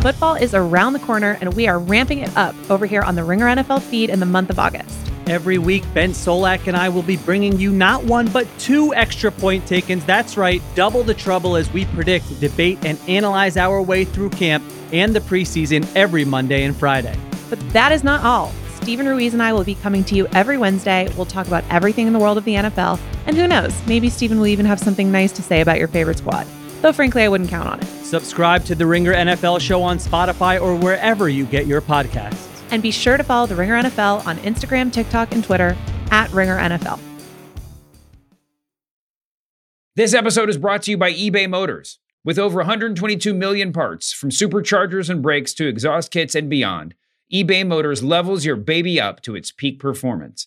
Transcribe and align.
Football 0.00 0.36
is 0.36 0.54
around 0.54 0.92
the 0.92 1.00
corner, 1.00 1.36
and 1.40 1.52
we 1.54 1.66
are 1.66 1.80
ramping 1.80 2.20
it 2.20 2.34
up 2.36 2.54
over 2.70 2.86
here 2.86 3.02
on 3.02 3.16
the 3.16 3.24
Ringer 3.24 3.46
NFL 3.46 3.82
feed 3.82 4.10
in 4.10 4.20
the 4.20 4.26
month 4.26 4.48
of 4.48 4.56
August. 4.56 4.96
Every 5.26 5.58
week, 5.58 5.82
Ben 5.92 6.12
Solak 6.12 6.68
and 6.68 6.76
I 6.76 6.88
will 6.88 7.02
be 7.02 7.16
bringing 7.16 7.58
you 7.58 7.72
not 7.72 8.04
one, 8.04 8.28
but 8.28 8.46
two 8.60 8.94
extra 8.94 9.32
point 9.32 9.64
takens. 9.64 10.06
That's 10.06 10.36
right, 10.36 10.62
double 10.76 11.02
the 11.02 11.14
trouble 11.14 11.56
as 11.56 11.70
we 11.72 11.84
predict, 11.86 12.38
debate, 12.38 12.78
and 12.82 12.96
analyze 13.08 13.56
our 13.56 13.82
way 13.82 14.04
through 14.04 14.30
camp 14.30 14.64
and 14.92 15.14
the 15.14 15.20
preseason 15.20 15.86
every 15.96 16.24
Monday 16.24 16.62
and 16.62 16.76
Friday. 16.76 17.18
But 17.50 17.58
that 17.70 17.90
is 17.90 18.04
not 18.04 18.22
all. 18.24 18.52
Steven 18.76 19.08
Ruiz 19.08 19.32
and 19.32 19.42
I 19.42 19.52
will 19.52 19.64
be 19.64 19.74
coming 19.74 20.04
to 20.04 20.14
you 20.14 20.28
every 20.28 20.58
Wednesday. 20.58 21.12
We'll 21.16 21.26
talk 21.26 21.48
about 21.48 21.64
everything 21.70 22.06
in 22.06 22.12
the 22.12 22.20
world 22.20 22.38
of 22.38 22.44
the 22.44 22.54
NFL. 22.54 23.00
And 23.26 23.36
who 23.36 23.48
knows, 23.48 23.74
maybe 23.88 24.10
Steven 24.10 24.38
will 24.38 24.46
even 24.46 24.64
have 24.64 24.78
something 24.78 25.10
nice 25.10 25.32
to 25.32 25.42
say 25.42 25.60
about 25.60 25.78
your 25.78 25.88
favorite 25.88 26.18
squad. 26.18 26.46
Though, 26.80 26.92
frankly, 26.92 27.22
I 27.22 27.28
wouldn't 27.28 27.50
count 27.50 27.68
on 27.68 27.80
it. 27.80 27.86
Subscribe 28.04 28.64
to 28.66 28.74
the 28.74 28.86
Ringer 28.86 29.12
NFL 29.12 29.60
show 29.60 29.82
on 29.82 29.98
Spotify 29.98 30.60
or 30.60 30.76
wherever 30.76 31.28
you 31.28 31.44
get 31.44 31.66
your 31.66 31.80
podcasts. 31.80 32.46
And 32.70 32.82
be 32.82 32.90
sure 32.90 33.16
to 33.16 33.24
follow 33.24 33.46
the 33.46 33.56
Ringer 33.56 33.82
NFL 33.82 34.26
on 34.26 34.36
Instagram, 34.38 34.92
TikTok, 34.92 35.32
and 35.32 35.42
Twitter 35.42 35.76
at 36.10 36.30
Ringer 36.32 36.58
NFL. 36.58 37.00
This 39.96 40.14
episode 40.14 40.48
is 40.48 40.56
brought 40.56 40.82
to 40.82 40.92
you 40.92 40.96
by 40.96 41.12
eBay 41.12 41.50
Motors. 41.50 41.98
With 42.24 42.38
over 42.38 42.58
122 42.58 43.34
million 43.34 43.72
parts, 43.72 44.12
from 44.12 44.30
superchargers 44.30 45.10
and 45.10 45.22
brakes 45.22 45.54
to 45.54 45.66
exhaust 45.66 46.12
kits 46.12 46.34
and 46.34 46.48
beyond, 46.48 46.94
eBay 47.32 47.66
Motors 47.66 48.02
levels 48.02 48.44
your 48.44 48.56
baby 48.56 49.00
up 49.00 49.22
to 49.22 49.34
its 49.34 49.50
peak 49.50 49.80
performance. 49.80 50.46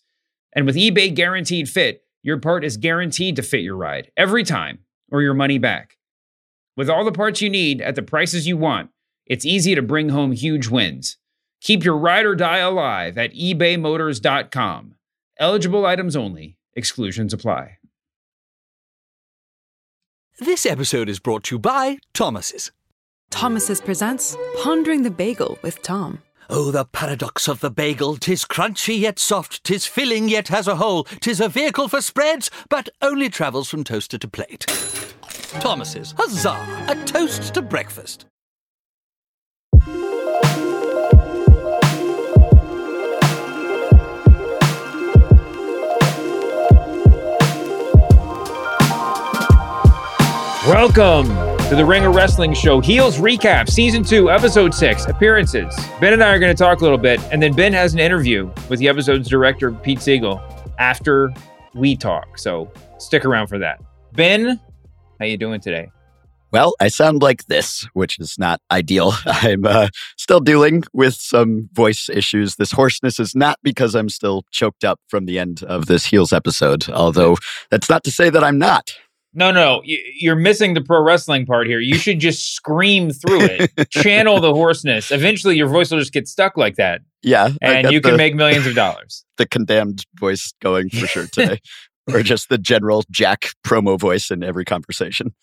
And 0.54 0.66
with 0.66 0.76
eBay 0.76 1.14
Guaranteed 1.14 1.68
Fit, 1.70 2.06
your 2.24 2.38
part 2.38 2.64
is 2.64 2.78
guaranteed 2.78 3.36
to 3.36 3.42
fit 3.42 3.62
your 3.62 3.76
ride 3.76 4.12
every 4.16 4.44
time 4.44 4.80
or 5.12 5.22
your 5.22 5.34
money 5.34 5.58
back. 5.58 5.98
With 6.78 6.90
all 6.90 7.04
the 7.04 7.12
parts 7.12 7.42
you 7.42 7.50
need 7.50 7.82
at 7.82 7.96
the 7.96 8.02
prices 8.02 8.48
you 8.48 8.58
want, 8.58 8.90
it's 9.26 9.46
easy 9.46 9.76
to 9.76 9.82
bring 9.82 10.10
home 10.10 10.32
huge 10.32 10.68
wins. 10.68 11.18
Keep 11.62 11.84
your 11.84 11.98
ride 11.98 12.26
or 12.26 12.36
die 12.36 12.58
alive 12.58 13.18
at 13.18 13.34
ebaymotors.com. 13.34 14.96
Eligible 15.40 15.86
items 15.86 16.16
only, 16.16 16.58
exclusions 16.76 17.34
apply. 17.34 17.78
This 20.40 20.66
episode 20.66 21.08
is 21.08 21.20
brought 21.20 21.44
to 21.46 21.56
you 21.56 21.60
by 21.60 22.00
Thomas's. 22.14 22.72
Thomas's 23.30 23.80
presents 23.80 24.36
Pondering 24.64 25.04
the 25.04 25.12
Bagel 25.12 25.60
with 25.62 25.82
Tom. 25.84 26.22
Oh, 26.54 26.70
the 26.70 26.84
paradox 26.84 27.48
of 27.48 27.62
the 27.62 27.72
bagel! 27.72 28.18
Tis 28.18 28.44
crunchy 28.44 29.00
yet 29.00 29.20
soft, 29.20 29.64
tis 29.64 29.86
filling 29.86 30.28
yet 30.28 30.50
has 30.50 30.68
a 30.68 30.76
hole, 30.76 31.06
tis 31.22 31.40
a 31.40 31.48
vehicle 31.48 31.88
for 31.88 32.02
spreads, 32.02 32.52
but 32.68 32.90
only 33.02 33.30
travels 33.30 33.70
from 33.70 33.86
toaster 33.86 34.18
to 34.18 34.28
plate. 34.28 34.66
Thomas's, 35.62 36.14
huzzah! 36.18 36.86
A 36.90 36.96
toast 37.06 37.54
to 37.54 37.62
breakfast. 37.62 38.26
Welcome 50.68 51.51
to 51.72 51.78
the 51.78 51.86
Ringer 51.86 52.12
Wrestling 52.12 52.54
Show 52.54 52.82
Heels 52.82 53.18
Recap, 53.18 53.70
Season 53.70 54.04
2, 54.04 54.30
Episode 54.30 54.74
6, 54.74 55.06
Appearances. 55.06 55.74
Ben 56.02 56.12
and 56.12 56.22
I 56.22 56.34
are 56.34 56.38
going 56.38 56.54
to 56.54 56.64
talk 56.64 56.82
a 56.82 56.84
little 56.84 56.98
bit, 56.98 57.22
and 57.32 57.42
then 57.42 57.54
Ben 57.54 57.72
has 57.72 57.94
an 57.94 58.00
interview 58.00 58.52
with 58.68 58.80
the 58.80 58.90
episode's 58.90 59.30
director, 59.30 59.72
Pete 59.72 60.00
Segal, 60.00 60.42
after 60.80 61.34
we 61.74 61.96
talk. 61.96 62.38
So 62.38 62.70
stick 62.98 63.24
around 63.24 63.48
for 63.48 63.58
that. 63.60 63.82
Ben, 64.12 64.60
how 65.18 65.26
you 65.26 65.38
doing 65.38 65.62
today? 65.62 65.90
Well, 66.52 66.76
I 66.82 66.90
sound 66.90 67.22
like 67.22 67.46
this, 67.46 67.88
which 67.94 68.20
is 68.20 68.38
not 68.38 68.60
ideal. 68.70 69.14
I'm 69.26 69.66
uh, 69.66 69.88
still 70.18 70.42
dealing 70.42 70.84
with 70.92 71.14
some 71.14 71.70
voice 71.72 72.10
issues. 72.10 72.58
This 72.58 72.74
hoarseness 72.74 73.18
is 73.18 73.34
not 73.34 73.60
because 73.64 73.96
I'm 73.96 74.10
still 74.10 74.44
choked 74.52 74.84
up 74.84 75.00
from 75.08 75.26
the 75.26 75.40
end 75.40 75.64
of 75.64 75.86
this 75.86 76.08
Heels 76.08 76.34
episode, 76.34 76.90
although 76.90 77.38
that's 77.70 77.90
not 77.90 78.04
to 78.04 78.12
say 78.12 78.30
that 78.30 78.44
I'm 78.44 78.58
not. 78.58 78.92
No, 79.34 79.52
no, 79.52 79.82
you're 79.86 80.36
missing 80.36 80.74
the 80.74 80.82
pro 80.82 81.02
wrestling 81.02 81.46
part 81.46 81.66
here. 81.66 81.80
You 81.80 81.96
should 81.96 82.20
just 82.20 82.54
scream 82.56 83.12
through 83.12 83.42
it, 83.42 83.90
channel 83.90 84.42
the 84.42 84.54
hoarseness. 84.54 85.10
Eventually, 85.12 85.56
your 85.56 85.70
voice 85.70 85.90
will 85.90 86.00
just 86.00 86.12
get 86.12 86.28
stuck 86.28 86.58
like 86.58 86.76
that. 86.76 87.02
Yeah. 87.24 87.52
And 87.62 87.92
you 87.92 88.02
can 88.02 88.18
make 88.18 88.36
millions 88.36 88.68
of 88.68 88.76
dollars. 88.76 89.26
The 89.38 89.48
condemned 89.48 90.06
voice 90.20 90.54
going 90.62 90.90
for 90.90 91.08
sure 91.08 91.26
today, 91.32 91.62
or 92.14 92.22
just 92.22 92.50
the 92.50 92.60
general 92.60 93.04
Jack 93.10 93.56
promo 93.66 94.00
voice 94.00 94.30
in 94.30 94.44
every 94.44 94.66
conversation. 94.66 95.34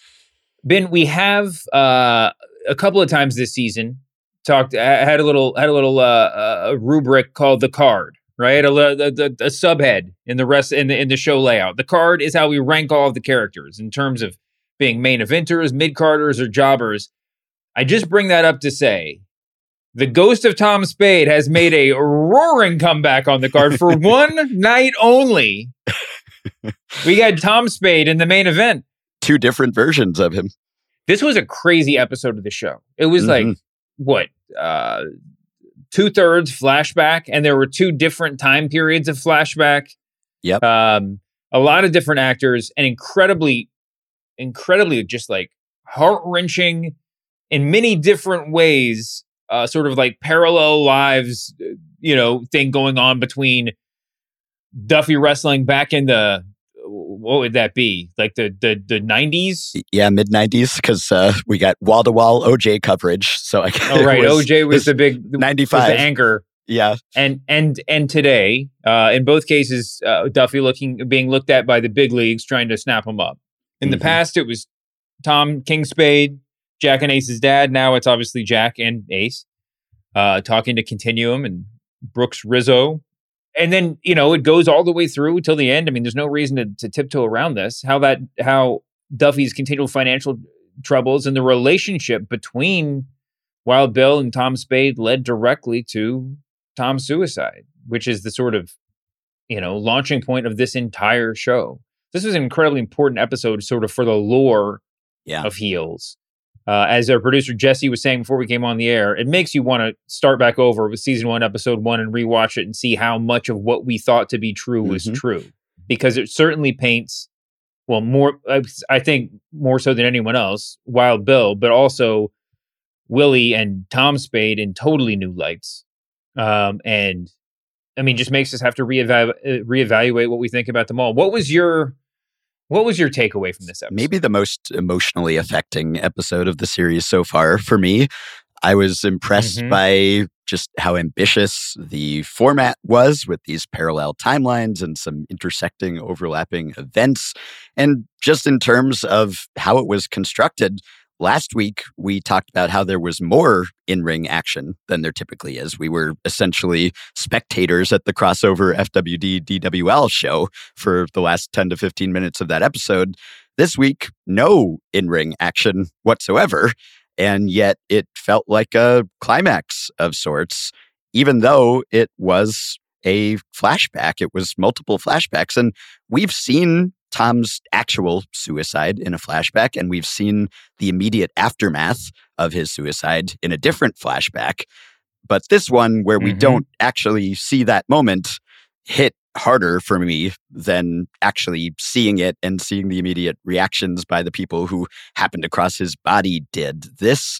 Ben, 0.62 0.88
we 0.88 1.04
have 1.06 1.62
uh, 1.72 2.30
a 2.68 2.76
couple 2.76 3.02
of 3.02 3.08
times 3.08 3.34
this 3.34 3.52
season 3.52 3.98
talked, 4.46 4.72
I 4.76 5.04
had 5.04 5.18
a 5.18 5.24
little, 5.24 5.56
had 5.56 5.68
a 5.68 5.72
little 5.72 5.98
uh, 5.98 6.68
a 6.68 6.78
rubric 6.78 7.34
called 7.34 7.60
the 7.60 7.68
card 7.68 8.17
right? 8.38 8.64
A, 8.64 8.70
a, 8.70 8.92
a, 8.92 9.06
a, 9.06 9.50
subhead 9.50 10.12
in 10.26 10.36
the 10.36 10.46
rest 10.46 10.72
in 10.72 10.86
the 10.86 10.98
in 10.98 11.08
the 11.08 11.16
show 11.16 11.40
layout. 11.40 11.76
The 11.76 11.84
card 11.84 12.22
is 12.22 12.34
how 12.34 12.48
we 12.48 12.58
rank 12.58 12.92
all 12.92 13.08
of 13.08 13.14
the 13.14 13.20
characters 13.20 13.78
in 13.78 13.90
terms 13.90 14.22
of 14.22 14.38
being 14.78 15.02
main 15.02 15.20
eventers, 15.20 15.72
mid 15.72 15.94
carders, 15.94 16.40
or 16.40 16.48
jobbers. 16.48 17.10
I 17.76 17.84
just 17.84 18.08
bring 18.08 18.28
that 18.28 18.44
up 18.44 18.60
to 18.60 18.70
say 18.70 19.20
the 19.94 20.06
ghost 20.06 20.44
of 20.44 20.56
Tom 20.56 20.84
Spade 20.84 21.28
has 21.28 21.48
made 21.48 21.74
a 21.74 21.92
roaring 21.92 22.78
comeback 22.78 23.26
on 23.26 23.40
the 23.40 23.50
card 23.50 23.78
for 23.78 23.96
one 23.96 24.58
night 24.58 24.94
only. 25.00 25.70
We 27.04 27.16
got 27.16 27.38
Tom 27.38 27.68
Spade 27.68 28.08
in 28.08 28.16
the 28.16 28.26
main 28.26 28.46
event. 28.46 28.84
Two 29.20 29.38
different 29.38 29.74
versions 29.74 30.18
of 30.18 30.32
him. 30.32 30.50
This 31.06 31.22
was 31.22 31.36
a 31.36 31.44
crazy 31.44 31.98
episode 31.98 32.38
of 32.38 32.44
the 32.44 32.50
show. 32.50 32.82
It 32.96 33.06
was 33.06 33.24
mm-hmm. 33.24 33.48
like 33.48 33.58
what 33.96 34.28
uh 34.58 35.04
two 35.92 36.10
thirds 36.10 36.50
flashback, 36.50 37.22
and 37.28 37.44
there 37.44 37.56
were 37.56 37.66
two 37.66 37.92
different 37.92 38.38
time 38.38 38.68
periods 38.68 39.08
of 39.08 39.16
flashback. 39.16 39.90
Yep. 40.42 40.62
Um, 40.62 41.20
a 41.52 41.58
lot 41.58 41.84
of 41.84 41.92
different 41.92 42.20
actors, 42.20 42.70
and 42.76 42.86
incredibly, 42.86 43.68
incredibly 44.36 45.02
just 45.04 45.30
like 45.30 45.50
heart 45.86 46.22
wrenching 46.24 46.94
in 47.50 47.70
many 47.70 47.96
different 47.96 48.52
ways. 48.52 49.24
Uh, 49.50 49.66
sort 49.66 49.86
of 49.86 49.96
like 49.96 50.18
parallel 50.20 50.84
lives, 50.84 51.54
you 52.00 52.14
know, 52.14 52.44
thing 52.52 52.70
going 52.70 52.98
on 52.98 53.18
between 53.18 53.70
Duffy 54.86 55.16
wrestling 55.16 55.64
back 55.64 55.94
in 55.94 56.04
the 56.04 56.44
what 56.88 57.38
would 57.38 57.52
that 57.52 57.74
be? 57.74 58.10
Like 58.18 58.34
the 58.34 58.54
the 58.60 58.82
the 58.84 59.00
nineties? 59.00 59.74
Yeah, 59.92 60.10
mid 60.10 60.30
nineties, 60.30 60.76
because 60.76 61.10
uh, 61.12 61.32
we 61.46 61.58
got 61.58 61.76
wall 61.80 62.04
to 62.04 62.12
wall 62.12 62.42
OJ 62.42 62.82
coverage. 62.82 63.36
So 63.38 63.62
I 63.62 63.70
oh 63.90 64.04
right, 64.04 64.20
was, 64.20 64.46
OJ 64.46 64.66
was 64.66 64.84
the 64.84 64.94
big 64.94 65.22
ninety 65.30 65.64
five 65.64 65.92
anchor. 65.92 66.44
Yeah, 66.66 66.96
and 67.16 67.40
and 67.48 67.80
and 67.88 68.10
today, 68.10 68.68
uh, 68.86 69.10
in 69.12 69.24
both 69.24 69.46
cases, 69.46 70.00
uh, 70.04 70.28
Duffy 70.28 70.60
looking 70.60 71.08
being 71.08 71.30
looked 71.30 71.50
at 71.50 71.66
by 71.66 71.80
the 71.80 71.88
big 71.88 72.12
leagues 72.12 72.44
trying 72.44 72.68
to 72.68 72.76
snap 72.76 73.06
him 73.06 73.20
up. 73.20 73.38
In 73.80 73.88
mm-hmm. 73.88 73.98
the 73.98 74.02
past, 74.02 74.36
it 74.36 74.46
was 74.46 74.66
Tom 75.24 75.62
King 75.62 75.84
Spade, 75.84 76.38
Jack 76.80 77.02
and 77.02 77.10
Ace's 77.10 77.40
dad. 77.40 77.72
Now 77.72 77.94
it's 77.94 78.06
obviously 78.06 78.42
Jack 78.42 78.74
and 78.78 79.04
Ace 79.10 79.46
uh, 80.14 80.40
talking 80.40 80.76
to 80.76 80.82
Continuum 80.82 81.44
and 81.44 81.64
Brooks 82.02 82.44
Rizzo 82.44 83.02
and 83.58 83.72
then 83.72 83.98
you 84.02 84.14
know 84.14 84.32
it 84.32 84.42
goes 84.42 84.68
all 84.68 84.84
the 84.84 84.92
way 84.92 85.08
through 85.08 85.40
till 85.40 85.56
the 85.56 85.70
end. 85.70 85.88
I 85.88 85.92
mean, 85.92 86.02
there's 86.02 86.14
no 86.14 86.26
reason 86.26 86.56
to, 86.56 86.66
to 86.78 86.88
tiptoe 86.88 87.24
around 87.24 87.54
this. 87.54 87.82
How 87.82 87.98
that 87.98 88.18
how 88.40 88.82
Duffy's 89.14 89.52
continual 89.52 89.88
financial 89.88 90.38
troubles 90.84 91.26
and 91.26 91.36
the 91.36 91.42
relationship 91.42 92.28
between 92.28 93.06
Wild 93.64 93.92
Bill 93.92 94.18
and 94.18 94.32
Tom 94.32 94.56
Spade 94.56 94.98
led 94.98 95.24
directly 95.24 95.82
to 95.90 96.36
Tom's 96.76 97.06
suicide, 97.06 97.64
which 97.86 98.06
is 98.06 98.22
the 98.22 98.30
sort 98.30 98.54
of 98.54 98.72
you 99.48 99.60
know 99.60 99.76
launching 99.76 100.22
point 100.22 100.46
of 100.46 100.56
this 100.56 100.74
entire 100.74 101.34
show. 101.34 101.80
This 102.12 102.24
was 102.24 102.34
an 102.34 102.42
incredibly 102.42 102.80
important 102.80 103.18
episode, 103.18 103.62
sort 103.62 103.84
of 103.84 103.92
for 103.92 104.04
the 104.04 104.12
lore 104.12 104.80
yeah. 105.24 105.42
of 105.42 105.56
heels 105.56 106.16
uh, 106.68 106.84
as 106.86 107.08
our 107.08 107.18
producer 107.18 107.54
Jessie 107.54 107.88
was 107.88 108.02
saying 108.02 108.20
before 108.20 108.36
we 108.36 108.46
came 108.46 108.62
on 108.62 108.76
the 108.76 108.90
air, 108.90 109.16
it 109.16 109.26
makes 109.26 109.54
you 109.54 109.62
want 109.62 109.80
to 109.80 109.96
start 110.06 110.38
back 110.38 110.58
over 110.58 110.86
with 110.86 111.00
season 111.00 111.26
one, 111.26 111.42
episode 111.42 111.82
one, 111.82 111.98
and 111.98 112.12
rewatch 112.12 112.58
it 112.58 112.66
and 112.66 112.76
see 112.76 112.94
how 112.94 113.18
much 113.18 113.48
of 113.48 113.58
what 113.58 113.86
we 113.86 113.96
thought 113.96 114.28
to 114.28 114.38
be 114.38 114.52
true 114.52 114.82
was 114.82 115.04
mm-hmm. 115.06 115.14
true, 115.14 115.44
because 115.88 116.18
it 116.18 116.28
certainly 116.28 116.72
paints, 116.72 117.30
well, 117.86 118.02
more 118.02 118.38
I 118.90 118.98
think 118.98 119.30
more 119.50 119.78
so 119.78 119.94
than 119.94 120.04
anyone 120.04 120.36
else, 120.36 120.76
Wild 120.84 121.24
Bill, 121.24 121.54
but 121.54 121.70
also 121.70 122.30
Willie 123.08 123.54
and 123.54 123.86
Tom 123.88 124.18
Spade 124.18 124.58
in 124.58 124.74
totally 124.74 125.16
new 125.16 125.32
lights, 125.32 125.86
um, 126.36 126.82
and 126.84 127.32
I 127.96 128.02
mean, 128.02 128.18
just 128.18 128.30
makes 128.30 128.52
us 128.52 128.60
have 128.60 128.74
to 128.74 128.84
reevaluate 128.84 129.30
uh, 129.42 129.64
reevaluate 129.64 130.28
what 130.28 130.38
we 130.38 130.50
think 130.50 130.68
about 130.68 130.86
them 130.88 131.00
all. 131.00 131.14
What 131.14 131.32
was 131.32 131.50
your 131.50 131.94
what 132.68 132.84
was 132.84 132.98
your 132.98 133.10
takeaway 133.10 133.54
from 133.54 133.66
this 133.66 133.82
episode? 133.82 133.94
Maybe 133.94 134.18
the 134.18 134.28
most 134.28 134.70
emotionally 134.70 135.36
affecting 135.36 135.98
episode 135.98 136.48
of 136.48 136.58
the 136.58 136.66
series 136.66 137.06
so 137.06 137.24
far 137.24 137.58
for 137.58 137.78
me. 137.78 138.08
I 138.62 138.74
was 138.74 139.04
impressed 139.04 139.58
mm-hmm. 139.58 139.70
by 139.70 140.26
just 140.46 140.70
how 140.78 140.96
ambitious 140.96 141.76
the 141.78 142.22
format 142.22 142.76
was 142.82 143.26
with 143.26 143.40
these 143.44 143.66
parallel 143.66 144.14
timelines 144.14 144.82
and 144.82 144.96
some 144.96 145.26
intersecting, 145.30 146.00
overlapping 146.00 146.72
events. 146.76 147.34
And 147.76 148.04
just 148.20 148.46
in 148.46 148.58
terms 148.58 149.04
of 149.04 149.46
how 149.56 149.78
it 149.78 149.86
was 149.86 150.08
constructed, 150.08 150.80
last 151.20 151.54
week 151.54 151.82
we 151.96 152.20
talked 152.20 152.50
about 152.50 152.70
how 152.70 152.84
there 152.84 153.00
was 153.00 153.20
more 153.20 153.66
in 153.86 154.02
ring 154.02 154.28
action 154.28 154.74
than 154.88 155.02
there 155.02 155.12
typically 155.12 155.58
is. 155.58 155.78
We 155.78 155.88
were 155.88 156.14
essentially 156.24 156.92
spectators 157.14 157.92
at 157.92 158.04
the 158.04 158.14
crossover 158.14 158.74
FWD 158.74 159.44
DWL 159.44 160.10
show 160.10 160.48
for 160.76 161.06
the 161.14 161.20
last 161.20 161.52
10 161.52 161.70
to 161.70 161.76
15 161.76 162.12
minutes 162.12 162.40
of 162.40 162.48
that 162.48 162.62
episode. 162.62 163.14
This 163.56 163.76
week, 163.76 164.10
no 164.26 164.78
in 164.92 165.08
ring 165.08 165.34
action 165.40 165.86
whatsoever. 166.02 166.72
And 167.16 167.50
yet 167.50 167.78
it 167.88 168.06
felt 168.14 168.44
like 168.46 168.74
a 168.74 169.04
climax 169.20 169.90
of 169.98 170.14
sorts, 170.14 170.70
even 171.12 171.40
though 171.40 171.82
it 171.90 172.10
was 172.16 172.78
a 173.04 173.36
flashback. 173.56 174.20
It 174.20 174.32
was 174.32 174.54
multiple 174.56 174.98
flashbacks. 174.98 175.56
And 175.56 175.72
we've 176.08 176.32
seen 176.32 176.92
Tom's 177.10 177.60
actual 177.72 178.24
suicide 178.32 178.98
in 178.98 179.14
a 179.14 179.18
flashback, 179.18 179.78
and 179.78 179.90
we've 179.90 180.06
seen 180.06 180.48
the 180.78 180.88
immediate 180.88 181.30
aftermath 181.36 182.10
of 182.36 182.52
his 182.52 182.70
suicide 182.70 183.34
in 183.42 183.52
a 183.52 183.56
different 183.56 183.96
flashback. 183.96 184.62
But 185.26 185.42
this 185.50 185.68
one, 185.70 186.02
where 186.04 186.18
we 186.18 186.32
Mhm. 186.32 186.38
don't 186.38 186.66
actually 186.80 187.34
see 187.34 187.64
that 187.64 187.84
moment, 187.88 188.38
hit 188.84 189.14
harder 189.36 189.78
for 189.80 189.98
me 189.98 190.32
than 190.50 191.06
actually 191.22 191.74
seeing 191.78 192.18
it 192.18 192.36
and 192.42 192.60
seeing 192.60 192.88
the 192.88 192.98
immediate 192.98 193.38
reactions 193.44 194.04
by 194.04 194.22
the 194.22 194.32
people 194.32 194.66
who 194.66 194.86
happened 195.16 195.44
across 195.44 195.76
his 195.78 195.94
body 195.96 196.42
did. 196.52 196.86
This 196.98 197.38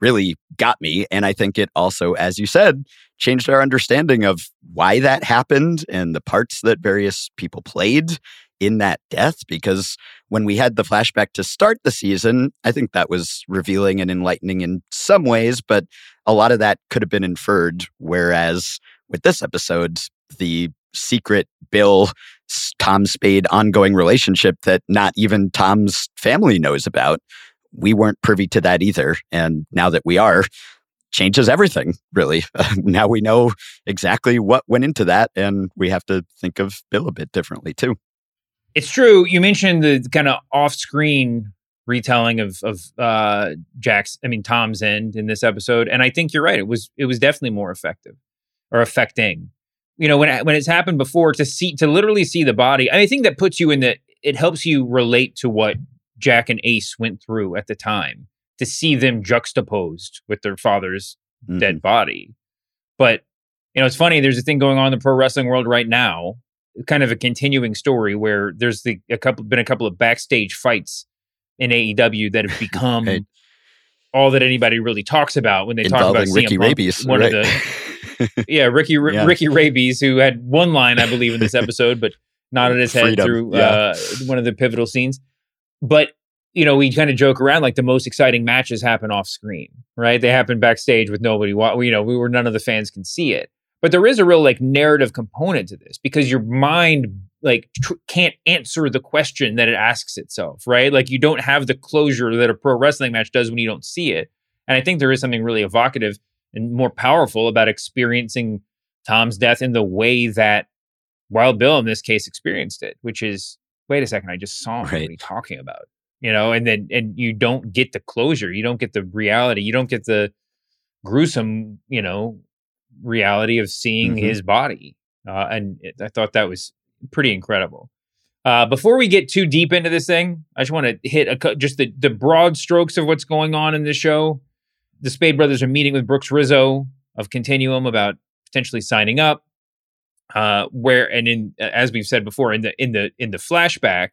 really 0.00 0.36
got 0.56 0.80
me. 0.80 1.06
And 1.10 1.26
I 1.26 1.32
think 1.32 1.58
it 1.58 1.68
also, 1.74 2.12
as 2.14 2.38
you 2.38 2.46
said, 2.46 2.84
changed 3.18 3.50
our 3.50 3.60
understanding 3.60 4.24
of 4.24 4.48
why 4.72 5.00
that 5.00 5.24
happened 5.24 5.84
and 5.88 6.14
the 6.14 6.20
parts 6.22 6.60
that 6.62 6.78
various 6.80 7.30
people 7.36 7.62
played 7.62 8.18
in 8.60 8.78
that 8.78 9.00
death. 9.10 9.46
Because 9.48 9.96
when 10.28 10.44
we 10.44 10.56
had 10.56 10.76
the 10.76 10.84
flashback 10.84 11.32
to 11.34 11.44
start 11.44 11.78
the 11.82 11.90
season, 11.90 12.52
I 12.62 12.72
think 12.72 12.92
that 12.92 13.10
was 13.10 13.42
revealing 13.48 14.00
and 14.00 14.10
enlightening 14.10 14.60
in 14.60 14.82
some 14.90 15.24
ways, 15.24 15.60
but 15.60 15.84
a 16.26 16.32
lot 16.32 16.52
of 16.52 16.58
that 16.60 16.78
could 16.90 17.02
have 17.02 17.10
been 17.10 17.24
inferred. 17.24 17.86
Whereas 17.98 18.78
with 19.08 19.22
this 19.22 19.42
episode, 19.42 19.98
the 20.38 20.68
secret 20.94 21.48
Bill 21.70 22.10
Tom 22.78 23.06
Spade 23.06 23.46
ongoing 23.50 23.94
relationship 23.94 24.56
that 24.62 24.82
not 24.88 25.12
even 25.16 25.50
Tom's 25.50 26.08
family 26.16 26.58
knows 26.58 26.86
about, 26.86 27.20
we 27.72 27.94
weren't 27.94 28.20
privy 28.22 28.46
to 28.48 28.60
that 28.60 28.82
either. 28.82 29.16
And 29.30 29.66
now 29.70 29.90
that 29.90 30.02
we 30.04 30.18
are, 30.18 30.44
changes 31.12 31.48
everything, 31.48 31.94
really. 32.12 32.44
now 32.76 33.08
we 33.08 33.20
know 33.20 33.52
exactly 33.86 34.38
what 34.38 34.64
went 34.66 34.84
into 34.84 35.04
that, 35.04 35.30
and 35.36 35.70
we 35.76 35.90
have 35.90 36.04
to 36.06 36.24
think 36.40 36.58
of 36.58 36.82
Bill 36.90 37.08
a 37.08 37.12
bit 37.12 37.32
differently, 37.32 37.74
too. 37.74 37.96
It's 38.74 38.90
true. 38.90 39.26
You 39.26 39.40
mentioned 39.40 39.82
the 39.82 40.04
kind 40.12 40.28
of 40.28 40.38
off-screen 40.52 41.52
retelling 41.86 42.38
of 42.40 42.58
of 42.62 42.78
uh 42.98 43.50
Jack's 43.80 44.16
I 44.24 44.28
mean 44.28 44.42
Tom's 44.44 44.80
end 44.80 45.16
in 45.16 45.26
this 45.26 45.42
episode 45.42 45.88
and 45.88 46.02
I 46.02 46.10
think 46.10 46.32
you're 46.32 46.42
right. 46.42 46.58
It 46.58 46.68
was 46.68 46.88
it 46.96 47.06
was 47.06 47.18
definitely 47.18 47.50
more 47.50 47.70
effective 47.70 48.14
or 48.70 48.80
affecting. 48.80 49.50
You 49.98 50.06
know, 50.08 50.16
when 50.16 50.28
it- 50.28 50.44
when 50.46 50.54
it's 50.54 50.66
happened 50.68 50.98
before 50.98 51.32
to 51.32 51.44
see 51.44 51.74
to 51.76 51.86
literally 51.86 52.24
see 52.24 52.44
the 52.44 52.52
body. 52.54 52.90
I 52.90 53.06
think 53.06 53.24
that 53.24 53.38
puts 53.38 53.58
you 53.58 53.70
in 53.70 53.80
the 53.80 53.96
it 54.22 54.36
helps 54.36 54.64
you 54.64 54.86
relate 54.86 55.34
to 55.36 55.48
what 55.48 55.76
Jack 56.18 56.48
and 56.50 56.60
Ace 56.62 56.96
went 56.98 57.22
through 57.22 57.56
at 57.56 57.66
the 57.66 57.74
time 57.74 58.28
to 58.58 58.66
see 58.66 58.94
them 58.94 59.22
juxtaposed 59.24 60.20
with 60.28 60.42
their 60.42 60.56
father's 60.56 61.16
Mhm. 61.48 61.58
dead 61.58 61.82
body. 61.82 62.34
But 62.98 63.22
you 63.74 63.80
know, 63.80 63.86
it's 63.86 63.96
funny. 63.96 64.20
There's 64.20 64.38
a 64.38 64.42
thing 64.42 64.58
going 64.58 64.78
on 64.78 64.92
in 64.92 64.98
the 64.98 65.02
pro 65.02 65.14
wrestling 65.14 65.46
world 65.46 65.66
right 65.66 65.88
now, 65.88 66.36
kind 66.86 67.02
of 67.02 67.10
a 67.10 67.16
continuing 67.16 67.74
story 67.74 68.14
where 68.14 68.52
there's 68.56 68.82
the 68.82 69.00
a 69.10 69.18
couple 69.18 69.44
been 69.44 69.58
a 69.58 69.64
couple 69.64 69.86
of 69.86 69.98
backstage 69.98 70.54
fights 70.54 71.06
in 71.58 71.70
AEW 71.70 72.32
that 72.32 72.48
have 72.48 72.58
become 72.70 73.06
Right. 73.06 73.24
all 74.14 74.30
that 74.30 74.42
anybody 74.42 74.78
really 74.78 75.02
talks 75.02 75.36
about 75.36 75.66
when 75.66 75.76
they 75.76 75.84
talk 75.84 76.10
about 76.10 76.26
Ricky 76.32 76.56
Punk, 76.58 76.68
Rabies. 76.68 77.04
One 77.06 77.20
right. 77.20 77.34
of 77.34 77.44
the 77.44 78.44
yeah, 78.48 78.64
Ricky 78.64 78.96
R- 78.98 79.12
Yeah. 79.12 79.24
Ricky 79.24 79.48
Rabies, 79.48 80.00
who 80.00 80.16
had 80.18 80.42
one 80.44 80.72
line 80.72 80.98
I 80.98 81.06
believe 81.06 81.34
in 81.34 81.40
this 81.40 81.54
episode, 81.62 82.00
but 82.00 82.12
nodded 82.52 82.78
his 82.80 82.92
head 82.92 83.04
Freedom, 83.04 83.24
through 83.26 83.56
yeah. 83.56 83.68
uh, 83.68 83.96
one 84.26 84.38
of 84.38 84.44
the 84.44 84.52
pivotal 84.52 84.86
scenes. 84.86 85.20
But 85.82 86.12
you 86.52 86.64
know, 86.64 86.76
we 86.76 86.92
kind 86.92 87.08
of 87.10 87.16
joke 87.16 87.40
around 87.40 87.62
like 87.62 87.76
the 87.76 87.82
most 87.82 88.06
exciting 88.08 88.44
matches 88.44 88.82
happen 88.82 89.10
off 89.12 89.28
screen, 89.28 89.68
right? 89.96 90.20
They 90.20 90.28
happen 90.30 90.58
backstage 90.58 91.08
with 91.08 91.20
nobody. 91.20 91.54
wa- 91.54 91.78
You 91.78 91.92
know, 91.92 92.02
we 92.02 92.16
were 92.16 92.28
none 92.28 92.46
of 92.46 92.52
the 92.52 92.58
fans 92.58 92.90
can 92.90 93.04
see 93.04 93.32
it. 93.34 93.50
But 93.82 93.92
there 93.92 94.06
is 94.06 94.18
a 94.18 94.24
real 94.24 94.42
like 94.42 94.60
narrative 94.60 95.12
component 95.12 95.68
to 95.68 95.76
this 95.76 95.98
because 95.98 96.30
your 96.30 96.42
mind 96.42 97.06
like 97.42 97.70
tr- 97.82 97.94
can't 98.08 98.34
answer 98.46 98.90
the 98.90 99.00
question 99.00 99.54
that 99.56 99.68
it 99.68 99.74
asks 99.74 100.18
itself, 100.18 100.66
right? 100.66 100.92
Like 100.92 101.08
you 101.08 101.18
don't 101.18 101.40
have 101.40 101.66
the 101.66 101.74
closure 101.74 102.36
that 102.36 102.50
a 102.50 102.54
pro 102.54 102.76
wrestling 102.76 103.12
match 103.12 103.32
does 103.32 103.48
when 103.50 103.58
you 103.58 103.66
don't 103.68 103.84
see 103.84 104.12
it. 104.12 104.30
And 104.68 104.76
I 104.76 104.82
think 104.82 104.98
there 104.98 105.10
is 105.10 105.20
something 105.20 105.42
really 105.42 105.62
evocative 105.62 106.18
and 106.52 106.74
more 106.74 106.90
powerful 106.90 107.48
about 107.48 107.68
experiencing 107.68 108.60
Tom's 109.06 109.38
death 109.38 109.62
in 109.62 109.72
the 109.72 109.82
way 109.82 110.26
that 110.26 110.66
Wild 111.30 111.58
Bill 111.58 111.78
in 111.78 111.86
this 111.86 112.02
case 112.02 112.26
experienced 112.26 112.82
it, 112.82 112.98
which 113.00 113.22
is 113.22 113.56
wait 113.88 114.02
a 114.02 114.06
second, 114.06 114.30
I 114.30 114.36
just 114.36 114.62
saw 114.62 114.80
him. 114.80 114.82
What 114.82 114.92
Right. 114.92 115.08
are 115.08 115.12
you 115.12 115.16
talking 115.16 115.58
about? 115.58 115.86
You 116.20 116.32
know, 116.34 116.52
and 116.52 116.66
then 116.66 116.88
and 116.90 117.18
you 117.18 117.32
don't 117.32 117.72
get 117.72 117.92
the 117.92 118.00
closure, 118.00 118.52
you 118.52 118.62
don't 118.62 118.78
get 118.78 118.92
the 118.92 119.04
reality, 119.04 119.62
you 119.62 119.72
don't 119.72 119.88
get 119.88 120.04
the 120.04 120.32
gruesome, 121.04 121.78
you 121.88 122.02
know, 122.02 122.38
reality 123.02 123.58
of 123.58 123.70
seeing 123.70 124.14
Mhm. 124.16 124.20
his 124.20 124.42
body. 124.42 124.96
Uh, 125.28 125.46
and 125.50 125.78
it, 125.80 125.94
I 126.00 126.08
thought 126.08 126.32
that 126.32 126.48
was 126.48 126.72
pretty 127.10 127.32
incredible. 127.32 127.90
Uh, 128.44 128.64
before 128.66 128.96
we 128.96 129.06
get 129.06 129.28
too 129.28 129.44
deep 129.46 129.72
into 129.72 129.90
this 129.90 130.06
thing, 130.06 130.44
I 130.56 130.62
just 130.62 130.70
want 130.72 130.86
to 130.86 130.98
hit 131.08 131.28
a, 131.28 131.54
just 131.56 131.76
the, 131.76 131.92
the 131.98 132.08
broad 132.10 132.56
strokes 132.56 132.96
of 132.96 133.06
what's 133.06 133.24
going 133.24 133.54
on 133.54 133.74
in 133.74 133.84
this 133.84 133.96
show. 133.98 134.40
The 135.02 135.10
Spade 135.10 135.36
brothers 135.36 135.62
are 135.62 135.66
meeting 135.66 135.92
with 135.92 136.06
Brooks 136.06 136.30
Rizzo 136.30 136.86
of 137.16 137.28
Continuum 137.30 137.84
about 137.86 138.16
potentially 138.46 138.80
signing 138.80 139.20
up. 139.20 139.44
Uh, 140.34 140.66
where 140.70 141.10
and 141.12 141.26
in 141.26 141.52
as 141.58 141.90
we've 141.90 142.06
said 142.06 142.24
before 142.24 142.52
in 142.52 142.60
the 142.60 142.72
in 142.80 142.92
the 142.92 143.10
in 143.18 143.32
the 143.32 143.36
flashback 143.36 144.10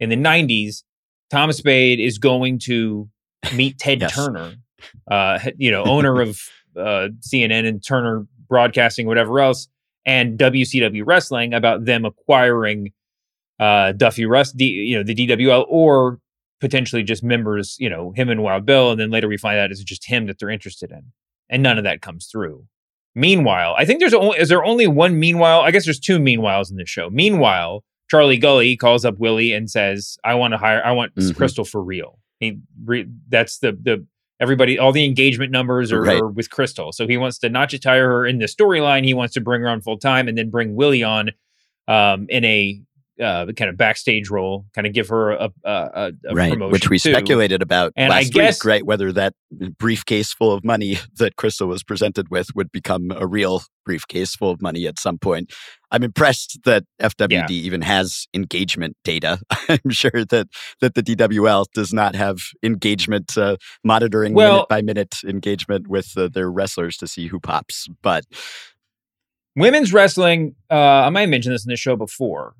in 0.00 0.08
the 0.08 0.16
90s, 0.16 0.84
Thomas 1.30 1.58
Spade 1.58 2.00
is 2.00 2.16
going 2.16 2.58
to 2.60 3.10
meet 3.54 3.78
Ted 3.78 4.00
Yes. 4.00 4.14
Turner, 4.14 4.54
uh, 5.10 5.38
you 5.58 5.70
know, 5.70 5.84
owner 5.84 6.22
of 6.22 6.40
uh, 6.76 7.08
CNN 7.20 7.66
and 7.66 7.84
Turner 7.84 8.26
Broadcasting, 8.48 9.06
whatever 9.06 9.40
else, 9.40 9.68
and 10.04 10.38
WCW 10.38 11.02
Wrestling 11.04 11.54
about 11.54 11.84
them 11.86 12.04
acquiring 12.04 12.92
uh, 13.58 13.92
Duffy 13.92 14.26
Russ, 14.26 14.52
D, 14.52 14.64
you 14.66 14.96
know, 14.96 15.02
the 15.02 15.14
DWL, 15.14 15.64
or 15.68 16.18
potentially 16.60 17.02
just 17.02 17.22
members, 17.22 17.76
you 17.78 17.88
know, 17.88 18.12
him 18.16 18.28
and 18.28 18.42
Wild 18.42 18.66
Bill, 18.66 18.90
and 18.90 19.00
then 19.00 19.10
later 19.10 19.28
we 19.28 19.36
find 19.36 19.58
out 19.58 19.70
it's 19.70 19.82
just 19.82 20.06
him 20.06 20.26
that 20.26 20.38
they're 20.38 20.50
interested 20.50 20.90
in, 20.90 21.12
and 21.48 21.62
none 21.62 21.78
of 21.78 21.84
that 21.84 22.00
comes 22.02 22.26
through. 22.26 22.64
Meanwhile, 23.14 23.74
I 23.78 23.84
think 23.84 24.00
there's 24.00 24.14
only 24.14 24.38
is 24.38 24.48
there 24.48 24.64
only 24.64 24.86
one 24.88 25.18
meanwhile? 25.20 25.60
I 25.60 25.70
guess 25.70 25.84
there's 25.84 26.00
two 26.00 26.18
meanwhiles 26.18 26.70
in 26.70 26.76
this 26.76 26.88
show. 26.88 27.08
Meanwhile, 27.10 27.84
Charlie 28.10 28.36
Gully 28.38 28.76
calls 28.76 29.04
up 29.04 29.18
Willie 29.18 29.52
and 29.52 29.70
says, 29.70 30.16
"I 30.24 30.34
want 30.34 30.52
to 30.52 30.58
hire. 30.58 30.82
I 30.84 30.90
want 30.92 31.14
Mhm. 31.14 31.36
Crystal 31.36 31.64
for 31.64 31.82
real." 31.82 32.18
He 32.40 32.58
re, 32.84 33.06
that's 33.28 33.58
the 33.58 33.72
the 33.72 34.04
everybody 34.40 34.78
all 34.78 34.92
the 34.92 35.04
engagement 35.04 35.52
numbers 35.52 35.92
are, 35.92 36.02
Right. 36.02 36.20
are 36.20 36.28
with 36.28 36.50
Crystal, 36.50 36.92
so 36.92 37.06
he 37.06 37.16
wants 37.16 37.38
to 37.38 37.48
not 37.48 37.68
just 37.68 37.84
hire 37.84 38.08
her 38.08 38.26
in 38.26 38.38
the 38.38 38.46
storyline. 38.46 39.04
He 39.04 39.14
wants 39.14 39.34
to 39.34 39.40
bring 39.40 39.60
her 39.62 39.68
on 39.68 39.80
full 39.80 39.98
time 39.98 40.28
and 40.28 40.36
then 40.36 40.50
bring 40.50 40.74
Willie 40.74 41.02
on 41.02 41.30
um, 41.88 42.26
in 42.28 42.44
a 42.44 42.80
uh, 43.20 43.46
kind 43.56 43.68
of 43.70 43.76
backstage 43.76 44.28
role, 44.28 44.64
kind 44.74 44.86
of 44.86 44.92
give 44.92 45.08
her 45.08 45.30
a, 45.32 45.50
a, 45.64 45.70
a, 45.70 46.34
right, 46.34 46.50
promotion 46.52 46.72
which 46.72 46.90
we 46.90 46.98
too. 46.98 47.10
speculated 47.12 47.62
about 47.62 47.92
And 47.96 48.12
I 48.12 48.24
guess- 48.24 48.64
week, 48.64 48.68
right? 48.68 48.84
Whether 48.84 49.12
that 49.12 49.34
briefcase 49.78 50.32
full 50.32 50.52
of 50.52 50.64
money 50.64 50.98
that 51.18 51.36
Crystal 51.36 51.68
was 51.68 51.82
presented 51.84 52.28
with 52.30 52.48
would 52.54 52.72
become 52.72 53.10
a 53.14 53.26
real 53.26 53.62
briefcase 53.84 54.34
full 54.34 54.50
of 54.50 54.60
money 54.62 54.86
at 54.86 54.98
some 54.98 55.18
point. 55.18 55.52
I'm 55.90 56.02
impressed 56.02 56.58
that 56.64 56.84
FWD 57.00 57.30
Yeah. 57.30 57.46
even 57.50 57.82
has 57.82 58.26
engagement 58.34 58.96
data. 59.04 59.38
I'm 59.68 59.90
sure 59.90 60.24
that 60.30 60.48
that 60.80 60.94
the 60.94 61.02
DWL 61.02 61.66
does 61.72 61.92
not 61.92 62.14
have 62.16 62.38
engagement 62.64 63.38
uh, 63.38 63.56
monitoring 63.84 64.34
Well- 64.34 64.52
minute 64.54 64.68
by 64.68 64.82
minute 64.82 65.14
engagement 65.24 65.86
with 65.86 66.12
uh, 66.16 66.28
their 66.32 66.50
wrestlers 66.50 66.96
to 66.96 67.06
see 67.06 67.28
who 67.28 67.38
pops. 67.38 67.86
But 68.02 68.24
Women's 69.56 69.92
wrestling, 69.92 70.56
uh, 70.70 70.74
I 70.74 71.10
might 71.10 71.22
have 71.22 71.30
mentioned 71.30 71.54
this 71.54 71.64
in 71.64 71.70
the 71.70 71.76
show 71.76 71.94
before 71.94 72.54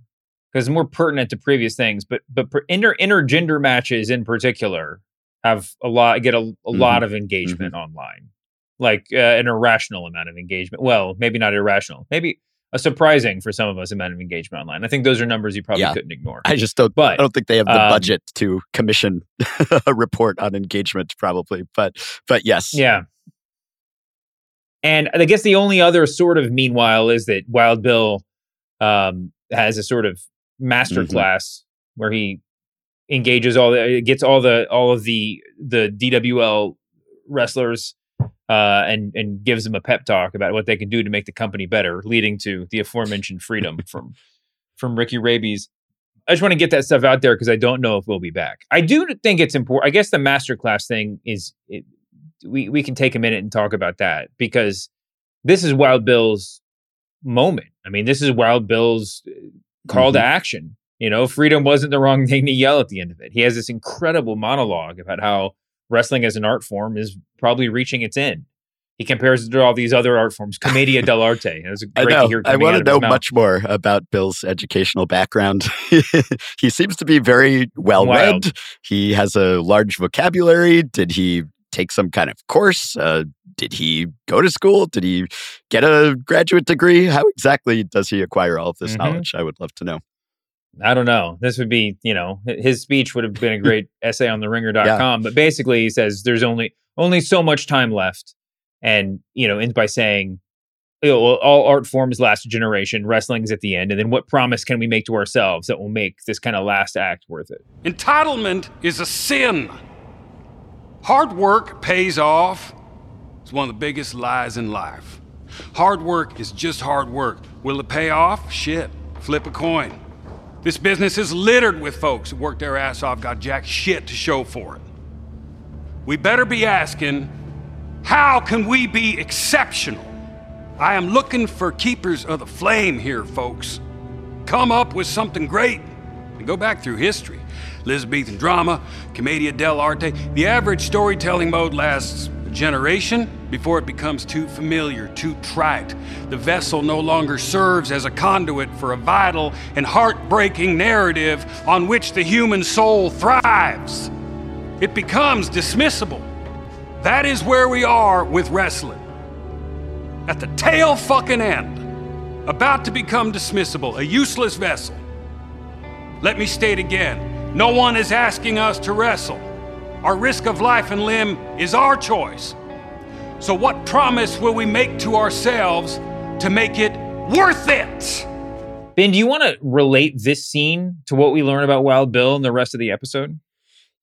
because 0.54 0.68
it's 0.68 0.72
more 0.72 0.86
pertinent 0.86 1.28
to 1.30 1.36
previous 1.36 1.74
things, 1.74 2.04
but 2.06 2.22
but 2.30 2.50
per, 2.50 2.62
inter 2.68 2.94
intergender 3.00 3.60
matches 3.60 4.08
in 4.08 4.24
particular 4.24 5.00
have 5.42 5.68
a 5.82 5.88
lot 5.88 6.22
get 6.22 6.32
a, 6.34 6.38
a 6.38 6.42
Mm-hmm. 6.42 6.78
lot 6.80 7.02
of 7.02 7.12
engagement 7.12 7.74
online, 7.74 8.28
like 8.78 9.06
uh, 9.12 9.16
an 9.18 9.48
irrational 9.48 10.06
amount 10.06 10.28
of 10.30 10.38
engagement. 10.38 10.82
Well, 10.82 11.14
maybe 11.18 11.38
not 11.38 11.52
irrational, 11.54 12.06
maybe 12.10 12.40
a 12.72 12.78
surprising 12.78 13.40
for 13.40 13.52
some 13.52 13.68
of 13.68 13.78
us 13.78 13.92
amount 13.92 14.14
of 14.14 14.20
engagement 14.20 14.60
online. 14.62 14.84
I 14.84 14.88
think 14.88 15.04
those 15.04 15.20
are 15.20 15.26
numbers 15.26 15.54
you 15.54 15.62
probably 15.62 15.82
Yeah. 15.82 15.92
couldn't 15.92 16.10
ignore. 16.12 16.40
I 16.44 16.56
just 16.56 16.76
don't. 16.76 16.92
But, 16.94 17.12
I 17.20 17.22
don't 17.22 17.32
think 17.34 17.46
they 17.46 17.58
have 17.58 17.66
the 17.66 17.80
um, 17.84 17.88
budget 17.90 18.22
to 18.36 18.60
commission 18.72 19.22
a 19.86 19.94
report 19.94 20.38
on 20.40 20.54
engagement, 20.54 21.14
probably. 21.18 21.62
But 21.76 21.96
but 22.28 22.44
yes, 22.44 22.72
Yeah. 22.74 23.02
And 24.82 25.08
I 25.14 25.24
guess 25.24 25.42
the 25.42 25.54
only 25.54 25.80
other 25.80 26.06
sort 26.06 26.36
of 26.36 26.52
meanwhile 26.52 27.08
is 27.10 27.26
that 27.26 27.44
Wild 27.48 27.82
Bill 27.82 28.22
um, 28.80 29.32
has 29.50 29.78
a 29.78 29.82
sort 29.82 30.04
of 30.04 30.20
master 30.58 31.04
Mhm. 31.04 31.10
class 31.10 31.64
where 31.96 32.10
he 32.10 32.40
engages 33.10 33.56
all 33.56 33.70
the 33.70 34.00
gets 34.02 34.22
all 34.22 34.40
the 34.40 34.68
all 34.70 34.90
of 34.92 35.04
the 35.04 35.42
the 35.58 35.88
DWL 35.90 36.76
wrestlers 37.28 37.94
uh, 38.48 38.84
and 38.86 39.12
and 39.14 39.42
gives 39.44 39.64
them 39.64 39.74
a 39.74 39.80
pep 39.80 40.04
talk 40.04 40.34
about 40.34 40.52
what 40.52 40.66
they 40.66 40.76
can 40.76 40.88
do 40.88 41.02
to 41.02 41.10
make 41.10 41.24
the 41.26 41.32
company 41.32 41.66
better, 41.66 42.02
leading 42.04 42.38
to 42.38 42.66
the 42.70 42.78
aforementioned 42.80 43.42
freedom 43.42 43.78
from 43.86 44.14
from 44.76 44.96
Ricky 44.96 45.18
Rabies. 45.18 45.68
I 46.26 46.32
just 46.32 46.40
want 46.42 46.52
to 46.52 46.56
get 46.58 46.70
that 46.70 46.84
stuff 46.86 47.04
out 47.04 47.20
there 47.20 47.34
because 47.34 47.50
I 47.50 47.56
don't 47.56 47.82
know 47.82 47.98
if 47.98 48.06
we'll 48.06 48.18
be 48.20 48.30
back. 48.30 48.60
I 48.70 48.80
do 48.80 49.06
think 49.22 49.40
it's 49.40 49.54
important. 49.54 49.86
I 49.86 49.90
guess 49.90 50.08
the 50.10 50.16
masterclass 50.16 50.86
thing 50.86 51.20
is 51.26 51.52
it, 51.68 51.84
we 52.46 52.68
we 52.70 52.82
can 52.82 52.94
take 52.94 53.14
a 53.14 53.18
minute 53.18 53.42
and 53.42 53.52
talk 53.52 53.72
about 53.74 53.98
that 53.98 54.30
because 54.38 54.88
this 55.44 55.62
is 55.64 55.74
Wild 55.74 56.04
Bill's 56.06 56.62
moment. 57.22 57.68
I 57.86 57.90
mean, 57.90 58.06
this 58.06 58.22
is 58.22 58.30
Wild 58.32 58.66
Bill's 58.66 59.22
uh, 59.28 59.32
call 59.88 60.08
mm-hmm. 60.08 60.14
to 60.14 60.24
action. 60.24 60.76
You 60.98 61.10
know, 61.10 61.26
freedom 61.26 61.64
wasn't 61.64 61.90
the 61.90 61.98
wrong 61.98 62.26
thing 62.28 62.46
to 62.46 62.52
yell 62.52 62.80
at 62.80 62.88
the 62.88 63.00
end 63.00 63.10
of 63.10 63.20
it. 63.20 63.32
He 63.32 63.40
has 63.40 63.54
this 63.54 63.68
incredible 63.68 64.36
monologue 64.36 64.98
about 64.98 65.20
how 65.20 65.52
wrestling 65.90 66.24
as 66.24 66.36
an 66.36 66.44
art 66.44 66.64
form 66.64 66.96
is 66.96 67.16
probably 67.38 67.68
reaching 67.68 68.02
its 68.02 68.16
end. 68.16 68.44
He 68.96 69.04
compares 69.04 69.44
it 69.44 69.50
to 69.50 69.60
all 69.60 69.74
these 69.74 69.92
other 69.92 70.16
art 70.16 70.32
forms, 70.32 70.56
commedia 70.56 71.02
dell'arte. 71.06 71.64
It 71.64 71.68
was 71.68 71.82
great 71.82 72.06
I 72.06 72.10
know. 72.10 72.22
to 72.22 72.28
hear. 72.28 72.42
I 72.44 72.56
want 72.56 72.78
to 72.78 72.84
know 72.84 73.00
much 73.00 73.32
more 73.32 73.60
about 73.64 74.08
Bill's 74.10 74.44
educational 74.44 75.04
background. 75.04 75.64
he 76.60 76.70
seems 76.70 76.94
to 76.96 77.04
be 77.04 77.18
very 77.18 77.70
well 77.76 78.06
read. 78.06 78.52
He 78.84 79.12
has 79.14 79.34
a 79.34 79.60
large 79.60 79.96
vocabulary. 79.96 80.84
Did 80.84 81.10
he 81.10 81.42
take 81.74 81.92
some 81.92 82.10
kind 82.10 82.30
of 82.30 82.36
course? 82.46 82.96
Uh, 82.96 83.24
did 83.56 83.72
he 83.72 84.06
go 84.28 84.40
to 84.40 84.50
school? 84.50 84.86
Did 84.86 85.04
he 85.04 85.26
get 85.70 85.84
a 85.84 86.16
graduate 86.24 86.64
degree? 86.64 87.06
How 87.06 87.26
exactly 87.28 87.84
does 87.84 88.08
he 88.08 88.22
acquire 88.22 88.58
all 88.58 88.70
of 88.70 88.78
this 88.78 88.92
mm-hmm. 88.92 89.02
knowledge? 89.02 89.34
I 89.34 89.42
would 89.42 89.58
love 89.60 89.74
to 89.76 89.84
know. 89.84 90.00
I 90.82 90.94
don't 90.94 91.06
know. 91.06 91.38
This 91.40 91.58
would 91.58 91.68
be, 91.68 91.96
you 92.02 92.14
know, 92.14 92.40
his 92.46 92.82
speech 92.82 93.14
would 93.14 93.24
have 93.24 93.34
been 93.34 93.52
a 93.52 93.58
great 93.58 93.88
essay 94.02 94.28
on 94.28 94.40
the 94.40 94.48
ringer.com. 94.48 95.20
Yeah. 95.20 95.22
But 95.22 95.34
basically, 95.34 95.82
he 95.82 95.90
says 95.90 96.22
there's 96.24 96.42
only 96.42 96.74
only 96.96 97.20
so 97.20 97.42
much 97.42 97.66
time 97.66 97.92
left. 97.92 98.34
And, 98.82 99.20
you 99.32 99.48
know, 99.48 99.58
ends 99.58 99.72
by 99.72 99.86
saying, 99.86 100.40
you 101.02 101.10
know, 101.10 101.36
all 101.36 101.66
art 101.66 101.86
forms 101.86 102.20
last 102.20 102.44
a 102.44 102.48
generation, 102.48 103.06
wrestling's 103.06 103.50
at 103.50 103.60
the 103.60 103.74
end. 103.74 103.90
And 103.90 103.98
then 103.98 104.10
what 104.10 104.28
promise 104.28 104.64
can 104.64 104.78
we 104.78 104.86
make 104.86 105.06
to 105.06 105.14
ourselves 105.14 105.68
that 105.68 105.78
will 105.78 105.88
make 105.88 106.16
this 106.26 106.38
kind 106.38 106.54
of 106.54 106.64
last 106.64 106.96
act 106.96 107.24
worth 107.28 107.50
it? 107.50 107.64
Entitlement 107.84 108.68
is 108.82 109.00
a 109.00 109.06
sin. 109.06 109.70
Hard 111.04 111.34
work 111.34 111.82
pays 111.82 112.18
off. 112.18 112.72
It's 113.42 113.52
one 113.52 113.68
of 113.68 113.74
the 113.74 113.78
biggest 113.78 114.14
lies 114.14 114.56
in 114.56 114.70
life. 114.70 115.20
Hard 115.74 116.00
work 116.00 116.40
is 116.40 116.50
just 116.50 116.80
hard 116.80 117.10
work. 117.10 117.40
Will 117.62 117.78
it 117.78 117.88
pay 117.88 118.08
off? 118.08 118.50
Shit. 118.50 118.90
Flip 119.20 119.46
a 119.46 119.50
coin. 119.50 120.00
This 120.62 120.78
business 120.78 121.18
is 121.18 121.30
littered 121.30 121.78
with 121.78 121.98
folks 121.98 122.30
who 122.30 122.36
work 122.36 122.58
their 122.58 122.78
ass 122.78 123.02
off, 123.02 123.20
got 123.20 123.38
jack 123.38 123.66
shit 123.66 124.06
to 124.06 124.14
show 124.14 124.44
for 124.44 124.76
it. 124.76 124.82
We 126.06 126.16
better 126.16 126.46
be 126.46 126.64
asking, 126.64 127.28
how 128.02 128.40
can 128.40 128.66
we 128.66 128.86
be 128.86 129.20
exceptional? 129.20 130.04
I 130.78 130.94
am 130.94 131.08
looking 131.08 131.46
for 131.46 131.70
keepers 131.70 132.24
of 132.24 132.38
the 132.38 132.46
flame 132.46 132.98
here, 132.98 133.26
folks. 133.26 133.78
Come 134.46 134.72
up 134.72 134.94
with 134.94 135.06
something 135.06 135.48
great 135.48 135.82
and 136.38 136.46
go 136.46 136.56
back 136.56 136.82
through 136.82 136.96
history. 136.96 137.40
Elizabethan 137.86 138.38
drama, 138.38 138.80
commedia 139.12 139.52
dell'arte. 139.52 140.34
The 140.34 140.46
average 140.46 140.80
storytelling 140.80 141.50
mode 141.50 141.74
lasts 141.74 142.30
a 142.46 142.50
generation 142.50 143.28
before 143.50 143.78
it 143.78 143.84
becomes 143.84 144.24
too 144.24 144.48
familiar, 144.48 145.08
too 145.08 145.34
trite. 145.42 145.94
The 146.30 146.36
vessel 146.36 146.82
no 146.82 146.98
longer 147.00 147.36
serves 147.36 147.92
as 147.92 148.06
a 148.06 148.10
conduit 148.10 148.70
for 148.76 148.92
a 148.92 148.96
vital 148.96 149.52
and 149.76 149.84
heartbreaking 149.84 150.78
narrative 150.78 151.44
on 151.66 151.86
which 151.86 152.12
the 152.12 152.22
human 152.22 152.64
soul 152.64 153.10
thrives. 153.10 154.10
It 154.80 154.94
becomes 154.94 155.50
dismissible. 155.50 156.22
That 157.02 157.26
is 157.26 157.44
where 157.44 157.68
we 157.68 157.84
are 157.84 158.24
with 158.24 158.48
wrestling. 158.48 159.00
At 160.26 160.40
the 160.40 160.46
tail 160.56 160.96
fucking 160.96 161.42
end, 161.42 162.48
about 162.48 162.86
to 162.86 162.90
become 162.90 163.30
dismissible, 163.30 163.98
a 163.98 164.04
useless 164.04 164.56
vessel. 164.56 164.96
Let 166.22 166.38
me 166.38 166.46
state 166.46 166.78
again 166.78 167.33
no 167.54 167.72
one 167.72 167.96
is 167.96 168.10
asking 168.10 168.58
us 168.58 168.80
to 168.80 168.92
wrestle. 168.92 169.40
Our 170.02 170.16
risk 170.16 170.46
of 170.46 170.60
life 170.60 170.90
and 170.90 171.04
limb 171.04 171.36
is 171.56 171.72
our 171.72 171.96
choice. 171.96 172.56
So, 173.38 173.54
what 173.54 173.86
promise 173.86 174.40
will 174.40 174.54
we 174.54 174.66
make 174.66 174.98
to 175.00 175.14
ourselves 175.14 175.96
to 176.42 176.50
make 176.50 176.80
it 176.80 176.92
worth 177.30 177.68
it? 177.68 178.26
Ben, 178.96 179.12
do 179.12 179.18
you 179.18 179.28
want 179.28 179.44
to 179.44 179.56
relate 179.62 180.14
this 180.16 180.44
scene 180.44 180.96
to 181.06 181.14
what 181.14 181.32
we 181.32 181.44
learn 181.44 181.62
about 181.62 181.84
Wild 181.84 182.10
Bill 182.10 182.34
and 182.34 182.44
the 182.44 182.52
rest 182.52 182.74
of 182.74 182.80
the 182.80 182.90
episode? 182.90 183.38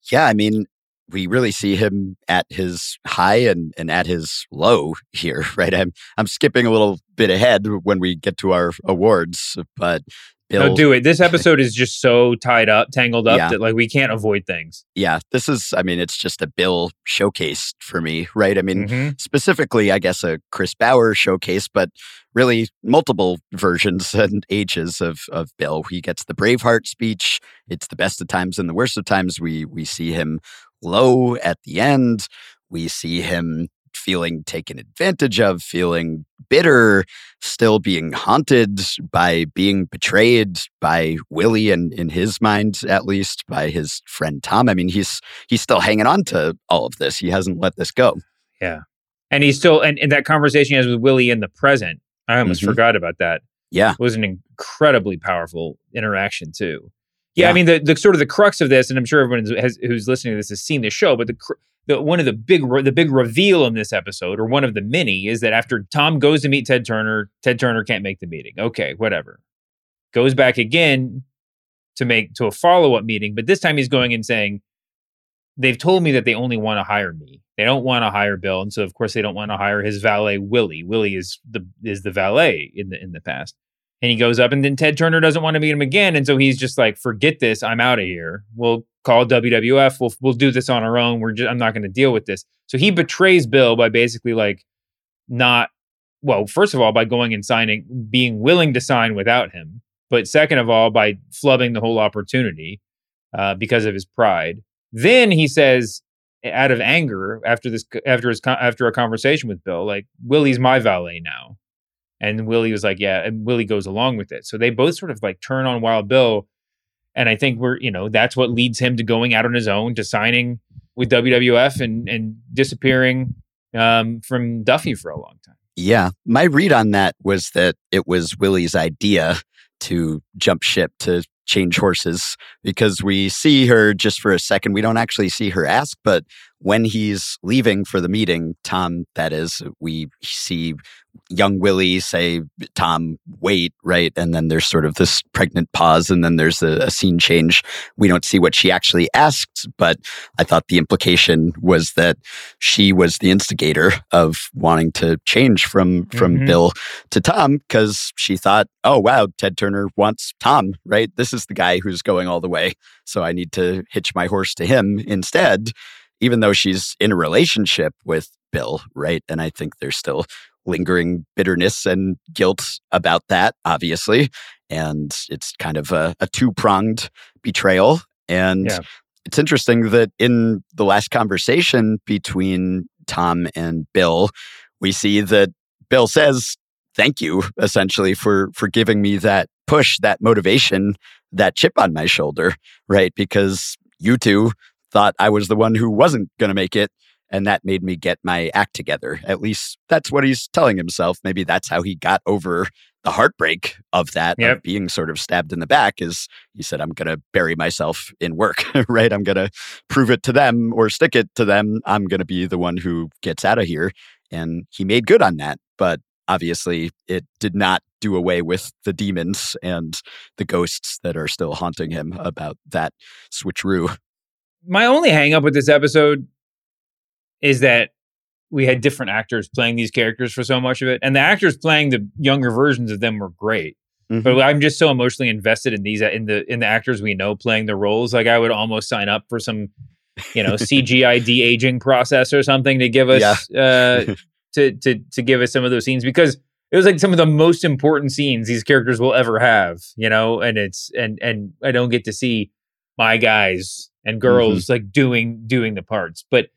Yeah, 0.09 0.27
I 0.27 0.33
mean, 0.33 0.65
we 1.09 1.27
really 1.27 1.51
see 1.51 1.75
him 1.75 2.15
at 2.29 2.45
his 2.49 2.97
high 3.05 3.35
and, 3.35 3.73
and 3.77 3.91
at 3.91 4.07
his 4.07 4.47
low 4.49 4.93
here, 5.11 5.45
right? 5.57 5.73
I'm 5.73 5.91
I'm 6.17 6.27
skipping 6.27 6.65
a 6.65 6.71
little 6.71 6.99
bit 7.15 7.29
ahead 7.29 7.67
when 7.83 7.99
we 7.99 8.15
get 8.15 8.37
to 8.37 8.53
our 8.53 8.71
awards, 8.85 9.57
but 9.75 10.03
Bill. 10.51 10.69
No, 10.69 10.75
do 10.75 10.91
it. 10.91 11.03
This 11.03 11.19
episode 11.19 11.59
is 11.59 11.73
just 11.73 12.01
so 12.01 12.35
tied 12.35 12.69
up, 12.69 12.89
tangled 12.91 13.27
up 13.27 13.37
yeah. 13.37 13.49
that 13.49 13.61
like 13.61 13.73
we 13.73 13.87
can't 13.87 14.11
avoid 14.11 14.45
things. 14.45 14.85
Yeah, 14.95 15.19
this 15.31 15.47
is. 15.47 15.73
I 15.75 15.83
mean, 15.83 15.99
it's 15.99 16.17
just 16.17 16.41
a 16.41 16.47
Bill 16.47 16.91
showcase 17.03 17.73
for 17.79 18.01
me, 18.01 18.27
right? 18.35 18.57
I 18.57 18.61
mean, 18.61 18.87
mm-hmm. 18.87 19.09
specifically, 19.17 19.91
I 19.91 19.99
guess 19.99 20.23
a 20.23 20.39
Chris 20.51 20.75
Bauer 20.75 21.13
showcase, 21.15 21.67
but 21.67 21.89
really 22.33 22.69
multiple 22.83 23.39
versions 23.53 24.13
and 24.13 24.45
ages 24.49 25.01
of 25.01 25.21
of 25.31 25.49
Bill. 25.57 25.83
He 25.83 26.01
gets 26.01 26.25
the 26.25 26.35
Braveheart 26.35 26.87
speech. 26.87 27.39
It's 27.67 27.87
the 27.87 27.95
best 27.95 28.21
of 28.21 28.27
times 28.27 28.59
and 28.59 28.69
the 28.69 28.73
worst 28.73 28.97
of 28.97 29.05
times. 29.05 29.39
We 29.39 29.65
we 29.65 29.85
see 29.85 30.11
him 30.11 30.39
low 30.81 31.35
at 31.37 31.57
the 31.63 31.79
end. 31.79 32.27
We 32.69 32.87
see 32.87 33.21
him 33.21 33.69
feeling 33.93 34.43
taken 34.43 34.79
advantage 34.79 35.39
of, 35.39 35.61
feeling 35.61 36.25
bitter, 36.49 37.05
still 37.41 37.79
being 37.79 38.11
haunted 38.11 38.81
by 39.11 39.45
being 39.53 39.85
betrayed 39.85 40.59
by 40.79 41.17
Willie 41.29 41.71
and 41.71 41.93
in 41.93 42.09
his 42.09 42.41
mind 42.41 42.81
at 42.87 43.05
least 43.05 43.45
by 43.47 43.69
his 43.69 44.01
friend 44.05 44.43
Tom. 44.43 44.69
I 44.69 44.73
mean, 44.73 44.89
he's 44.89 45.21
he's 45.47 45.61
still 45.61 45.79
hanging 45.79 46.07
on 46.07 46.23
to 46.25 46.57
all 46.69 46.85
of 46.85 46.97
this. 46.97 47.17
He 47.17 47.29
hasn't 47.29 47.59
let 47.59 47.75
this 47.75 47.91
go. 47.91 48.17
Yeah. 48.61 48.81
And 49.29 49.43
he's 49.43 49.57
still 49.57 49.81
and, 49.81 49.97
and 49.99 50.11
that 50.11 50.25
conversation 50.25 50.73
he 50.73 50.77
has 50.77 50.87
with 50.87 50.99
Willie 50.99 51.29
in 51.29 51.39
the 51.39 51.49
present. 51.49 52.01
I 52.27 52.39
almost 52.39 52.61
mm-hmm. 52.61 52.71
forgot 52.71 52.95
about 52.95 53.17
that. 53.19 53.41
Yeah. 53.71 53.91
It 53.91 53.99
was 53.99 54.15
an 54.15 54.23
incredibly 54.23 55.17
powerful 55.17 55.77
interaction 55.93 56.51
too. 56.51 56.91
Yeah, 57.33 57.45
yeah, 57.45 57.49
I 57.49 57.53
mean 57.53 57.65
the, 57.65 57.79
the 57.79 57.95
sort 57.95 58.13
of 58.13 58.19
the 58.19 58.25
crux 58.25 58.59
of 58.59 58.67
this, 58.67 58.89
and 58.89 58.99
I'm 58.99 59.05
sure 59.05 59.21
everyone 59.21 59.45
has, 59.55 59.77
who's 59.81 60.05
listening 60.05 60.33
to 60.33 60.37
this 60.37 60.49
has 60.49 60.59
seen 60.61 60.81
the 60.81 60.89
show, 60.89 61.15
but 61.15 61.27
the 61.27 61.37
the, 61.87 62.01
one 62.01 62.19
of 62.19 62.25
the 62.25 62.33
big 62.33 62.61
the 62.83 62.91
big 62.91 63.11
reveal 63.11 63.65
in 63.65 63.73
this 63.73 63.91
episode, 63.91 64.39
or 64.39 64.45
one 64.45 64.63
of 64.63 64.73
the 64.73 64.81
many, 64.81 65.27
is 65.27 65.41
that 65.41 65.53
after 65.53 65.85
Tom 65.91 66.19
goes 66.19 66.41
to 66.41 66.49
meet 66.49 66.67
Ted 66.67 66.85
Turner, 66.85 67.29
Ted 67.43 67.59
Turner 67.59 67.83
can't 67.83 68.03
make 68.03 68.19
the 68.19 68.27
meeting. 68.27 68.53
Okay, 68.59 68.93
whatever. 68.97 69.39
Goes 70.13 70.33
back 70.33 70.57
again 70.57 71.23
to 71.95 72.05
make 72.05 72.33
to 72.35 72.45
a 72.45 72.51
follow 72.51 72.95
up 72.95 73.03
meeting, 73.03 73.33
but 73.35 73.47
this 73.47 73.59
time 73.59 73.77
he's 73.77 73.89
going 73.89 74.13
and 74.13 74.25
saying, 74.25 74.61
"They've 75.57 75.77
told 75.77 76.03
me 76.03 76.11
that 76.11 76.25
they 76.25 76.35
only 76.35 76.57
want 76.57 76.77
to 76.79 76.83
hire 76.83 77.13
me. 77.13 77.41
They 77.57 77.63
don't 77.63 77.83
want 77.83 78.03
to 78.03 78.11
hire 78.11 78.37
Bill, 78.37 78.61
and 78.61 78.71
so 78.71 78.83
of 78.83 78.93
course 78.93 79.13
they 79.13 79.21
don't 79.21 79.35
want 79.35 79.51
to 79.51 79.57
hire 79.57 79.81
his 79.81 80.01
valet 80.01 80.37
Willie. 80.37 80.83
Willie 80.83 81.15
is 81.15 81.39
the 81.49 81.65
is 81.83 82.03
the 82.03 82.11
valet 82.11 82.71
in 82.75 82.89
the 82.89 83.01
in 83.01 83.11
the 83.11 83.21
past." 83.21 83.55
And 84.01 84.09
he 84.09 84.17
goes 84.17 84.39
up, 84.39 84.51
and 84.51 84.65
then 84.65 84.75
Ted 84.75 84.97
Turner 84.97 85.19
doesn't 85.19 85.43
want 85.43 85.53
to 85.53 85.59
meet 85.59 85.69
him 85.69 85.81
again, 85.81 86.15
and 86.15 86.25
so 86.25 86.37
he's 86.37 86.57
just 86.57 86.77
like, 86.77 86.97
"Forget 86.97 87.39
this. 87.39 87.61
I'm 87.61 87.79
out 87.79 87.99
of 87.99 88.05
here." 88.05 88.43
we'll 88.55 88.85
call 89.03 89.25
WWF. 89.25 89.99
We'll 89.99 90.13
we'll 90.21 90.33
do 90.33 90.51
this 90.51 90.69
on 90.69 90.83
our 90.83 90.97
own. 90.97 91.19
We're 91.19 91.33
just, 91.33 91.49
I'm 91.49 91.57
not 91.57 91.73
going 91.73 91.83
to 91.83 91.89
deal 91.89 92.11
with 92.11 92.25
this. 92.25 92.43
So 92.67 92.77
he 92.77 92.89
betrays 92.89 93.45
Bill 93.45 93.75
by 93.75 93.89
basically 93.89 94.33
like 94.33 94.65
not 95.27 95.69
well, 96.21 96.45
first 96.45 96.73
of 96.73 96.81
all, 96.81 96.91
by 96.91 97.05
going 97.05 97.33
and 97.33 97.43
signing, 97.43 97.85
being 98.09 98.39
willing 98.39 98.73
to 98.73 98.81
sign 98.81 99.15
without 99.15 99.51
him, 99.51 99.81
but 100.09 100.27
second 100.27 100.59
of 100.59 100.69
all, 100.69 100.91
by 100.91 101.17
flubbing 101.31 101.73
the 101.73 101.79
whole 101.79 101.99
opportunity 101.99 102.79
uh, 103.37 103.55
because 103.55 103.85
of 103.85 103.93
his 103.93 104.05
pride. 104.05 104.61
Then 104.91 105.31
he 105.31 105.47
says, 105.47 106.01
out 106.45 106.71
of 106.71 106.81
anger, 106.81 107.41
after 107.45 107.69
this, 107.69 107.85
after 108.05 108.29
his, 108.29 108.41
after 108.45 108.87
a 108.87 108.91
conversation 108.91 109.49
with 109.49 109.63
Bill, 109.63 109.85
like 109.85 110.05
Willie's 110.23 110.59
my 110.59 110.79
valet 110.79 111.21
now, 111.23 111.57
and 112.21 112.47
Willie 112.47 112.71
was 112.71 112.85
like, 112.85 112.99
yeah, 112.99 113.25
and 113.25 113.45
Willie 113.45 113.65
goes 113.65 113.85
along 113.85 114.15
with 114.15 114.31
it. 114.31 114.45
So 114.45 114.57
they 114.57 114.69
both 114.69 114.95
sort 114.95 115.11
of 115.11 115.19
like 115.21 115.41
turn 115.41 115.65
on 115.65 115.81
Wild 115.81 116.07
Bill 116.07 116.47
and 117.15 117.27
I 117.27 117.35
think 117.35 117.59
we're, 117.59 117.77
you 117.77 117.91
know, 117.91 118.09
that's 118.09 118.35
what 118.35 118.51
leads 118.51 118.79
him 118.79 118.97
to 118.97 119.03
going 119.03 119.33
out 119.33 119.45
on 119.45 119.53
his 119.53 119.67
own, 119.67 119.95
to 119.95 120.03
signing 120.03 120.59
with 120.95 121.09
WWF 121.09 121.81
and 121.81 122.07
and 122.07 122.35
disappearing 122.53 123.35
um, 123.75 124.21
from 124.21 124.63
Duffy 124.63 124.93
for 124.93 125.11
a 125.11 125.19
long 125.19 125.35
time. 125.45 125.55
Yeah, 125.75 126.11
my 126.25 126.43
read 126.43 126.71
on 126.71 126.91
that 126.91 127.15
was 127.23 127.51
that 127.51 127.75
it 127.91 128.07
was 128.07 128.37
Willie's 128.37 128.75
idea 128.75 129.37
to 129.81 130.21
jump 130.37 130.63
ship 130.63 130.91
to 130.99 131.23
change 131.45 131.77
horses 131.77 132.37
because 132.63 133.01
we 133.01 133.29
see 133.29 133.65
her 133.67 133.93
just 133.93 134.21
for 134.21 134.31
a 134.31 134.39
second. 134.39 134.73
We 134.73 134.81
don't 134.81 134.97
actually 134.97 135.29
see 135.29 135.49
her 135.49 135.65
ask, 135.65 135.97
but 136.03 136.23
when 136.61 136.85
he's 136.85 137.37
leaving 137.41 137.83
for 137.83 137.99
the 137.99 138.09
meeting, 138.09 138.55
Tom, 138.63 139.05
that 139.15 139.33
is, 139.33 139.63
we 139.79 140.07
see 140.21 140.75
young 141.29 141.59
Willie 141.59 141.99
say, 141.99 142.41
Tom, 142.75 143.17
wait, 143.39 143.73
right? 143.83 144.13
And 144.15 144.33
then 144.33 144.47
there's 144.47 144.65
sort 144.65 144.85
of 144.85 144.95
this 144.95 145.21
pregnant 145.33 145.71
pause, 145.71 146.09
and 146.09 146.23
then 146.23 146.35
there's 146.35 146.61
a, 146.61 146.77
a, 146.83 146.91
scene 146.91 147.19
change. 147.19 147.63
We 147.97 148.07
don't 148.07 148.23
see 148.23 148.39
what 148.39 148.55
she 148.55 148.71
actually 148.71 149.09
asked, 149.13 149.67
but 149.77 149.97
I 150.37 150.43
thought 150.43 150.67
the 150.67 150.77
implication 150.77 151.53
was 151.61 151.93
that 151.93 152.17
she 152.59 152.93
was 152.93 153.17
the 153.17 153.31
instigator 153.31 153.93
of 154.11 154.49
wanting 154.53 154.91
to 154.93 155.17
change 155.25 155.65
from 155.65 156.05
from 156.07 156.35
mm-hmm. 156.35 156.45
Bill 156.45 156.71
to 157.09 157.21
Tom 157.21 157.57
because 157.57 158.13
she 158.17 158.37
thought, 158.37 158.67
oh 158.83 158.99
wow, 158.99 159.27
Ted 159.37 159.57
Turner 159.57 159.87
wants 159.95 160.33
Tom, 160.39 160.73
right? 160.85 161.09
This 161.15 161.33
is 161.33 161.45
the 161.45 161.53
guy 161.53 161.79
who's 161.79 162.01
going 162.01 162.27
all 162.27 162.39
the 162.39 162.49
way. 162.49 162.73
So 163.05 163.23
I 163.23 163.31
need 163.31 163.51
to 163.53 163.83
hitch 163.89 164.13
my 164.15 164.27
horse 164.27 164.53
to 164.55 164.65
him 164.65 164.99
instead 164.99 165.71
even 166.21 166.39
though 166.39 166.53
she's 166.53 166.95
in 166.99 167.11
a 167.11 167.15
relationship 167.15 167.93
with 168.05 168.29
Bill, 168.51 168.81
right? 168.95 169.23
And 169.27 169.41
I 169.41 169.49
think 169.49 169.79
there's 169.79 169.97
still 169.97 170.25
lingering 170.65 171.25
bitterness 171.35 171.85
and 171.85 172.17
guilt 172.31 172.79
about 172.91 173.23
that, 173.29 173.55
obviously. 173.65 174.29
And 174.69 175.13
it's 175.29 175.53
kind 175.59 175.77
of 175.77 175.91
a, 175.91 176.15
a 176.19 176.27
two 176.27 176.53
pronged 176.53 177.09
betrayal. 177.41 178.01
And 178.29 178.67
yeah. 178.67 178.79
it's 179.25 179.39
interesting 179.39 179.89
that 179.89 180.11
in 180.19 180.63
the 180.73 180.85
last 180.85 181.11
conversation 181.11 181.99
between 182.05 182.87
Tom 183.07 183.47
and 183.55 183.87
Bill, 183.93 184.29
we 184.79 184.91
see 184.91 185.21
that 185.21 185.49
Bill 185.89 186.07
says, 186.07 186.55
Thank 186.93 187.21
you, 187.21 187.43
essentially, 187.57 188.13
for 188.13 188.49
for 188.53 188.67
giving 188.67 189.01
me 189.01 189.15
that 189.17 189.47
push, 189.65 189.97
that 189.99 190.21
motivation, 190.21 190.95
that 191.31 191.55
chip 191.55 191.71
on 191.77 191.93
my 191.93 192.05
shoulder, 192.05 192.53
right? 192.89 193.15
Because 193.15 193.77
you 193.97 194.17
two 194.17 194.51
thought 194.91 195.15
I 195.19 195.29
was 195.29 195.47
the 195.47 195.55
one 195.55 195.75
who 195.75 195.89
wasn't 195.89 196.29
going 196.39 196.49
to 196.49 196.55
make 196.55 196.75
it. 196.75 196.91
And 197.33 197.47
that 197.47 197.63
made 197.63 197.81
me 197.81 197.95
get 197.95 198.19
my 198.23 198.51
act 198.53 198.73
together. 198.73 199.21
At 199.23 199.39
least 199.39 199.77
that's 199.87 200.11
what 200.11 200.25
he's 200.25 200.49
telling 200.49 200.75
himself. 200.75 201.17
Maybe 201.23 201.45
that's 201.45 201.69
how 201.69 201.81
he 201.81 201.95
got 201.95 202.21
over 202.25 202.67
the 203.03 203.11
heartbreak 203.11 203.77
of 203.93 204.11
that, 204.11 204.35
yep. 204.37 204.57
of 204.57 204.63
being 204.63 204.89
sort 204.89 205.09
of 205.09 205.19
stabbed 205.19 205.51
in 205.51 205.59
the 205.59 205.67
back, 205.67 206.01
is 206.01 206.27
he 206.53 206.61
said, 206.61 206.81
I'm 206.81 206.91
going 206.91 207.07
to 207.07 207.21
bury 207.33 207.55
myself 207.55 208.11
in 208.19 208.35
work, 208.35 208.63
right? 208.89 209.11
I'm 209.11 209.23
going 209.23 209.37
to 209.37 209.49
prove 209.87 210.11
it 210.11 210.23
to 210.23 210.33
them 210.33 210.73
or 210.73 210.89
stick 210.89 211.15
it 211.15 211.29
to 211.35 211.45
them. 211.45 211.79
I'm 211.85 212.05
going 212.05 212.19
to 212.19 212.25
be 212.25 212.45
the 212.45 212.59
one 212.59 212.77
who 212.77 213.09
gets 213.21 213.43
out 213.43 213.57
of 213.57 213.65
here. 213.65 213.91
And 214.29 214.65
he 214.69 214.83
made 214.83 215.07
good 215.07 215.21
on 215.21 215.37
that. 215.37 215.57
But 215.77 215.99
obviously, 216.27 216.91
it 217.07 217.25
did 217.39 217.55
not 217.55 217.81
do 218.01 218.15
away 218.15 218.41
with 218.41 218.71
the 218.83 218.93
demons 218.93 219.55
and 219.63 219.99
the 220.37 220.45
ghosts 220.45 220.99
that 221.03 221.17
are 221.17 221.27
still 221.27 221.55
haunting 221.55 221.91
him 221.91 222.13
about 222.19 222.57
that 222.69 222.93
switcheroo 223.31 223.95
my 224.67 224.85
only 224.85 225.09
hangup 225.09 225.43
with 225.43 225.53
this 225.53 225.69
episode 225.69 226.27
is 227.41 227.61
that 227.61 227.91
we 228.49 228.65
had 228.65 228.81
different 228.81 229.09
actors 229.09 229.49
playing 229.49 229.77
these 229.77 229.91
characters 229.91 230.33
for 230.33 230.43
so 230.43 230.59
much 230.59 230.81
of 230.81 230.87
it, 230.89 230.99
and 231.01 231.15
the 231.15 231.19
actors 231.19 231.57
playing 231.57 231.89
the 231.89 232.07
younger 232.17 232.51
versions 232.51 232.91
of 232.91 232.99
them 232.99 233.19
were 233.19 233.29
great. 233.29 233.77
Mm-hmm. 234.11 234.23
But 234.23 234.41
I'm 234.41 234.59
just 234.59 234.77
so 234.77 234.91
emotionally 234.91 235.29
invested 235.29 235.73
in 235.73 235.83
these 235.83 236.01
in 236.01 236.25
the 236.25 236.51
in 236.51 236.59
the 236.59 236.65
actors 236.65 237.01
we 237.01 237.13
know 237.13 237.35
playing 237.35 237.65
the 237.65 237.77
roles. 237.77 238.13
Like 238.13 238.27
I 238.27 238.37
would 238.37 238.51
almost 238.51 238.89
sign 238.89 239.07
up 239.07 239.23
for 239.29 239.39
some, 239.39 239.69
you 240.35 240.43
know, 240.43 240.55
CGI 240.55 241.23
de 241.23 241.41
aging 241.43 241.79
process 241.79 242.33
or 242.33 242.43
something 242.43 242.79
to 242.79 242.89
give 242.89 243.09
us 243.09 243.47
yeah. 243.49 243.61
uh, 243.61 244.15
to 244.53 244.73
to 244.73 244.99
to 244.99 245.21
give 245.21 245.39
us 245.39 245.53
some 245.53 245.63
of 245.63 245.71
those 245.71 245.85
scenes 245.85 246.03
because 246.03 246.37
it 246.71 246.75
was 246.75 246.85
like 246.85 246.99
some 246.99 247.11
of 247.11 247.17
the 247.17 247.25
most 247.25 247.63
important 247.63 248.11
scenes 248.11 248.47
these 248.49 248.63
characters 248.63 248.99
will 248.99 249.13
ever 249.13 249.39
have. 249.39 249.79
You 249.95 250.09
know, 250.09 250.41
and 250.41 250.57
it's 250.57 250.91
and 250.93 251.17
and 251.21 251.53
I 251.63 251.71
don't 251.71 251.89
get 251.89 252.03
to 252.03 252.13
see 252.13 252.51
my 252.97 253.15
guys 253.15 253.90
and 254.05 254.21
girls 254.21 254.63
mm-hmm. 254.63 254.73
like 254.73 254.91
doing 254.91 255.43
doing 255.45 255.75
the 255.75 255.83
parts. 255.83 256.25
But 256.29 256.47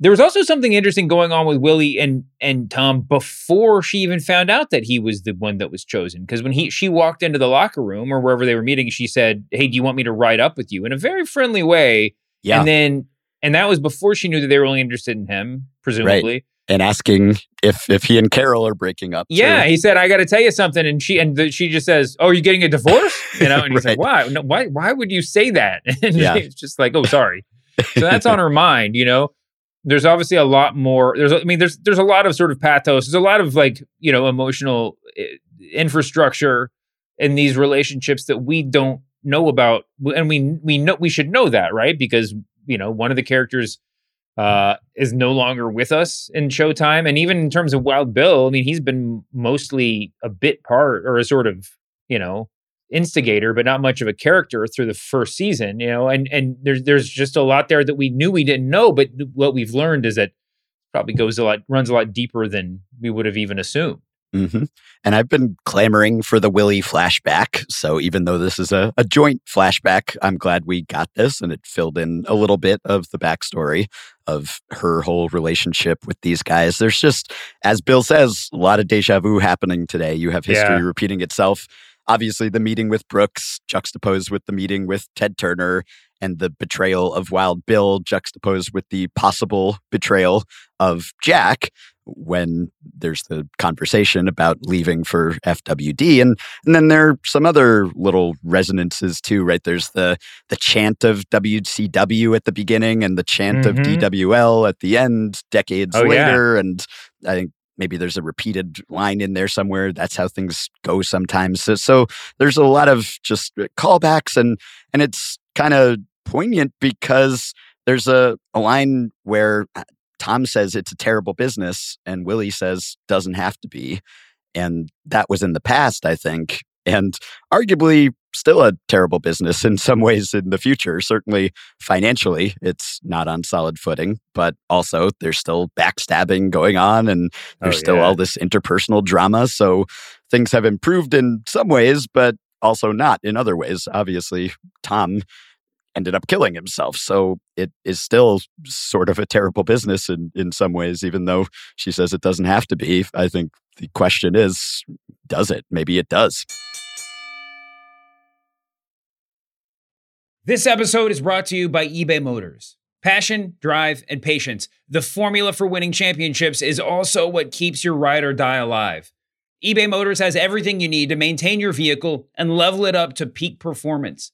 there 0.00 0.10
was 0.10 0.20
also 0.20 0.42
something 0.42 0.72
interesting 0.72 1.06
going 1.06 1.32
on 1.32 1.46
with 1.46 1.58
Willie 1.58 1.98
and 1.98 2.24
and 2.40 2.70
Tom 2.70 3.02
before 3.02 3.82
she 3.82 3.98
even 3.98 4.20
found 4.20 4.50
out 4.50 4.70
that 4.70 4.84
he 4.84 4.98
was 4.98 5.22
the 5.22 5.32
one 5.32 5.58
that 5.58 5.70
was 5.70 5.84
chosen. 5.84 6.22
Because 6.22 6.42
when 6.42 6.52
he 6.52 6.70
she 6.70 6.88
walked 6.88 7.22
into 7.22 7.38
the 7.38 7.48
locker 7.48 7.82
room 7.82 8.12
or 8.12 8.20
wherever 8.20 8.44
they 8.44 8.54
were 8.54 8.62
meeting, 8.62 8.90
she 8.90 9.06
said, 9.06 9.44
"Hey, 9.50 9.68
do 9.68 9.76
you 9.76 9.82
want 9.82 9.96
me 9.96 10.02
to 10.02 10.12
ride 10.12 10.40
up 10.40 10.56
with 10.56 10.72
you?" 10.72 10.84
in 10.84 10.92
a 10.92 10.98
very 10.98 11.24
friendly 11.24 11.62
way. 11.62 12.14
Yeah. 12.42 12.58
And 12.58 12.68
then 12.68 13.06
and 13.42 13.54
that 13.54 13.68
was 13.68 13.78
before 13.78 14.14
she 14.14 14.28
knew 14.28 14.40
that 14.40 14.48
they 14.48 14.58
were 14.58 14.66
only 14.66 14.80
interested 14.80 15.16
in 15.16 15.26
him, 15.26 15.68
presumably. 15.82 16.32
Right 16.32 16.44
and 16.68 16.82
asking 16.82 17.36
if 17.62 17.88
if 17.90 18.04
he 18.04 18.18
and 18.18 18.30
Carol 18.30 18.66
are 18.66 18.74
breaking 18.74 19.14
up. 19.14 19.26
Yeah, 19.28 19.64
too. 19.64 19.70
he 19.70 19.76
said, 19.76 19.96
"I 19.96 20.08
got 20.08 20.18
to 20.18 20.26
tell 20.26 20.40
you 20.40 20.50
something," 20.50 20.86
and 20.86 21.02
she 21.02 21.18
and 21.18 21.36
the, 21.36 21.50
she 21.50 21.68
just 21.68 21.86
says, 21.86 22.16
"Oh, 22.20 22.26
you're 22.26 22.34
you 22.34 22.42
getting 22.42 22.62
a 22.62 22.68
divorce?" 22.68 23.14
You 23.40 23.48
know, 23.48 23.62
and 23.62 23.72
he's 23.72 23.84
right. 23.84 23.98
like, 23.98 24.26
"Why? 24.26 24.28
No, 24.28 24.42
why? 24.42 24.66
Why 24.66 24.92
would 24.92 25.10
you 25.10 25.22
say 25.22 25.50
that?" 25.50 25.82
And 26.02 26.16
yeah. 26.16 26.34
it's 26.34 26.54
just 26.54 26.78
like, 26.78 26.94
"Oh, 26.94 27.04
sorry." 27.04 27.44
so 27.94 28.00
that's 28.00 28.26
on 28.26 28.38
her 28.38 28.50
mind, 28.50 28.94
you 28.94 29.04
know. 29.04 29.32
There's 29.84 30.06
obviously 30.06 30.36
a 30.38 30.44
lot 30.44 30.76
more. 30.76 31.14
There's, 31.16 31.32
I 31.32 31.44
mean, 31.44 31.58
there's 31.58 31.76
there's 31.78 31.98
a 31.98 32.04
lot 32.04 32.26
of 32.26 32.34
sort 32.34 32.50
of 32.50 32.60
pathos. 32.60 33.06
There's 33.06 33.14
a 33.14 33.20
lot 33.20 33.40
of 33.40 33.54
like 33.54 33.82
you 33.98 34.12
know 34.12 34.28
emotional 34.28 34.96
eh, 35.16 35.36
infrastructure 35.72 36.70
in 37.18 37.34
these 37.34 37.56
relationships 37.56 38.24
that 38.26 38.38
we 38.38 38.62
don't 38.62 39.00
know 39.22 39.48
about, 39.48 39.84
and 40.14 40.28
we 40.28 40.58
we 40.62 40.78
know 40.78 40.96
we 40.98 41.08
should 41.08 41.30
know 41.30 41.48
that, 41.48 41.74
right? 41.74 41.98
Because 41.98 42.34
you 42.66 42.78
know 42.78 42.90
one 42.90 43.10
of 43.10 43.16
the 43.16 43.22
characters 43.22 43.78
uh, 44.36 44.76
is 44.96 45.12
no 45.12 45.32
longer 45.32 45.70
with 45.70 45.92
us 45.92 46.30
in 46.34 46.48
Showtime. 46.48 47.08
And 47.08 47.16
even 47.18 47.38
in 47.38 47.50
terms 47.50 47.72
of 47.72 47.82
Wild 47.82 48.12
Bill, 48.12 48.46
I 48.46 48.50
mean, 48.50 48.64
he's 48.64 48.80
been 48.80 49.24
mostly 49.32 50.12
a 50.22 50.28
bit 50.28 50.62
part 50.64 51.04
or 51.06 51.16
a 51.16 51.24
sort 51.24 51.46
of, 51.46 51.68
you 52.08 52.18
know, 52.18 52.48
instigator, 52.90 53.52
but 53.54 53.64
not 53.64 53.80
much 53.80 54.00
of 54.00 54.08
a 54.08 54.12
character 54.12 54.66
through 54.66 54.86
the 54.86 54.94
first 54.94 55.36
season, 55.36 55.80
you 55.80 55.86
know, 55.86 56.08
and 56.08 56.28
and 56.30 56.56
there's 56.62 56.82
there's 56.82 57.08
just 57.08 57.36
a 57.36 57.42
lot 57.42 57.68
there 57.68 57.84
that 57.84 57.96
we 57.96 58.10
knew 58.10 58.30
we 58.30 58.44
didn't 58.44 58.68
know, 58.68 58.92
but 58.92 59.08
what 59.32 59.54
we've 59.54 59.74
learned 59.74 60.06
is 60.06 60.16
that 60.16 60.32
probably 60.92 61.14
goes 61.14 61.38
a 61.38 61.44
lot 61.44 61.60
runs 61.68 61.90
a 61.90 61.94
lot 61.94 62.12
deeper 62.12 62.46
than 62.46 62.80
we 63.00 63.10
would 63.10 63.26
have 63.26 63.36
even 63.36 63.58
assumed. 63.58 64.00
Mm-hmm. 64.34 64.64
And 65.04 65.14
I've 65.14 65.28
been 65.28 65.56
clamoring 65.64 66.22
for 66.22 66.40
the 66.40 66.50
Willie 66.50 66.82
flashback. 66.82 67.64
So 67.70 68.00
even 68.00 68.24
though 68.24 68.38
this 68.38 68.58
is 68.58 68.72
a, 68.72 68.92
a 68.96 69.04
joint 69.04 69.42
flashback, 69.46 70.16
I'm 70.22 70.36
glad 70.36 70.64
we 70.64 70.82
got 70.82 71.08
this 71.14 71.40
and 71.40 71.52
it 71.52 71.60
filled 71.64 71.98
in 71.98 72.24
a 72.26 72.34
little 72.34 72.56
bit 72.56 72.80
of 72.84 73.10
the 73.10 73.18
backstory 73.18 73.86
of 74.26 74.60
her 74.70 75.02
whole 75.02 75.28
relationship 75.28 76.06
with 76.06 76.20
these 76.22 76.42
guys. 76.42 76.78
There's 76.78 76.98
just, 76.98 77.32
as 77.62 77.80
Bill 77.80 78.02
says, 78.02 78.48
a 78.52 78.56
lot 78.56 78.80
of 78.80 78.88
deja 78.88 79.20
vu 79.20 79.38
happening 79.38 79.86
today. 79.86 80.14
You 80.14 80.30
have 80.30 80.44
history 80.44 80.76
yeah. 80.76 80.82
repeating 80.82 81.20
itself. 81.20 81.66
Obviously, 82.06 82.48
the 82.48 82.60
meeting 82.60 82.88
with 82.88 83.06
Brooks 83.08 83.60
juxtaposed 83.66 84.30
with 84.30 84.44
the 84.46 84.52
meeting 84.52 84.86
with 84.86 85.08
Ted 85.14 85.38
Turner 85.38 85.84
and 86.20 86.38
the 86.38 86.50
betrayal 86.50 87.12
of 87.14 87.30
Wild 87.30 87.64
Bill 87.66 88.00
juxtaposed 88.00 88.72
with 88.72 88.88
the 88.90 89.08
possible 89.08 89.78
betrayal 89.90 90.44
of 90.80 91.12
Jack 91.22 91.70
when 92.06 92.70
there's 92.98 93.22
the 93.24 93.48
conversation 93.58 94.28
about 94.28 94.58
leaving 94.62 95.04
for 95.04 95.32
FWD 95.46 96.20
and 96.20 96.38
and 96.66 96.74
then 96.74 96.88
there 96.88 97.10
are 97.10 97.18
some 97.24 97.46
other 97.46 97.86
little 97.94 98.34
resonances 98.44 99.20
too 99.20 99.42
right 99.42 99.64
there's 99.64 99.90
the 99.90 100.18
the 100.50 100.56
chant 100.56 101.02
of 101.02 101.22
WCW 101.30 102.36
at 102.36 102.44
the 102.44 102.52
beginning 102.52 103.02
and 103.02 103.16
the 103.16 103.22
chant 103.22 103.64
mm-hmm. 103.64 103.80
of 103.80 103.86
DWL 103.86 104.68
at 104.68 104.80
the 104.80 104.98
end 104.98 105.40
decades 105.50 105.96
oh, 105.96 106.02
later 106.02 106.54
yeah. 106.54 106.60
and 106.60 106.86
I 107.26 107.34
think 107.34 107.52
maybe 107.78 107.96
there's 107.96 108.16
a 108.16 108.22
repeated 108.22 108.78
line 108.88 109.20
in 109.20 109.34
there 109.34 109.48
somewhere. 109.48 109.92
That's 109.92 110.16
how 110.16 110.28
things 110.28 110.68
go 110.82 111.02
sometimes. 111.02 111.62
So, 111.62 111.74
so 111.74 112.06
there's 112.38 112.56
a 112.56 112.64
lot 112.64 112.88
of 112.88 113.18
just 113.22 113.52
callbacks 113.76 114.36
and 114.36 114.58
and 114.92 115.02
it's 115.02 115.38
kind 115.54 115.74
of 115.74 115.98
poignant 116.24 116.72
because 116.80 117.52
there's 117.86 118.06
a, 118.06 118.38
a 118.54 118.60
line 118.60 119.10
where 119.24 119.66
uh, 119.74 119.84
Tom 120.18 120.46
says 120.46 120.74
it's 120.74 120.92
a 120.92 120.96
terrible 120.96 121.34
business, 121.34 121.98
and 122.06 122.24
Willie 122.24 122.50
says 122.50 122.96
doesn't 123.08 123.34
have 123.34 123.58
to 123.60 123.68
be. 123.68 124.00
And 124.54 124.88
that 125.06 125.28
was 125.28 125.42
in 125.42 125.52
the 125.52 125.60
past, 125.60 126.06
I 126.06 126.14
think, 126.14 126.60
and 126.86 127.18
arguably 127.52 128.10
still 128.34 128.62
a 128.62 128.72
terrible 128.88 129.20
business 129.20 129.64
in 129.64 129.78
some 129.78 130.00
ways 130.00 130.34
in 130.34 130.50
the 130.50 130.58
future. 130.58 131.00
Certainly 131.00 131.52
financially, 131.80 132.54
it's 132.60 133.00
not 133.02 133.28
on 133.28 133.44
solid 133.44 133.78
footing, 133.78 134.18
but 134.34 134.56
also 134.68 135.10
there's 135.20 135.38
still 135.38 135.68
backstabbing 135.78 136.50
going 136.50 136.76
on 136.76 137.08
and 137.08 137.30
oh, 137.32 137.38
there's 137.62 137.76
oh, 137.76 137.78
still 137.78 138.00
all 138.00 138.14
this 138.14 138.36
interpersonal 138.36 139.04
drama. 139.04 139.46
So 139.46 139.86
things 140.30 140.52
have 140.52 140.64
improved 140.64 141.14
in 141.14 141.42
some 141.46 141.68
ways, 141.68 142.06
but 142.06 142.34
also 142.60 142.92
not 142.92 143.20
in 143.22 143.36
other 143.36 143.56
ways. 143.56 143.86
Obviously, 143.92 144.52
Tom 144.82 145.22
ended 145.96 146.14
up 146.14 146.26
killing 146.26 146.54
himself. 146.54 146.96
So 146.96 147.38
it 147.56 147.70
is 147.84 148.00
still 148.00 148.40
sort 148.64 149.08
of 149.08 149.18
a 149.18 149.26
terrible 149.26 149.62
business 149.62 150.08
in, 150.08 150.32
in 150.34 150.50
some 150.50 150.72
ways, 150.72 151.04
even 151.04 151.24
though 151.24 151.46
she 151.76 151.92
says 151.92 152.12
it 152.12 152.20
doesn't 152.20 152.46
have 152.46 152.66
to 152.66 152.76
be. 152.76 153.04
I 153.14 153.28
think 153.28 153.52
the 153.76 153.88
question 153.94 154.34
is 154.34 154.82
does 155.26 155.50
it? 155.50 155.64
Maybe 155.70 155.98
it 155.98 156.08
does. 156.08 156.44
This 160.46 160.66
episode 160.66 161.10
is 161.10 161.22
brought 161.22 161.46
to 161.46 161.56
you 161.56 161.70
by 161.70 161.88
eBay 161.88 162.22
Motors. 162.22 162.76
Passion, 163.02 163.56
drive, 163.60 164.04
and 164.08 164.20
patience. 164.20 164.68
The 164.88 165.00
formula 165.00 165.52
for 165.54 165.66
winning 165.66 165.92
championships 165.92 166.60
is 166.60 166.78
also 166.78 167.26
what 167.26 167.50
keeps 167.50 167.82
your 167.82 167.94
ride 167.94 168.24
or 168.24 168.34
die 168.34 168.56
alive. 168.56 169.12
eBay 169.64 169.88
Motors 169.88 170.18
has 170.18 170.36
everything 170.36 170.80
you 170.80 170.88
need 170.88 171.08
to 171.08 171.16
maintain 171.16 171.60
your 171.60 171.72
vehicle 171.72 172.28
and 172.36 172.56
level 172.56 172.84
it 172.84 172.94
up 172.94 173.14
to 173.14 173.26
peak 173.26 173.58
performance 173.58 174.32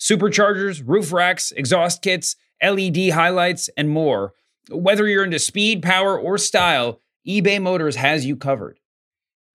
superchargers, 0.00 0.80
roof 0.86 1.12
racks, 1.12 1.50
exhaust 1.52 2.02
kits, 2.02 2.36
LED 2.62 3.10
highlights, 3.10 3.68
and 3.76 3.90
more. 3.90 4.32
Whether 4.70 5.08
you're 5.08 5.24
into 5.24 5.40
speed, 5.40 5.82
power, 5.82 6.16
or 6.16 6.38
style, 6.38 7.00
eBay 7.26 7.60
Motors 7.60 7.96
has 7.96 8.24
you 8.24 8.36
covered. 8.36 8.78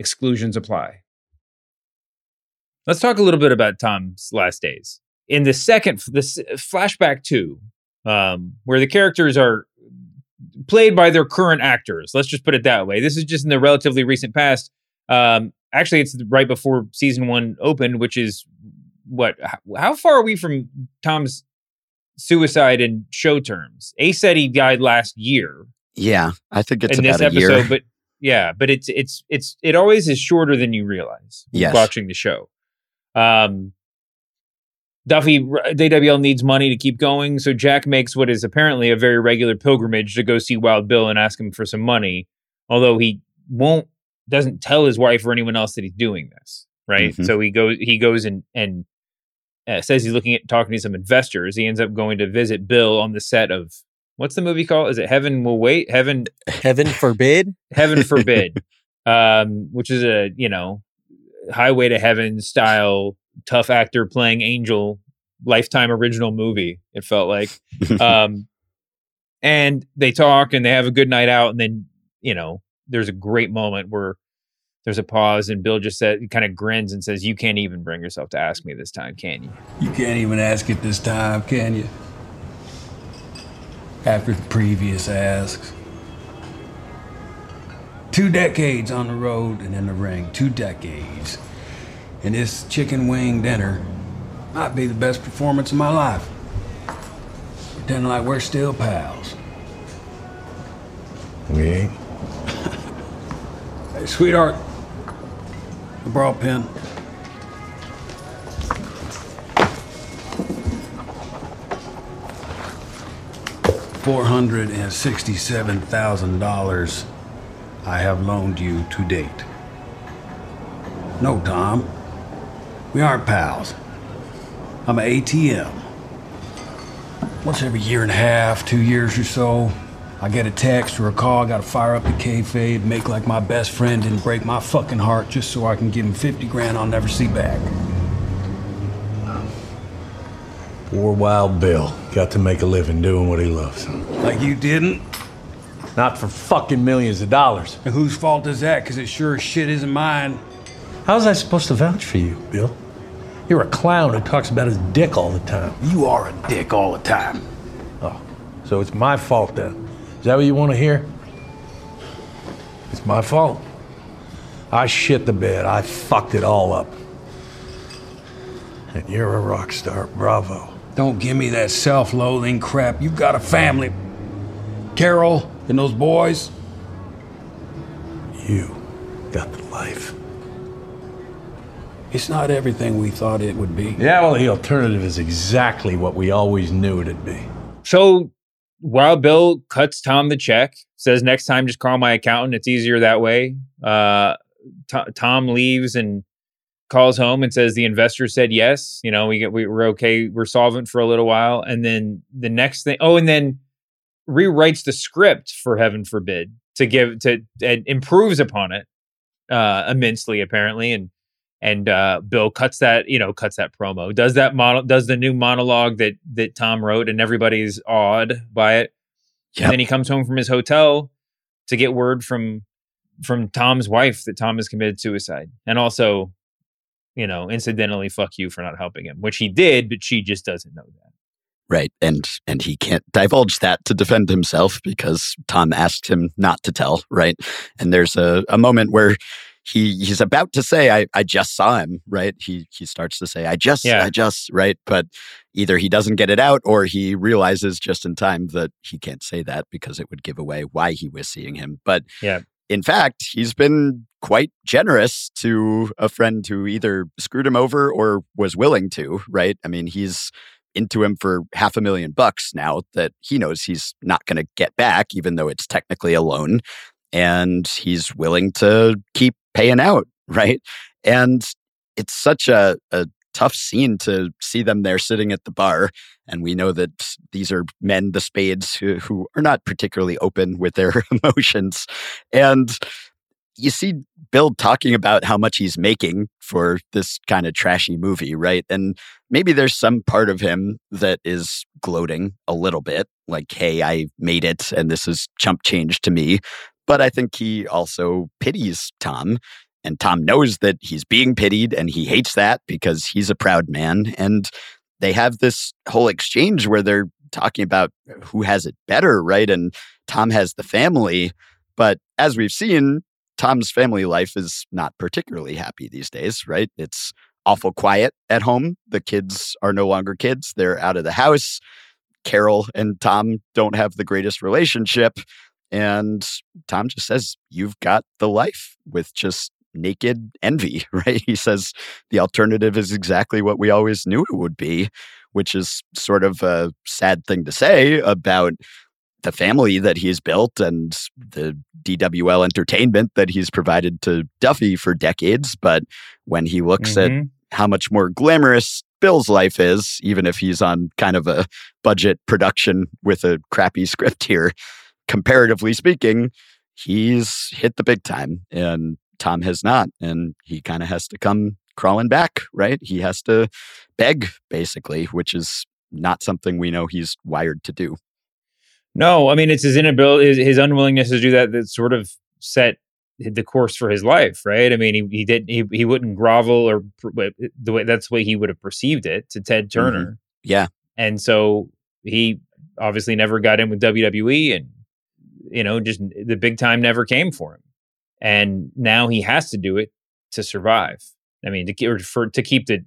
exclusions 0.00 0.56
apply. 0.56 1.02
Let's 2.86 2.98
talk 2.98 3.18
a 3.18 3.22
little 3.22 3.38
bit 3.38 3.52
about 3.52 3.78
Tom's 3.78 4.30
last 4.32 4.62
days. 4.62 5.00
In 5.28 5.44
the 5.44 5.52
second, 5.52 6.02
this 6.08 6.38
flashback 6.54 7.22
two, 7.22 7.60
um, 8.04 8.54
where 8.64 8.80
the 8.80 8.86
characters 8.86 9.36
are 9.36 9.66
played 10.66 10.96
by 10.96 11.10
their 11.10 11.26
current 11.26 11.60
actors. 11.60 12.12
Let's 12.14 12.26
just 12.26 12.44
put 12.44 12.54
it 12.54 12.64
that 12.64 12.86
way. 12.86 13.00
This 13.00 13.16
is 13.16 13.24
just 13.24 13.44
in 13.44 13.50
the 13.50 13.60
relatively 13.60 14.02
recent 14.02 14.34
past. 14.34 14.72
Um, 15.08 15.52
actually, 15.72 16.00
it's 16.00 16.16
right 16.28 16.48
before 16.48 16.86
season 16.92 17.28
one 17.28 17.56
opened, 17.60 18.00
which 18.00 18.16
is 18.16 18.44
what? 19.06 19.36
How 19.76 19.94
far 19.94 20.14
are 20.14 20.24
we 20.24 20.34
from 20.34 20.68
Tom's 21.02 21.44
suicide 22.16 22.80
in 22.80 23.04
show 23.10 23.38
terms? 23.38 23.92
Ace 23.98 24.18
said 24.18 24.36
he 24.36 24.48
died 24.48 24.80
last 24.80 25.16
year. 25.16 25.66
Yeah, 25.94 26.32
I 26.50 26.62
think 26.62 26.82
it's 26.84 26.98
in 26.98 27.04
about 27.04 27.18
this 27.18 27.32
a 27.34 27.38
year. 27.38 27.50
episode, 27.50 27.68
but 27.68 27.82
yeah, 28.20 28.52
but 28.52 28.70
it's 28.70 28.88
it's 28.88 29.24
it's 29.28 29.56
it 29.62 29.74
always 29.74 30.08
is 30.08 30.18
shorter 30.18 30.56
than 30.56 30.72
you 30.72 30.84
realize. 30.84 31.46
Yes. 31.52 31.74
watching 31.74 32.06
the 32.06 32.14
show. 32.14 32.48
Um, 33.14 33.72
Duffy 35.08 35.40
DWL 35.40 36.20
needs 36.20 36.44
money 36.44 36.68
to 36.68 36.76
keep 36.76 36.98
going, 36.98 37.38
so 37.38 37.52
Jack 37.52 37.86
makes 37.86 38.14
what 38.14 38.28
is 38.28 38.44
apparently 38.44 38.90
a 38.90 38.96
very 38.96 39.18
regular 39.18 39.56
pilgrimage 39.56 40.14
to 40.14 40.22
go 40.22 40.38
see 40.38 40.56
Wild 40.56 40.86
Bill 40.86 41.08
and 41.08 41.18
ask 41.18 41.40
him 41.40 41.50
for 41.50 41.64
some 41.64 41.80
money. 41.80 42.28
Although 42.68 42.98
he 42.98 43.20
won't, 43.48 43.88
doesn't 44.28 44.60
tell 44.60 44.84
his 44.84 44.98
wife 44.98 45.24
or 45.26 45.32
anyone 45.32 45.56
else 45.56 45.74
that 45.74 45.82
he's 45.82 45.92
doing 45.94 46.30
this, 46.38 46.66
right? 46.86 47.14
Mhm. 47.14 47.26
So 47.26 47.40
he 47.40 47.50
goes, 47.50 47.76
he 47.80 47.98
goes 47.98 48.24
and 48.24 48.44
and 48.54 48.84
uh, 49.66 49.80
says 49.80 50.04
he's 50.04 50.12
looking 50.12 50.34
at 50.34 50.46
talking 50.46 50.72
to 50.72 50.78
some 50.78 50.94
investors. 50.94 51.56
He 51.56 51.66
ends 51.66 51.80
up 51.80 51.94
going 51.94 52.18
to 52.18 52.28
visit 52.28 52.68
Bill 52.68 53.00
on 53.00 53.12
the 53.12 53.20
set 53.20 53.50
of 53.50 53.72
what's 54.20 54.34
the 54.34 54.42
movie 54.42 54.66
called? 54.66 54.90
Is 54.90 54.98
it 54.98 55.08
Heaven 55.08 55.44
Will 55.44 55.58
Wait? 55.58 55.90
Heaven 55.90 56.26
Heaven 56.46 56.86
forbid. 56.86 57.54
heaven 57.72 58.02
forbid 58.02 58.62
um 59.06 59.70
which 59.72 59.90
is 59.90 60.04
a 60.04 60.30
you 60.36 60.48
know 60.48 60.82
highway 61.50 61.88
to 61.88 61.98
heaven 61.98 62.38
style 62.38 63.16
tough 63.46 63.70
actor 63.70 64.04
playing 64.04 64.42
angel 64.42 64.98
lifetime 65.46 65.90
original 65.90 66.32
movie 66.32 66.80
it 66.92 67.02
felt 67.02 67.28
like 67.28 67.48
um 68.00 68.46
and 69.40 69.86
they 69.96 70.12
talk 70.12 70.52
and 70.52 70.66
they 70.66 70.70
have 70.70 70.84
a 70.84 70.90
good 70.90 71.08
night 71.08 71.30
out 71.30 71.50
and 71.50 71.58
then 71.58 71.86
you 72.20 72.34
know 72.34 72.60
there's 72.88 73.08
a 73.08 73.12
great 73.12 73.50
moment 73.50 73.88
where 73.88 74.16
there's 74.84 74.98
a 74.98 75.02
pause 75.02 75.48
and 75.48 75.62
bill 75.62 75.78
just 75.78 75.96
said 75.96 76.30
kind 76.30 76.44
of 76.44 76.54
grins 76.54 76.92
and 76.92 77.02
says 77.02 77.24
you 77.24 77.34
can't 77.34 77.56
even 77.56 77.82
bring 77.82 78.02
yourself 78.02 78.28
to 78.28 78.38
ask 78.38 78.66
me 78.66 78.74
this 78.74 78.90
time 78.90 79.16
can 79.16 79.42
you 79.42 79.52
You 79.80 79.90
can't 79.92 80.18
even 80.18 80.38
ask 80.38 80.68
it 80.68 80.82
this 80.82 80.98
time, 80.98 81.40
can 81.42 81.74
you? 81.74 81.88
After 84.06 84.32
the 84.32 84.42
previous 84.48 85.08
asks. 85.08 85.72
Two 88.12 88.30
decades 88.30 88.90
on 88.90 89.08
the 89.08 89.14
road 89.14 89.60
and 89.60 89.74
in 89.74 89.86
the 89.86 89.92
ring. 89.92 90.30
Two 90.32 90.48
decades. 90.48 91.38
And 92.22 92.34
this 92.34 92.66
chicken 92.68 93.08
wing 93.08 93.42
dinner 93.42 93.84
might 94.54 94.74
be 94.74 94.86
the 94.86 94.94
best 94.94 95.22
performance 95.22 95.70
of 95.70 95.78
my 95.78 95.90
life. 95.90 96.28
Pretending 97.76 98.08
like 98.08 98.24
we're 98.24 98.40
still 98.40 98.72
pals. 98.74 99.34
We 101.50 101.62
ain't. 101.62 101.92
Hey, 103.92 104.06
sweetheart. 104.06 104.54
I 106.04 106.08
brought 106.08 106.36
a 106.36 106.38
pen. 106.38 106.64
Four 114.02 114.24
hundred 114.24 114.70
and 114.70 114.90
sixty-seven 114.90 115.82
thousand 115.82 116.38
dollars 116.38 117.04
I 117.84 117.98
have 117.98 118.24
loaned 118.24 118.58
you 118.58 118.84
to 118.84 119.04
date. 119.06 119.44
No, 121.20 121.38
Tom. 121.40 121.86
We 122.94 123.02
aren't 123.02 123.26
pals. 123.26 123.74
I'm 124.86 124.98
an 124.98 125.04
ATM. 125.04 125.70
Once 127.44 127.62
every 127.62 127.80
year 127.80 128.00
and 128.00 128.10
a 128.10 128.14
half, 128.14 128.64
two 128.64 128.80
years 128.80 129.18
or 129.18 129.24
so, 129.24 129.70
I 130.22 130.30
get 130.30 130.46
a 130.46 130.50
text 130.50 130.98
or 130.98 131.08
a 131.08 131.12
call, 131.12 131.44
I 131.44 131.48
gotta 131.48 131.62
fire 131.62 131.94
up 131.94 132.02
the 132.02 132.10
kayfabe, 132.10 132.82
make 132.84 133.06
like 133.06 133.26
my 133.26 133.38
best 133.38 133.70
friend 133.70 134.02
didn't 134.02 134.22
break 134.22 134.46
my 134.46 134.60
fucking 134.60 134.98
heart 134.98 135.28
just 135.28 135.50
so 135.50 135.66
I 135.66 135.76
can 135.76 135.90
give 135.90 136.06
him 136.06 136.14
50 136.14 136.46
grand 136.48 136.78
I'll 136.78 136.86
never 136.86 137.06
see 137.06 137.28
back. 137.28 137.60
Poor 140.90 141.12
Wild 141.14 141.60
Bill. 141.60 141.94
Got 142.12 142.32
to 142.32 142.40
make 142.40 142.62
a 142.62 142.66
living 142.66 143.00
doing 143.00 143.28
what 143.28 143.38
he 143.38 143.46
loves. 143.46 143.88
Like 143.88 144.40
you 144.40 144.56
didn't? 144.56 145.00
Not 145.96 146.18
for 146.18 146.26
fucking 146.26 146.84
millions 146.84 147.20
of 147.20 147.30
dollars. 147.30 147.78
And 147.84 147.94
whose 147.94 148.16
fault 148.16 148.46
is 148.48 148.60
that? 148.60 148.84
Cause 148.84 148.98
it 148.98 149.06
sure 149.06 149.36
as 149.36 149.42
shit 149.42 149.68
isn't 149.68 149.90
mine. 149.90 150.38
How's 151.04 151.26
I 151.26 151.32
supposed 151.32 151.68
to 151.68 151.74
vouch 151.74 152.04
for 152.04 152.18
you, 152.18 152.34
Bill? 152.50 152.76
You're 153.48 153.62
a 153.62 153.68
clown 153.68 154.14
who 154.14 154.20
talks 154.20 154.50
about 154.50 154.66
his 154.66 154.78
dick 154.92 155.16
all 155.16 155.30
the 155.30 155.40
time. 155.40 155.74
You 155.82 156.06
are 156.06 156.28
a 156.28 156.48
dick 156.48 156.72
all 156.72 156.92
the 156.92 156.98
time. 157.00 157.40
Oh, 158.02 158.20
so 158.64 158.80
it's 158.80 158.94
my 158.94 159.16
fault 159.16 159.56
then. 159.56 159.88
Is 160.18 160.24
that 160.24 160.36
what 160.36 160.44
you 160.44 160.54
want 160.54 160.72
to 160.72 160.76
hear? 160.76 161.06
It's 162.92 163.04
my 163.06 163.22
fault. 163.22 163.60
I 164.72 164.86
shit 164.86 165.26
the 165.26 165.32
bed. 165.32 165.66
I 165.66 165.82
fucked 165.82 166.34
it 166.34 166.44
all 166.44 166.72
up. 166.72 166.88
And 168.94 169.08
you're 169.08 169.34
a 169.34 169.40
rock 169.40 169.72
star. 169.72 170.06
Bravo. 170.08 170.69
Don't 170.96 171.18
give 171.18 171.36
me 171.36 171.50
that 171.50 171.70
self 171.70 172.12
loathing 172.12 172.60
crap. 172.60 173.00
You've 173.00 173.16
got 173.16 173.34
a 173.34 173.40
family. 173.40 173.92
Carol 174.96 175.50
and 175.68 175.78
those 175.78 175.92
boys. 175.92 176.50
You 178.46 178.74
got 179.32 179.52
the 179.52 179.62
life. 179.64 180.12
It's 182.12 182.28
not 182.28 182.50
everything 182.50 182.98
we 182.98 183.10
thought 183.10 183.40
it 183.40 183.54
would 183.54 183.76
be. 183.76 183.94
Yeah, 183.98 184.22
well, 184.22 184.34
the 184.34 184.48
alternative 184.48 185.04
is 185.04 185.16
exactly 185.18 185.94
what 185.96 186.14
we 186.16 186.32
always 186.32 186.72
knew 186.72 187.00
it'd 187.00 187.24
be. 187.24 187.40
So 187.84 188.32
Wild 188.80 189.22
Bill 189.22 189.60
cuts 189.68 190.00
Tom 190.00 190.28
the 190.28 190.36
check, 190.36 190.74
says 190.96 191.22
next 191.22 191.44
time 191.44 191.68
just 191.68 191.78
call 191.78 191.98
my 191.98 192.12
accountant. 192.12 192.54
It's 192.54 192.66
easier 192.66 192.98
that 192.98 193.20
way. 193.20 193.56
Uh, 193.82 194.34
To- 194.88 195.12
Tom 195.14 195.48
leaves 195.48 195.94
and 195.94 196.24
calls 196.90 197.16
home 197.16 197.42
and 197.42 197.54
says 197.54 197.74
the 197.74 197.84
investor 197.84 198.28
said 198.28 198.52
yes. 198.52 199.00
You 199.02 199.10
know, 199.10 199.26
we 199.26 199.38
get 199.38 199.52
we, 199.52 199.66
we're 199.66 199.88
okay. 199.88 200.28
We're 200.28 200.44
solvent 200.44 200.88
for 200.88 201.00
a 201.00 201.06
little 201.06 201.26
while, 201.26 201.62
and 201.62 201.84
then 201.84 202.22
the 202.36 202.50
next 202.50 202.82
thing. 202.82 202.98
Oh, 203.00 203.16
and 203.16 203.26
then 203.26 203.58
rewrites 204.28 204.84
the 204.84 204.92
script 204.92 205.52
for 205.52 205.76
Heaven 205.76 206.04
Forbid 206.04 206.52
to 206.76 206.86
give 206.86 207.18
to 207.20 207.40
and 207.62 207.82
improves 207.86 208.38
upon 208.38 208.72
it 208.72 208.86
uh, 209.50 209.84
immensely, 209.88 210.40
apparently, 210.40 210.92
and 210.92 211.10
and 211.62 211.88
uh, 211.88 212.20
Bill 212.26 212.50
cuts 212.50 212.78
that 212.78 213.08
you 213.08 213.18
know 213.18 213.32
cuts 213.32 213.56
that 213.56 213.72
promo 213.78 214.14
does 214.14 214.34
that 214.34 214.54
model 214.54 214.82
does 214.82 215.06
the 215.06 215.16
new 215.16 215.32
monologue 215.34 215.98
that 215.98 216.14
that 216.34 216.54
Tom 216.54 216.84
wrote 216.84 217.08
and 217.08 217.20
everybody's 217.20 217.80
awed 217.86 218.34
by 218.52 218.76
it 218.76 218.94
Yep. 219.54 219.64
and 219.64 219.72
then 219.72 219.80
he 219.80 219.86
comes 219.86 220.08
home 220.08 220.24
from 220.24 220.36
his 220.36 220.46
hotel 220.46 221.10
to 221.66 221.76
get 221.76 221.92
word 221.92 222.24
from 222.24 222.62
from 223.24 223.48
Tom's 223.48 223.88
wife 223.88 224.24
that 224.24 224.36
Tom 224.36 224.56
has 224.56 224.68
committed 224.68 225.00
suicide 225.00 225.50
and 225.66 225.76
also 225.76 226.32
you 227.20 227.26
know 227.26 227.50
incidentally 227.50 228.08
fuck 228.08 228.38
you 228.38 228.50
for 228.50 228.62
not 228.62 228.78
helping 228.78 229.04
him 229.04 229.18
which 229.20 229.36
he 229.36 229.48
did 229.48 229.88
but 229.88 230.02
she 230.02 230.22
just 230.22 230.44
doesn't 230.44 230.74
know 230.74 230.86
that 230.86 231.10
Right. 231.70 231.92
And 232.02 232.28
and 232.48 232.60
he 232.60 232.76
can't 232.76 233.04
divulge 233.12 233.60
that 233.60 233.84
to 233.84 233.94
defend 233.94 234.28
himself 234.28 234.80
because 234.82 235.36
Tom 235.46 235.72
asked 235.72 236.08
him 236.08 236.30
not 236.36 236.60
to 236.64 236.72
tell, 236.72 237.04
right? 237.10 237.36
And 237.78 237.94
there's 237.94 238.16
a, 238.16 238.44
a 238.48 238.58
moment 238.58 238.90
where 238.90 239.16
he 239.62 239.94
he's 240.04 240.20
about 240.20 240.52
to 240.54 240.64
say, 240.64 240.90
I, 240.90 241.06
I 241.14 241.22
just 241.22 241.54
saw 241.54 241.78
him, 241.78 242.00
right? 242.08 242.34
He 242.40 242.66
he 242.70 242.86
starts 242.86 243.20
to 243.20 243.26
say, 243.28 243.46
I 243.46 243.54
just, 243.54 243.84
Yeah. 243.84 244.04
I 244.04 244.10
just, 244.10 244.50
right? 244.52 244.78
But 244.84 245.06
either 245.54 245.78
he 245.78 245.88
doesn't 245.88 246.16
get 246.16 246.28
it 246.28 246.40
out 246.40 246.60
or 246.64 246.86
he 246.86 247.14
realizes 247.14 247.78
just 247.78 248.04
in 248.04 248.16
time 248.16 248.48
that 248.48 248.72
he 248.82 248.98
can't 248.98 249.22
say 249.22 249.44
that 249.44 249.66
because 249.70 250.00
it 250.00 250.10
would 250.10 250.24
give 250.24 250.40
away 250.40 250.62
why 250.62 250.92
he 250.92 251.08
was 251.08 251.28
seeing 251.28 251.54
him. 251.54 251.80
But 251.84 252.02
Yeah. 252.20 252.40
In 252.70 252.84
fact, 252.84 253.26
he's 253.32 253.52
been 253.52 254.06
quite 254.22 254.52
generous 254.64 255.28
to 255.34 255.90
a 255.98 256.08
friend 256.08 256.46
who 256.46 256.68
either 256.68 257.06
screwed 257.18 257.46
him 257.46 257.56
over 257.56 257.92
or 257.92 258.20
was 258.36 258.56
willing 258.56 258.88
to, 258.90 259.20
right? 259.28 259.58
I 259.64 259.68
mean, 259.68 259.88
he's 259.88 260.30
into 260.76 261.02
him 261.02 261.16
for 261.20 261.42
half 261.52 261.76
a 261.76 261.80
million 261.80 262.12
bucks 262.12 262.52
now 262.54 262.82
that 262.94 263.10
he 263.18 263.38
knows 263.38 263.62
he's 263.62 263.92
not 264.02 264.24
going 264.26 264.36
to 264.36 264.48
get 264.56 264.76
back, 264.76 265.08
even 265.14 265.34
though 265.34 265.48
it's 265.48 265.66
technically 265.66 266.14
a 266.14 266.22
loan. 266.22 266.60
And 267.12 267.66
he's 267.66 268.14
willing 268.14 268.52
to 268.52 268.94
keep 269.14 269.34
paying 269.52 269.80
out, 269.80 270.06
right? 270.28 270.62
And 271.02 271.44
it's 271.96 272.12
such 272.12 272.48
a, 272.48 272.76
a 272.92 273.08
tough 273.34 273.54
scene 273.54 273.98
to 273.98 274.30
see 274.40 274.62
them 274.62 274.82
there 274.82 274.98
sitting 274.98 275.32
at 275.32 275.44
the 275.44 275.50
bar. 275.50 275.90
And 276.28 276.42
we 276.42 276.54
know 276.54 276.72
that 276.72 277.16
these 277.32 277.50
are 277.50 277.64
men, 277.80 278.12
the 278.12 278.20
spades, 278.20 278.74
who, 278.74 278.96
who 278.96 279.26
are 279.36 279.42
not 279.42 279.64
particularly 279.64 280.18
open 280.18 280.58
with 280.58 280.74
their 280.74 280.92
emotions. 281.22 281.86
And 282.32 282.76
you 283.56 283.70
see 283.70 283.94
Bill 284.32 284.54
talking 284.54 284.94
about 284.94 285.24
how 285.24 285.36
much 285.36 285.58
he's 285.58 285.76
making 285.76 286.28
for 286.40 286.78
this 286.92 287.18
kind 287.26 287.46
of 287.46 287.54
trashy 287.54 287.96
movie, 287.96 288.34
right? 288.34 288.64
And 288.70 288.96
maybe 289.28 289.52
there's 289.52 289.76
some 289.76 290.02
part 290.02 290.30
of 290.30 290.40
him 290.40 290.78
that 290.90 291.20
is 291.24 291.64
gloating 291.80 292.34
a 292.46 292.54
little 292.54 292.80
bit, 292.80 293.08
like, 293.28 293.52
hey, 293.52 293.82
I 293.82 294.06
made 294.18 294.44
it 294.44 294.72
and 294.72 294.90
this 294.90 295.06
is 295.06 295.28
chump 295.38 295.62
change 295.64 296.00
to 296.02 296.10
me. 296.10 296.38
But 296.86 297.00
I 297.00 297.10
think 297.10 297.36
he 297.36 297.66
also 297.66 298.28
pities 298.40 298.90
Tom. 298.98 299.38
And 299.84 299.98
Tom 299.98 300.24
knows 300.24 300.58
that 300.58 300.76
he's 300.80 301.04
being 301.04 301.34
pitied 301.34 301.72
and 301.72 301.88
he 301.88 302.04
hates 302.04 302.34
that 302.34 302.60
because 302.66 303.06
he's 303.06 303.30
a 303.30 303.34
proud 303.34 303.68
man. 303.68 304.14
And 304.18 304.48
they 305.00 305.12
have 305.12 305.38
this 305.38 305.72
whole 305.88 306.08
exchange 306.08 306.66
where 306.66 306.82
they're 306.82 307.06
talking 307.32 307.62
about 307.62 307.90
who 308.24 308.42
has 308.42 308.66
it 308.66 308.76
better, 308.86 309.22
right? 309.22 309.48
And 309.48 309.74
Tom 310.06 310.30
has 310.30 310.54
the 310.54 310.62
family. 310.62 311.32
But 311.76 311.98
as 312.18 312.36
we've 312.36 312.52
seen, 312.52 313.00
Tom's 313.38 313.70
family 313.70 314.04
life 314.04 314.36
is 314.36 314.66
not 314.70 314.92
particularly 314.98 315.54
happy 315.54 315.88
these 315.88 316.10
days, 316.10 316.44
right? 316.46 316.70
It's 316.76 317.12
awful 317.46 317.72
quiet 317.72 318.12
at 318.28 318.42
home. 318.42 318.76
The 318.86 319.00
kids 319.00 319.56
are 319.62 319.72
no 319.72 319.88
longer 319.88 320.14
kids, 320.14 320.52
they're 320.56 320.78
out 320.78 320.96
of 320.96 321.04
the 321.04 321.12
house. 321.12 321.60
Carol 322.22 322.66
and 322.74 323.00
Tom 323.00 323.38
don't 323.54 323.74
have 323.74 323.96
the 323.96 324.04
greatest 324.04 324.42
relationship. 324.42 325.18
And 325.70 326.28
Tom 326.68 326.88
just 326.88 327.06
says, 327.06 327.36
You've 327.48 327.78
got 327.80 328.04
the 328.18 328.28
life 328.28 328.76
with 328.86 329.14
just 329.14 329.52
naked 329.74 330.30
envy, 330.42 330.84
right? 330.92 331.22
He 331.26 331.34
says 331.34 331.72
the 332.10 332.20
alternative 332.20 332.76
is 332.76 332.92
exactly 332.92 333.42
what 333.42 333.58
we 333.58 333.70
always 333.70 334.06
knew 334.06 334.24
it 334.30 334.36
would 334.36 334.56
be, 334.56 334.88
which 335.32 335.54
is 335.54 335.82
sort 335.94 336.24
of 336.24 336.42
a 336.42 336.72
sad 336.86 337.24
thing 337.26 337.44
to 337.44 337.52
say 337.52 338.00
about 338.00 338.54
the 339.22 339.32
family 339.32 339.78
that 339.78 339.96
he's 339.96 340.20
built 340.20 340.60
and 340.60 340.96
the 341.16 341.56
DWL 341.82 342.44
entertainment 342.44 343.12
that 343.14 343.30
he's 343.30 343.50
provided 343.50 344.00
to 344.02 344.24
Duffy 344.40 344.76
for 344.76 344.94
decades. 344.94 345.56
But 345.56 345.82
when 346.24 346.46
he 346.46 346.62
looks 346.62 346.94
mm-hmm. 346.94 347.18
at 347.20 347.26
how 347.52 347.66
much 347.66 347.90
more 347.90 348.08
glamorous 348.08 348.82
Bill's 349.00 349.28
life 349.28 349.58
is, 349.58 349.98
even 350.02 350.26
if 350.26 350.38
he's 350.38 350.62
on 350.62 350.90
kind 350.96 351.16
of 351.16 351.26
a 351.26 351.46
budget 351.82 352.20
production 352.26 352.86
with 353.02 353.24
a 353.24 353.40
crappy 353.50 353.86
script 353.86 354.24
here, 354.24 354.52
comparatively 355.08 355.72
speaking, 355.72 356.30
he's 356.74 357.48
hit 357.52 357.76
the 357.76 357.84
big 357.84 358.02
time 358.02 358.44
and 358.50 358.96
Tom 359.20 359.42
has 359.42 359.62
not. 359.62 359.88
And 360.00 360.34
he 360.44 360.60
kind 360.60 360.82
of 360.82 360.88
has 360.88 361.06
to 361.08 361.18
come 361.18 361.56
crawling 361.76 362.08
back, 362.08 362.40
right? 362.52 362.78
He 362.82 363.00
has 363.00 363.22
to 363.22 363.48
beg, 363.96 364.26
basically, 364.48 365.04
which 365.06 365.34
is 365.34 365.64
not 365.92 366.22
something 366.22 366.58
we 366.58 366.70
know 366.70 366.86
he's 366.86 367.16
wired 367.24 367.62
to 367.64 367.72
do. 367.72 367.96
No, 368.94 369.28
I 369.28 369.36
mean 369.36 369.50
it's 369.50 369.62
his 369.62 369.76
inability, 369.76 370.26
his, 370.26 370.38
his 370.38 370.58
unwillingness 370.58 371.10
to 371.10 371.20
do 371.20 371.30
that 371.30 371.52
that 371.52 371.68
sort 371.68 371.92
of 371.92 372.10
set 372.40 372.78
the 373.20 373.42
course 373.42 373.76
for 373.76 373.90
his 373.90 374.02
life, 374.02 374.44
right? 374.44 374.72
I 374.72 374.76
mean, 374.76 374.94
he, 374.94 375.18
he 375.18 375.24
did 375.24 375.44
he 375.48 375.64
he 375.70 375.84
wouldn't 375.84 376.16
grovel 376.16 376.68
or 376.68 376.82
the 377.02 377.72
way 377.72 377.84
that's 377.84 378.08
the 378.08 378.14
way 378.14 378.24
he 378.24 378.34
would 378.34 378.48
have 378.48 378.60
perceived 378.60 379.06
it 379.06 379.30
to 379.30 379.40
Ted 379.40 379.64
mm-hmm. 379.64 379.78
Turner. 379.78 380.04
Mm-hmm. 380.04 380.14
Yeah, 380.42 380.66
and 380.96 381.20
so 381.20 381.68
he 382.02 382.40
obviously 382.78 383.14
never 383.14 383.40
got 383.40 383.60
in 383.60 383.68
with 383.70 383.80
WWE, 383.80 384.56
and 384.56 384.70
you 385.50 385.62
know, 385.62 385.80
just 385.80 386.00
the 386.00 386.36
big 386.36 386.58
time 386.58 386.80
never 386.80 387.04
came 387.04 387.30
for 387.30 387.54
him, 387.54 387.62
and 388.20 388.70
now 388.76 389.08
he 389.08 389.22
has 389.22 389.50
to 389.50 389.56
do 389.56 389.76
it 389.76 389.92
to 390.32 390.42
survive. 390.42 391.02
I 391.44 391.50
mean, 391.50 391.66
to 391.66 391.86
or 391.86 391.98
for 391.98 392.28
to 392.28 392.42
keep 392.42 392.66
the 392.66 392.84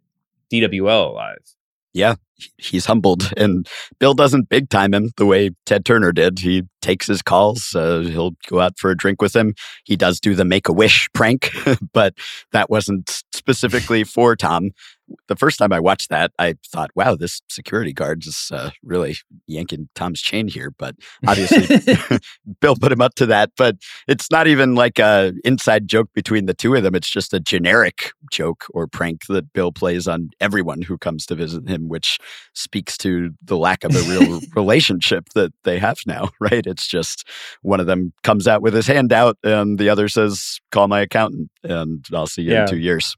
DWL 0.52 1.10
alive 1.10 1.56
yeah, 1.94 2.16
he's 2.58 2.86
humbled. 2.86 3.32
And 3.38 3.68
Bill 4.00 4.14
doesn't 4.14 4.50
big 4.50 4.70
time 4.70 4.94
him 4.94 5.12
the 5.18 5.26
way 5.26 5.52
Ted 5.66 5.86
Turner 5.86 6.12
did. 6.12 6.40
He 6.40 6.64
takes 6.82 7.08
his 7.08 7.22
calls. 7.22 7.74
Uh, 7.76 8.00
he'll 8.00 8.34
go 8.48 8.60
out 8.60 8.78
for 8.78 8.90
a 8.92 8.98
drink 8.98 9.22
with 9.22 9.36
him. 9.36 9.54
He 9.86 9.96
does 9.96 10.20
do 10.20 10.36
the 10.36 10.44
make 10.44 10.68
a 10.68 10.74
wish 10.74 11.08
prank, 11.14 11.52
but 11.94 12.16
that 12.52 12.70
wasn't 12.70 13.24
specifically 13.32 14.04
for 14.04 14.36
Tom 14.36 14.72
the 15.28 15.36
first 15.36 15.58
time 15.58 15.72
I 15.72 15.80
watched 15.80 16.10
that, 16.10 16.32
I 16.40 16.56
thought, 16.68 16.92
wow, 16.96 17.16
this 17.16 17.42
security 17.50 17.94
guard 17.94 18.26
is 18.26 18.50
uh, 18.52 18.72
really 18.84 19.18
yanking 19.48 19.90
Tom's 19.96 20.22
chain 20.22 20.48
here. 20.48 20.72
But 20.72 20.96
obviously, 21.28 21.80
Bill 22.62 22.76
put 22.76 22.92
him 22.92 23.02
up 23.02 23.16
to 23.16 23.26
that. 23.28 23.52
But 23.58 23.78
it's 24.08 24.30
not 24.32 24.48
even 24.48 24.76
like 24.76 25.00
a 25.00 25.34
inside 25.44 25.88
joke 25.88 26.10
between 26.14 26.46
the 26.46 26.54
two 26.54 26.76
of 26.76 26.84
them. 26.84 26.96
It's 26.96 27.10
just 27.10 27.34
a 27.34 27.40
generic 27.40 28.12
joke 28.32 28.66
or 28.74 28.88
prank 28.88 29.26
that 29.30 29.54
Bill 29.54 29.72
plays 29.72 30.08
on 30.08 30.30
everyone 30.40 30.82
who 30.82 30.98
comes 30.98 31.26
to 31.28 31.36
visit 31.36 31.68
him, 31.68 31.88
which 31.88 32.20
speaks 32.54 32.98
to 33.00 33.32
the 33.44 33.58
lack 33.58 33.84
of 33.84 33.96
a 33.96 34.02
real 34.10 34.42
relationship 34.56 35.30
that 35.36 35.54
they 35.64 35.80
have 35.80 35.98
now, 36.06 36.30
right? 36.40 36.66
It's 36.66 36.88
just 36.88 37.28
one 37.62 37.80
of 37.80 37.88
them 37.88 38.14
comes 38.24 38.48
out 38.48 38.62
with 38.62 38.74
his 38.74 38.88
hand 38.88 39.14
out 39.14 39.38
and 39.44 39.78
the 39.78 39.90
other 39.90 40.08
says, 40.08 40.60
call 40.72 40.88
my 40.88 41.02
accountant 41.02 41.50
and 41.64 42.06
I'll 42.14 42.28
see 42.28 42.44
you 42.44 42.52
yeah. 42.52 42.64
in 42.64 42.68
two 42.68 42.78
years 42.78 43.16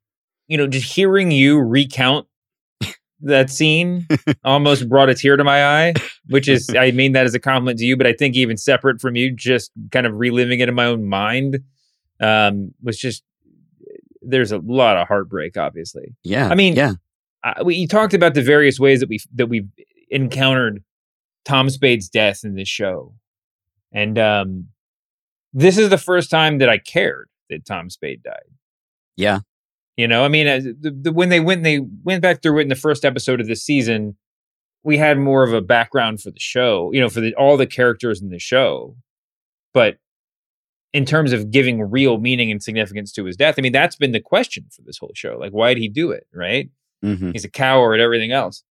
you 0.48 0.58
know, 0.58 0.68
just 0.68 0.94
hearing 0.94 1.32
you 1.32 1.60
recount 1.60 2.28
that 3.22 3.50
scene 3.50 4.08
almost 4.44 4.88
brought 4.88 5.10
a 5.10 5.16
tear 5.16 5.38
to 5.38 5.44
my 5.44 5.66
eye, 5.66 5.94
which 6.28 6.48
is, 6.48 6.70
I 6.78 6.92
mean 6.92 7.14
that 7.14 7.26
as 7.26 7.34
a 7.34 7.40
compliment 7.40 7.80
to 7.80 7.86
you, 7.86 7.98
but 7.98 8.08
I 8.08 8.14
think 8.14 8.36
even 8.36 8.58
separate 8.58 9.02
from 9.02 9.16
you, 9.16 9.32
just 9.32 9.72
kind 9.92 10.06
of 10.06 10.16
reliving 10.16 10.60
it 10.60 10.70
in 10.70 10.76
my 10.76 10.86
own 10.86 11.06
mind 11.06 11.60
um, 12.20 12.74
was 12.84 12.98
just, 12.98 13.24
there's 14.22 14.52
a 14.52 14.58
lot 14.60 14.98
of 14.98 15.08
heartbreak, 15.08 15.58
obviously. 15.58 16.16
Yeah. 16.24 16.50
I 16.50 16.56
mean, 16.56 16.76
yeah. 16.76 16.94
I, 17.46 17.62
we 17.62 17.76
you 17.76 17.88
talked 17.88 18.14
about 18.14 18.34
the 18.34 18.42
various 18.42 18.80
ways 18.80 19.00
that 19.00 19.08
we 19.08 19.20
that 19.36 19.48
we've 19.48 19.70
encountered 20.10 20.84
Tom 21.46 21.70
Spade's 21.70 22.10
death 22.10 22.44
in 22.44 22.56
this 22.56 22.68
show, 22.68 23.14
and 23.94 24.18
um, 24.18 24.68
this 25.54 25.78
is 25.78 25.90
the 25.90 25.98
first 25.98 26.32
time 26.32 26.58
that 26.58 26.70
I 26.70 26.80
cared 26.80 27.30
that 27.50 27.66
Tom 27.66 27.92
Spade 27.92 28.24
died. 28.24 28.50
Yeah, 29.16 29.42
you 29.98 30.08
know, 30.08 30.26
I 30.26 30.28
mean, 30.28 30.46
the, 30.80 30.92
the, 30.92 31.12
when 31.12 31.30
they 31.30 31.40
went, 31.40 31.64
they 31.64 31.80
went 31.80 32.22
back 32.22 32.42
through 32.42 32.60
it 32.60 32.64
in 32.64 32.68
the 32.68 32.76
first 32.76 33.06
episode 33.06 33.40
of 33.40 33.48
this 33.48 33.64
season. 33.64 34.18
We 34.84 34.98
had 34.98 35.18
more 35.18 35.44
of 35.44 35.54
a 35.54 35.62
background 35.62 36.22
for 36.22 36.32
the 36.32 36.40
show, 36.40 36.92
you 36.92 37.00
know, 37.00 37.10
for 37.10 37.22
the, 37.22 37.34
all 37.36 37.58
the 37.58 37.66
characters 37.66 38.22
in 38.22 38.30
the 38.30 38.40
show. 38.40 38.96
But 39.74 39.98
in 40.94 41.06
terms 41.06 41.34
of 41.34 41.50
giving 41.50 41.82
real 41.82 42.20
meaning 42.20 42.52
and 42.52 42.62
significance 42.62 43.12
to 43.14 43.26
his 43.26 43.36
death, 43.36 43.56
I 43.58 43.62
mean, 43.62 43.72
that's 43.72 43.96
been 43.96 44.12
the 44.12 44.20
question 44.20 44.66
for 44.72 44.82
this 44.84 44.98
whole 44.98 45.12
show. 45.16 45.38
Like, 45.40 45.52
why 45.52 45.74
did 45.74 45.82
he 45.82 45.90
do 45.90 46.12
it? 46.12 46.28
Right? 46.34 46.70
Mm-hmm. 47.04 47.32
He's 47.32 47.46
a 47.46 47.50
coward. 47.50 47.96
And 47.96 48.02
everything 48.02 48.32
else. 48.32 48.64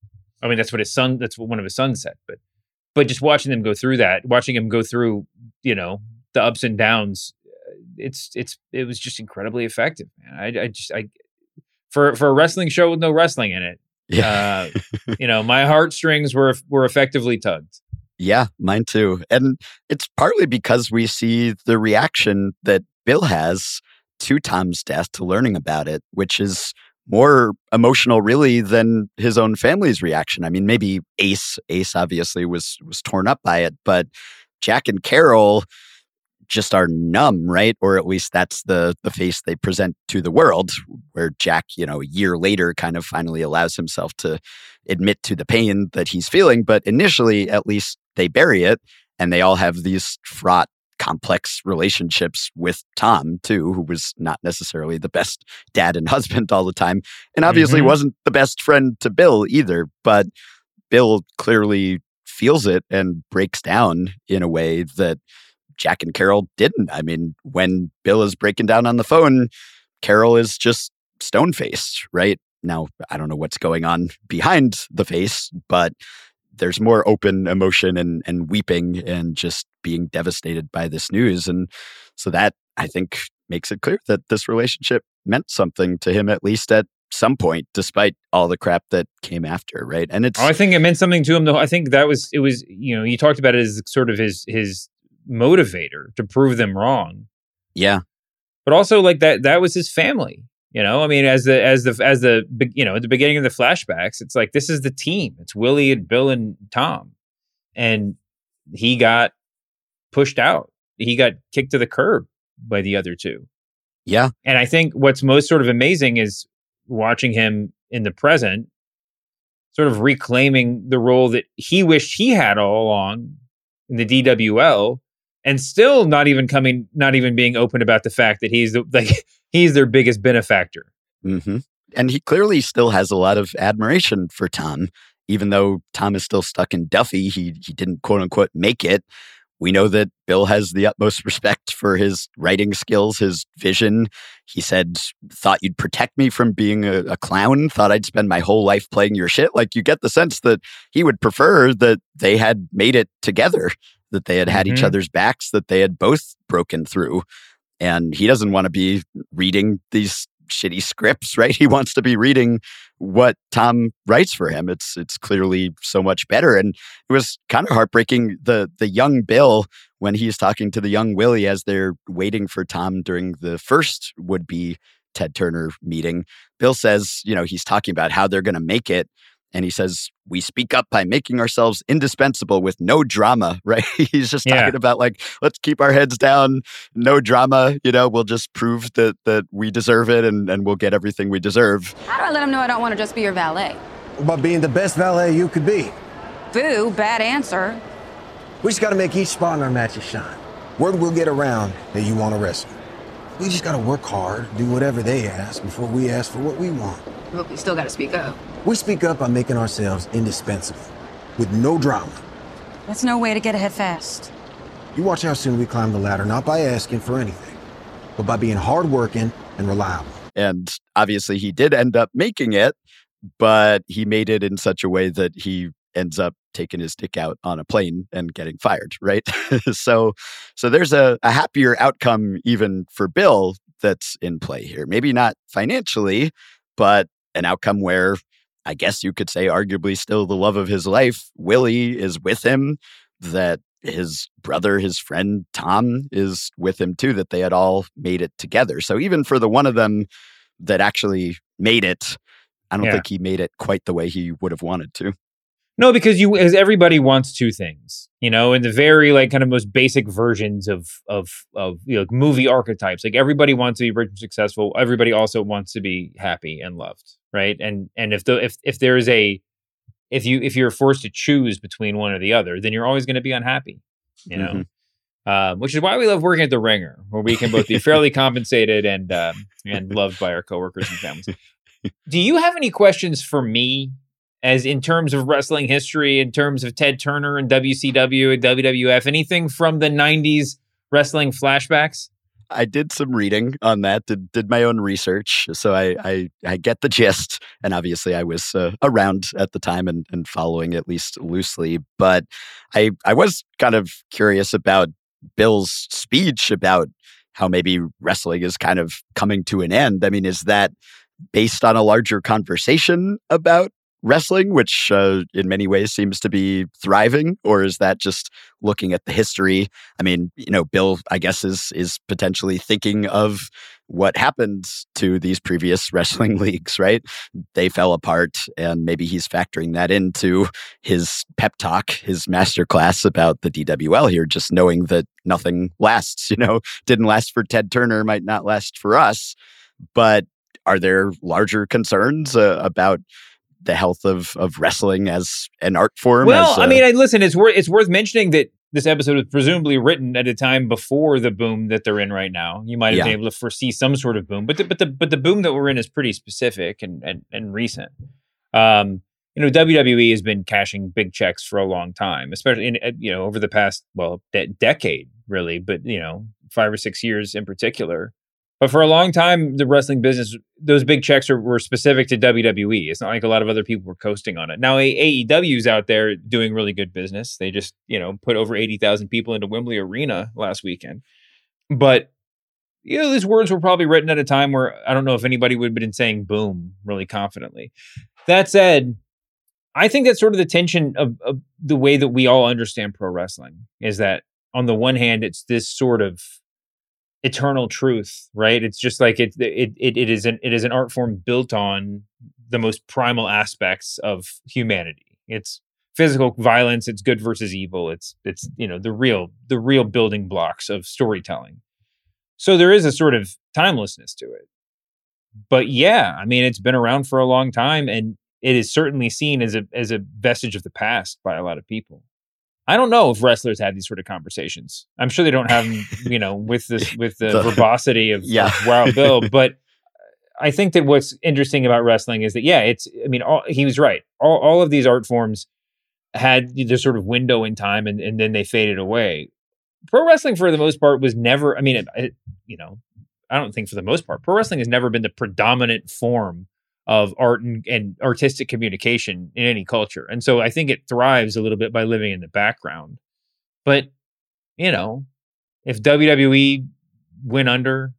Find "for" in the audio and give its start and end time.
11.92-12.16, 12.16-12.28, 134.30-134.48, 141.72-141.96, 164.34-164.50, 172.48-172.64, 206.32-206.40, 217.02-217.20, 232.92-233.08, 249.26-249.40, 283.22-283.42, 337.32-337.44, 338.80-338.98, 361.44-361.58, 368.72-368.82, 417.08-417.20, 440.36-440.52, 443.70-443.76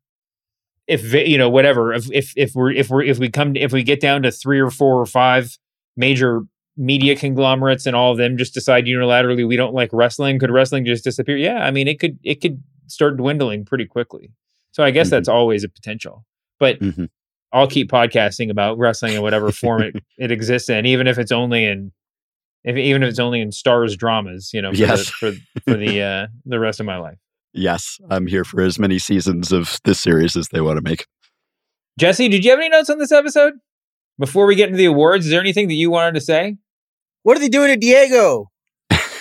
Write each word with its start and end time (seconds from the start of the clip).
if 0.86 1.14
you 1.14 1.38
know 1.38 1.48
whatever, 1.48 1.94
if 1.94 2.10
if 2.12 2.32
if 2.36 2.54
we're 2.54 2.72
if 2.72 2.90
we're 2.90 3.02
if 3.02 3.18
we 3.18 3.30
come 3.30 3.56
if 3.56 3.72
we 3.72 3.82
get 3.82 4.00
down 4.00 4.22
to 4.22 4.30
three 4.30 4.60
or 4.60 4.70
four 4.70 5.00
or 5.00 5.06
five 5.06 5.56
major 5.96 6.42
media 6.76 7.16
conglomerates 7.16 7.86
and 7.86 7.96
all 7.96 8.12
of 8.12 8.18
them 8.18 8.36
just 8.36 8.52
decide 8.52 8.84
unilaterally 8.84 9.46
we 9.46 9.56
don't 9.56 9.74
like 9.74 9.88
wrestling, 9.92 10.38
could 10.38 10.50
wrestling 10.50 10.84
just 10.84 11.04
disappear? 11.04 11.36
Yeah, 11.36 11.64
I 11.64 11.70
mean 11.70 11.88
it 11.88 11.98
could 11.98 12.18
it 12.22 12.40
could 12.40 12.62
start 12.86 13.16
dwindling 13.16 13.64
pretty 13.64 13.86
quickly. 13.86 14.30
So 14.72 14.82
I 14.82 14.90
guess 14.90 15.06
mm-hmm. 15.06 15.12
that's 15.12 15.28
always 15.28 15.64
a 15.64 15.68
potential. 15.68 16.26
But 16.58 16.80
mm-hmm. 16.80 17.04
I'll 17.54 17.68
keep 17.68 17.88
podcasting 17.88 18.50
about 18.50 18.76
wrestling 18.78 19.14
in 19.14 19.22
whatever 19.22 19.52
form 19.52 19.82
it, 19.82 19.94
it 20.18 20.32
exists 20.32 20.68
in, 20.68 20.84
even 20.86 21.06
if 21.06 21.18
it's 21.18 21.32
only 21.32 21.64
in 21.64 21.92
if 22.64 22.76
even 22.76 23.02
if 23.02 23.10
it's 23.10 23.18
only 23.20 23.40
in 23.40 23.50
Starz 23.50 23.96
dramas, 23.96 24.50
you 24.52 24.60
know, 24.60 24.72
for 24.72 24.76
yes. 24.76 25.06
the, 25.06 25.12
for, 25.12 25.60
for 25.70 25.76
the 25.76 26.02
uh 26.02 26.26
the 26.44 26.58
rest 26.58 26.80
of 26.80 26.86
my 26.86 26.98
life. 26.98 27.18
Yes, 27.52 28.00
I'm 28.10 28.26
here 28.26 28.44
for 28.44 28.60
as 28.60 28.78
many 28.78 28.98
seasons 28.98 29.52
of 29.52 29.78
this 29.84 30.00
series 30.00 30.34
as 30.34 30.48
they 30.48 30.60
want 30.60 30.76
to 30.76 30.82
make. 30.82 31.06
Jessie, 31.98 32.28
did 32.28 32.44
you 32.44 32.50
have 32.50 32.58
any 32.58 32.68
notes 32.68 32.90
on 32.90 32.98
this 32.98 33.12
episode? 33.12 33.54
Before 34.18 34.46
we 34.46 34.56
get 34.56 34.68
into 34.68 34.78
the 34.78 34.86
awards, 34.86 35.26
is 35.26 35.30
there 35.30 35.40
anything 35.40 35.68
that 35.68 35.74
you 35.74 35.90
wanted 35.90 36.14
to 36.14 36.20
say? 36.20 36.56
What 37.22 37.36
are 37.36 37.40
they 37.40 37.48
doing 37.48 37.68
to 37.68 37.76
Diego? 37.76 38.50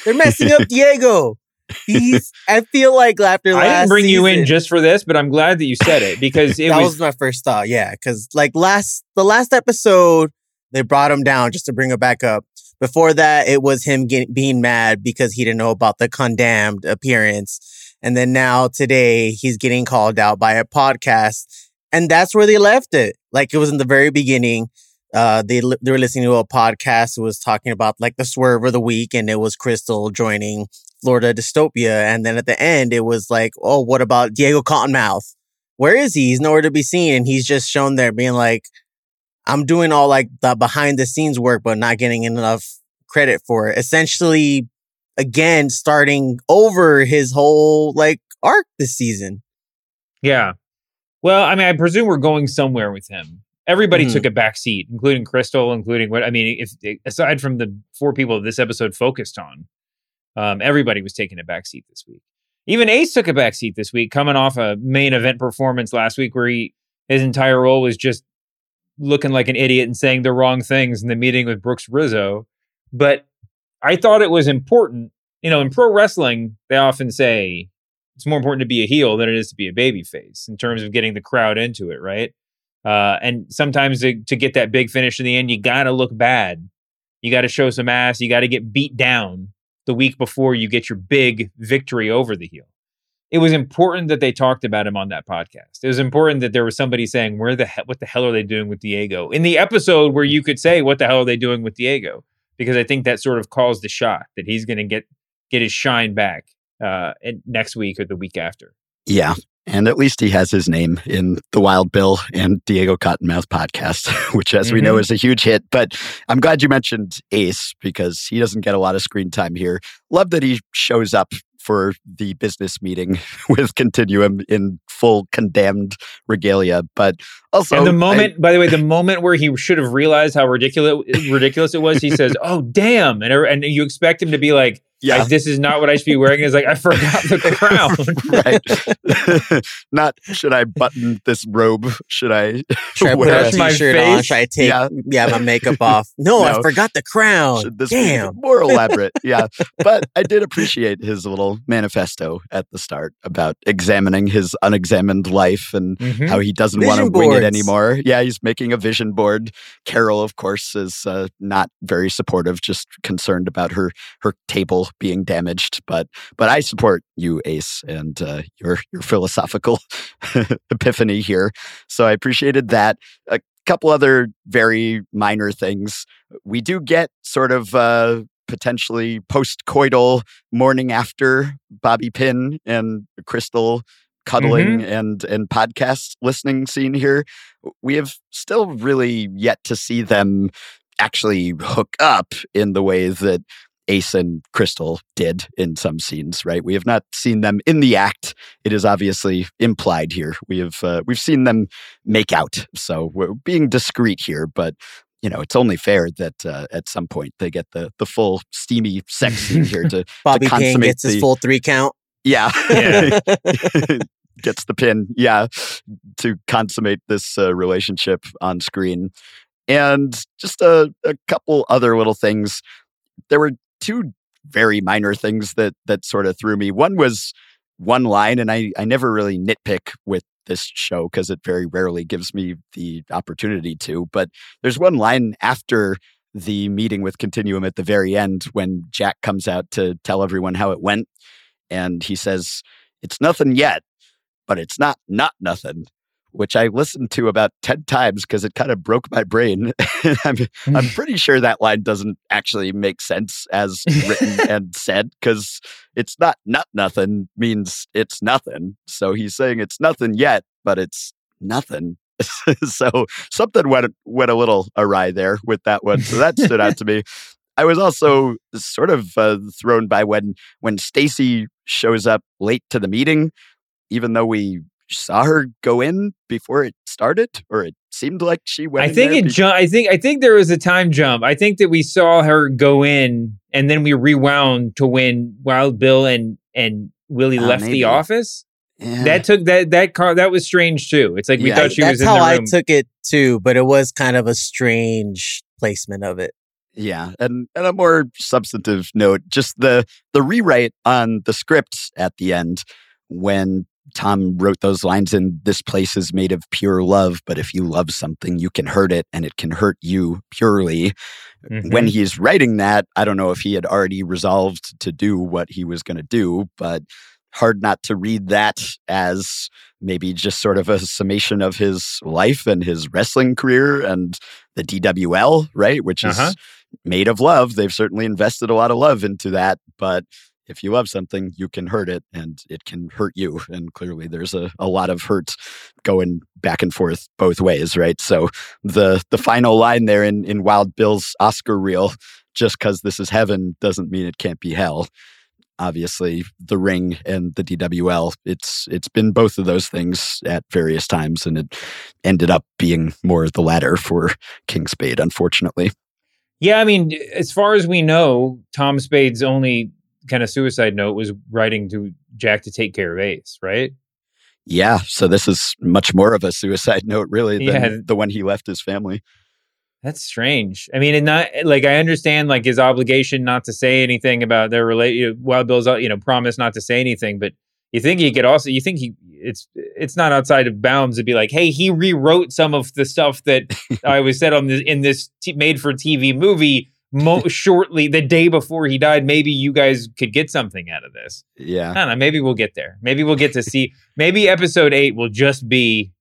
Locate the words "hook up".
191.60-192.34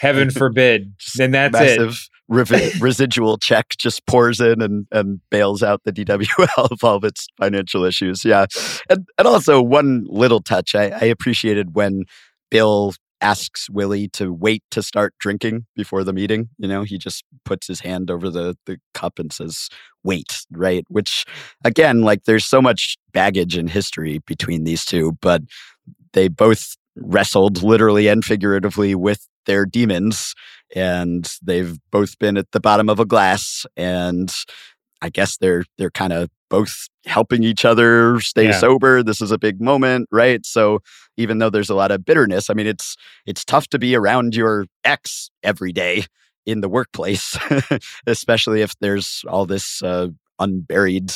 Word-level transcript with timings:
heaven 0.00 0.30
forbid. 0.32 0.94
then 1.16 1.30
that's 1.32 1.54
it. 1.60 1.78
Massive 1.80 2.08
revi- 2.30 2.80
residual 2.80 3.36
check 3.38 3.74
just 3.78 4.06
pours 4.06 4.40
in 4.40 4.62
and, 4.62 4.86
and 4.90 5.20
bails 5.30 5.62
out 5.62 5.82
the 5.84 5.92
DWL 5.92 6.70
of 6.70 6.82
all 6.82 6.96
of 6.96 7.04
its 7.04 7.26
financial 7.38 7.84
issues. 7.84 8.24
Yeah. 8.24 8.46
And, 8.88 9.06
and 9.18 9.28
also, 9.28 9.60
one 9.62 10.04
little 10.08 10.40
touch 10.40 10.74
I, 10.74 10.84
I 10.90 11.04
appreciated 11.04 11.74
when 11.74 12.04
Bill 12.50 12.94
asks 13.24 13.70
Willie 13.70 14.08
to 14.08 14.32
wait 14.32 14.62
to 14.70 14.82
start 14.82 15.14
drinking 15.18 15.64
before 15.74 16.04
the 16.04 16.12
meeting. 16.12 16.50
You 16.58 16.68
know, 16.68 16.82
he 16.82 16.98
just 16.98 17.24
puts 17.46 17.66
his 17.66 17.80
hand 17.80 18.10
over 18.10 18.28
the, 18.28 18.56
the 18.66 18.76
cup 18.92 19.18
and 19.18 19.32
says, 19.32 19.70
wait, 20.04 20.44
right? 20.52 20.84
Which, 20.88 21.24
again, 21.64 22.02
like 22.02 22.24
there's 22.24 22.44
so 22.44 22.60
much 22.60 22.98
baggage 23.12 23.56
and 23.56 23.70
history 23.70 24.20
between 24.26 24.64
these 24.64 24.84
two, 24.84 25.16
but 25.22 25.40
they 26.12 26.28
both 26.28 26.76
wrestled 26.96 27.62
literally 27.62 28.08
and 28.08 28.22
figuratively 28.22 28.94
with 28.94 29.26
their 29.46 29.64
demons 29.64 30.34
and 30.74 31.30
they've 31.42 31.78
both 31.90 32.18
been 32.18 32.36
at 32.36 32.50
the 32.52 32.60
bottom 32.60 32.88
of 32.88 32.98
a 33.00 33.04
glass 33.04 33.66
and 33.76 34.32
i 35.02 35.10
guess 35.10 35.36
they're 35.36 35.64
they're 35.76 35.90
kind 35.90 36.12
of 36.12 36.30
both 36.54 36.74
helping 37.16 37.42
each 37.50 37.64
other 37.64 38.20
stay 38.20 38.46
Yeah. 38.48 38.58
sober 38.66 39.02
this 39.02 39.20
is 39.20 39.32
a 39.32 39.38
big 39.46 39.56
moment 39.60 40.02
right? 40.22 40.42
So 40.46 40.62
even 41.22 41.38
though 41.38 41.50
there's 41.54 41.70
a 41.70 41.74
lot 41.82 41.90
of 41.94 42.04
bitterness 42.08 42.44
i 42.50 42.54
mean 42.58 42.66
it's 42.74 42.88
it's 43.30 43.44
tough 43.52 43.66
to 43.72 43.78
be 43.78 43.90
around 44.00 44.28
your 44.40 44.54
ex 44.84 45.30
every 45.50 45.72
day 45.72 45.94
in 46.52 46.60
the 46.60 46.68
workplace 46.68 47.26
especially 48.16 48.60
if 48.66 48.72
there's 48.80 49.08
all 49.32 49.46
this 49.54 49.66
uh, 49.82 50.08
unburied 50.38 51.08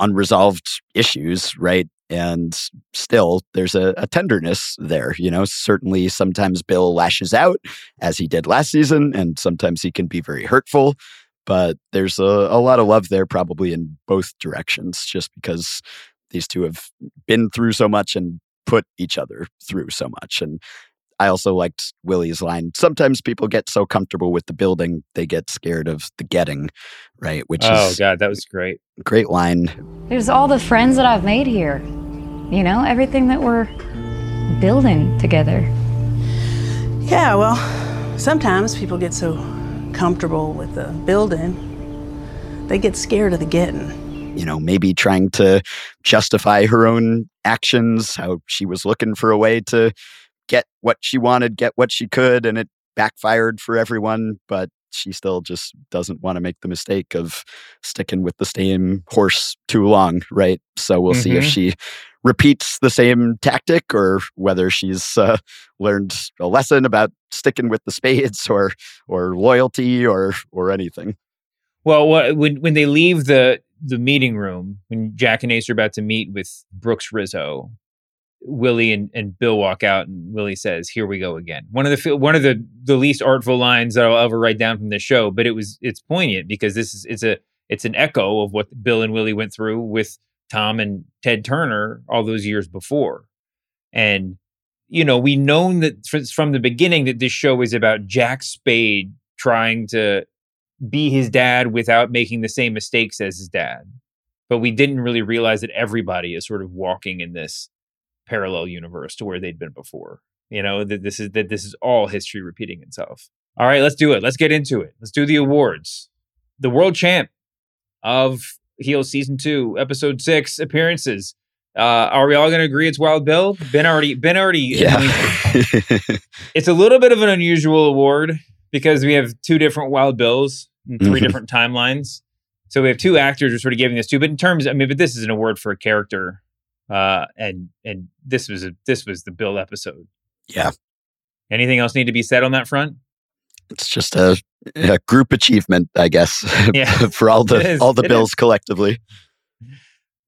unresolved 0.00 0.68
issues 0.94 1.56
right? 1.58 1.88
And 2.12 2.52
still 2.92 3.40
there's 3.54 3.76
a, 3.76 3.94
a 3.96 4.06
tenderness 4.06 4.74
there 4.78 5.14
you 5.24 5.30
know? 5.30 5.44
Certainly 5.44 6.08
sometimes 6.08 6.62
bill 6.62 6.92
lashes 6.94 7.32
out 7.32 7.60
as 8.00 8.18
he 8.18 8.26
did 8.26 8.46
last 8.46 8.70
season 8.72 9.12
and 9.14 9.38
sometimes 9.38 9.82
he 9.82 9.92
can 9.92 10.06
be 10.06 10.20
very 10.20 10.44
hurtful 10.44 10.94
but 11.46 11.76
there's 11.92 12.18
a, 12.18 12.22
a 12.22 12.60
lot 12.60 12.78
of 12.78 12.86
love 12.86 13.08
there 13.08 13.26
probably 13.26 13.72
in 13.72 13.96
both 14.06 14.32
directions 14.38 15.04
just 15.04 15.32
because 15.34 15.80
these 16.30 16.46
two 16.46 16.62
have 16.62 16.88
been 17.26 17.50
through 17.50 17.72
so 17.72 17.88
much 17.88 18.16
and 18.16 18.40
put 18.66 18.84
each 18.98 19.18
other 19.18 19.46
through 19.66 19.90
so 19.90 20.08
much. 20.20 20.40
And 20.40 20.62
I 21.18 21.26
also 21.26 21.54
liked 21.54 21.92
Willie's 22.02 22.40
line. 22.40 22.70
Sometimes 22.74 23.20
people 23.20 23.46
get 23.48 23.68
so 23.68 23.84
comfortable 23.84 24.32
with 24.32 24.46
the 24.46 24.52
building, 24.52 25.02
they 25.14 25.26
get 25.26 25.50
scared 25.50 25.86
of 25.86 26.08
the 26.16 26.24
getting, 26.24 26.70
right? 27.20 27.42
Which 27.48 27.64
oh 27.64 27.88
is 27.88 27.98
god, 27.98 28.20
that 28.20 28.28
was 28.28 28.44
great. 28.44 28.80
great 29.04 29.28
line. 29.28 29.70
There's 30.08 30.28
all 30.28 30.48
the 30.48 30.58
friends 30.58 30.96
that 30.96 31.04
I've 31.04 31.24
made 31.24 31.46
here. 31.46 31.78
You 32.50 32.64
know, 32.64 32.82
everything 32.84 33.28
that 33.28 33.42
we're 33.42 33.64
building 34.60 35.18
together. 35.18 35.60
Yeah, 37.00 37.34
well, 37.34 38.18
sometimes 38.18 38.76
people 38.76 38.96
get 38.96 39.12
so 39.12 39.34
comfortable 40.00 40.54
with 40.54 40.74
the 40.76 40.86
building, 41.04 41.54
they 42.68 42.78
get 42.78 42.96
scared 42.96 43.34
of 43.34 43.38
the 43.38 43.44
getting. 43.44 44.34
You 44.34 44.46
know, 44.46 44.58
maybe 44.58 44.94
trying 44.94 45.28
to 45.32 45.60
justify 46.04 46.64
her 46.64 46.86
own 46.86 47.28
actions, 47.44 48.16
how 48.16 48.38
she 48.46 48.64
was 48.64 48.86
looking 48.86 49.14
for 49.14 49.30
a 49.30 49.36
way 49.36 49.60
to 49.66 49.92
get 50.48 50.64
what 50.80 50.96
she 51.02 51.18
wanted, 51.18 51.54
get 51.54 51.72
what 51.74 51.92
she 51.92 52.08
could, 52.08 52.46
and 52.46 52.56
it 52.56 52.70
backfired 52.96 53.60
for 53.60 53.76
everyone. 53.76 54.40
But 54.48 54.70
she 54.90 55.12
still 55.12 55.42
just 55.42 55.74
doesn't 55.90 56.22
want 56.22 56.36
to 56.36 56.40
make 56.40 56.56
the 56.62 56.68
mistake 56.68 57.14
of 57.14 57.44
sticking 57.82 58.22
with 58.22 58.38
the 58.38 58.46
same 58.46 59.04
horse 59.10 59.54
too 59.68 59.86
long, 59.86 60.22
right? 60.30 60.62
So 60.78 60.98
we'll 60.98 61.12
see 61.12 61.36
if 61.36 61.44
Mhm. 61.44 61.52
she 61.52 61.74
repeats 62.22 62.78
the 62.80 62.90
same 62.90 63.38
tactic 63.40 63.94
or 63.94 64.20
whether 64.34 64.70
she's 64.70 65.16
uh, 65.16 65.38
learned 65.78 66.14
a 66.40 66.46
lesson 66.46 66.84
about 66.84 67.10
sticking 67.30 67.68
with 67.68 67.82
the 67.84 67.92
spades 67.92 68.48
or 68.48 68.72
or 69.08 69.36
loyalty 69.36 70.06
or 70.06 70.34
or 70.52 70.70
anything. 70.70 71.16
Well, 71.84 72.08
when 72.08 72.60
when 72.60 72.74
they 72.74 72.86
leave 72.86 73.24
the 73.24 73.60
the 73.82 73.98
meeting 73.98 74.36
room, 74.36 74.80
when 74.88 75.12
Jack 75.14 75.42
and 75.42 75.50
Ace 75.50 75.68
are 75.70 75.72
about 75.72 75.94
to 75.94 76.02
meet 76.02 76.30
with 76.32 76.64
Brooks 76.72 77.10
Rizzo, 77.12 77.70
Willie 78.42 78.92
and, 78.92 79.10
and 79.14 79.38
Bill 79.38 79.56
walk 79.56 79.82
out, 79.82 80.06
and 80.06 80.34
Willie 80.34 80.56
says, 80.56 80.88
"Here 80.88 81.06
we 81.06 81.18
go 81.18 81.36
again." 81.36 81.66
One 81.70 81.86
of 81.86 82.02
the 82.02 82.16
one 82.16 82.34
of 82.34 82.42
the 82.42 82.64
the 82.84 82.96
least 82.96 83.22
artful 83.22 83.56
lines 83.56 83.94
that 83.94 84.04
I'll 84.04 84.18
ever 84.18 84.38
write 84.38 84.58
down 84.58 84.78
from 84.78 84.90
this 84.90 85.02
show, 85.02 85.30
but 85.30 85.46
it 85.46 85.52
was 85.52 85.78
it's 85.80 86.00
poignant 86.00 86.48
because 86.48 86.74
this 86.74 86.94
is 86.94 87.06
it's 87.06 87.22
a 87.22 87.38
it's 87.70 87.84
an 87.84 87.94
echo 87.94 88.42
of 88.42 88.52
what 88.52 88.66
Bill 88.82 89.02
and 89.02 89.12
Willie 89.12 89.32
went 89.32 89.52
through 89.54 89.80
with 89.80 90.18
Tom 90.50 90.80
and 90.80 91.04
Ted 91.22 91.44
Turner 91.44 92.02
all 92.08 92.24
those 92.24 92.46
years 92.46 92.68
before, 92.68 93.24
and 93.92 94.36
you 94.88 95.04
know 95.04 95.18
we 95.18 95.36
known 95.36 95.80
that 95.80 96.06
fr- 96.06 96.18
from 96.24 96.52
the 96.52 96.60
beginning 96.60 97.04
that 97.04 97.18
this 97.18 97.32
show 97.32 97.60
is 97.62 97.72
about 97.72 98.06
Jack 98.06 98.42
Spade 98.42 99.12
trying 99.38 99.86
to 99.88 100.26
be 100.88 101.10
his 101.10 101.28
dad 101.30 101.72
without 101.72 102.10
making 102.10 102.40
the 102.40 102.48
same 102.48 102.72
mistakes 102.72 103.20
as 103.20 103.38
his 103.38 103.48
dad. 103.48 103.90
But 104.48 104.58
we 104.58 104.70
didn't 104.70 105.00
really 105.00 105.22
realize 105.22 105.60
that 105.60 105.70
everybody 105.70 106.34
is 106.34 106.46
sort 106.46 106.62
of 106.62 106.72
walking 106.72 107.20
in 107.20 107.32
this 107.32 107.68
parallel 108.26 108.66
universe 108.66 109.14
to 109.16 109.24
where 109.24 109.38
they'd 109.38 109.58
been 109.58 109.72
before. 109.72 110.20
You 110.48 110.62
know, 110.62 110.82
that 110.84 111.02
this 111.02 111.20
is 111.20 111.30
that 111.30 111.48
this 111.48 111.64
is 111.64 111.74
all 111.80 112.08
history 112.08 112.40
repeating 112.40 112.82
itself. 112.82 113.28
All 113.56 113.66
right, 113.66 113.82
let's 113.82 113.94
do 113.94 114.12
it. 114.12 114.22
Let's 114.22 114.36
get 114.36 114.50
into 114.50 114.80
it. 114.80 114.94
Let's 115.00 115.10
do 115.10 115.26
the 115.26 115.36
awards. 115.36 116.08
The 116.58 116.70
world 116.70 116.94
champ 116.94 117.30
of 118.02 118.58
Heel 118.80 119.04
season 119.04 119.36
two, 119.36 119.76
episode 119.78 120.20
six 120.20 120.58
appearances. 120.58 121.34
Uh, 121.76 121.80
are 122.10 122.26
we 122.26 122.34
all 122.34 122.48
going 122.48 122.58
to 122.60 122.64
agree 122.64 122.88
it's 122.88 122.98
Wild 122.98 123.24
Bill? 123.24 123.56
Ben 123.72 123.86
already, 123.86 124.14
Ben 124.14 124.36
already. 124.36 124.60
Yeah. 124.60 124.96
it's 126.54 126.66
a 126.68 126.72
little 126.72 126.98
bit 126.98 127.12
of 127.12 127.22
an 127.22 127.28
unusual 127.28 127.84
award 127.86 128.38
because 128.72 129.04
we 129.04 129.12
have 129.14 129.34
two 129.42 129.58
different 129.58 129.90
Wild 129.90 130.16
Bills 130.16 130.68
and 130.88 130.98
3 131.00 131.20
Mhm. 131.20 131.22
different 131.22 131.48
timelines. 131.50 132.22
So 132.68 132.82
we 132.82 132.88
have 132.88 132.96
two 132.98 133.18
actors 133.18 133.52
we're 133.52 133.58
sort 133.58 133.72
of 133.74 133.78
giving 133.78 133.96
this 133.96 134.06
to. 134.08 134.18
But 134.18 134.30
in 134.30 134.36
terms, 134.36 134.66
I 134.66 134.72
mean, 134.72 134.88
but 134.88 134.98
this 134.98 135.16
is 135.16 135.24
an 135.24 135.30
award 135.30 135.58
for 135.58 135.70
a 135.72 135.76
character, 135.76 136.42
uh, 136.88 137.26
and 137.36 137.68
and 137.84 138.08
this 138.24 138.48
was 138.48 138.64
a 138.64 138.72
this 138.86 139.04
was 139.06 139.24
the 139.24 139.30
Bill 139.32 139.58
episode. 139.58 140.06
yeah. 140.48 140.70
Anything 141.50 141.80
else 141.80 141.96
need 141.96 142.04
to 142.04 142.12
be 142.12 142.22
said 142.22 142.44
on 142.44 142.52
that 142.52 142.68
front? 142.68 142.94
It's 143.70 143.88
just 143.88 144.16
a, 144.16 144.40
a 144.74 144.98
group 145.06 145.32
achievement, 145.32 145.88
I 145.96 146.08
guess, 146.08 146.44
Yeah. 146.74 146.90
for 147.10 147.30
all 147.30 147.44
the 147.44 147.78
all 147.80 147.92
the 147.92 148.02
It 148.04 148.08
bills 148.08 148.30
is. 148.30 148.34
collectively. 148.34 148.98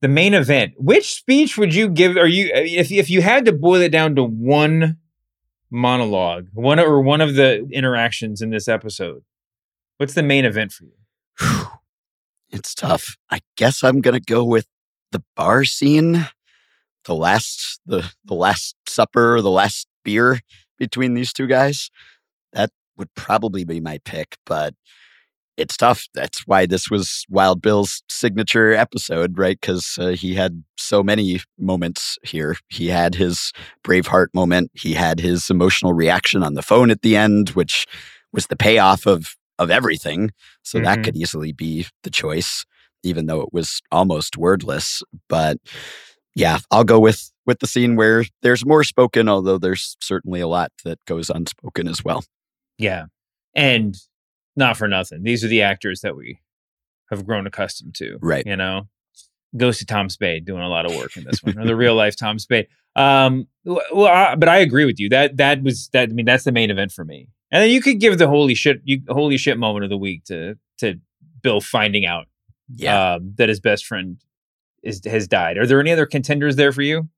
The 0.00 0.08
main 0.08 0.34
event. 0.34 0.74
Which 0.78 1.14
speech 1.14 1.56
would 1.56 1.74
you 1.74 1.88
give? 1.88 2.16
Are 2.16 2.26
you 2.26 2.50
if 2.54 2.90
if 2.90 3.08
you 3.10 3.22
had 3.22 3.44
to 3.44 3.52
boil 3.52 3.80
it 3.80 3.90
down 3.90 4.16
to 4.16 4.24
one 4.24 4.96
monologue, 5.70 6.48
one 6.52 6.78
or 6.80 7.00
one 7.00 7.20
of 7.20 7.34
the 7.34 7.66
interactions 7.70 8.42
in 8.42 8.50
this 8.50 8.68
episode? 8.68 9.22
What's 9.98 10.14
the 10.14 10.22
main 10.22 10.44
event 10.44 10.72
for 10.72 10.84
you? 10.84 11.66
It's 12.50 12.74
tough. 12.74 13.16
I 13.30 13.40
guess 13.56 13.82
I'm 13.82 14.00
gonna 14.00 14.20
go 14.20 14.44
with 14.44 14.66
the 15.12 15.22
bar 15.36 15.64
scene, 15.64 16.26
the 17.04 17.14
last 17.14 17.80
the 17.86 18.12
the 18.24 18.34
last 18.34 18.74
supper, 18.86 19.40
the 19.40 19.50
last 19.50 19.86
beer 20.04 20.40
between 20.78 21.14
these 21.14 21.32
two 21.32 21.46
guys. 21.46 21.90
That 22.52 22.70
would 22.96 23.14
probably 23.14 23.64
be 23.64 23.80
my 23.80 23.98
pick, 24.04 24.36
but 24.46 24.74
it's 25.58 25.76
tough. 25.76 26.06
That's 26.14 26.46
why 26.46 26.64
this 26.66 26.90
was 26.90 27.24
Wild 27.28 27.60
Bill's 27.60 28.02
signature 28.08 28.72
episode, 28.72 29.36
right? 29.38 29.58
Because 29.60 29.96
uh, 30.00 30.08
he 30.08 30.34
had 30.34 30.64
so 30.78 31.02
many 31.02 31.40
moments 31.58 32.18
here. 32.22 32.56
He 32.68 32.88
had 32.88 33.14
his 33.14 33.52
Braveheart 33.84 34.28
moment. 34.34 34.70
He 34.74 34.94
had 34.94 35.20
his 35.20 35.50
emotional 35.50 35.92
reaction 35.92 36.42
on 36.42 36.54
the 36.54 36.62
phone 36.62 36.90
at 36.90 37.02
the 37.02 37.16
end, 37.16 37.50
which 37.50 37.86
was 38.32 38.46
the 38.46 38.56
payoff 38.56 39.06
of 39.06 39.36
of 39.58 39.70
everything. 39.70 40.30
So 40.62 40.78
Mhm. 40.78 40.84
that 40.84 41.04
could 41.04 41.16
easily 41.16 41.52
be 41.52 41.86
the 42.02 42.10
choice, 42.10 42.64
even 43.02 43.26
though 43.26 43.42
it 43.42 43.50
was 43.52 43.80
almost 43.92 44.38
wordless. 44.38 45.02
But 45.28 45.58
yeah, 46.34 46.58
I'll 46.70 46.84
go 46.84 46.98
with 46.98 47.30
with 47.44 47.58
the 47.58 47.66
scene 47.66 47.94
where 47.96 48.24
there's 48.40 48.64
more 48.64 48.84
spoken, 48.84 49.28
although 49.28 49.58
there's 49.58 49.96
certainly 50.00 50.40
a 50.40 50.48
lot 50.48 50.72
that 50.84 50.98
goes 51.06 51.28
unspoken 51.28 51.86
as 51.88 52.02
well. 52.02 52.24
Yeah. 52.82 53.04
And 53.54 53.96
not 54.56 54.76
for 54.76 54.88
nothing. 54.88 55.22
These 55.22 55.44
are 55.44 55.48
the 55.48 55.62
actors 55.62 56.00
that 56.00 56.16
we 56.16 56.40
have 57.10 57.24
grown 57.26 57.46
accustomed 57.46 57.94
to. 57.96 58.18
Right. 58.20 58.46
You 58.46 58.56
know, 58.56 58.88
goes 59.56 59.78
to 59.78 59.86
Tom 59.86 60.08
Spade 60.08 60.44
doing 60.44 60.62
a 60.62 60.68
lot 60.68 60.86
of 60.86 60.94
work 60.96 61.16
in 61.16 61.24
this 61.24 61.42
one, 61.42 61.58
or 61.58 61.66
the 61.66 61.76
real 61.84 61.94
life 61.94 62.16
Tom 62.16 62.38
Spade. 62.38 62.66
Um, 62.96 63.46
well, 63.64 64.06
I, 64.06 64.34
but 64.34 64.48
I 64.48 64.58
agree 64.58 64.84
with 64.84 64.98
you. 65.00 65.08
That 65.08 65.36
that 65.38 65.62
was 65.62 65.88
that. 65.92 66.10
I 66.10 66.12
mean, 66.12 66.26
that's 66.26 66.44
the 66.44 66.52
main 66.52 66.70
event 66.70 66.92
for 66.92 67.04
me. 67.04 67.28
And 67.50 67.62
then 67.62 67.70
you 67.70 67.80
could 67.82 68.00
give 68.00 68.16
the 68.18 68.28
holy 68.28 68.54
shit, 68.54 68.80
you, 68.84 69.02
holy 69.08 69.36
shit 69.36 69.58
moment 69.58 69.84
of 69.84 69.90
the 69.90 69.96
week 69.98 70.24
to 70.24 70.56
to 70.78 70.98
Bill 71.42 71.60
finding 71.60 72.04
out 72.06 72.26
Yeah. 72.74 73.14
um, 73.14 73.34
that 73.36 73.48
his 73.48 73.60
best 73.60 73.86
friend 73.86 74.18
is 74.82 75.00
has 75.04 75.26
died. 75.28 75.56
Are 75.58 75.66
there 75.66 75.80
any 75.80 75.90
other 75.92 76.06
contenders 76.06 76.56
there 76.56 76.72
for 76.72 76.82
you? 76.82 77.08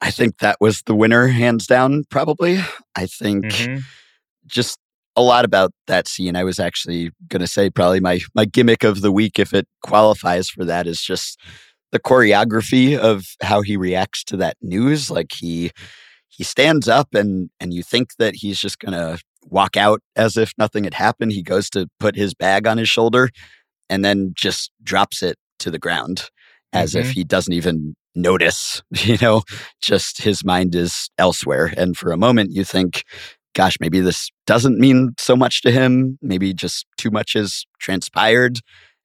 I 0.00 0.10
think 0.10 0.38
that 0.38 0.58
was 0.60 0.82
the 0.82 0.94
winner, 0.94 1.28
hands 1.28 1.66
down, 1.66 2.04
probably. 2.10 2.58
I 2.94 3.06
think 3.06 3.44
Mhm. 3.46 3.82
just 4.46 4.78
a 5.16 5.22
lot 5.22 5.44
about 5.44 5.72
that 5.86 6.08
scene. 6.08 6.36
I 6.36 6.44
was 6.44 6.58
actually 6.58 7.10
going 7.28 7.40
to 7.40 7.46
say 7.46 7.70
probably 7.70 8.00
my 8.00 8.20
my 8.34 8.44
gimmick 8.44 8.84
of 8.84 9.00
the 9.00 9.12
week, 9.12 9.38
if 9.38 9.52
it 9.54 9.66
qualifies 9.82 10.48
for 10.48 10.64
that, 10.64 10.86
is 10.86 11.02
just 11.02 11.38
the 11.92 12.00
choreography 12.00 12.98
of 12.98 13.24
how 13.42 13.62
he 13.62 13.76
reacts 13.76 14.24
to 14.24 14.36
that 14.38 14.56
news. 14.62 15.10
Like 15.10 15.32
he 15.32 15.70
he 16.28 16.44
stands 16.44 16.88
up 16.88 17.14
and 17.14 17.50
and 17.60 17.72
you 17.72 17.82
think 17.82 18.16
that 18.18 18.34
he's 18.36 18.58
just 18.58 18.78
going 18.80 18.92
to 18.92 19.18
walk 19.44 19.76
out 19.76 20.00
as 20.16 20.36
if 20.36 20.52
nothing 20.58 20.84
had 20.84 20.94
happened. 20.94 21.32
He 21.32 21.42
goes 21.42 21.70
to 21.70 21.86
put 22.00 22.16
his 22.16 22.34
bag 22.34 22.66
on 22.66 22.78
his 22.78 22.88
shoulder 22.88 23.30
and 23.90 24.04
then 24.04 24.32
just 24.36 24.70
drops 24.82 25.22
it 25.22 25.36
to 25.60 25.70
the 25.70 25.78
ground 25.78 26.30
as 26.72 26.94
if 26.94 27.08
Mhm. 27.08 27.12
he 27.12 27.24
doesn't 27.24 27.52
even 27.52 27.94
notice, 28.16 28.82
you 29.04 29.18
know, 29.20 29.42
just 29.82 30.22
his 30.22 30.44
mind 30.44 30.74
is 30.74 31.10
elsewhere. 31.18 31.72
And 31.76 31.96
for 31.96 32.10
a 32.10 32.16
moment, 32.16 32.50
you 32.52 32.64
think, 32.64 33.04
gosh, 33.54 33.76
maybe 33.80 34.00
this 34.00 34.30
doesn't 34.46 34.78
mean 34.78 35.14
so 35.18 35.36
much 35.36 35.62
to 35.62 35.70
him. 35.70 36.18
Maybe 36.20 36.52
just 36.52 36.86
too 36.96 37.10
much 37.10 37.32
has 37.34 37.64
transpired. 37.78 38.58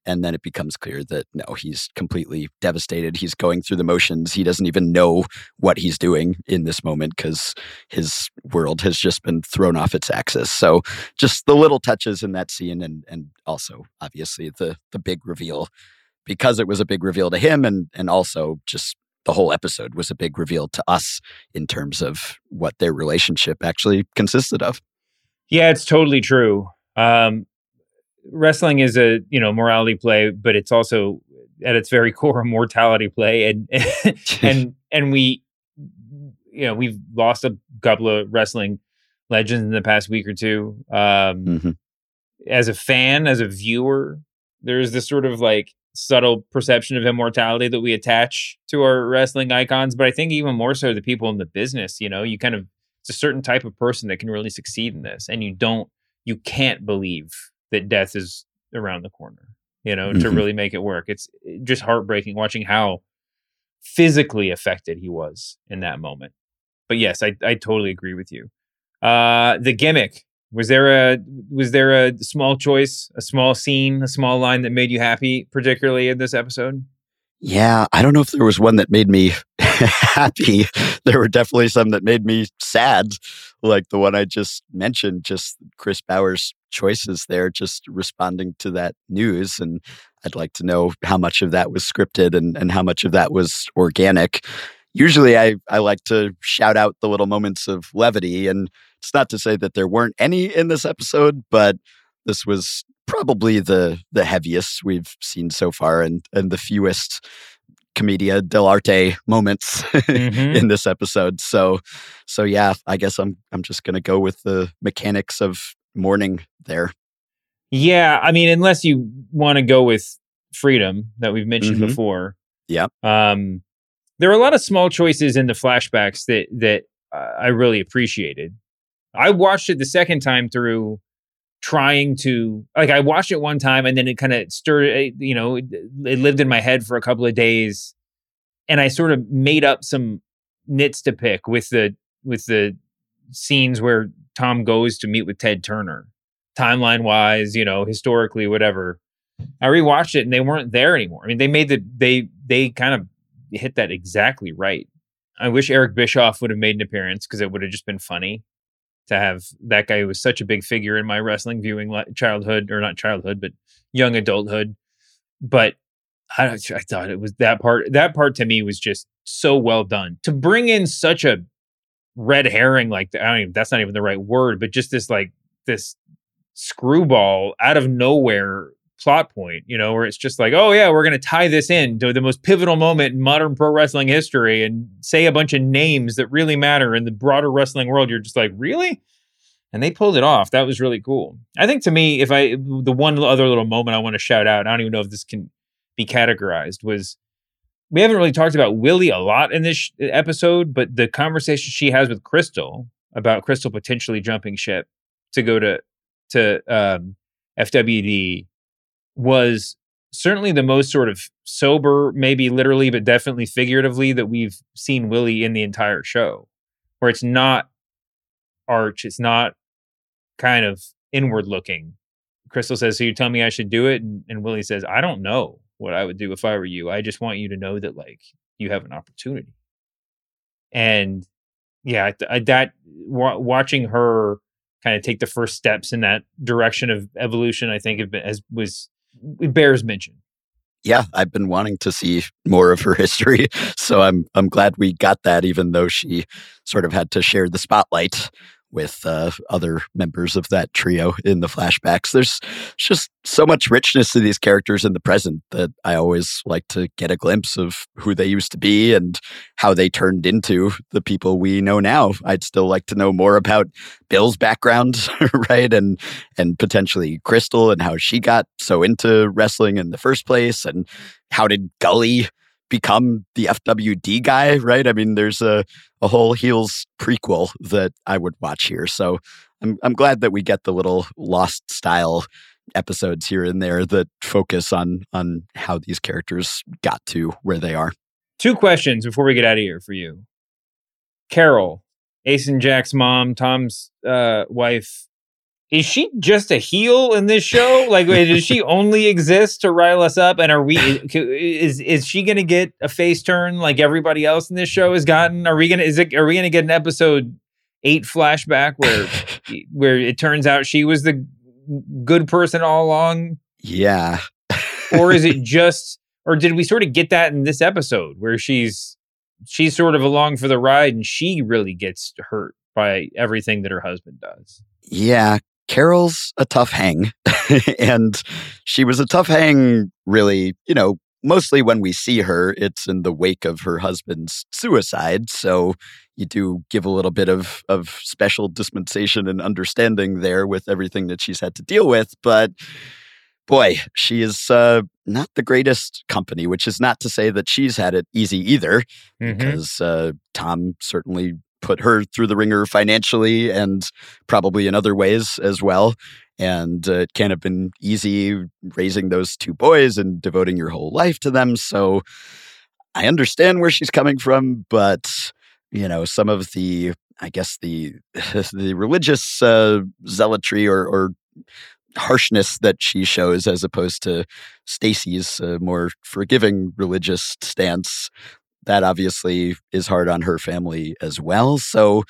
And 0.06 0.24
then 0.24 0.34
it 0.34 0.41
becomes 0.41 0.76
clear 0.76 1.04
that 1.10 1.28
no, 1.34 1.54
he's 1.54 1.89
completely 1.95 2.47
devastated. 2.62 3.18
He's 3.18 3.36
going 3.36 3.62
through 3.62 3.78
the 3.78 3.84
motions. 3.84 4.34
He 4.34 4.43
doesn't 4.43 4.66
even 4.66 4.91
know 4.91 5.26
what 5.58 5.78
he's 5.78 6.00
doing 6.00 6.36
in 6.47 6.64
this 6.64 6.84
moment 6.84 7.16
because 7.16 7.54
his 7.89 8.30
world 8.52 8.82
has 8.82 8.97
just 8.97 9.22
been 9.22 9.41
thrown 9.43 9.76
off 9.76 9.93
its 9.93 10.10
axis. 10.10 10.50
So 10.50 10.82
just 11.18 11.45
the 11.45 11.56
little 11.56 11.80
touches 11.80 12.24
in 12.24 12.32
that 12.32 12.50
scene 12.50 12.82
and 12.82 13.04
and 13.08 13.28
also 13.45 13.84
obviously 14.02 14.50
the 14.58 14.78
the 14.91 15.00
big 15.00 15.20
reveal 15.26 15.68
because 16.26 16.60
it 16.60 16.68
was 16.68 16.80
a 16.80 16.86
big 16.86 17.04
reveal 17.04 17.30
to 17.30 17.38
him 17.38 17.64
and 17.64 17.88
and 17.93 18.10
also 18.10 18.60
just 18.66 18.95
the 19.30 19.34
whole 19.34 19.54
episode 19.54 19.94
was 19.94 20.10
a 20.10 20.16
big 20.16 20.40
reveal 20.40 20.68
to 20.68 20.84
us 20.88 21.22
in 21.54 21.68
terms 21.68 22.02
of 22.02 22.40
what 22.48 22.74
their 22.80 22.92
relationship 22.92 23.64
actually 23.64 24.08
consisted 24.16 24.64
of. 24.64 24.82
Yeah, 25.52 25.70
it's 25.70 25.86
totally 25.86 26.20
true. 26.20 26.68
Um, 26.96 27.46
wrestling 28.32 28.80
is 28.80 28.98
a 28.98 29.20
you 29.30 29.40
know 29.40 29.54
morality 29.54 29.94
play, 29.94 30.32
but 30.32 30.56
it's 30.56 30.72
also 30.72 31.22
at 31.64 31.76
its 31.76 31.92
very 31.92 32.12
core 32.20 32.40
a 32.40 32.46
mortality 32.46 33.08
play, 33.08 33.48
and 33.52 33.70
and 34.42 34.74
and 34.92 35.12
we 35.12 35.44
you 36.52 36.66
know 36.66 36.74
we've 36.74 36.98
lost 37.14 37.44
a 37.44 37.56
couple 37.84 38.10
of 38.10 38.34
wrestling 38.34 38.80
legends 39.30 39.62
in 39.64 39.70
the 39.70 39.84
past 39.84 40.10
week 40.10 40.28
or 40.28 40.34
two. 40.34 40.76
Um, 40.92 41.46
Mhm. 41.46 41.78
As 42.48 42.68
a 42.68 42.74
fan, 42.74 43.28
as 43.28 43.42
a 43.42 43.48
viewer, 43.48 44.22
there's 44.64 44.92
this 44.92 45.08
sort 45.08 45.28
of 45.28 45.40
like 45.40 45.76
subtle 45.96 46.46
perception 46.52 46.98
of 46.98 47.06
immortality 47.06 47.68
that 47.68 47.82
we 47.82 47.94
attach 47.94 48.58
to 48.70 48.82
our 48.84 49.06
wrestling 49.08 49.52
icons, 49.52 49.96
but 49.96 50.08
I 50.08 50.12
think 50.12 50.32
even 50.32 50.56
more 50.56 50.74
so 50.76 50.94
the 50.94 51.02
people 51.02 51.30
in 51.30 51.38
the 51.38 51.46
business, 51.46 52.00
you 52.00 52.10
know, 52.10 52.24
you 52.24 52.38
kind 52.38 52.56
of 52.56 52.66
it's 53.02 53.10
a 53.10 53.14
certain 53.14 53.42
type 53.42 53.64
of 53.66 53.78
person 53.78 54.10
that 54.10 54.20
can 54.20 54.30
really 54.30 54.50
succeed 54.50 54.94
in 54.96 55.02
this 55.04 55.28
and 55.30 55.44
you 55.44 55.54
don't 55.54 55.90
you 56.26 56.36
can't 56.38 56.86
believe 56.86 57.30
that 57.72 57.90
death 57.90 58.16
is 58.16 58.46
around 58.76 59.04
the 59.04 59.10
corner, 59.10 59.48
you 59.84 59.96
know, 59.96 60.14
to 60.14 60.30
Mhm. 60.30 60.36
really 60.36 60.54
make 60.54 60.74
it 60.74 60.80
work. 60.84 61.06
It's 61.08 61.28
just 61.64 61.82
heartbreaking 61.82 62.36
watching 62.36 62.64
how 62.64 63.02
physically 63.82 64.50
affected 64.52 64.98
he 65.00 65.10
was 65.10 65.58
in 65.70 65.80
that 65.82 66.00
moment. 66.00 66.34
But 66.90 66.98
yes, 66.98 67.24
I 67.24 67.36
I 67.44 67.56
totally 67.56 67.92
agree 67.92 68.14
with 68.14 68.32
you. 68.32 68.50
Uh 69.02 69.58
the 69.60 69.74
gimmick 69.74 70.26
was 70.52 70.68
there 70.68 71.14
a 71.14 71.20
was 71.52 71.72
there 71.72 72.08
a 72.08 72.18
small 72.18 72.58
choice, 72.58 73.12
a 73.16 73.22
small 73.22 73.54
scene, 73.54 74.04
a 74.04 74.08
small 74.08 74.39
line 74.39 74.64
that 74.64 74.72
made 74.72 74.91
you 74.91 75.00
happy, 75.00 75.47
particularly 75.52 76.10
in 76.10 76.18
this 76.18 76.34
episode? 76.34 76.86
Yeah, 77.41 77.86
I 77.93 78.02
don't 78.02 78.14
know 78.14 78.22
if 78.22 78.32
there 78.32 78.43
was 78.43 78.60
one 78.60 78.76
that 78.78 78.89
made 78.89 79.10
me 79.10 79.32
happy. 79.60 80.66
There 81.06 81.20
were 81.20 81.30
definitely 81.30 81.70
some 81.70 81.89
that 81.89 82.04
made 82.04 82.26
me 82.26 82.47
sad, 82.60 83.14
like 83.62 83.89
the 83.89 84.00
one 84.00 84.14
I 84.14 84.26
just 84.26 84.62
mentioned, 84.74 85.24
just 85.24 85.56
Chris 85.78 86.02
Bauer's 86.02 86.54
choices 86.70 87.26
there, 87.30 87.50
just 87.50 87.88
responding 87.88 88.56
to 88.60 88.72
that 88.72 88.95
news. 89.08 89.58
And 89.60 89.82
I'd 90.26 90.36
like 90.36 90.52
to 90.54 90.66
know 90.66 90.91
how 91.04 91.18
much 91.18 91.41
of 91.41 91.52
that 91.52 91.72
was 91.72 91.84
scripted 91.84 92.36
and, 92.36 92.58
and 92.58 92.74
how 92.74 92.84
much 92.84 93.06
of 93.06 93.14
that 93.14 93.32
was 93.32 93.68
organic. 93.78 94.45
Usually 94.94 95.38
I, 95.38 95.56
I 95.70 95.78
like 95.80 96.04
to 96.06 96.32
shout 96.42 96.78
out 96.78 96.96
the 97.02 97.10
little 97.10 97.28
moments 97.28 97.68
of 97.68 97.86
levity. 97.94 98.48
And 98.48 98.70
it's 99.02 99.14
not 99.14 99.30
to 99.30 99.40
say 99.40 99.56
that 99.58 99.74
there 99.74 99.88
weren't 99.88 100.16
any 100.20 100.46
in 100.54 100.68
this 100.68 100.84
episode, 100.86 101.44
but 101.52 101.78
this 102.26 102.46
was 102.46 102.84
probably 103.08 103.60
the 103.60 104.00
the 104.12 104.24
heaviest 104.26 104.84
we've 104.84 105.16
seen 105.22 105.50
so 105.50 105.72
far 105.72 106.02
and 106.04 106.24
and 106.34 106.52
the 106.52 106.58
fewest 106.58 107.26
commedia 107.96 108.40
dell'arte 108.42 109.16
moments 109.26 109.82
Mhm. 109.84 110.56
in 110.56 110.68
this 110.68 110.86
episode 110.86 111.42
so 111.42 111.80
so 112.28 112.44
yeah 112.44 112.74
i 112.86 112.96
guess 112.98 113.18
i'm 113.18 113.36
i'm 113.52 113.64
just 113.64 113.84
going 113.84 113.96
to 113.96 114.00
go 114.00 114.20
with 114.20 114.42
the 114.44 114.72
mechanics 114.82 115.42
of 115.42 115.74
mourning 115.96 116.40
there 116.66 116.92
Yeah, 117.72 118.20
I 118.22 118.32
mean, 118.32 118.50
unless 118.50 118.84
you 118.84 119.10
want 119.32 119.58
to 119.58 119.64
go 119.64 119.82
with 119.84 120.18
freedom 120.54 121.12
that 121.18 121.34
we've 121.34 121.48
mentioned 121.48 121.78
Mhm. 121.78 121.88
before. 121.88 122.36
Yep. 122.68 122.92
Um, 123.04 123.62
there 124.20 124.30
are 124.30 124.34
a 124.34 124.38
lot 124.38 124.54
of 124.54 124.62
small 124.62 124.90
choices 124.90 125.36
in 125.36 125.48
the 125.48 125.54
flashbacks 125.54 126.26
that 126.26 126.48
that 126.52 126.84
uh, 127.12 127.32
I 127.40 127.48
really 127.48 127.80
appreciated. 127.80 128.56
I 129.16 129.32
watched 129.32 129.70
it 129.70 129.80
the 129.80 129.86
second 129.86 130.20
time 130.20 130.50
through, 130.50 131.00
trying 131.62 132.16
to 132.18 132.66
like 132.78 132.90
I 132.90 133.00
watched 133.00 133.32
it 133.32 133.42
one 133.42 133.60
time 133.60 133.86
and 133.86 133.98
then 133.98 134.08
it 134.08 134.18
kind 134.18 134.34
of 134.34 134.52
stirred. 134.52 135.14
You 135.18 135.34
know, 135.34 135.56
it, 135.56 135.66
it 136.06 136.20
lived 136.20 136.40
in 136.40 136.48
my 136.48 136.60
head 136.60 136.86
for 136.86 136.98
a 136.98 137.02
couple 137.02 137.26
of 137.26 137.34
days, 137.34 137.96
and 138.68 138.80
I 138.80 138.90
sort 138.90 139.12
of 139.12 139.28
made 139.30 139.64
up 139.64 139.84
some 139.84 140.22
nits 140.68 141.02
to 141.04 141.14
pick 141.14 141.48
with 141.48 141.70
the 141.70 141.96
with 142.24 142.46
the 142.46 142.78
scenes 143.32 143.82
where 143.82 144.10
Tom 144.36 144.64
goes 144.64 144.98
to 145.00 145.08
meet 145.08 145.24
with 145.24 145.38
Ted 145.38 145.64
Turner 145.64 146.08
timeline 146.58 147.04
wise, 147.04 147.56
you 147.56 147.64
know, 147.64 147.86
historically, 147.86 148.48
whatever. 148.48 149.00
I 149.62 149.68
rewatched 149.68 150.16
it 150.16 150.24
and 150.24 150.34
they 150.34 150.42
weren't 150.42 150.74
there 150.74 150.96
anymore. 150.96 151.22
I 151.24 151.28
mean, 151.28 151.38
they 151.38 151.48
made 151.48 151.70
the 151.70 151.82
they 151.98 152.28
they 152.46 152.70
kind 152.70 152.94
of 152.94 153.08
hit 153.52 153.76
that 153.76 153.91
exactly 153.91 154.52
right. 154.52 154.88
I 155.39 155.50
wish 155.50 155.70
Eric 155.70 155.95
Bischoff 155.95 156.41
would 156.41 156.52
have 156.52 156.60
made 156.60 156.76
an 156.76 156.82
appearance 156.82 157.26
because 157.26 157.41
it 157.41 157.52
would 157.52 157.62
have 157.62 157.72
just 157.72 157.86
been 157.86 158.00
funny 158.00 158.43
to 159.08 159.16
have 159.16 159.43
that 159.68 159.88
guy 159.88 160.02
who 160.02 160.08
was 160.08 160.22
such 160.22 160.41
a 160.41 160.45
big 160.45 160.64
figure 160.64 160.97
in 160.97 161.06
my 161.06 161.20
wrestling 161.20 161.62
viewing 161.62 161.93
childhood 162.16 162.70
or 162.72 162.80
not 162.80 162.97
childhood, 162.97 163.41
but 163.41 163.52
young 163.91 164.16
adulthood. 164.16 164.76
But 165.41 165.76
I, 166.38 166.45
I 166.45 166.58
thought 166.58 167.10
it 167.10 167.20
was 167.20 167.34
that 167.39 167.62
part. 167.62 167.91
That 167.91 168.14
part 168.14 168.36
to 168.36 168.45
me 168.45 168.62
was 168.62 168.80
just 168.80 169.08
so 169.24 169.58
well 169.58 169.84
done 169.84 170.18
to 170.24 170.32
bring 170.32 170.70
in 170.70 170.86
such 170.88 171.24
a 171.24 171.38
red 172.16 172.45
herring 172.45 172.89
like. 172.89 173.10
I 173.16 173.24
don't 173.24 173.39
even, 173.39 173.54
that's 173.54 173.72
not 173.72 173.82
even 173.82 173.93
the 173.93 174.02
right 174.02 174.22
word, 174.22 174.60
but 174.60 174.72
just 174.72 174.91
this 174.91 175.10
like 175.10 175.32
this 175.66 175.95
screwball 176.54 177.56
out 177.62 177.78
of 177.78 177.89
nowhere 177.89 178.72
plot 179.02 179.34
point, 179.34 179.64
you 179.68 179.78
know, 179.78 179.93
where 179.93 180.06
it's 180.06 180.18
just 180.18 180.39
like, 180.39 180.54
oh 180.54 180.72
yeah, 180.72 180.89
we're 180.89 181.04
going 181.04 181.14
to 181.14 181.20
tie 181.20 181.47
this 181.47 181.70
in 181.70 182.00
to 182.00 182.14
the 182.14 182.22
most 182.22 182.43
pivotal 182.43 182.76
moment 182.76 183.14
in 183.14 183.22
modern 183.22 183.56
pro 183.56 183.72
wrestling 183.72 184.08
history 184.08 184.64
and 184.64 184.89
say 185.02 185.26
a 185.26 185.32
bunch 185.32 185.54
of 185.54 185.62
names 185.62 186.16
that 186.16 186.28
really 186.28 186.56
matter 186.56 186.95
in 186.95 187.06
the 187.06 187.12
broader 187.12 187.52
wrestling 187.52 187.88
world. 187.88 188.10
You're 188.10 188.20
just 188.20 188.36
like, 188.36 188.52
really? 188.56 189.02
And 189.72 189.84
they 189.84 189.91
pulled 189.91 190.18
it 190.18 190.24
off. 190.24 190.52
That 190.52 190.66
was 190.66 190.82
really 190.82 191.00
cool. 191.00 191.38
I 191.58 191.68
think 191.68 191.84
to 191.84 191.91
me, 191.91 192.22
if 192.22 192.32
I 192.32 192.56
the 192.56 192.93
one 192.93 193.20
other 193.20 193.47
little 193.47 193.66
moment 193.66 193.95
I 193.95 194.00
want 194.00 194.16
to 194.16 194.20
shout 194.20 194.47
out, 194.47 194.66
I 194.66 194.72
don't 194.72 194.82
even 194.82 194.91
know 194.91 195.02
if 195.02 195.10
this 195.10 195.24
can 195.24 195.52
be 195.95 196.06
categorized, 196.06 196.84
was 196.84 197.18
we 197.91 198.02
haven't 198.02 198.18
really 198.18 198.32
talked 198.32 198.56
about 198.56 198.78
Willie 198.78 199.10
a 199.10 199.20
lot 199.20 199.52
in 199.52 199.64
this 199.64 199.91
episode, 200.00 200.74
but 200.74 200.95
the 200.95 201.08
conversation 201.08 201.72
she 201.72 201.91
has 201.91 202.10
with 202.10 202.24
Crystal 202.24 202.88
about 203.14 203.43
Crystal 203.43 203.72
potentially 203.72 204.22
jumping 204.22 204.56
ship 204.56 204.88
to 205.34 205.41
go 205.41 205.60
to 205.60 205.80
to 206.32 206.62
um, 206.68 207.16
FWD 207.60 208.47
was 209.20 209.76
certainly 210.14 210.54
the 210.54 210.64
most 210.64 210.92
sort 210.92 211.10
of 211.10 211.20
sober, 211.44 212.14
maybe 212.16 212.50
literally, 212.50 212.90
but 212.90 213.04
definitely 213.04 213.46
figuratively, 213.46 214.14
that 214.14 214.28
we've 214.28 214.56
seen 214.76 215.10
Willie 215.10 215.44
in 215.44 215.52
the 215.52 215.62
entire 215.62 216.04
show, 216.04 216.48
where 217.00 217.10
it's 217.10 217.22
not 217.22 217.70
arch, 218.70 219.04
it's 219.04 219.20
not 219.20 219.54
kind 220.38 220.64
of 220.64 220.82
inward 221.12 221.48
looking. 221.48 221.94
Crystal 222.50 222.78
says, 222.78 222.98
So 222.98 223.04
you 223.04 223.14
tell 223.14 223.30
me 223.30 223.44
I 223.44 223.50
should 223.50 223.70
do 223.70 223.88
it? 223.88 224.02
And, 224.02 224.24
and 224.30 224.42
Willie 224.42 224.64
says, 224.64 224.86
I 224.88 225.02
don't 225.02 225.22
know 225.22 225.60
what 225.80 225.94
I 225.94 226.06
would 226.06 226.18
do 226.18 226.32
if 226.32 226.46
I 226.46 226.58
were 226.58 226.66
you. 226.66 226.90
I 226.90 227.02
just 227.02 227.20
want 227.20 227.40
you 227.40 227.50
to 227.50 227.58
know 227.58 227.78
that, 227.78 227.98
like, 227.98 228.22
you 228.58 228.72
have 228.72 228.86
an 228.86 228.94
opportunity. 228.94 229.54
And 230.72 231.28
yeah, 231.84 232.12
that 232.20 232.72
wa- 232.86 233.38
watching 233.38 233.86
her 233.90 234.38
kind 234.82 234.96
of 234.96 235.02
take 235.02 235.20
the 235.20 235.28
first 235.28 235.56
steps 235.56 235.92
in 235.92 236.02
that 236.02 236.24
direction 236.42 236.90
of 236.90 237.10
evolution, 237.18 237.70
I 237.70 237.80
think, 237.80 238.00
have 238.00 238.12
been, 238.12 238.24
as 238.24 238.42
was 238.50 238.90
it 239.40 239.54
bears 239.54 239.84
mention. 239.84 240.16
yeah 240.84 241.04
i've 241.14 241.32
been 241.32 241.48
wanting 241.48 241.78
to 241.78 241.92
see 241.92 242.24
more 242.48 242.72
of 242.72 242.82
her 242.82 242.94
history 242.94 243.48
so 243.78 244.02
i'm 244.02 244.26
i'm 244.36 244.48
glad 244.48 244.76
we 244.78 244.94
got 244.94 245.22
that 245.24 245.46
even 245.46 245.72
though 245.72 245.88
she 245.88 246.26
sort 246.66 246.86
of 246.86 246.94
had 246.94 247.12
to 247.12 247.22
share 247.22 247.50
the 247.50 247.58
spotlight 247.58 248.30
with 248.72 249.06
uh, 249.06 249.32
other 249.50 249.82
members 249.96 250.36
of 250.36 250.48
that 250.50 250.74
trio 250.74 251.14
in 251.26 251.40
the 251.40 251.48
flashbacks. 251.48 252.12
There's 252.12 252.40
just 252.78 253.10
so 253.24 253.46
much 253.46 253.70
richness 253.70 254.12
to 254.12 254.20
these 254.20 254.38
characters 254.38 254.86
in 254.86 254.94
the 254.94 255.00
present 255.00 255.42
that 255.52 255.70
i 255.84 255.94
always 255.94 256.42
like 256.46 256.68
to 256.70 256.88
get 256.98 257.12
a 257.12 257.18
glimpse 257.18 257.58
of 257.58 257.86
who 257.96 258.16
they 258.16 258.26
used 258.26 258.52
to 258.52 258.58
be 258.58 258.94
and 258.94 259.20
how 259.58 259.74
they 259.74 259.90
turned 259.90 260.26
into 260.26 260.72
the 260.92 261.02
people 261.02 261.38
we 261.38 261.62
know 261.62 261.80
now. 261.80 262.14
I'd 262.24 262.44
still 262.44 262.68
like 262.68 262.86
to 262.88 262.96
know 262.96 263.12
more 263.12 263.36
about 263.36 263.68
bill's 264.10 264.38
background 264.38 265.08
right 265.50 265.72
and 265.74 266.00
and 266.38 266.58
potentially 266.58 267.20
crystal 267.24 267.72
and 267.72 267.82
how 267.82 267.98
she 267.98 268.20
got 268.20 268.46
so 268.58 268.84
into 268.84 269.30
wrestling 269.30 269.78
in 269.78 269.92
the 269.92 269.98
first 269.98 270.26
place 270.26 270.66
and 270.66 270.88
how 271.32 271.48
did 271.48 271.70
gully 271.80 272.28
become 272.70 273.26
the 273.36 273.46
fwd 273.46 274.22
guy 274.24 274.58
right? 274.58 274.88
I 274.88 274.94
mean 274.94 275.16
there's 275.16 275.42
a, 275.42 275.64
a 276.02 276.08
whole 276.08 276.34
heels 276.34 276.86
prequel 277.00 277.52
that 277.60 277.92
i 278.06 278.18
would 278.18 278.36
watch 278.40 278.66
here. 278.66 278.88
So 278.88 279.20
I'm, 279.62 279.78
I'm 279.84 279.94
glad 279.94 280.22
that 280.22 280.32
we 280.32 280.42
get 280.42 280.64
the 280.64 280.74
little 280.74 281.06
lost 281.18 281.70
style 281.72 282.26
episodes 282.76 283.28
here 283.28 283.44
and 283.44 283.62
there 283.62 283.86
that 283.86 284.08
focus 284.22 284.72
on 284.72 285.04
on 285.14 285.44
how 285.56 285.80
these 285.80 286.00
characters 286.00 286.64
got 286.82 287.06
to 287.08 287.34
where 287.44 287.58
they 287.58 287.76
are. 287.76 287.92
Two 288.38 288.56
questions 288.56 289.06
before 289.06 289.26
we 289.26 289.34
get 289.34 289.46
out 289.46 289.58
of 289.58 289.62
here 289.62 289.80
for 289.80 289.94
you. 289.94 290.24
Carol, 291.30 291.84
Ace 292.26 292.48
and 292.48 292.62
Jack's 292.62 292.94
mom, 292.94 293.36
Tom's 293.36 293.92
uh, 294.08 294.46
wife, 294.50 295.09
is 295.72 295.86
she 295.86 296.10
just 296.20 296.52
a 296.52 296.58
heel 296.58 297.14
in 297.14 297.28
this 297.28 297.44
show? 297.44 297.86
Like, 297.90 298.08
does 298.08 298.44
she 298.44 298.62
only 298.64 299.06
exist 299.08 299.62
to 299.62 299.72
rile 299.72 300.02
us 300.02 300.18
up? 300.18 300.40
And 300.40 300.52
are 300.52 300.64
we 300.64 300.78
is 300.78 301.80
is 301.80 302.08
she 302.08 302.24
gonna 302.24 302.44
get 302.44 302.74
a 302.82 302.90
face 302.90 303.22
turn 303.22 303.58
like 303.58 303.80
everybody 303.80 304.26
else 304.26 304.50
in 304.50 304.56
this 304.56 304.70
show 304.70 304.94
has 304.94 305.06
gotten? 305.06 305.46
Are 305.46 305.56
we 305.56 305.68
gonna 305.68 305.84
is 305.84 306.00
it 306.00 306.14
are 306.14 306.26
we 306.26 306.36
gonna 306.36 306.50
get 306.50 306.64
an 306.64 306.72
episode 306.72 307.38
eight 307.84 308.04
flashback 308.04 308.74
where 308.78 309.08
where 309.72 309.98
it 309.98 310.18
turns 310.18 310.48
out 310.48 310.66
she 310.66 310.84
was 310.84 311.04
the 311.04 311.26
good 312.04 312.28
person 312.28 312.62
all 312.62 312.86
along? 312.86 313.38
yeah 313.62 314.22
or 314.98 315.12
is 315.12 315.26
it 315.26 315.38
just 315.44 316.00
or 316.26 316.36
did 316.36 316.54
we 316.54 316.64
sort 316.64 316.82
of 316.82 316.94
get 316.94 317.10
that 317.10 317.34
in 317.34 317.44
this 317.44 317.62
episode 317.62 318.16
where 318.18 318.38
she's 318.38 318.98
she's 319.46 319.76
sort 319.76 319.96
of 319.96 320.02
along 320.02 320.38
for 320.38 320.48
the 320.48 320.58
ride 320.58 320.94
and 320.94 321.06
she 321.06 321.42
really 321.42 321.74
gets 321.74 322.14
hurt 322.30 322.56
by 322.74 323.10
everything 323.18 323.62
that 323.64 323.72
her 323.72 323.82
husband 323.82 324.20
does 324.22 324.64
Yeah, 324.84 325.40
Carol's 325.70 326.34
a 326.38 326.46
tough 326.46 326.72
hang. 326.72 327.14
and 327.80 328.22
she 328.66 328.84
was 328.84 329.00
a 329.00 329.06
tough 329.06 329.28
hang, 329.28 329.92
really, 330.06 330.56
you 330.68 330.76
know, 330.76 330.96
mostly 331.24 331.62
when 331.62 331.80
we 331.80 331.94
see 331.94 332.20
her, 332.22 332.54
it's 332.58 332.88
in 332.88 333.04
the 333.04 333.14
wake 333.14 333.46
of 333.46 333.62
her 333.62 333.78
husband's 333.78 334.46
suicide. 334.52 335.30
So 335.30 335.76
you 336.18 336.26
do 336.26 336.64
give 336.70 336.86
a 336.86 336.90
little 336.90 337.12
bit 337.12 337.30
of, 337.30 337.62
of 337.70 337.90
special 338.02 338.50
dispensation 338.50 339.28
and 339.28 339.42
understanding 339.42 340.20
there 340.20 340.46
with 340.46 340.68
everything 340.68 341.08
that 341.08 341.22
she's 341.22 341.40
had 341.40 341.56
to 341.56 341.62
deal 341.64 341.88
with. 341.88 342.14
But 342.24 342.52
boy, 343.48 343.78
she 343.96 344.22
is 344.22 344.50
uh, 344.50 344.82
not 345.06 345.30
the 345.36 345.44
greatest 345.44 346.04
company, 346.10 346.46
which 346.48 346.68
is 346.68 346.80
not 346.80 347.00
to 347.02 347.10
say 347.10 347.30
that 347.30 347.48
she's 347.50 347.78
had 347.78 347.94
it 347.96 348.06
easy 348.14 348.40
either, 348.54 348.84
Mhm. 349.22 349.38
because 349.38 349.80
uh, 349.82 350.12
Tom 350.34 350.76
certainly 350.82 351.34
put 351.62 351.82
her 351.82 352.03
through 352.03 352.28
the 352.28 352.36
wringer 352.36 352.66
financially 352.66 353.51
and 353.51 353.89
probably 354.28 354.68
in 354.68 354.76
other 354.76 354.95
ways 354.95 355.39
as 355.39 355.62
well. 355.62 355.93
And 356.38 356.88
uh, 356.88 356.93
it 356.93 357.14
can't 357.14 357.32
have 357.32 357.41
been 357.41 357.72
easy 357.82 358.45
raising 358.76 359.10
those 359.10 359.36
two 359.36 359.53
boys 359.53 359.97
and 359.97 360.22
devoting 360.22 360.55
your 360.55 360.70
whole 360.70 360.91
life 360.91 361.20
to 361.20 361.32
them. 361.32 361.55
So 361.57 362.01
I 362.95 363.07
understand 363.07 363.60
where 363.60 363.72
she's 363.72 363.91
coming 363.91 364.18
from, 364.18 364.66
but 364.70 365.32
you 365.72 365.88
know, 365.88 366.05
some 366.05 366.30
of 366.30 366.51
the, 366.51 366.93
I 367.22 367.30
guess 367.30 367.57
the 367.62 367.95
the 368.53 368.74
religious 368.76 369.41
uh, 369.41 369.82
zealotry 370.07 370.68
or, 370.68 370.88
or 370.88 371.12
harshness 371.97 372.57
that 372.60 372.78
she 372.80 373.03
shows, 373.03 373.47
as 373.47 373.64
opposed 373.64 374.03
to 374.03 374.26
Stacy's 374.66 375.39
uh, 375.39 375.57
more 375.60 375.89
forgiving 376.03 376.74
religious 376.78 377.36
stance, 377.41 378.10
that 378.66 378.84
obviously 378.84 379.55
is 379.72 379.88
hard 379.88 380.10
on 380.10 380.22
her 380.24 380.38
family 380.39 380.95
as 381.01 381.20
well. 381.20 381.57
So, 381.57 382.03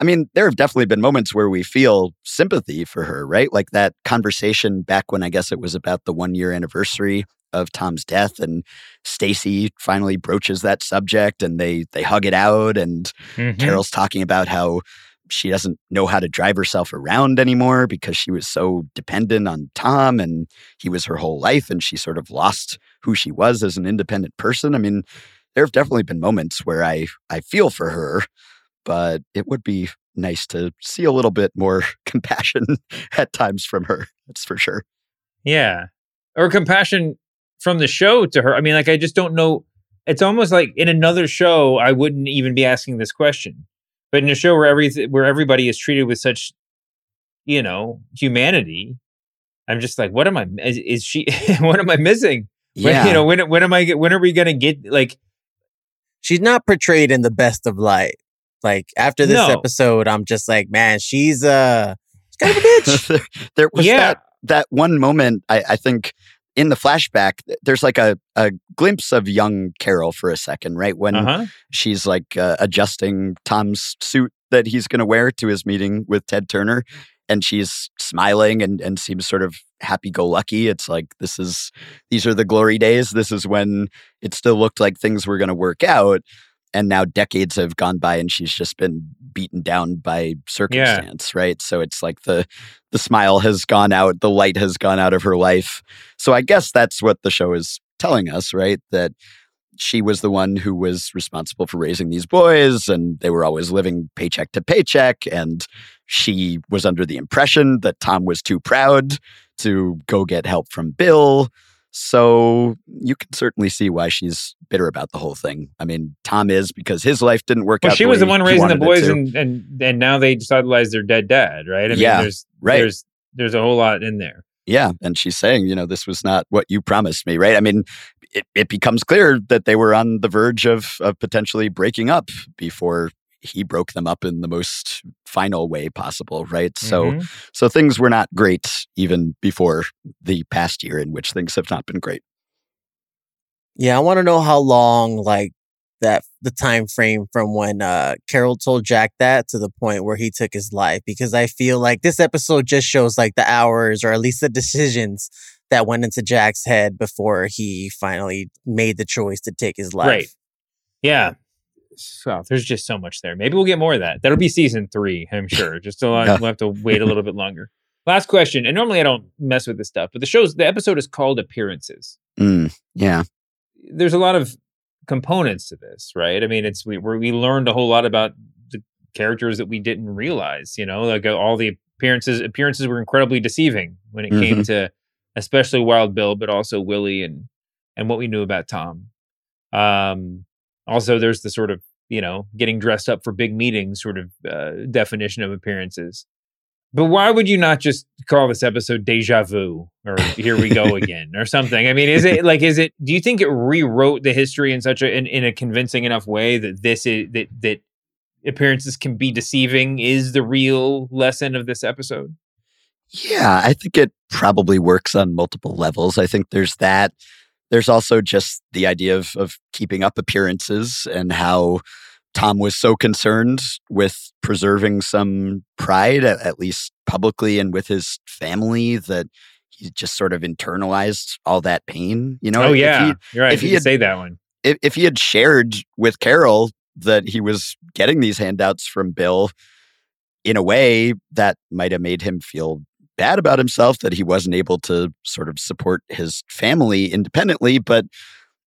I 0.00 0.04
mean, 0.04 0.28
there 0.34 0.44
have 0.46 0.56
definitely 0.56 0.86
been 0.86 1.00
moments 1.00 1.34
where 1.34 1.48
we 1.48 1.62
feel 1.62 2.12
sympathy 2.24 2.84
for 2.84 3.04
her, 3.04 3.26
right? 3.26 3.52
Like 3.52 3.70
that 3.70 3.94
conversation 4.04 4.82
back 4.82 5.10
when 5.12 5.22
I 5.22 5.30
guess 5.30 5.52
it 5.52 5.60
was 5.60 5.74
about 5.74 6.04
the 6.04 6.12
one 6.12 6.34
year 6.34 6.52
anniversary 6.52 7.24
of 7.52 7.72
Tom's 7.72 8.04
death 8.04 8.38
and 8.38 8.64
Stacy 9.04 9.70
finally 9.78 10.16
broaches 10.16 10.62
that 10.62 10.82
subject 10.82 11.42
and 11.42 11.58
they 11.58 11.84
they 11.92 12.02
hug 12.02 12.26
it 12.26 12.34
out 12.34 12.76
and 12.76 13.10
Mhm. 13.36 13.58
Carol's 13.58 13.90
talking 13.90 14.20
about 14.20 14.48
how 14.48 14.80
she 15.30 15.48
doesn't 15.50 15.78
know 15.90 16.06
how 16.06 16.20
to 16.20 16.28
drive 16.28 16.56
herself 16.56 16.92
around 16.92 17.40
anymore 17.40 17.86
because 17.86 18.16
she 18.16 18.30
was 18.30 18.46
so 18.46 18.84
dependent 18.94 19.48
on 19.48 19.70
Tom 19.74 20.20
and 20.20 20.46
he 20.78 20.88
was 20.88 21.04
her 21.06 21.16
whole 21.16 21.40
life 21.40 21.68
and 21.70 21.82
she 21.82 21.96
sort 21.96 22.18
of 22.18 22.30
lost 22.30 22.78
who 23.02 23.14
she 23.14 23.32
was 23.32 23.62
as 23.62 23.76
an 23.76 23.86
independent 23.86 24.36
person. 24.36 24.74
I 24.74 24.78
mean, 24.78 25.02
there 25.56 25.64
have 25.64 25.72
definitely 25.72 26.04
been 26.04 26.20
moments 26.20 26.64
where 26.64 26.84
I 26.84 27.08
I 27.28 27.40
feel 27.40 27.70
for 27.70 27.90
her, 27.90 28.22
but 28.84 29.22
it 29.34 29.48
would 29.48 29.64
be 29.64 29.88
nice 30.14 30.46
to 30.48 30.72
see 30.80 31.04
a 31.04 31.10
little 31.12 31.30
bit 31.32 31.50
more 31.56 31.82
compassion 32.06 32.64
at 33.16 33.32
times 33.32 33.64
from 33.64 33.84
her. 33.84 34.06
That's 34.28 34.44
for 34.44 34.56
sure. 34.56 34.84
Yeah. 35.44 35.86
Or 36.36 36.48
compassion 36.50 37.18
from 37.58 37.78
the 37.78 37.86
show 37.86 38.26
to 38.26 38.42
her. 38.42 38.54
I 38.54 38.60
mean, 38.60 38.74
like, 38.74 38.88
I 38.88 38.96
just 38.96 39.14
don't 39.14 39.34
know. 39.34 39.64
It's 40.06 40.22
almost 40.22 40.52
like 40.52 40.72
in 40.76 40.88
another 40.88 41.26
show, 41.26 41.78
I 41.78 41.92
wouldn't 41.92 42.28
even 42.28 42.54
be 42.54 42.64
asking 42.64 42.98
this 42.98 43.12
question. 43.12 43.66
But 44.12 44.22
in 44.22 44.30
a 44.30 44.34
show 44.34 44.54
where 44.54 44.66
everything, 44.66 45.10
where 45.10 45.24
everybody 45.24 45.68
is 45.68 45.78
treated 45.78 46.04
with 46.04 46.18
such, 46.18 46.52
you 47.44 47.62
know, 47.62 48.00
humanity, 48.16 48.96
I'm 49.68 49.80
just 49.80 49.98
like, 49.98 50.12
what 50.12 50.26
am 50.28 50.36
I? 50.36 50.46
Is, 50.62 50.78
is 50.78 51.02
she? 51.04 51.26
what 51.60 51.80
am 51.80 51.90
I 51.90 51.96
missing? 51.96 52.48
When, 52.74 52.92
Yeah. 52.94 53.06
you 53.06 53.12
know, 53.12 53.24
when 53.24 53.48
when 53.48 53.62
am 53.62 53.72
I? 53.72 53.84
When 53.90 54.12
are 54.12 54.20
we 54.20 54.32
gonna 54.32 54.52
get 54.52 54.84
like? 54.84 55.16
She's 56.20 56.40
not 56.40 56.66
portrayed 56.66 57.10
in 57.10 57.22
the 57.22 57.30
best 57.30 57.66
of 57.66 57.78
light. 57.78 58.16
Like 58.62 58.86
after 58.96 59.26
this 59.26 59.36
No. 59.36 59.52
episode, 59.52 60.08
I'm 60.08 60.24
just 60.24 60.48
like, 60.48 60.68
man, 60.70 60.98
she's 60.98 61.44
uh, 61.44 61.94
she's 62.30 62.36
kind 62.36 62.56
of 62.56 62.62
a 62.62 62.66
bitch. 62.66 63.50
there 63.56 63.70
was 63.72 63.86
Yeah. 63.86 63.98
that 63.98 64.18
that 64.42 64.66
one 64.70 64.98
moment 64.98 65.44
I, 65.48 65.62
I 65.70 65.76
think 65.76 66.12
in 66.56 66.68
the 66.68 66.76
flashback 66.76 67.40
there's 67.62 67.82
like 67.82 67.98
a, 67.98 68.18
a 68.34 68.50
glimpse 68.76 69.12
of 69.12 69.28
young 69.28 69.72
carol 69.78 70.10
for 70.12 70.30
a 70.30 70.36
second 70.36 70.76
right 70.78 70.96
when 70.96 71.14
Uh-huh. 71.14 71.46
she's 71.72 72.06
like 72.06 72.36
uh, 72.36 72.56
adjusting 72.60 73.36
tom's 73.44 73.96
suit 74.00 74.32
that 74.50 74.66
he's 74.66 74.86
going 74.88 75.00
to 75.00 75.06
wear 75.06 75.30
to 75.32 75.46
his 75.48 75.66
meeting 75.66 76.04
with 76.08 76.24
ted 76.26 76.48
turner 76.48 76.82
and 77.28 77.44
she's 77.44 77.90
smiling 77.98 78.62
and, 78.62 78.80
and 78.80 78.98
seems 78.98 79.26
sort 79.26 79.42
of 79.42 79.56
happy-go-lucky. 79.80 80.68
It's 80.68 80.88
like 80.88 81.14
this 81.18 81.38
is 81.38 81.72
these 82.10 82.26
are 82.26 82.34
the 82.34 82.44
glory 82.44 82.78
days. 82.78 83.10
This 83.10 83.32
is 83.32 83.46
when 83.46 83.88
it 84.22 84.34
still 84.34 84.56
looked 84.56 84.80
like 84.80 84.98
things 84.98 85.26
were 85.26 85.38
going 85.38 85.48
to 85.48 85.54
work 85.54 85.82
out 85.82 86.22
and 86.74 86.88
now 86.88 87.04
decades 87.04 87.56
have 87.56 87.76
gone 87.76 87.98
by 87.98 88.16
and 88.16 88.30
she's 88.30 88.52
just 88.52 88.76
been 88.76 89.08
beaten 89.32 89.62
down 89.62 89.96
by 89.96 90.34
circumstance 90.48 91.34
right? 91.34 91.60
So 91.62 91.80
it's 91.80 92.02
like 92.02 92.22
the 92.22 92.46
the 92.92 92.98
smile 92.98 93.40
has 93.40 93.64
gone 93.64 93.92
out 93.92 94.20
the 94.20 94.30
light 94.30 94.56
has 94.56 94.76
gone 94.76 94.98
out 94.98 95.12
of 95.14 95.22
her 95.22 95.36
life. 95.36 95.82
So 96.18 96.32
i 96.32 96.40
guess 96.42 96.70
that's 96.72 97.02
what 97.02 97.22
the 97.22 97.30
show 97.30 97.52
is 97.52 97.80
telling 97.98 98.28
us 98.28 98.52
right? 98.54 98.80
That 98.90 99.12
she 99.78 100.02
was 100.02 100.20
the 100.20 100.30
one 100.30 100.56
who 100.56 100.74
was 100.74 101.10
responsible 101.14 101.66
for 101.66 101.78
raising 101.78 102.10
these 102.10 102.26
boys 102.26 102.88
and 102.88 103.18
they 103.20 103.30
were 103.30 103.44
always 103.44 103.70
living 103.70 104.08
paycheck 104.16 104.52
to 104.52 104.62
paycheck 104.62 105.24
and 105.30 105.66
she 106.06 106.58
was 106.70 106.84
under 106.86 107.04
the 107.06 107.16
impression 107.16 107.80
that 107.80 107.98
tom 108.00 108.24
was 108.24 108.42
too 108.42 108.60
proud 108.60 109.18
to 109.58 109.98
go 110.06 110.24
get 110.24 110.46
help 110.46 110.70
from 110.70 110.90
bill 110.90 111.48
so 111.98 112.76
you 113.00 113.16
can 113.16 113.32
certainly 113.32 113.70
see 113.70 113.88
why 113.88 114.08
she's 114.10 114.54
bitter 114.68 114.86
about 114.86 115.12
the 115.12 115.18
whole 115.18 115.34
thing. 115.34 115.70
I 115.80 115.86
mean, 115.86 116.14
Tom 116.24 116.50
is 116.50 116.70
because 116.70 117.02
his 117.02 117.22
life 117.22 117.40
didn't 117.46 117.64
work 117.64 117.84
Well, 117.84 117.92
out. 117.92 117.96
she 117.96 118.04
was 118.04 118.20
the 118.20 118.26
one 118.26 118.42
raising 118.42 118.68
the 118.68 118.76
boys, 118.76 119.08
and 119.08 119.34
and 119.34 119.64
and 119.80 119.98
now 119.98 120.18
they 120.18 120.32
idolize 120.50 120.90
their 120.90 121.02
dead 121.02 121.26
dad, 121.26 121.66
right? 121.66 121.86
I 121.86 121.94
mean, 121.94 121.98
Yeah, 121.98 122.20
there's 122.20 122.44
right. 122.60 122.80
there's 122.80 123.06
there's 123.34 123.54
a 123.54 123.62
whole 123.62 123.76
lot 123.76 124.02
in 124.02 124.18
there. 124.18 124.44
Yeah. 124.66 124.92
And 125.00 125.16
she's 125.16 125.36
saying, 125.38 125.66
you 125.68 125.74
know, 125.74 125.86
this 125.86 126.06
was 126.06 126.22
not 126.22 126.44
what 126.50 126.66
you 126.68 126.82
promised 126.82 127.24
me, 127.26 127.38
right? 127.38 127.56
I 127.56 127.60
mean, 127.60 127.84
it, 128.32 128.46
it 128.54 128.68
becomes 128.68 129.04
clear 129.04 129.40
that 129.48 129.64
they 129.64 129.76
were 129.76 129.94
on 129.94 130.20
the 130.20 130.28
verge 130.28 130.66
of, 130.66 130.96
of 131.00 131.18
potentially 131.18 131.68
breaking 131.68 132.10
up 132.10 132.30
before 132.56 133.10
he 133.40 133.62
broke 133.62 133.92
them 133.92 134.06
up 134.06 134.24
in 134.24 134.40
the 134.40 134.48
most 134.48 135.02
final 135.26 135.68
way 135.68 135.88
possible, 135.88 136.44
right? 136.46 136.76
So 136.78 137.12
Mhm. 137.12 137.28
so 137.52 137.68
things 137.68 137.98
were 137.98 138.10
not 138.10 138.28
great 138.34 138.86
even 138.96 139.36
before 139.40 139.84
the 140.20 140.44
past 140.50 140.82
year 140.82 140.98
in 140.98 141.12
which 141.12 141.32
things 141.32 141.54
have 141.54 141.70
not 141.70 141.86
been 141.86 142.00
great. 142.00 142.22
Yeah, 143.76 143.96
I 143.96 144.00
want 144.00 144.18
to 144.18 144.22
know 144.22 144.40
how 144.40 144.58
long 144.58 145.16
like 145.18 145.52
that 146.00 146.24
the 146.42 146.50
time 146.50 146.86
frame 146.86 147.26
from 147.32 147.54
when 147.54 147.80
uh 147.82 148.14
Carol 148.28 148.56
told 148.56 148.84
Jack 148.84 149.12
that 149.18 149.48
to 149.48 149.58
the 149.58 149.70
point 149.80 150.04
where 150.04 150.16
he 150.16 150.30
took 150.30 150.52
his 150.52 150.72
life 150.72 151.02
because 151.06 151.32
I 151.34 151.46
feel 151.46 151.78
like 151.80 152.02
this 152.02 152.20
episode 152.20 152.66
just 152.66 152.86
shows 152.86 153.16
like 153.16 153.34
the 153.34 153.50
hours 153.50 154.04
or 154.04 154.12
at 154.12 154.20
least 154.20 154.40
the 154.40 154.48
decisions 154.48 155.30
that 155.70 155.86
went 155.86 156.04
into 156.04 156.22
Jack's 156.22 156.64
head 156.64 156.98
before 156.98 157.48
he 157.50 157.90
finally 157.90 158.50
made 158.64 158.96
the 158.98 159.04
choice 159.04 159.40
to 159.42 159.52
take 159.52 159.76
his 159.76 159.92
life. 159.94 160.06
Right. 160.08 160.26
Yeah. 161.02 161.34
So 161.96 162.42
there's 162.48 162.64
just 162.64 162.86
so 162.86 162.98
much 162.98 163.22
there. 163.22 163.34
Maybe 163.36 163.54
we'll 163.54 163.64
get 163.64 163.78
more 163.78 163.94
of 163.94 164.00
that. 164.00 164.22
That'll 164.22 164.36
be 164.38 164.48
season 164.48 164.88
three, 164.92 165.26
I'm 165.32 165.48
sure. 165.48 165.80
Just 165.80 166.02
a 166.02 166.10
lot, 166.10 166.26
Yeah. 166.26 166.36
we'll 166.38 166.48
have 166.48 166.56
to 166.58 166.68
wait 166.68 167.00
a 167.00 167.06
little 167.06 167.22
bit 167.22 167.34
longer. 167.34 167.70
Last 168.06 168.28
question. 168.28 168.66
And 168.66 168.74
normally 168.74 169.00
I 169.00 169.02
don't 169.02 169.24
mess 169.38 169.66
with 169.66 169.78
this 169.78 169.88
stuff, 169.88 170.10
but 170.12 170.20
the 170.20 170.26
show's 170.26 170.54
the 170.56 170.66
episode 170.66 170.98
is 170.98 171.06
called 171.06 171.38
Appearances. 171.38 172.18
Mm, 172.38 172.76
yeah. 172.94 173.22
There's 173.90 174.12
a 174.12 174.18
lot 174.18 174.36
of 174.36 174.56
components 175.06 175.68
to 175.68 175.76
this, 175.76 176.12
right? 176.14 176.42
I 176.44 176.46
mean, 176.46 176.64
it's 176.64 176.84
we 176.84 176.98
we 176.98 177.18
we 177.18 177.32
learned 177.32 177.66
a 177.68 177.72
whole 177.72 177.88
lot 177.88 178.04
about 178.04 178.32
the 178.70 178.82
characters 179.14 179.58
that 179.58 179.66
we 179.66 179.78
didn't 179.78 180.14
realize. 180.14 180.76
You 180.76 180.84
know, 180.86 181.02
like 181.02 181.24
uh, 181.24 181.36
all 181.36 181.56
the 181.56 181.76
appearances 181.98 182.40
appearances 182.40 182.86
were 182.86 182.98
incredibly 183.00 183.40
deceiving 183.40 183.96
when 184.12 184.24
it 184.24 184.30
came 184.30 184.58
Mhm. 184.58 184.66
to 184.66 184.92
especially 185.36 185.80
Wild 185.80 186.14
Bill, 186.14 186.34
but 186.34 186.48
also 186.48 186.80
Willie 186.80 187.22
and 187.22 187.44
and 187.96 188.08
what 188.08 188.18
we 188.18 188.26
knew 188.26 188.42
about 188.42 188.68
Tom. 188.68 189.06
Um, 189.72 190.44
also, 190.86 191.18
there's 191.18 191.42
the 191.42 191.50
sort 191.50 191.70
of 191.70 191.82
you 192.08 192.20
know 192.20 192.46
getting 192.56 192.78
dressed 192.78 193.08
up 193.08 193.22
for 193.22 193.32
big 193.32 193.54
meetings 193.54 194.00
sort 194.02 194.18
of 194.18 194.30
uh, 194.48 194.86
definition 194.90 195.42
of 195.42 195.52
appearances. 195.52 196.26
But 196.92 197.06
why 197.06 197.30
would 197.30 197.48
you 197.48 197.58
not 197.58 197.80
just 197.80 198.06
call 198.28 198.48
this 198.48 198.62
episode 198.62 199.04
"Deja 199.04 199.44
Vu" 199.44 199.88
or 200.06 200.16
"Here 200.36 200.56
We 200.56 200.70
Go 200.70 200.96
Again" 200.96 201.32
or 201.36 201.44
something? 201.44 201.86
I 201.86 201.92
mean, 201.92 202.08
is 202.08 202.24
it 202.24 202.44
like 202.44 202.62
is 202.62 202.78
it? 202.78 202.92
Do 203.02 203.12
you 203.12 203.20
think 203.20 203.40
it 203.40 203.48
rewrote 203.48 204.22
the 204.22 204.32
history 204.32 204.72
in 204.72 204.80
such 204.80 205.02
a 205.02 205.16
in, 205.16 205.26
in 205.26 205.44
a 205.44 205.52
convincing 205.52 206.04
enough 206.04 206.26
way 206.26 206.58
that 206.58 206.82
this 206.82 207.04
is 207.04 207.30
that 207.32 207.48
that 207.60 207.80
appearances 208.46 208.96
can 208.96 209.16
be 209.16 209.32
deceiving 209.32 209.98
is 209.98 210.32
the 210.32 210.42
real 210.42 211.08
lesson 211.10 211.54
of 211.54 211.66
this 211.66 211.84
episode? 211.84 212.36
Yeah, 213.10 213.60
I 213.64 213.72
think 213.72 213.96
it 213.96 214.12
probably 214.30 214.78
works 214.78 215.14
on 215.14 215.34
multiple 215.34 215.76
levels. 215.76 216.18
I 216.18 216.26
think 216.26 216.50
there's 216.50 216.76
that. 216.76 217.12
There's 217.70 217.88
also 217.88 218.20
just 218.20 218.62
the 218.72 218.86
idea 218.86 219.16
of 219.16 219.32
of 219.36 219.56
keeping 219.72 220.02
up 220.02 220.18
appearances 220.18 221.06
and 221.12 221.32
how 221.32 221.80
Tom 222.34 222.58
was 222.58 222.76
so 222.76 222.96
concerned 222.96 223.60
with 223.88 224.30
preserving 224.42 225.00
some 225.02 225.64
pride, 225.78 226.22
at, 226.24 226.40
at 226.40 226.58
least 226.58 226.92
publicly 227.06 227.58
and 227.58 227.72
with 227.72 227.86
his 227.88 228.18
family, 228.26 228.96
that 228.98 229.26
he 229.70 229.90
just 229.90 230.16
sort 230.16 230.32
of 230.32 230.42
internalized 230.42 231.38
all 231.46 231.60
that 231.62 231.86
pain. 231.86 232.38
You 232.42 232.50
know? 232.50 232.64
oh 232.64 232.72
If 232.72 232.78
yeah, 232.78 233.06
he- 233.06 233.14
you're 233.32 233.44
right. 233.44 233.52
if 233.54 233.62
you 233.62 233.68
he 233.68 233.74
had 233.74 233.82
say 233.82 233.96
that 233.96 234.16
one. 234.16 234.38
if, 234.64 234.76
if 234.82 234.94
he 234.94 235.04
had 235.04 235.18
shared 235.18 235.74
with 235.96 236.18
Carol 236.20 236.70
that 236.96 237.28
he 237.28 237.40
was 237.40 237.76
getting 237.94 238.20
these 238.20 238.38
handouts 238.38 238.86
from 238.86 239.12
Bill, 239.12 239.50
in 240.44 240.56
a 240.56 240.62
way 240.62 241.12
that 241.32 241.56
might 241.70 241.90
have 241.92 242.00
made 242.00 242.22
him 242.22 242.38
feel 242.40 242.80
bad 243.16 243.38
about 243.38 243.58
himself 243.58 243.98
that 244.00 244.12
he 244.12 244.22
wasn't 244.22 244.54
able 244.54 244.78
to 244.80 245.12
sort 245.24 245.48
of 245.48 245.58
support 245.58 246.02
his 246.08 246.42
family 246.48 247.12
independently, 247.12 247.78
but 247.78 248.04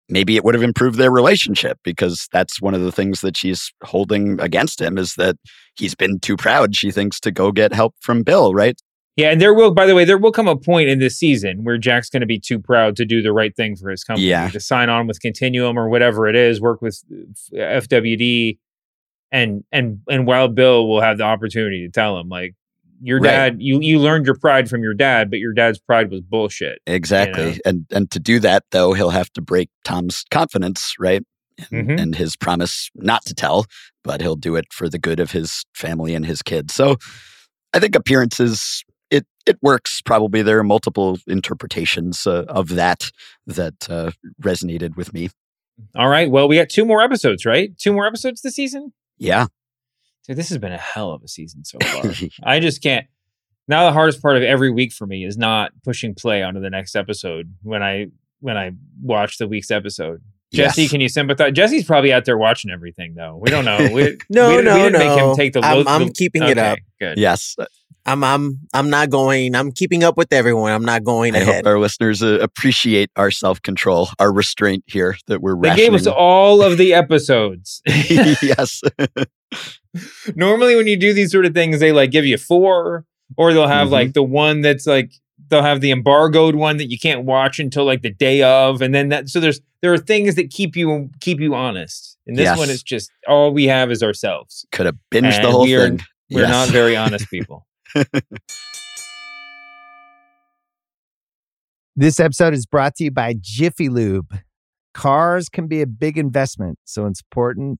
maybe 0.10 0.36
it 0.36 0.43
would 0.43 0.56
have 0.56 0.64
improved 0.64 0.97
their 0.97 1.12
relationship 1.12 1.78
because 1.84 2.28
that's 2.32 2.62
one 2.62 2.74
of 2.74 2.82
the 2.82 2.91
things 2.91 3.22
that 3.22 3.38
she's 3.38 3.72
holding 3.84 4.39
against 4.39 4.82
him 4.82 4.97
is 4.97 5.16
that 5.16 5.36
he's 5.78 5.93
been 5.95 6.20
too 6.20 6.36
proud, 6.36 6.76
she 6.76 6.89
thinks, 6.91 7.20
to 7.20 7.32
go 7.32 7.52
get 7.52 7.74
help 7.74 7.93
from 8.02 8.24
Bill, 8.24 8.54
right? 8.54 8.80
Yeah, 9.16 9.32
and 9.32 9.41
there 9.41 9.54
will, 9.54 9.72
by 9.72 9.86
the 9.86 9.95
way, 9.95 10.06
there 10.06 10.18
will 10.18 10.32
come 10.32 10.47
a 10.47 10.56
point 10.56 10.88
in 10.88 11.00
this 11.00 11.18
season 11.18 11.64
where 11.64 11.78
Jack's 11.78 12.10
going 12.10 12.22
to 12.22 12.26
be 12.26 12.39
too 12.39 12.58
proud 12.58 12.95
to 12.95 13.06
do 13.06 13.22
the 13.22 13.34
right 13.34 13.54
thing 13.56 13.76
for 13.76 13.89
his 13.89 14.04
company, 14.04 14.28
Yeah. 14.30 14.50
to 14.50 14.60
sign 14.62 14.89
on 14.89 15.08
with 15.08 15.20
Continuum 15.20 15.78
or 15.78 15.89
whatever 15.89 16.28
it 16.28 16.36
is, 16.38 16.62
work 16.62 16.82
with 16.82 17.04
uh, 17.54 17.58
FWD, 17.58 18.58
and 19.32 19.64
and 19.72 20.00
and 20.10 20.26
Wild 20.26 20.56
Bill 20.56 20.88
will 20.88 21.02
have 21.02 21.18
the 21.18 21.24
opportunity 21.26 21.86
to 21.86 21.91
tell 21.91 22.18
him 22.18 22.30
like, 22.30 22.56
your 23.02 23.20
Right. 23.20 23.30
dad, 23.32 23.56
you 23.62 23.80
you 23.82 24.00
learned 24.00 24.26
your 24.26 24.36
pride 24.36 24.70
from 24.70 24.82
your 24.84 24.93
dad, 24.93 25.30
but 25.30 25.39
your 25.39 25.54
dad's 25.54 25.80
pride 25.80 26.10
was 26.12 26.22
bullshit. 26.22 26.80
Exactly. 26.88 27.52
know? 27.52 27.58
And 27.66 27.86
and 27.91 28.12
to 28.12 28.20
do 28.20 28.39
that 28.39 28.64
though, 28.72 28.93
he'll 28.93 29.10
have 29.12 29.32
to 29.34 29.41
break 29.41 29.70
Tom's 29.84 30.24
confidence, 30.32 30.93
right? 31.00 31.24
And, 31.72 31.89
Mhm. 31.89 32.00
and 32.02 32.16
his 32.16 32.36
promise 32.38 32.89
not 32.95 33.26
to 33.26 33.34
tell, 33.34 33.66
but 34.04 34.22
he'll 34.22 34.38
do 34.38 34.56
it 34.56 34.66
for 34.72 34.88
the 34.88 34.97
good 35.00 35.20
of 35.20 35.32
his 35.32 35.66
family 35.74 36.16
and 36.16 36.26
his 36.26 36.41
kids. 36.41 36.74
So 36.74 36.95
I 37.74 37.80
think 37.80 37.95
appearances 37.95 38.84
it 39.12 39.26
it 39.45 39.58
works. 39.62 40.02
Probably 40.02 40.41
there 40.41 40.60
are 40.60 40.64
multiple 40.64 41.18
interpretations 41.28 42.26
uh, 42.28 42.45
of 42.47 42.70
that 42.70 43.12
that 43.47 43.89
uh, 43.89 44.12
resonated 44.41 44.95
with 44.95 45.14
me. 45.14 45.30
All 45.95 46.10
right, 46.10 46.30
well, 46.30 46.47
we 46.47 46.56
got 46.58 46.70
two 46.70 46.86
more 46.86 47.02
episodes, 47.02 47.45
right? 47.45 47.78
Two 47.78 47.93
more 47.93 48.06
episodes 48.06 48.41
this 48.41 48.56
season. 48.56 48.91
Yeah. 49.18 49.47
Dude, 50.30 50.38
this 50.38 50.47
has 50.49 50.59
been 50.59 50.71
a 50.71 50.77
hell 50.77 51.11
of 51.11 51.23
a 51.23 51.27
season 51.27 51.65
so 51.65 51.77
far. 51.84 52.11
I 52.43 52.59
just 52.61 52.82
can't. 52.82 53.05
Now 53.67 53.86
the 53.88 53.91
hardest 53.91 54.21
part 54.21 54.38
of 54.38 54.43
every 54.43 54.69
week 54.71 54.93
for 54.93 55.05
me 55.07 55.25
is 55.25 55.38
not 55.38 55.71
pushing 55.84 56.15
play 56.15 56.41
onto 56.43 56.61
the 56.61 56.69
next 56.69 56.95
episode 56.95 57.53
when 57.63 57.84
I 57.84 58.07
when 58.39 58.55
I 58.55 58.71
watch 59.01 59.39
the 59.39 59.47
week's 59.47 59.71
episode. 59.71 60.21
Jessie, 60.53 60.84
Yes. 60.84 60.91
can 60.91 61.01
you 61.01 61.09
sympathize? 61.09 61.51
Jessie's 61.53 61.84
probably 61.86 62.13
out 62.13 62.25
there 62.25 62.38
watching 62.38 62.71
everything 62.71 63.15
though. 63.15 63.38
We 63.41 63.49
don't 63.49 63.65
know. 63.65 63.77
We, 63.91 64.17
No, 64.30 64.49
we, 64.49 64.55
didn't- 64.55 64.65
no, 64.65 64.73
we 64.75 64.80
didn't 64.84 64.93
no. 64.93 64.99
make 64.99 65.19
him 65.19 65.36
take 65.36 65.53
the. 65.53 65.59
I'm- 65.61 65.77
low- 65.77 65.91
I'm 65.91 66.07
the- 66.07 66.13
keeping 66.13 66.43
it 66.43 66.57
up. 66.57 66.80
Good. 66.99 67.17
Yes. 67.17 67.55
I'm 68.05 68.23
I'm 68.23 68.59
I'm 68.73 68.89
not 68.89 69.09
going. 69.11 69.55
I'm 69.55 69.71
keeping 69.71 70.03
up 70.03 70.15
with 70.17 70.32
everyone. 70.32 70.71
I'm 70.71 70.86
not 70.86 71.03
going 71.03 71.36
I 71.36 71.39
ahead. 71.39 71.55
hope 71.57 71.65
our 71.67 71.80
listeners 71.80 72.23
uh, 72.23 72.39
appreciate 72.41 73.11
our 73.15 73.30
self 73.30 73.61
control, 73.61 74.09
our 74.19 74.32
restraint 74.32 74.84
here 74.88 75.17
that 75.27 75.41
we're 75.41 75.59
They 75.59 75.75
gave 75.75 75.93
us 75.93 76.07
all 76.07 76.61
of 76.63 76.77
the 76.77 76.93
episodes. 76.93 77.82
yes. 77.88 78.82
Normally, 80.36 80.76
when 80.76 80.88
you 80.88 80.97
do 80.97 81.14
these 81.14 81.32
sort 81.32 81.45
of 81.45 81.54
things, 81.54 81.80
they 81.80 81.91
like 81.91 82.12
give 82.12 82.26
you 82.26 82.38
four, 82.38 83.06
or 83.38 83.54
they'll 83.54 83.68
have 83.68 83.88
Mhm. 83.88 83.91
like 83.91 84.14
the 84.14 84.24
one 84.24 84.62
that's 84.62 84.86
like 84.86 85.12
they'll 85.50 85.64
have 85.64 85.82
the 85.82 85.89
embargoed 85.91 86.56
one 86.56 86.78
that 86.78 86.91
you 86.91 87.00
can't 87.00 87.26
watch 87.26 87.60
until 87.60 87.86
like 87.86 88.02
the 88.04 88.12
day 88.14 88.41
of, 88.43 88.82
and 88.82 88.93
then 88.93 89.10
that. 89.10 89.30
So 89.30 89.39
there's 89.39 89.62
there 89.82 89.91
are 89.93 89.97
things 89.97 90.36
that 90.36 90.50
keep 90.52 90.76
you 90.76 91.10
keep 91.22 91.39
you 91.39 91.56
honest. 91.56 92.18
And 92.28 92.38
this 92.38 92.43
Yes. 92.45 92.58
one 92.58 92.70
is 92.70 92.84
just 92.84 93.10
all 93.28 93.52
we 93.52 93.66
have 93.66 93.89
is 93.91 94.04
ourselves. 94.04 94.66
Could 94.72 94.86
have 94.86 94.97
binged 95.12 95.41
the 95.41 95.50
whole 95.52 95.64
we 95.64 95.76
are- 95.76 95.88
thing. 95.89 96.02
We're 96.30 96.41
Yes. 96.41 96.50
not 96.52 96.70
very 96.70 96.95
honest 96.95 97.28
people. 97.32 97.66
This 101.95 102.20
episode 102.20 102.54
is 102.54 102.66
brought 102.66 102.95
to 102.95 103.04
you 103.06 103.12
by 103.12 103.36
Jiffy 103.39 103.89
Lube. 103.89 104.38
Cars 104.93 105.50
can 105.50 105.68
be 105.68 105.82
a 105.82 105.88
big 105.88 106.18
investment, 106.18 106.80
so 106.86 107.06
it's 107.06 107.22
important 107.22 107.80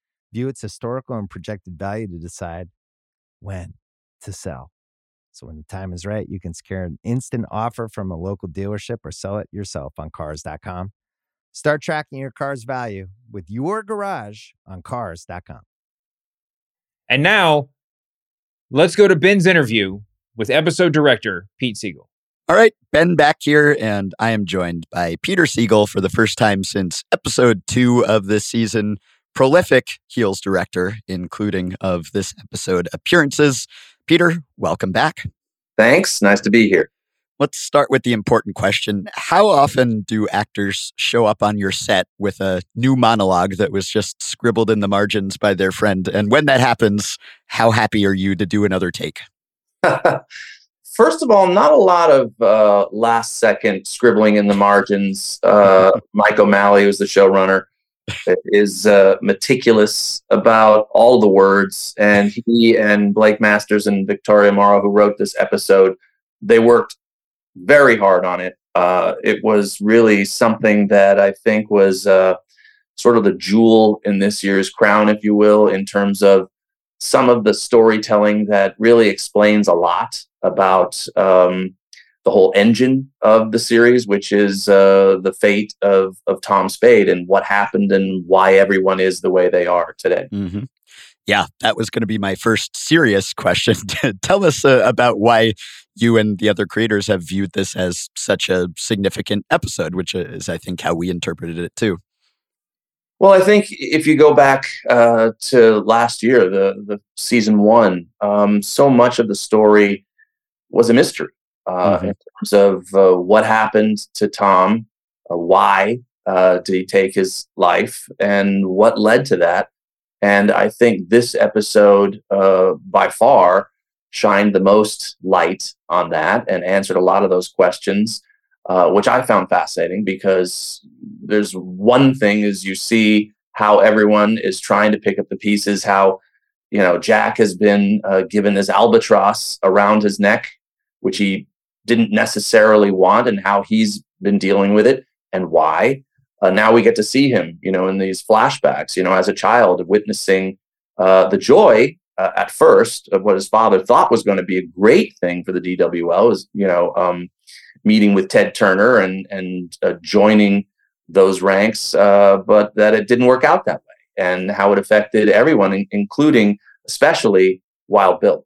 view 0.33 0.47
its 0.47 0.61
historical 0.61 1.17
and 1.17 1.29
projected 1.29 1.77
value 1.77 2.07
to 2.07 2.17
decide 2.17 2.69
when 3.39 3.73
to 4.21 4.31
sell. 4.33 4.71
So, 5.31 5.47
when 5.47 5.55
the 5.55 5.63
time 5.63 5.93
is 5.93 6.05
right, 6.05 6.27
you 6.27 6.39
can 6.39 6.53
secure 6.53 6.83
an 6.83 6.99
instant 7.03 7.45
offer 7.51 7.87
from 7.87 8.11
a 8.11 8.17
local 8.17 8.49
dealership 8.49 8.97
or 9.05 9.11
sell 9.11 9.37
it 9.37 9.47
yourself 9.51 9.93
on 9.97 10.09
Cars.com. 10.09 10.91
Start 11.53 11.81
tracking 11.81 12.19
your 12.19 12.31
car's 12.31 12.63
value 12.63 13.07
with 13.31 13.45
your 13.49 13.83
garage 13.83 14.49
on 14.65 14.81
Cars.com. 14.81 15.61
And 17.09 17.23
now, 17.23 17.69
let's 18.69 18.95
go 18.95 19.07
to 19.07 19.15
Ben's 19.15 19.45
interview 19.45 20.01
with 20.35 20.49
episode 20.49 20.93
director 20.93 21.47
Pete 21.57 21.75
Segal. 21.75 22.07
All 22.47 22.55
right, 22.55 22.73
Ben 22.91 23.15
back 23.15 23.37
here, 23.39 23.77
and 23.79 24.13
I 24.19 24.31
am 24.31 24.45
joined 24.45 24.85
by 24.91 25.15
Peter 25.21 25.43
Segal 25.43 25.87
for 25.87 26.01
the 26.01 26.09
first 26.09 26.37
time 26.37 26.65
since 26.65 27.03
episode 27.13 27.61
two 27.67 28.05
of 28.05 28.25
this 28.25 28.45
season. 28.45 28.97
Prolific 29.33 29.99
Heels 30.07 30.41
director, 30.41 30.95
including 31.07 31.75
of 31.81 32.11
this 32.13 32.33
episode 32.39 32.87
appearances. 32.93 33.67
Peter, 34.05 34.43
welcome 34.57 34.91
back. 34.91 35.25
Thanks. 35.77 36.21
Nice 36.21 36.41
to 36.41 36.49
be 36.49 36.67
here. 36.69 36.91
Let's 37.39 37.57
start 37.57 37.89
with 37.89 38.03
the 38.03 38.13
important 38.13 38.55
question. 38.55 39.09
How 39.13 39.47
often 39.47 40.01
do 40.01 40.27
actors 40.27 40.93
show 40.97 41.25
up 41.25 41.41
on 41.41 41.57
your 41.57 41.71
set 41.71 42.05
with 42.19 42.39
a 42.39 42.61
new 42.75 42.95
monologue 42.95 43.55
that 43.55 43.71
was 43.71 43.89
just 43.89 44.21
scribbled 44.21 44.69
in 44.69 44.79
the 44.79 44.87
margins 44.87 45.37
by 45.37 45.55
their 45.55 45.71
friend? 45.71 46.07
And 46.07 46.29
when 46.29 46.45
that 46.45 46.59
happens, 46.59 47.17
how 47.47 47.71
happy 47.71 48.05
are 48.05 48.13
you 48.13 48.35
to 48.35 48.45
do 48.45 48.63
another 48.63 48.91
take? 48.91 49.21
First 50.93 51.23
of 51.23 51.31
all, 51.31 51.47
not 51.47 51.71
a 51.71 51.77
lot 51.77 52.11
of 52.11 52.39
uh, 52.39 52.87
last 52.91 53.37
second 53.37 53.87
scribbling 53.87 54.35
in 54.35 54.47
the 54.47 54.53
margins. 54.53 55.39
Uh, 55.41 55.99
Mike 56.13 56.37
O'Malley, 56.37 56.85
was 56.85 56.99
the 56.99 57.05
showrunner, 57.05 57.63
is 58.45 58.85
uh, 58.85 59.15
meticulous 59.21 60.21
about 60.29 60.87
all 60.91 61.19
the 61.19 61.27
words. 61.27 61.93
And 61.97 62.31
he 62.45 62.77
and 62.77 63.13
Blake 63.13 63.39
Masters 63.39 63.87
and 63.87 64.07
Victoria 64.07 64.51
Morrow, 64.51 64.81
who 64.81 64.89
wrote 64.89 65.17
this 65.17 65.35
episode, 65.39 65.95
they 66.41 66.59
worked 66.59 66.97
very 67.55 67.97
hard 67.97 68.25
on 68.25 68.41
it. 68.41 68.57
Uh, 68.75 69.15
it 69.23 69.43
was 69.43 69.79
really 69.81 70.23
something 70.23 70.87
that 70.87 71.19
I 71.19 71.31
think 71.31 71.69
was 71.69 72.07
uh, 72.07 72.35
sort 72.95 73.17
of 73.17 73.23
the 73.23 73.33
jewel 73.33 74.01
in 74.05 74.19
this 74.19 74.43
year's 74.43 74.69
crown, 74.69 75.09
if 75.09 75.23
you 75.23 75.35
will, 75.35 75.67
in 75.67 75.85
terms 75.85 76.23
of 76.23 76.47
some 76.99 77.29
of 77.29 77.43
the 77.43 77.53
storytelling 77.53 78.45
that 78.45 78.75
really 78.77 79.09
explains 79.09 79.67
a 79.67 79.73
lot 79.73 80.23
about 80.43 81.05
um, 81.15 81.75
the 82.23 82.31
whole 82.31 82.53
engine 82.55 83.09
of 83.21 83.51
the 83.51 83.59
series, 83.59 84.05
which 84.05 84.31
is 84.31 84.69
uh, 84.69 85.17
the 85.21 85.33
fate 85.33 85.73
of 85.81 86.17
of 86.27 86.41
Tom 86.41 86.69
Spade 86.69 87.09
and 87.09 87.27
what 87.27 87.43
happened 87.43 87.91
and 87.91 88.23
why 88.27 88.53
everyone 88.53 88.99
is 88.99 89.21
the 89.21 89.31
way 89.31 89.49
they 89.49 89.65
are 89.65 89.95
today. 89.97 90.27
Mm-hmm. 90.31 90.63
Yeah, 91.27 91.45
that 91.61 91.77
was 91.77 91.89
going 91.89 92.01
to 92.01 92.07
be 92.07 92.17
my 92.17 92.35
first 92.35 92.75
serious 92.75 93.33
question. 93.43 93.75
Tell 94.21 94.43
us 94.43 94.63
uh, 94.63 94.81
about 94.85 95.19
why 95.19 95.53
you 95.95 96.17
and 96.17 96.37
the 96.39 96.49
other 96.49 96.65
creators 96.65 97.07
have 97.07 97.23
viewed 97.23 97.51
this 97.53 97.75
as 97.75 98.09
such 98.15 98.49
a 98.49 98.69
significant 98.77 99.45
episode, 99.51 99.93
which 99.93 100.15
is, 100.15 100.47
I 100.47 100.57
think, 100.57 100.81
how 100.81 100.93
we 100.93 101.09
interpreted 101.09 101.59
it 101.59 101.75
too. 101.75 101.97
Well, 103.19 103.33
I 103.33 103.41
think 103.41 103.67
if 103.69 104.07
you 104.07 104.17
go 104.17 104.33
back 104.33 104.65
uh, 104.89 105.31
to 105.41 105.79
last 105.81 106.23
year, 106.23 106.49
the 106.49 106.83
the 106.85 106.99
season 107.17 107.59
one, 107.59 108.07
um, 108.19 108.61
so 108.61 108.89
much 108.89 109.19
of 109.19 109.27
the 109.27 109.35
story 109.35 110.05
was 110.71 110.89
a 110.89 110.93
mystery 110.93 111.29
uh, 111.67 111.97
Mhm. 111.99 112.03
in 112.09 112.15
terms 112.15 112.53
of 112.53 112.93
uh, 112.93 113.17
what 113.17 113.45
happened 113.45 113.97
to 114.15 114.27
Tom, 114.27 114.85
uh, 115.31 115.37
why 115.37 115.99
uh, 116.27 116.59
did 116.59 116.75
he 116.75 116.85
take 116.85 117.15
his 117.15 117.47
life, 117.57 118.07
and 118.19 118.67
what 118.67 118.99
led 118.99 119.25
to 119.25 119.35
that. 119.37 119.69
And 120.21 120.51
I 120.51 120.69
think 120.69 121.09
this 121.09 121.33
episode, 121.33 122.21
uh, 122.29 122.73
by 122.89 123.09
far, 123.09 123.69
shined 124.11 124.53
the 124.53 124.59
most 124.59 125.17
light 125.23 125.73
on 125.89 126.11
that 126.11 126.45
and 126.47 126.63
answered 126.63 126.97
a 126.97 127.01
lot 127.01 127.23
of 127.23 127.29
those 127.31 127.47
questions 127.47 128.21
uh, 128.67 128.89
which 128.91 129.07
I 129.07 129.21
found 129.23 129.49
fascinating 129.49 130.03
because 130.03 130.81
there's 131.23 131.53
one 131.53 132.13
thing 132.13 132.41
is 132.41 132.63
you 132.63 132.75
see 132.75 133.31
how 133.53 133.79
everyone 133.79 134.37
is 134.37 134.59
trying 134.59 134.91
to 134.91 134.99
pick 134.99 135.17
up 135.17 135.29
the 135.29 135.35
pieces, 135.35 135.83
how 135.83 136.19
you 136.69 136.77
know 136.79 136.97
Jack 136.99 137.37
has 137.37 137.55
been 137.55 138.01
uh, 138.03 138.21
given 138.21 138.53
this 138.53 138.69
albatross 138.69 139.57
around 139.63 140.03
his 140.03 140.19
neck, 140.19 140.51
which 140.99 141.17
he 141.17 141.47
didn't 141.85 142.11
necessarily 142.11 142.91
want 142.91 143.27
and 143.27 143.39
how 143.39 143.63
he's 143.63 144.03
been 144.21 144.37
dealing 144.37 144.73
with 144.73 144.87
it 144.87 145.05
and 145.33 145.49
why. 145.49 146.03
Uh, 146.41 146.49
now 146.49 146.71
we 146.71 146.81
get 146.81 146.95
to 146.95 147.03
see 147.03 147.29
him, 147.29 147.59
you 147.61 147.71
know, 147.71 147.87
in 147.87 147.97
these 147.97 148.23
flashbacks, 148.23 148.95
you 148.95 149.03
know, 149.03 149.13
as 149.13 149.27
a 149.27 149.33
child, 149.33 149.87
witnessing 149.87 150.57
uh, 150.97 151.27
the 151.29 151.37
joy 151.37 151.95
uh, 152.17 152.31
at 152.35 152.51
first 152.51 153.07
of 153.09 153.23
what 153.23 153.35
his 153.35 153.47
father 153.47 153.83
thought 153.83 154.11
was 154.11 154.23
going 154.23 154.37
to 154.37 154.43
be 154.43 154.57
a 154.57 154.67
great 154.67 155.15
thing 155.19 155.43
for 155.43 155.51
the 155.51 155.61
DWL 155.61 156.31
is, 156.31 156.47
you 156.53 156.67
know, 156.67 156.93
um, 156.95 157.29
meeting 157.83 158.13
with 158.13 158.29
Ted 158.29 158.53
Turner 158.53 158.99
and 158.99 159.25
and 159.31 159.77
uh, 159.81 159.93
joining 160.01 160.65
those 161.09 161.41
ranks, 161.41 161.93
uh, 161.93 162.37
but 162.37 162.73
that 162.75 162.93
it 162.93 163.07
didn't 163.07 163.25
work 163.25 163.43
out 163.43 163.65
that 163.65 163.81
way, 163.81 164.23
and 164.25 164.51
how 164.51 164.71
it 164.71 164.79
affected 164.79 165.29
everyone, 165.29 165.85
including 165.91 166.57
especially 166.87 167.61
Wild 167.87 168.19
Bill. 168.19 168.45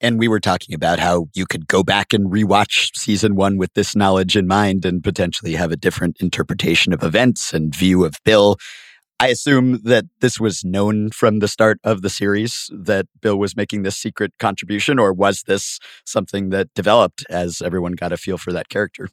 And 0.00 0.18
we 0.18 0.28
were 0.28 0.40
talking 0.40 0.74
about 0.74 0.98
how 0.98 1.28
you 1.34 1.46
could 1.46 1.68
go 1.68 1.82
back 1.82 2.12
and 2.12 2.30
rewatch 2.30 2.94
season 2.94 3.34
one 3.34 3.56
with 3.56 3.72
this 3.74 3.96
knowledge 3.96 4.36
in 4.36 4.46
mind 4.46 4.84
and 4.84 5.02
potentially 5.02 5.54
have 5.54 5.72
a 5.72 5.76
different 5.76 6.18
interpretation 6.20 6.92
of 6.92 7.02
events 7.02 7.54
and 7.54 7.74
view 7.74 8.04
of 8.04 8.14
Bill. 8.24 8.56
I 9.18 9.28
assume 9.28 9.80
that 9.84 10.04
this 10.20 10.38
was 10.38 10.62
known 10.62 11.10
from 11.10 11.38
the 11.38 11.48
start 11.48 11.78
of 11.82 12.02
the 12.02 12.10
series 12.10 12.70
that 12.70 13.06
Bill 13.22 13.38
was 13.38 13.56
making 13.56 13.82
this 13.82 13.96
secret 13.96 14.32
contribution, 14.38 14.98
or 14.98 15.14
was 15.14 15.44
this 15.44 15.78
something 16.04 16.50
that 16.50 16.74
developed 16.74 17.24
as 17.30 17.62
everyone 17.62 17.92
got 17.92 18.12
a 18.12 18.18
feel 18.18 18.36
for 18.36 18.52
that 18.52 18.68
character? 18.68 19.08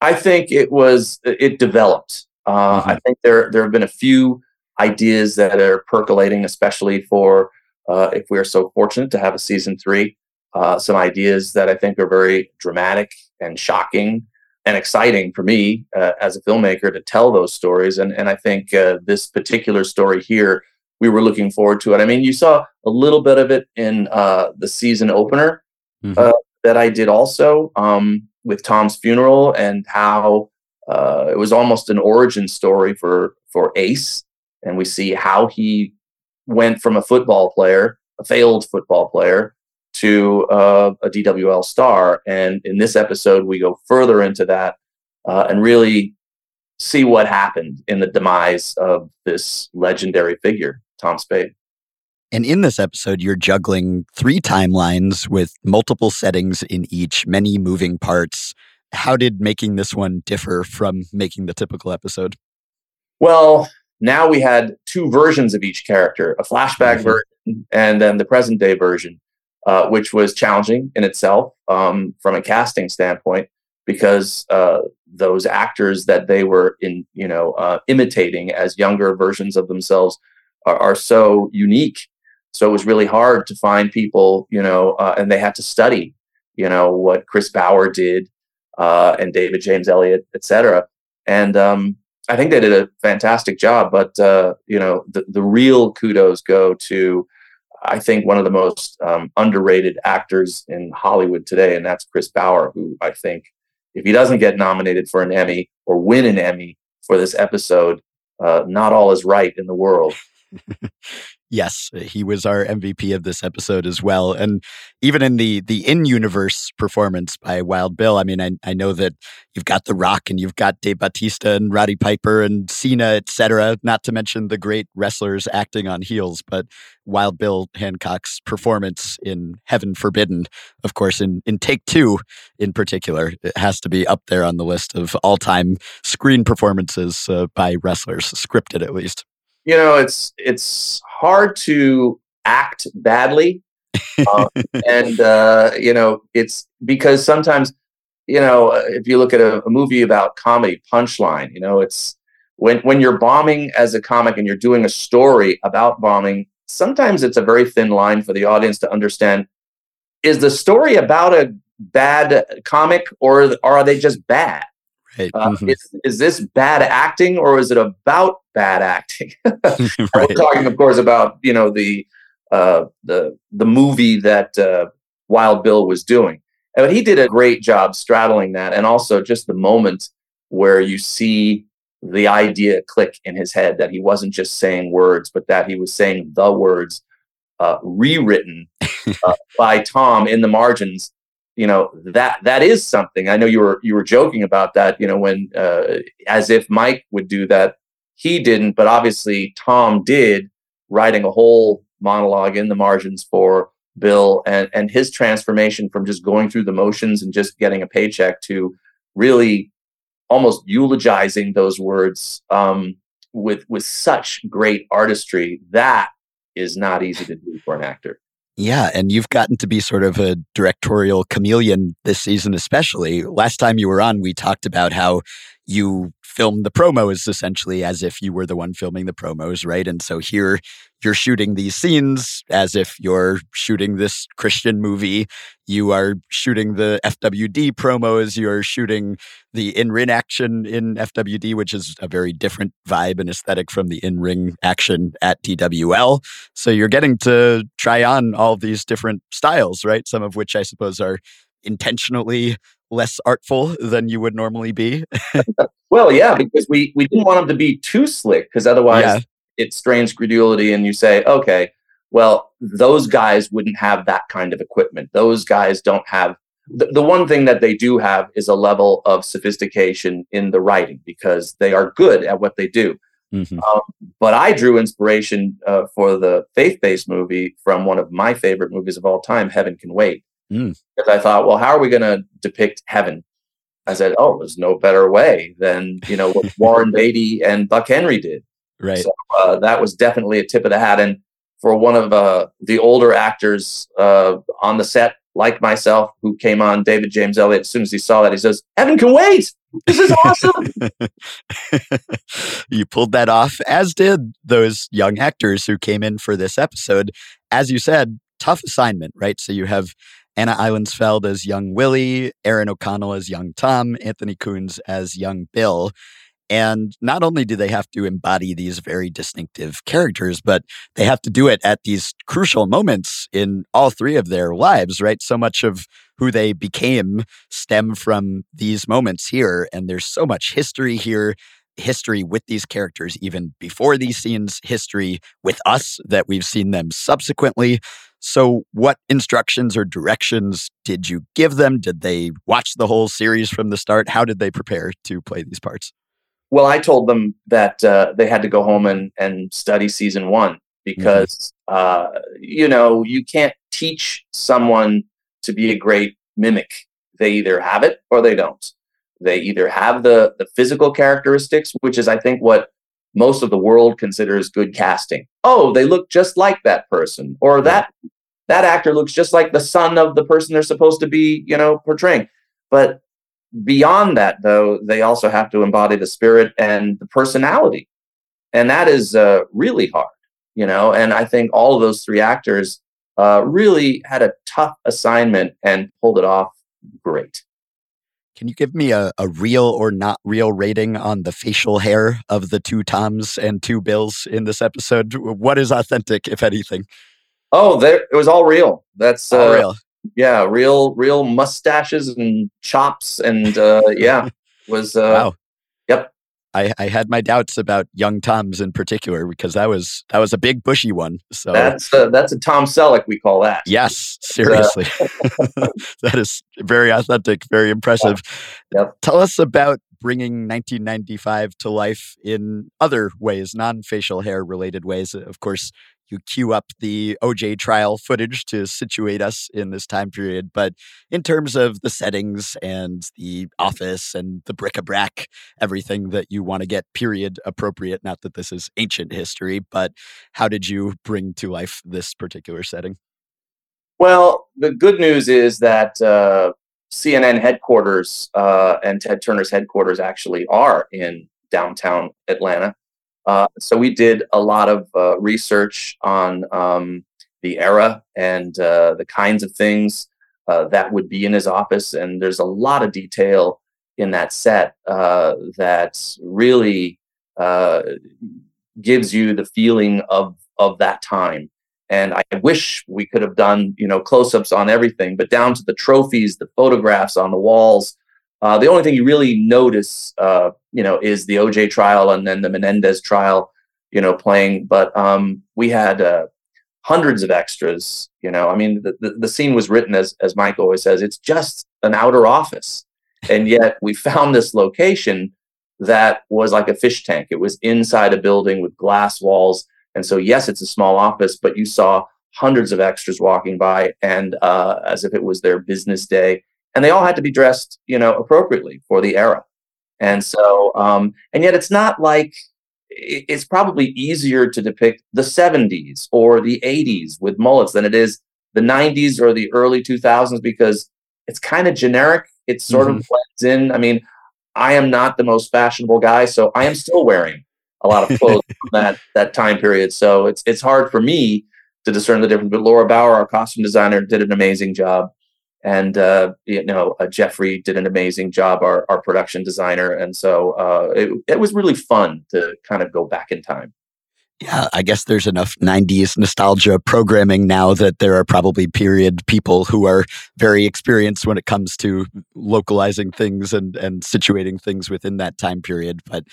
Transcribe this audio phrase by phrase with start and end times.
[0.00, 2.26] I think it was it developed.
[2.46, 2.90] Uh, mm-hmm.
[2.90, 4.40] I think there there have been a few
[4.80, 7.50] ideas that are percolating, especially for
[7.88, 10.16] uh, if we are so fortunate to have a season three.
[10.54, 14.26] Uh, some ideas that I think are very dramatic and shocking
[14.64, 17.98] and exciting for me uh, as a filmmaker to tell those stories.
[17.98, 20.64] And and I think uh, this particular story here,
[21.00, 22.00] we were looking forward to it.
[22.00, 25.62] I mean, you saw a little bit of it in uh, the season opener
[26.04, 26.18] mm-hmm.
[26.18, 26.32] Uh,
[26.64, 30.50] that I did also um, with Tom's funeral and how
[30.88, 34.24] uh, it was almost an origin story for for Ace,
[34.62, 35.92] and we see how he
[36.46, 39.54] went from a football player, a failed football player,
[39.94, 42.22] to uh, a DWL star.
[42.26, 44.76] And in this episode, we go further into that
[45.26, 46.14] uh, and really
[46.78, 51.54] see what happened in the demise of this legendary figure, Tom Spade.
[52.32, 57.98] And in this episode, you're juggling three timelines with multiple settings in each, many moving
[57.98, 58.52] parts.
[58.92, 62.36] How did making this one differ from making the typical episode?
[63.20, 63.70] Well,
[64.00, 67.02] now we had two versions of each character a flashback mm-hmm.
[67.04, 69.20] version and then the present day version
[69.66, 73.48] uh, which was challenging in itself um, from a casting standpoint
[73.84, 74.80] because uh,
[75.12, 80.18] those actors that they were in you know uh, imitating as younger versions of themselves
[80.66, 82.08] are, are, so unique
[82.52, 85.62] so it was really hard to find people you know uh, and they had to
[85.62, 86.14] study
[86.56, 88.28] you know what chris bauer did
[88.78, 90.86] uh, and david james elliott etc
[91.26, 91.96] and um,
[92.28, 96.40] i think they did a fantastic job but uh, you know the, the real kudos
[96.40, 97.26] go to
[97.82, 102.28] I think one of the most um, underrated actors in Hollywood today, and that's Chris
[102.28, 103.44] Bauer, who I think
[103.94, 108.02] if he doesn't get nominated for an Emmy or win an Emmy for this episode,
[108.42, 110.14] uh, not all is right in the world.
[111.50, 114.32] yes, he was our MVP of this episode as well.
[114.32, 114.62] And
[115.02, 118.92] even in the the in universe performance by Wild Bill, I mean, I, I know
[118.94, 119.14] that
[119.54, 123.76] you've got The Rock and you've got Dave Batista and Roddy Piper and Cena, etc.
[123.82, 126.66] Not to mention the great wrestlers acting on heels, but
[127.04, 130.46] Wild Bill Hancock's performance in Heaven Forbidden,
[130.84, 132.18] of course, in in Take Two
[132.58, 136.44] in particular, it has to be up there on the list of all time screen
[136.44, 139.24] performances uh, by wrestlers, scripted at least
[139.66, 143.62] you know it's it's hard to act badly
[144.32, 144.48] um,
[144.86, 147.74] and uh, you know it's because sometimes
[148.26, 152.16] you know if you look at a, a, movie about comedy punchline you know it's
[152.56, 157.22] when when you're bombing as a comic and you're doing a story about bombing sometimes
[157.22, 159.46] it's a very thin line for the audience to understand
[160.22, 164.64] is the story about a bad comic or, or are they just bad
[165.18, 165.30] Right.
[165.34, 165.68] Uh, mm-hmm.
[165.70, 169.32] is, is this bad acting or is it about bad acting?
[169.44, 169.60] right.
[170.14, 172.06] We're talking, of course, about you know the
[172.52, 174.86] uh, the the movie that uh,
[175.28, 176.42] Wild Bill was doing,
[176.74, 180.10] but he did a great job straddling that, and also just the moment
[180.48, 181.66] where you see
[182.02, 185.76] the idea click in his head that he wasn't just saying words, but that he
[185.76, 187.02] was saying the words
[187.58, 188.68] uh, rewritten
[189.24, 191.12] uh, by Tom in the margins
[191.56, 193.28] you know that that is something.
[193.28, 196.68] I know you were you were joking about that you know when uh, as if
[196.70, 197.76] mike would do that.
[198.14, 200.50] He didn't but obviously tom did
[200.88, 206.22] writing a whole monologue in the margins for bill and and his transformation from just
[206.22, 208.74] going through the motions and just getting a paycheck to
[209.14, 209.70] really
[210.28, 212.96] almost eulogizing those words um,
[213.32, 215.60] with with such great artistry.
[215.70, 216.10] That
[216.54, 218.20] is not easy to do for an actor
[218.56, 223.22] yeah, and you've gotten to be sort of a directorial chameleon this season, especially.
[223.22, 225.20] Last time you were on, we talked about how
[225.66, 229.86] you filmed the promos essentially as if you were the one filming the promos, right?
[229.86, 230.58] And so here
[231.04, 235.26] you're shooting these scenes as if you're shooting this Christian movie.
[235.66, 238.36] You are shooting the FWD promos.
[238.36, 239.16] You're shooting
[239.52, 243.88] the in ring action in FWD, which is a very different vibe and aesthetic from
[243.88, 246.22] the in ring action at DWL.
[246.54, 250.06] So you're getting to try on all these different styles, right?
[250.06, 251.18] Some of which I suppose are
[251.64, 252.56] intentionally
[252.90, 255.04] less artful than you would normally be?
[255.88, 259.20] Well, yeah, because we we didn't want them to be too slick, because otherwise Yeah.
[259.56, 261.70] it strains credulity, and you say, okay,
[262.10, 265.10] well, those guys wouldn't have that kind of equipment.
[265.12, 266.36] Those guys don't have.
[266.68, 270.60] The, the one thing that they do have is a level of sophistication in the
[270.60, 272.98] writing because they are good at what they do.
[273.32, 273.58] Mhm.
[273.62, 273.80] Um,
[274.20, 278.96] but I drew inspiration uh, for the faith-based movie from one of my favorite movies
[278.96, 280.24] of all time, Heaven Can Wait.
[280.52, 280.80] Mm.
[280.96, 283.24] Because I thought, well, how are we going to depict heaven?
[283.86, 287.88] I said, oh, there's no better way than you know what Warren Beatty and Buck
[287.88, 288.42] Henry did.
[288.80, 288.98] Right.
[288.98, 291.00] So uh, that was definitely a tip of the hat.
[291.00, 291.18] And
[291.60, 296.62] for one of uh, the older actors uh, on the set, like myself, who came
[296.62, 299.52] on, David James Elliott, as soon as he saw that, he says, "Evan can wait.
[299.86, 300.72] This is awesome.
[302.70, 307.10] you pulled that off, as did those young actors who came in for this episode.
[307.50, 309.38] As you said, tough assignment, right?
[309.40, 309.94] So you have
[310.36, 315.90] Anna Islandsfeld as young Willie, Aaron O'Connell as young Tom, Anthony Coons as young Bill.
[316.48, 320.62] And not only do they have to embody these very distinctive characters, but
[320.94, 325.00] they have to do it at these crucial moments in all three of their lives,
[325.00, 325.20] right?
[325.20, 325.86] So much of
[326.18, 329.68] who they became stem from these moments here.
[329.72, 331.34] And there's so much history here,
[331.76, 336.90] history with these characters, even before these scenes, history with us that we've seen them
[336.90, 337.80] subsequently.
[338.18, 341.80] So, what instructions or directions did you give them?
[341.80, 344.08] Did they watch the whole series from the start?
[344.08, 345.92] How did they prepare to play these parts?
[346.50, 350.28] Well, I told them that uh, they had to go home and, and study season
[350.30, 352.08] one because, uh,
[352.40, 355.04] you know, you can't teach someone
[355.42, 356.72] to be a great mimic.
[357.18, 358.64] They either have it or they don't.
[359.20, 362.68] They either have the, the physical characteristics, which is, I think, what
[363.14, 365.26] most of the world considers good casting.
[365.42, 367.92] Oh, they look just like that person, or that
[368.48, 371.56] that actor looks just like the son of the person they're supposed to be, you
[371.56, 372.28] know, portraying.
[372.70, 373.00] But
[373.64, 377.88] beyond that though they also have to embody the spirit and the personality
[378.52, 380.08] and that is uh, really hard
[380.54, 382.80] you know and i think all of those three actors
[383.18, 386.52] uh, really had a tough assignment and pulled it off
[387.02, 387.44] great
[388.36, 392.20] Can you give me a, a real or not real rating on the facial hair
[392.28, 395.14] of the two Toms and two Bills in this episode?
[395.14, 396.84] What is authentic, if anything?
[397.52, 399.74] oh there it was all real that's All uh, real.
[400.14, 404.28] Yeah real real mustaches and chops and uh, yeah
[404.68, 405.34] was uh, Wow.
[405.88, 406.12] yep
[406.56, 410.32] I, I had my doubts about young Toms in particular because that was that was
[410.32, 411.18] a big bushy one.
[411.30, 414.84] So that's uh, that's a tom selleck we call that yes, seriously,
[416.02, 418.22] that is very authentic, very impressive.
[418.74, 418.96] Yep.
[419.02, 425.14] Tell us about bringing 1995 to life in other ways, non-facial hair related ways.
[425.14, 425.72] Of course,
[426.08, 430.74] you cue up the OJ trial footage to situate us in this time period, but
[431.10, 435.28] in terms of the settings and the office and the bric-a-brac,
[435.60, 438.02] everything that you want to get period appropriate.
[438.04, 439.92] Not that this is ancient history, but
[440.32, 442.96] how did you bring to life this particular setting?
[443.98, 446.52] Well, the good news is that uh,
[446.92, 452.74] CNN headquarters uh, and Ted Turner's headquarters actually are in downtown Atlanta.
[453.26, 457.04] Uh, so we did a lot of uh, research on um,
[457.42, 460.08] the era and uh, the kinds of things
[460.48, 463.60] uh, that would be in his office, and there's a lot of detail
[463.98, 466.98] in that set uh, that really
[468.80, 471.50] gives you the feeling of of that time
[471.88, 475.62] and I wish we could have done you know close-ups on everything, but down to
[475.64, 477.96] the trophies, the photographs on the walls.
[478.42, 482.26] Uh, the only thing you really notice, uh, you know, is the OJ trial and
[482.26, 483.52] then the Menendez trial,
[483.90, 484.66] you know, playing.
[484.66, 486.26] But um, we had uh,
[486.82, 488.08] hundreds of extras.
[488.20, 491.02] You know, I mean, the, the, the scene was written as as Mike always says,
[491.02, 492.84] it's just an outer office,
[493.30, 495.32] and yet we found this location
[495.80, 497.28] that was like a fish tank.
[497.30, 499.66] It was inside a building with glass walls.
[499.94, 502.04] And so, yes, it's a small office, but you saw
[502.34, 506.44] hundreds of extras walking by and uh, as if it was their business day.
[506.76, 509.42] And they all had to be dressed, you know, appropriately for the era.
[509.98, 512.34] And so, um, and yet it's not like
[512.90, 518.20] it's probably easier to depict the 70s or the 80s with mullets than it is
[518.52, 520.90] the 90s or the early 2000s because
[521.26, 522.26] it's kind of generic.
[522.46, 523.72] It sort of blends in.
[523.72, 524.00] I mean,
[524.54, 527.44] I am not the most fashionable guy, so I am still wearing
[527.82, 529.92] a lot of clothes from that that time period.
[529.92, 531.46] So it's it's hard for me
[531.84, 532.50] to discern the difference.
[532.50, 535.10] But Laura Bauer, our costume designer, did an amazing job,
[535.62, 539.92] and uh, you know uh, Jeffrey did an amazing job, our our production designer.
[539.92, 543.72] And so uh, it it was really fun to kind of go back in time.
[544.40, 549.64] Yeah, I guess there's enough 90s nostalgia programming now that there are probably period people
[549.64, 550.04] who are
[550.36, 552.04] very experienced when it comes to
[552.34, 556.00] localizing things and, and situating things within that time period.
[556.04, 556.24] But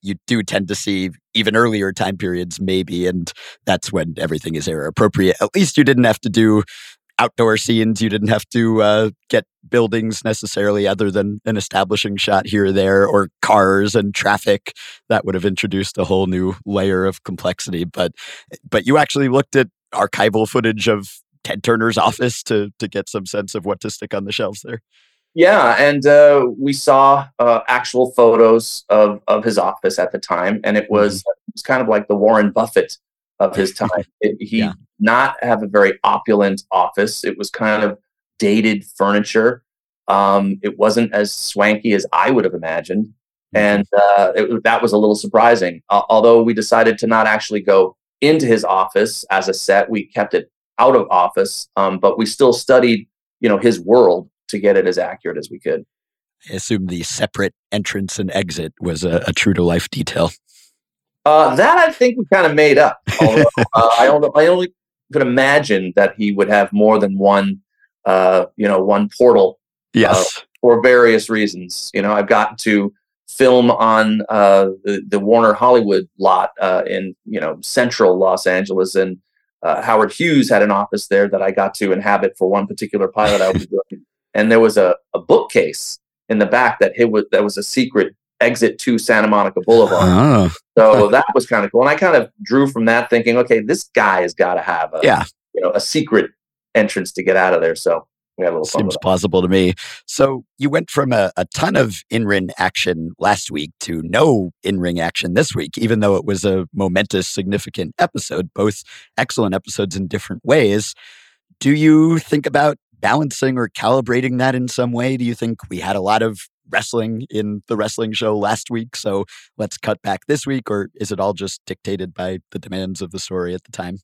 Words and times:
you 0.00 0.16
do 0.26 0.42
tend 0.42 0.66
to 0.68 0.74
see 0.74 1.10
even 1.34 1.54
earlier 1.54 1.92
time 1.92 2.16
periods, 2.16 2.60
maybe, 2.60 3.06
and 3.06 3.32
that's 3.64 3.92
when 3.92 4.14
everything 4.18 4.56
is 4.56 4.66
era 4.66 4.88
appropriate. 4.88 5.36
At 5.40 5.54
least 5.54 5.76
you 5.76 5.84
didn't 5.84 6.04
have 6.04 6.20
to 6.22 6.28
do 6.28 6.64
outdoor 7.22 7.56
scenes. 7.56 8.02
You 8.02 8.08
didn't 8.08 8.28
have 8.28 8.48
to 8.50 8.82
uh, 8.82 9.10
get 9.28 9.44
buildings 9.68 10.24
necessarily, 10.24 10.88
other 10.88 11.10
than 11.10 11.40
an 11.44 11.56
establishing 11.56 12.16
shot 12.16 12.46
here 12.46 12.66
or 12.66 12.72
there, 12.72 13.06
or 13.06 13.30
cars 13.40 13.94
and 13.94 14.14
traffic. 14.14 14.74
That 15.08 15.24
would 15.24 15.34
have 15.34 15.44
introduced 15.44 15.98
a 15.98 16.04
whole 16.04 16.26
new 16.26 16.54
layer 16.66 17.04
of 17.04 17.22
complexity. 17.22 17.84
But 17.84 18.12
but 18.68 18.86
you 18.86 18.98
actually 18.98 19.28
looked 19.28 19.54
at 19.56 19.68
archival 19.94 20.48
footage 20.48 20.88
of 20.88 21.08
Ted 21.44 21.62
Turner's 21.62 21.98
office 21.98 22.42
to 22.44 22.70
to 22.78 22.88
get 22.88 23.08
some 23.08 23.26
sense 23.26 23.54
of 23.54 23.64
what 23.64 23.80
to 23.80 23.90
stick 23.90 24.14
on 24.14 24.24
the 24.24 24.32
shelves 24.32 24.62
there. 24.62 24.82
Yeah, 25.34 25.76
and 25.78 26.04
uh, 26.04 26.46
we 26.58 26.74
saw 26.74 27.28
uh, 27.38 27.60
actual 27.68 28.10
photos 28.10 28.84
of 28.88 29.22
of 29.28 29.44
his 29.44 29.58
office 29.58 29.98
at 29.98 30.12
the 30.12 30.18
time, 30.18 30.60
and 30.64 30.76
it 30.76 30.90
was 30.90 31.20
it 31.20 31.52
was 31.54 31.62
kind 31.62 31.80
of 31.80 31.88
like 31.88 32.08
the 32.08 32.16
Warren 32.16 32.50
Buffett 32.50 32.98
of 33.50 33.56
his 33.56 33.72
time. 33.82 34.04
It, 34.20 34.36
he 34.40 34.58
Yeah. 34.60 34.72
not 34.98 35.36
have 35.42 35.62
a 35.62 35.66
very 35.66 35.98
opulent 36.04 36.62
office. 36.70 37.24
It 37.24 37.36
was 37.38 37.50
kind 37.50 37.82
of 37.82 37.98
dated 38.38 38.84
furniture. 38.96 39.62
Um, 40.08 40.58
it 40.62 40.78
wasn't 40.78 41.12
as 41.14 41.32
swanky 41.32 41.92
as 41.92 42.06
I 42.12 42.30
would 42.30 42.44
have 42.44 42.54
imagined, 42.54 43.12
and 43.54 43.86
uh, 43.96 44.32
it, 44.34 44.64
that 44.64 44.82
was 44.82 44.92
a 44.92 44.98
little 44.98 45.14
surprising. 45.14 45.82
Uh, 45.90 46.02
although 46.08 46.42
we 46.42 46.54
decided 46.54 46.98
to 46.98 47.06
not 47.06 47.26
actually 47.26 47.60
go 47.60 47.96
into 48.20 48.46
his 48.46 48.64
office 48.64 49.24
as 49.30 49.48
a 49.48 49.54
set, 49.54 49.88
we 49.90 50.06
kept 50.06 50.34
it 50.34 50.50
out 50.78 50.96
of 50.96 51.06
office, 51.10 51.68
um, 51.76 51.98
but 51.98 52.18
we 52.18 52.26
still 52.26 52.52
studied, 52.52 53.06
you 53.40 53.48
know, 53.48 53.58
his 53.58 53.78
world 53.80 54.28
to 54.48 54.58
get 54.58 54.76
it 54.76 54.86
as 54.86 54.98
accurate 54.98 55.38
as 55.38 55.48
we 55.50 55.58
could. 55.60 55.84
I 56.50 56.54
assume 56.54 56.86
the 56.86 57.04
separate 57.04 57.54
entrance 57.70 58.18
and 58.18 58.30
exit 58.32 58.72
was 58.80 59.04
a, 59.04 59.22
a 59.28 59.32
true 59.32 59.54
to 59.54 59.62
life 59.62 59.88
detail. 59.90 60.30
Uh, 61.24 61.54
that 61.54 61.78
I 61.78 61.92
think 61.92 62.18
we 62.18 62.24
kind 62.32 62.46
of 62.46 62.54
made 62.54 62.78
up. 62.78 63.00
Although, 63.20 63.44
uh, 63.74 63.90
I 63.98 64.08
only, 64.08 64.28
I 64.34 64.46
only 64.48 64.74
could 65.12 65.22
imagine 65.22 65.92
that 65.96 66.14
he 66.16 66.32
would 66.32 66.48
have 66.48 66.72
more 66.72 66.98
than 66.98 67.16
one, 67.16 67.60
uh, 68.04 68.46
you 68.56 68.66
know, 68.66 68.82
one 68.82 69.08
portal. 69.16 69.58
Yes. 69.94 70.38
uh, 70.38 70.40
for 70.62 70.80
various 70.80 71.28
reasons. 71.28 71.90
You 71.92 72.00
know, 72.00 72.12
I've 72.12 72.28
gotten 72.28 72.56
to 72.58 72.94
film 73.28 73.70
on 73.70 74.22
uh, 74.28 74.70
the, 74.84 75.02
the 75.06 75.20
Warner 75.20 75.52
Hollywood 75.52 76.08
lot 76.18 76.50
uh, 76.60 76.82
in 76.86 77.14
you 77.26 77.40
know 77.40 77.58
central 77.60 78.16
Los 78.16 78.46
Angeles, 78.46 78.94
and 78.94 79.18
uh, 79.62 79.82
Howard 79.82 80.12
Hughes 80.12 80.48
had 80.48 80.62
an 80.62 80.70
office 80.70 81.08
there 81.08 81.28
that 81.28 81.42
I 81.42 81.50
got 81.50 81.74
to 81.74 81.92
inhabit 81.92 82.38
for 82.38 82.48
one 82.48 82.66
particular 82.66 83.08
pilot 83.08 83.42
I 83.42 83.50
was 83.50 83.66
doing. 83.90 84.06
And 84.34 84.50
there 84.50 84.60
was 84.60 84.78
a, 84.78 84.96
a 85.12 85.18
bookcase 85.18 85.98
in 86.30 86.38
the 86.38 86.46
back 86.46 86.78
that 86.78 86.96
hit 86.96 87.10
was 87.10 87.24
that 87.32 87.44
was 87.44 87.58
a 87.58 87.62
secret 87.62 88.14
exit 88.42 88.78
to 88.80 88.98
Santa 88.98 89.28
Monica 89.28 89.60
Boulevard. 89.64 90.02
Oh. 90.04 90.54
So 90.76 91.08
that 91.08 91.26
was 91.34 91.46
kind 91.46 91.64
of 91.64 91.72
cool. 91.72 91.82
And 91.82 91.90
I 91.90 91.94
kind 91.94 92.16
of 92.16 92.30
drew 92.42 92.66
from 92.66 92.86
that 92.86 93.08
thinking, 93.10 93.36
okay, 93.38 93.60
this 93.60 93.84
guy 93.94 94.22
has 94.22 94.34
got 94.34 94.54
to 94.54 94.62
have 94.62 94.92
a 94.94 95.00
Yeah. 95.02 95.24
you 95.54 95.60
know 95.60 95.70
a 95.70 95.80
secret 95.80 96.30
entrance 96.74 97.12
to 97.12 97.22
get 97.22 97.36
out 97.36 97.54
of 97.54 97.60
there. 97.60 97.74
So 97.76 98.06
we 98.38 98.44
had 98.44 98.50
a 98.50 98.56
little 98.56 98.66
fun 98.66 98.82
Seems 98.82 98.96
plausible 99.02 99.42
to 99.42 99.48
me. 99.48 99.74
So 100.06 100.44
you 100.58 100.70
went 100.70 100.88
from 100.90 101.12
a, 101.12 101.30
a 101.36 101.44
ton 101.54 101.76
of 101.76 101.96
in 102.08 102.26
ring 102.26 102.48
action 102.58 103.12
last 103.18 103.50
week 103.50 103.72
to 103.80 104.02
no 104.04 104.52
in 104.62 104.80
ring 104.80 104.98
action 105.00 105.34
this 105.34 105.54
week, 105.54 105.76
even 105.76 106.00
though 106.00 106.16
it 106.16 106.24
was 106.24 106.44
a 106.44 106.66
momentous, 106.72 107.28
significant 107.28 107.94
episode, 107.98 108.50
both 108.54 108.82
excellent 109.18 109.54
episodes 109.54 109.96
in 109.96 110.06
different 110.06 110.42
ways. 110.44 110.94
Do 111.60 111.72
you 111.72 112.18
think 112.18 112.46
about 112.46 112.78
balancing 112.98 113.58
or 113.58 113.68
calibrating 113.68 114.38
that 114.38 114.54
in 114.54 114.68
some 114.68 114.92
way? 114.92 115.16
Do 115.16 115.24
you 115.24 115.34
think 115.34 115.58
we 115.68 115.80
had 115.80 115.96
a 115.96 116.00
lot 116.00 116.22
of 116.22 116.40
wrestling 116.70 117.26
in 117.30 117.62
the 117.68 117.76
wrestling 117.76 118.12
show 118.12 118.36
last 118.36 118.70
week, 118.70 118.96
so 118.96 119.24
let's 119.58 119.76
cut 119.76 120.00
back 120.02 120.26
this 120.26 120.46
week? 120.46 120.70
Or 120.70 120.90
is 120.94 121.12
it 121.12 121.20
all 121.20 121.32
just 121.32 121.60
dictated 121.66 122.14
by 122.14 122.38
the 122.50 122.58
demands 122.58 123.02
of 123.02 123.10
the 123.10 123.18
story 123.18 123.54
at 123.54 123.64
the 123.64 123.72
time? 123.72 123.98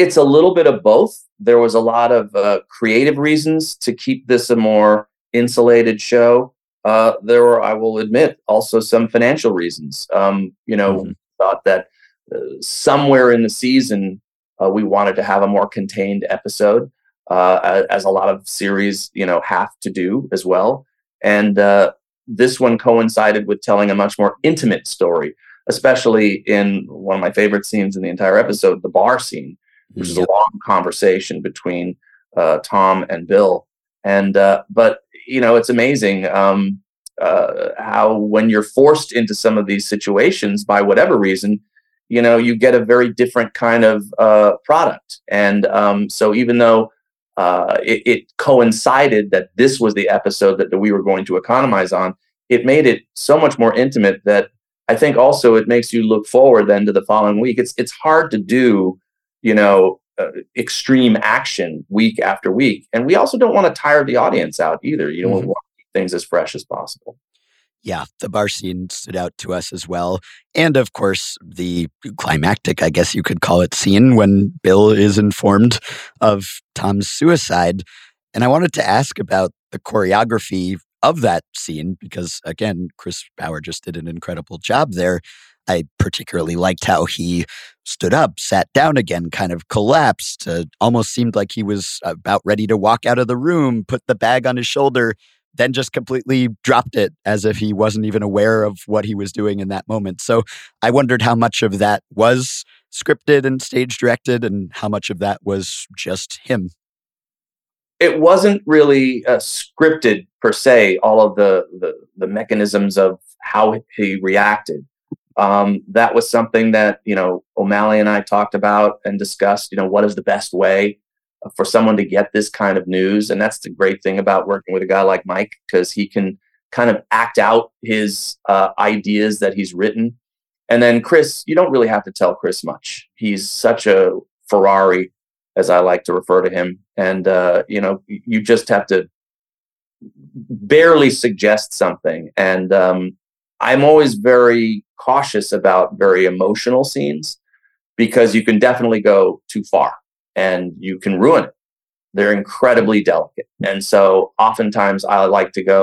it's 0.00 0.16
a 0.16 0.24
little 0.24 0.54
bit 0.54 0.66
of 0.66 0.82
both. 0.82 1.26
There 1.38 1.58
was 1.58 1.74
a 1.74 1.80
lot 1.80 2.10
of 2.10 2.34
uh, 2.34 2.60
creative 2.68 3.18
reasons 3.18 3.76
to 3.76 3.92
keep 3.92 4.26
this 4.26 4.48
a 4.48 4.56
more 4.56 5.08
insulated 5.34 6.00
show. 6.00 6.54
Uh, 6.86 7.12
there 7.22 7.42
were, 7.42 7.62
I 7.62 7.74
will 7.74 7.98
admit, 7.98 8.40
also 8.48 8.80
some 8.80 9.08
financial 9.08 9.52
reasons. 9.52 10.06
Um, 10.14 10.52
you 10.64 10.74
know, 10.74 11.02
we 11.02 11.16
thought 11.36 11.64
that 11.64 11.88
uh, 12.34 12.38
somewhere 12.62 13.30
in 13.30 13.42
the 13.42 13.50
season 13.50 14.22
uh, 14.62 14.70
we 14.70 14.84
wanted 14.84 15.16
to 15.16 15.22
have 15.22 15.42
a 15.42 15.46
more 15.46 15.68
contained 15.68 16.24
episode, 16.30 16.90
uh, 17.30 17.82
as 17.90 18.04
a 18.04 18.10
lot 18.10 18.30
of 18.30 18.48
series, 18.48 19.10
you 19.12 19.26
know, 19.26 19.42
have 19.42 19.70
to 19.82 19.90
do 19.90 20.28
as 20.32 20.46
well. 20.46 20.86
And 21.22 21.58
uh, 21.58 21.92
this 22.26 22.58
one 22.58 22.78
coincided 22.78 23.46
with 23.46 23.60
telling 23.60 23.90
a 23.90 23.94
much 23.94 24.18
more 24.18 24.36
intimate 24.42 24.86
story, 24.86 25.34
especially 25.68 26.42
in 26.46 26.86
one 26.88 27.16
of 27.16 27.20
my 27.20 27.32
favorite 27.32 27.66
scenes 27.66 27.96
in 27.96 28.02
the 28.02 28.08
entire 28.08 28.38
episode, 28.38 28.82
the 28.82 28.88
bar 28.88 29.18
scene 29.18 29.56
which 29.94 30.08
is 30.08 30.16
a 30.16 30.20
long 30.20 30.50
conversation 30.64 31.40
between 31.42 31.96
uh, 32.36 32.58
Tom 32.58 33.04
and 33.08 33.26
Bill. 33.26 33.66
And 34.04 34.36
uh, 34.36 34.62
but 34.70 35.00
you 35.26 35.40
know, 35.40 35.56
it's 35.56 35.68
amazing 35.68 36.26
um, 36.26 36.80
uh, 37.20 37.70
how 37.78 38.16
when 38.16 38.48
you're 38.48 38.62
forced 38.62 39.12
into 39.12 39.34
some 39.34 39.58
of 39.58 39.66
these 39.66 39.86
situations 39.86 40.64
by 40.64 40.80
whatever 40.80 41.18
reason, 41.18 41.60
you 42.08 42.22
know, 42.22 42.36
you 42.36 42.54
get 42.54 42.74
a 42.74 42.84
very 42.84 43.12
different 43.12 43.54
kind 43.54 43.84
of 43.84 44.04
uh, 44.18 44.52
product. 44.64 45.20
And 45.28 45.66
um, 45.66 46.08
so 46.08 46.34
even 46.34 46.58
though 46.58 46.92
uh, 47.40 47.78
it, 47.82 48.02
it 48.12 48.20
coincided 48.36 49.30
that 49.30 49.48
this 49.56 49.80
was 49.80 49.94
the 49.94 50.08
episode 50.08 50.56
that, 50.58 50.70
that 50.70 50.78
we 50.78 50.92
were 50.92 51.02
going 51.02 51.24
to 51.24 51.36
economize 51.36 51.92
on, 51.92 52.14
it 52.48 52.66
made 52.66 52.86
it 52.86 53.02
so 53.14 53.38
much 53.38 53.58
more 53.58 53.74
intimate 53.74 54.20
that 54.24 54.48
I 54.88 54.96
think 54.96 55.16
also 55.16 55.54
it 55.54 55.68
makes 55.68 55.92
you 55.92 56.02
look 56.02 56.26
forward 56.26 56.66
then 56.66 56.84
to 56.86 56.92
the 56.92 57.06
following 57.12 57.40
week. 57.40 57.58
It's 57.58 57.74
it's 57.76 57.92
hard 57.92 58.30
to 58.32 58.38
do 58.38 58.98
you 59.42 59.54
know, 59.54 60.00
uh, 60.18 60.30
extreme 60.56 61.16
action 61.22 61.84
week 61.88 62.20
after 62.20 62.50
week. 62.52 62.86
And 62.92 63.06
we 63.06 63.16
also 63.16 63.38
don't 63.38 63.54
want 63.54 63.74
to 63.74 63.80
tire 63.80 64.04
the 64.04 64.16
audience 64.16 64.60
out 64.60 64.80
either. 64.82 65.10
You 65.10 65.22
know, 65.22 65.28
we 65.28 65.46
want 65.46 65.64
to 65.64 65.82
keep 65.82 65.92
things 65.94 66.14
as 66.14 66.24
fresh 66.24 66.54
as 66.54 66.64
possible. 66.64 67.16
Yeah, 67.82 68.04
the 68.20 68.28
bar 68.28 68.48
scene 68.48 68.88
stood 68.90 69.16
out 69.16 69.32
to 69.38 69.52
us 69.52 69.72
as 69.72 69.88
well. 69.88 70.20
And 70.54 70.76
of 70.76 70.92
course, 70.92 71.36
the 71.42 71.88
climactic, 72.18 72.82
I 72.82 72.90
guess 72.90 73.14
you 73.14 73.22
could 73.22 73.40
call 73.40 73.60
it, 73.60 73.74
scene 73.74 74.16
when 74.16 74.52
Bill 74.62 74.90
is 74.90 75.18
informed 75.18 75.78
of 76.20 76.46
Tom's 76.74 77.08
suicide. 77.08 77.82
And 78.34 78.44
I 78.44 78.48
wanted 78.48 78.72
to 78.74 78.86
ask 78.86 79.18
about 79.18 79.52
the 79.72 79.78
choreography 79.78 80.78
of 81.02 81.22
that 81.22 81.44
scene 81.56 81.96
because, 81.98 82.40
again, 82.44 82.88
Chris 82.98 83.24
Bauer 83.38 83.60
just 83.60 83.84
did 83.84 83.96
an 83.96 84.06
incredible 84.06 84.58
job 84.58 84.92
there. 84.92 85.20
I 85.68 85.84
particularly 85.98 86.56
liked 86.56 86.84
how 86.84 87.04
he 87.04 87.44
stood 87.84 88.12
up, 88.12 88.40
sat 88.40 88.68
down 88.74 88.96
again, 88.96 89.30
kind 89.30 89.52
of 89.52 89.68
collapsed, 89.68 90.46
uh, 90.48 90.64
almost 90.80 91.12
seemed 91.12 91.36
like 91.36 91.52
he 91.52 91.62
was 91.62 92.00
about 92.02 92.42
ready 92.44 92.66
to 92.66 92.76
walk 92.76 93.06
out 93.06 93.18
of 93.18 93.28
the 93.28 93.36
room, 93.36 93.84
put 93.86 94.02
the 94.06 94.14
bag 94.14 94.46
on 94.46 94.56
his 94.56 94.66
shoulder, 94.66 95.14
then 95.54 95.72
just 95.72 95.92
completely 95.92 96.48
dropped 96.62 96.96
it 96.96 97.12
as 97.24 97.44
if 97.44 97.58
he 97.58 97.72
wasn't 97.72 98.06
even 98.06 98.22
aware 98.22 98.62
of 98.62 98.80
what 98.86 99.04
he 99.04 99.14
was 99.14 99.32
doing 99.32 99.60
in 99.60 99.68
that 99.68 99.88
moment. 99.88 100.20
So 100.20 100.42
I 100.82 100.90
wondered 100.90 101.22
how 101.22 101.34
much 101.34 101.62
of 101.62 101.78
that 101.78 102.02
was 102.14 102.64
scripted 102.92 103.44
and 103.44 103.60
stage 103.60 103.98
directed 103.98 104.44
and 104.44 104.70
how 104.74 104.88
much 104.88 105.10
of 105.10 105.18
that 105.18 105.40
was 105.42 105.86
just 105.96 106.40
him. 106.44 106.70
It 107.98 108.20
wasn't 108.20 108.62
really 108.64 109.24
uh, 109.26 109.36
scripted 109.36 110.26
per 110.40 110.52
se, 110.52 110.98
all 110.98 111.20
of 111.20 111.36
the, 111.36 111.66
the, 111.80 111.94
the 112.16 112.26
mechanisms 112.26 112.96
of 112.96 113.20
how 113.42 113.82
he 113.96 114.18
reacted. 114.22 114.86
Um, 115.36 115.82
that 115.88 116.14
was 116.14 116.28
something 116.28 116.72
that, 116.72 117.00
you 117.04 117.14
know, 117.14 117.44
O'Malley 117.56 118.00
and 118.00 118.08
I 118.08 118.20
talked 118.20 118.54
about 118.54 119.00
and 119.04 119.18
discussed, 119.18 119.70
you 119.72 119.76
know, 119.76 119.86
what 119.86 120.04
is 120.04 120.14
the 120.14 120.22
best 120.22 120.52
way 120.52 120.98
for 121.56 121.64
someone 121.64 121.96
to 121.96 122.04
get 122.04 122.32
this 122.32 122.48
kind 122.48 122.76
of 122.76 122.86
news. 122.86 123.30
And 123.30 123.40
that's 123.40 123.58
the 123.58 123.70
great 123.70 124.02
thing 124.02 124.18
about 124.18 124.46
working 124.46 124.74
with 124.74 124.82
a 124.82 124.86
guy 124.86 125.02
like 125.02 125.24
Mike, 125.24 125.56
because 125.66 125.92
he 125.92 126.06
can 126.06 126.38
kind 126.70 126.90
of 126.90 127.02
act 127.10 127.38
out 127.38 127.72
his 127.82 128.36
uh, 128.48 128.70
ideas 128.78 129.38
that 129.40 129.54
he's 129.54 129.74
written. 129.74 130.16
And 130.68 130.82
then 130.82 131.00
Chris, 131.00 131.42
you 131.46 131.54
don't 131.54 131.72
really 131.72 131.88
have 131.88 132.04
to 132.04 132.12
tell 132.12 132.34
Chris 132.34 132.62
much. 132.62 133.08
He's 133.14 133.50
such 133.50 133.86
a 133.86 134.18
Ferrari, 134.48 135.12
as 135.56 135.68
I 135.68 135.80
like 135.80 136.04
to 136.04 136.12
refer 136.12 136.42
to 136.42 136.50
him. 136.50 136.78
And, 136.96 137.26
uh, 137.26 137.64
you 137.68 137.80
know, 137.80 138.02
you 138.06 138.40
just 138.40 138.68
have 138.68 138.86
to 138.86 139.08
barely 140.26 141.10
suggest 141.10 141.72
something. 141.72 142.30
And 142.36 142.72
um, 142.72 143.16
I'm 143.60 143.82
always 143.82 144.14
very 144.14 144.84
cautious 144.96 145.52
about 145.52 145.98
very 145.98 146.24
emotional 146.26 146.84
scenes 146.84 147.38
because 147.96 148.34
you 148.34 148.44
can 148.44 148.58
definitely 148.58 149.00
go 149.00 149.42
too 149.48 149.64
far 149.64 149.99
and 150.44 150.60
you 150.86 150.94
can 151.04 151.14
ruin 151.24 151.44
it. 151.48 151.54
They're 152.14 152.38
incredibly 152.42 153.00
delicate. 153.12 153.48
And 153.70 153.78
so 153.92 154.00
oftentimes 154.38 155.02
I 155.04 155.16
like 155.38 155.52
to 155.52 155.62
go 155.74 155.80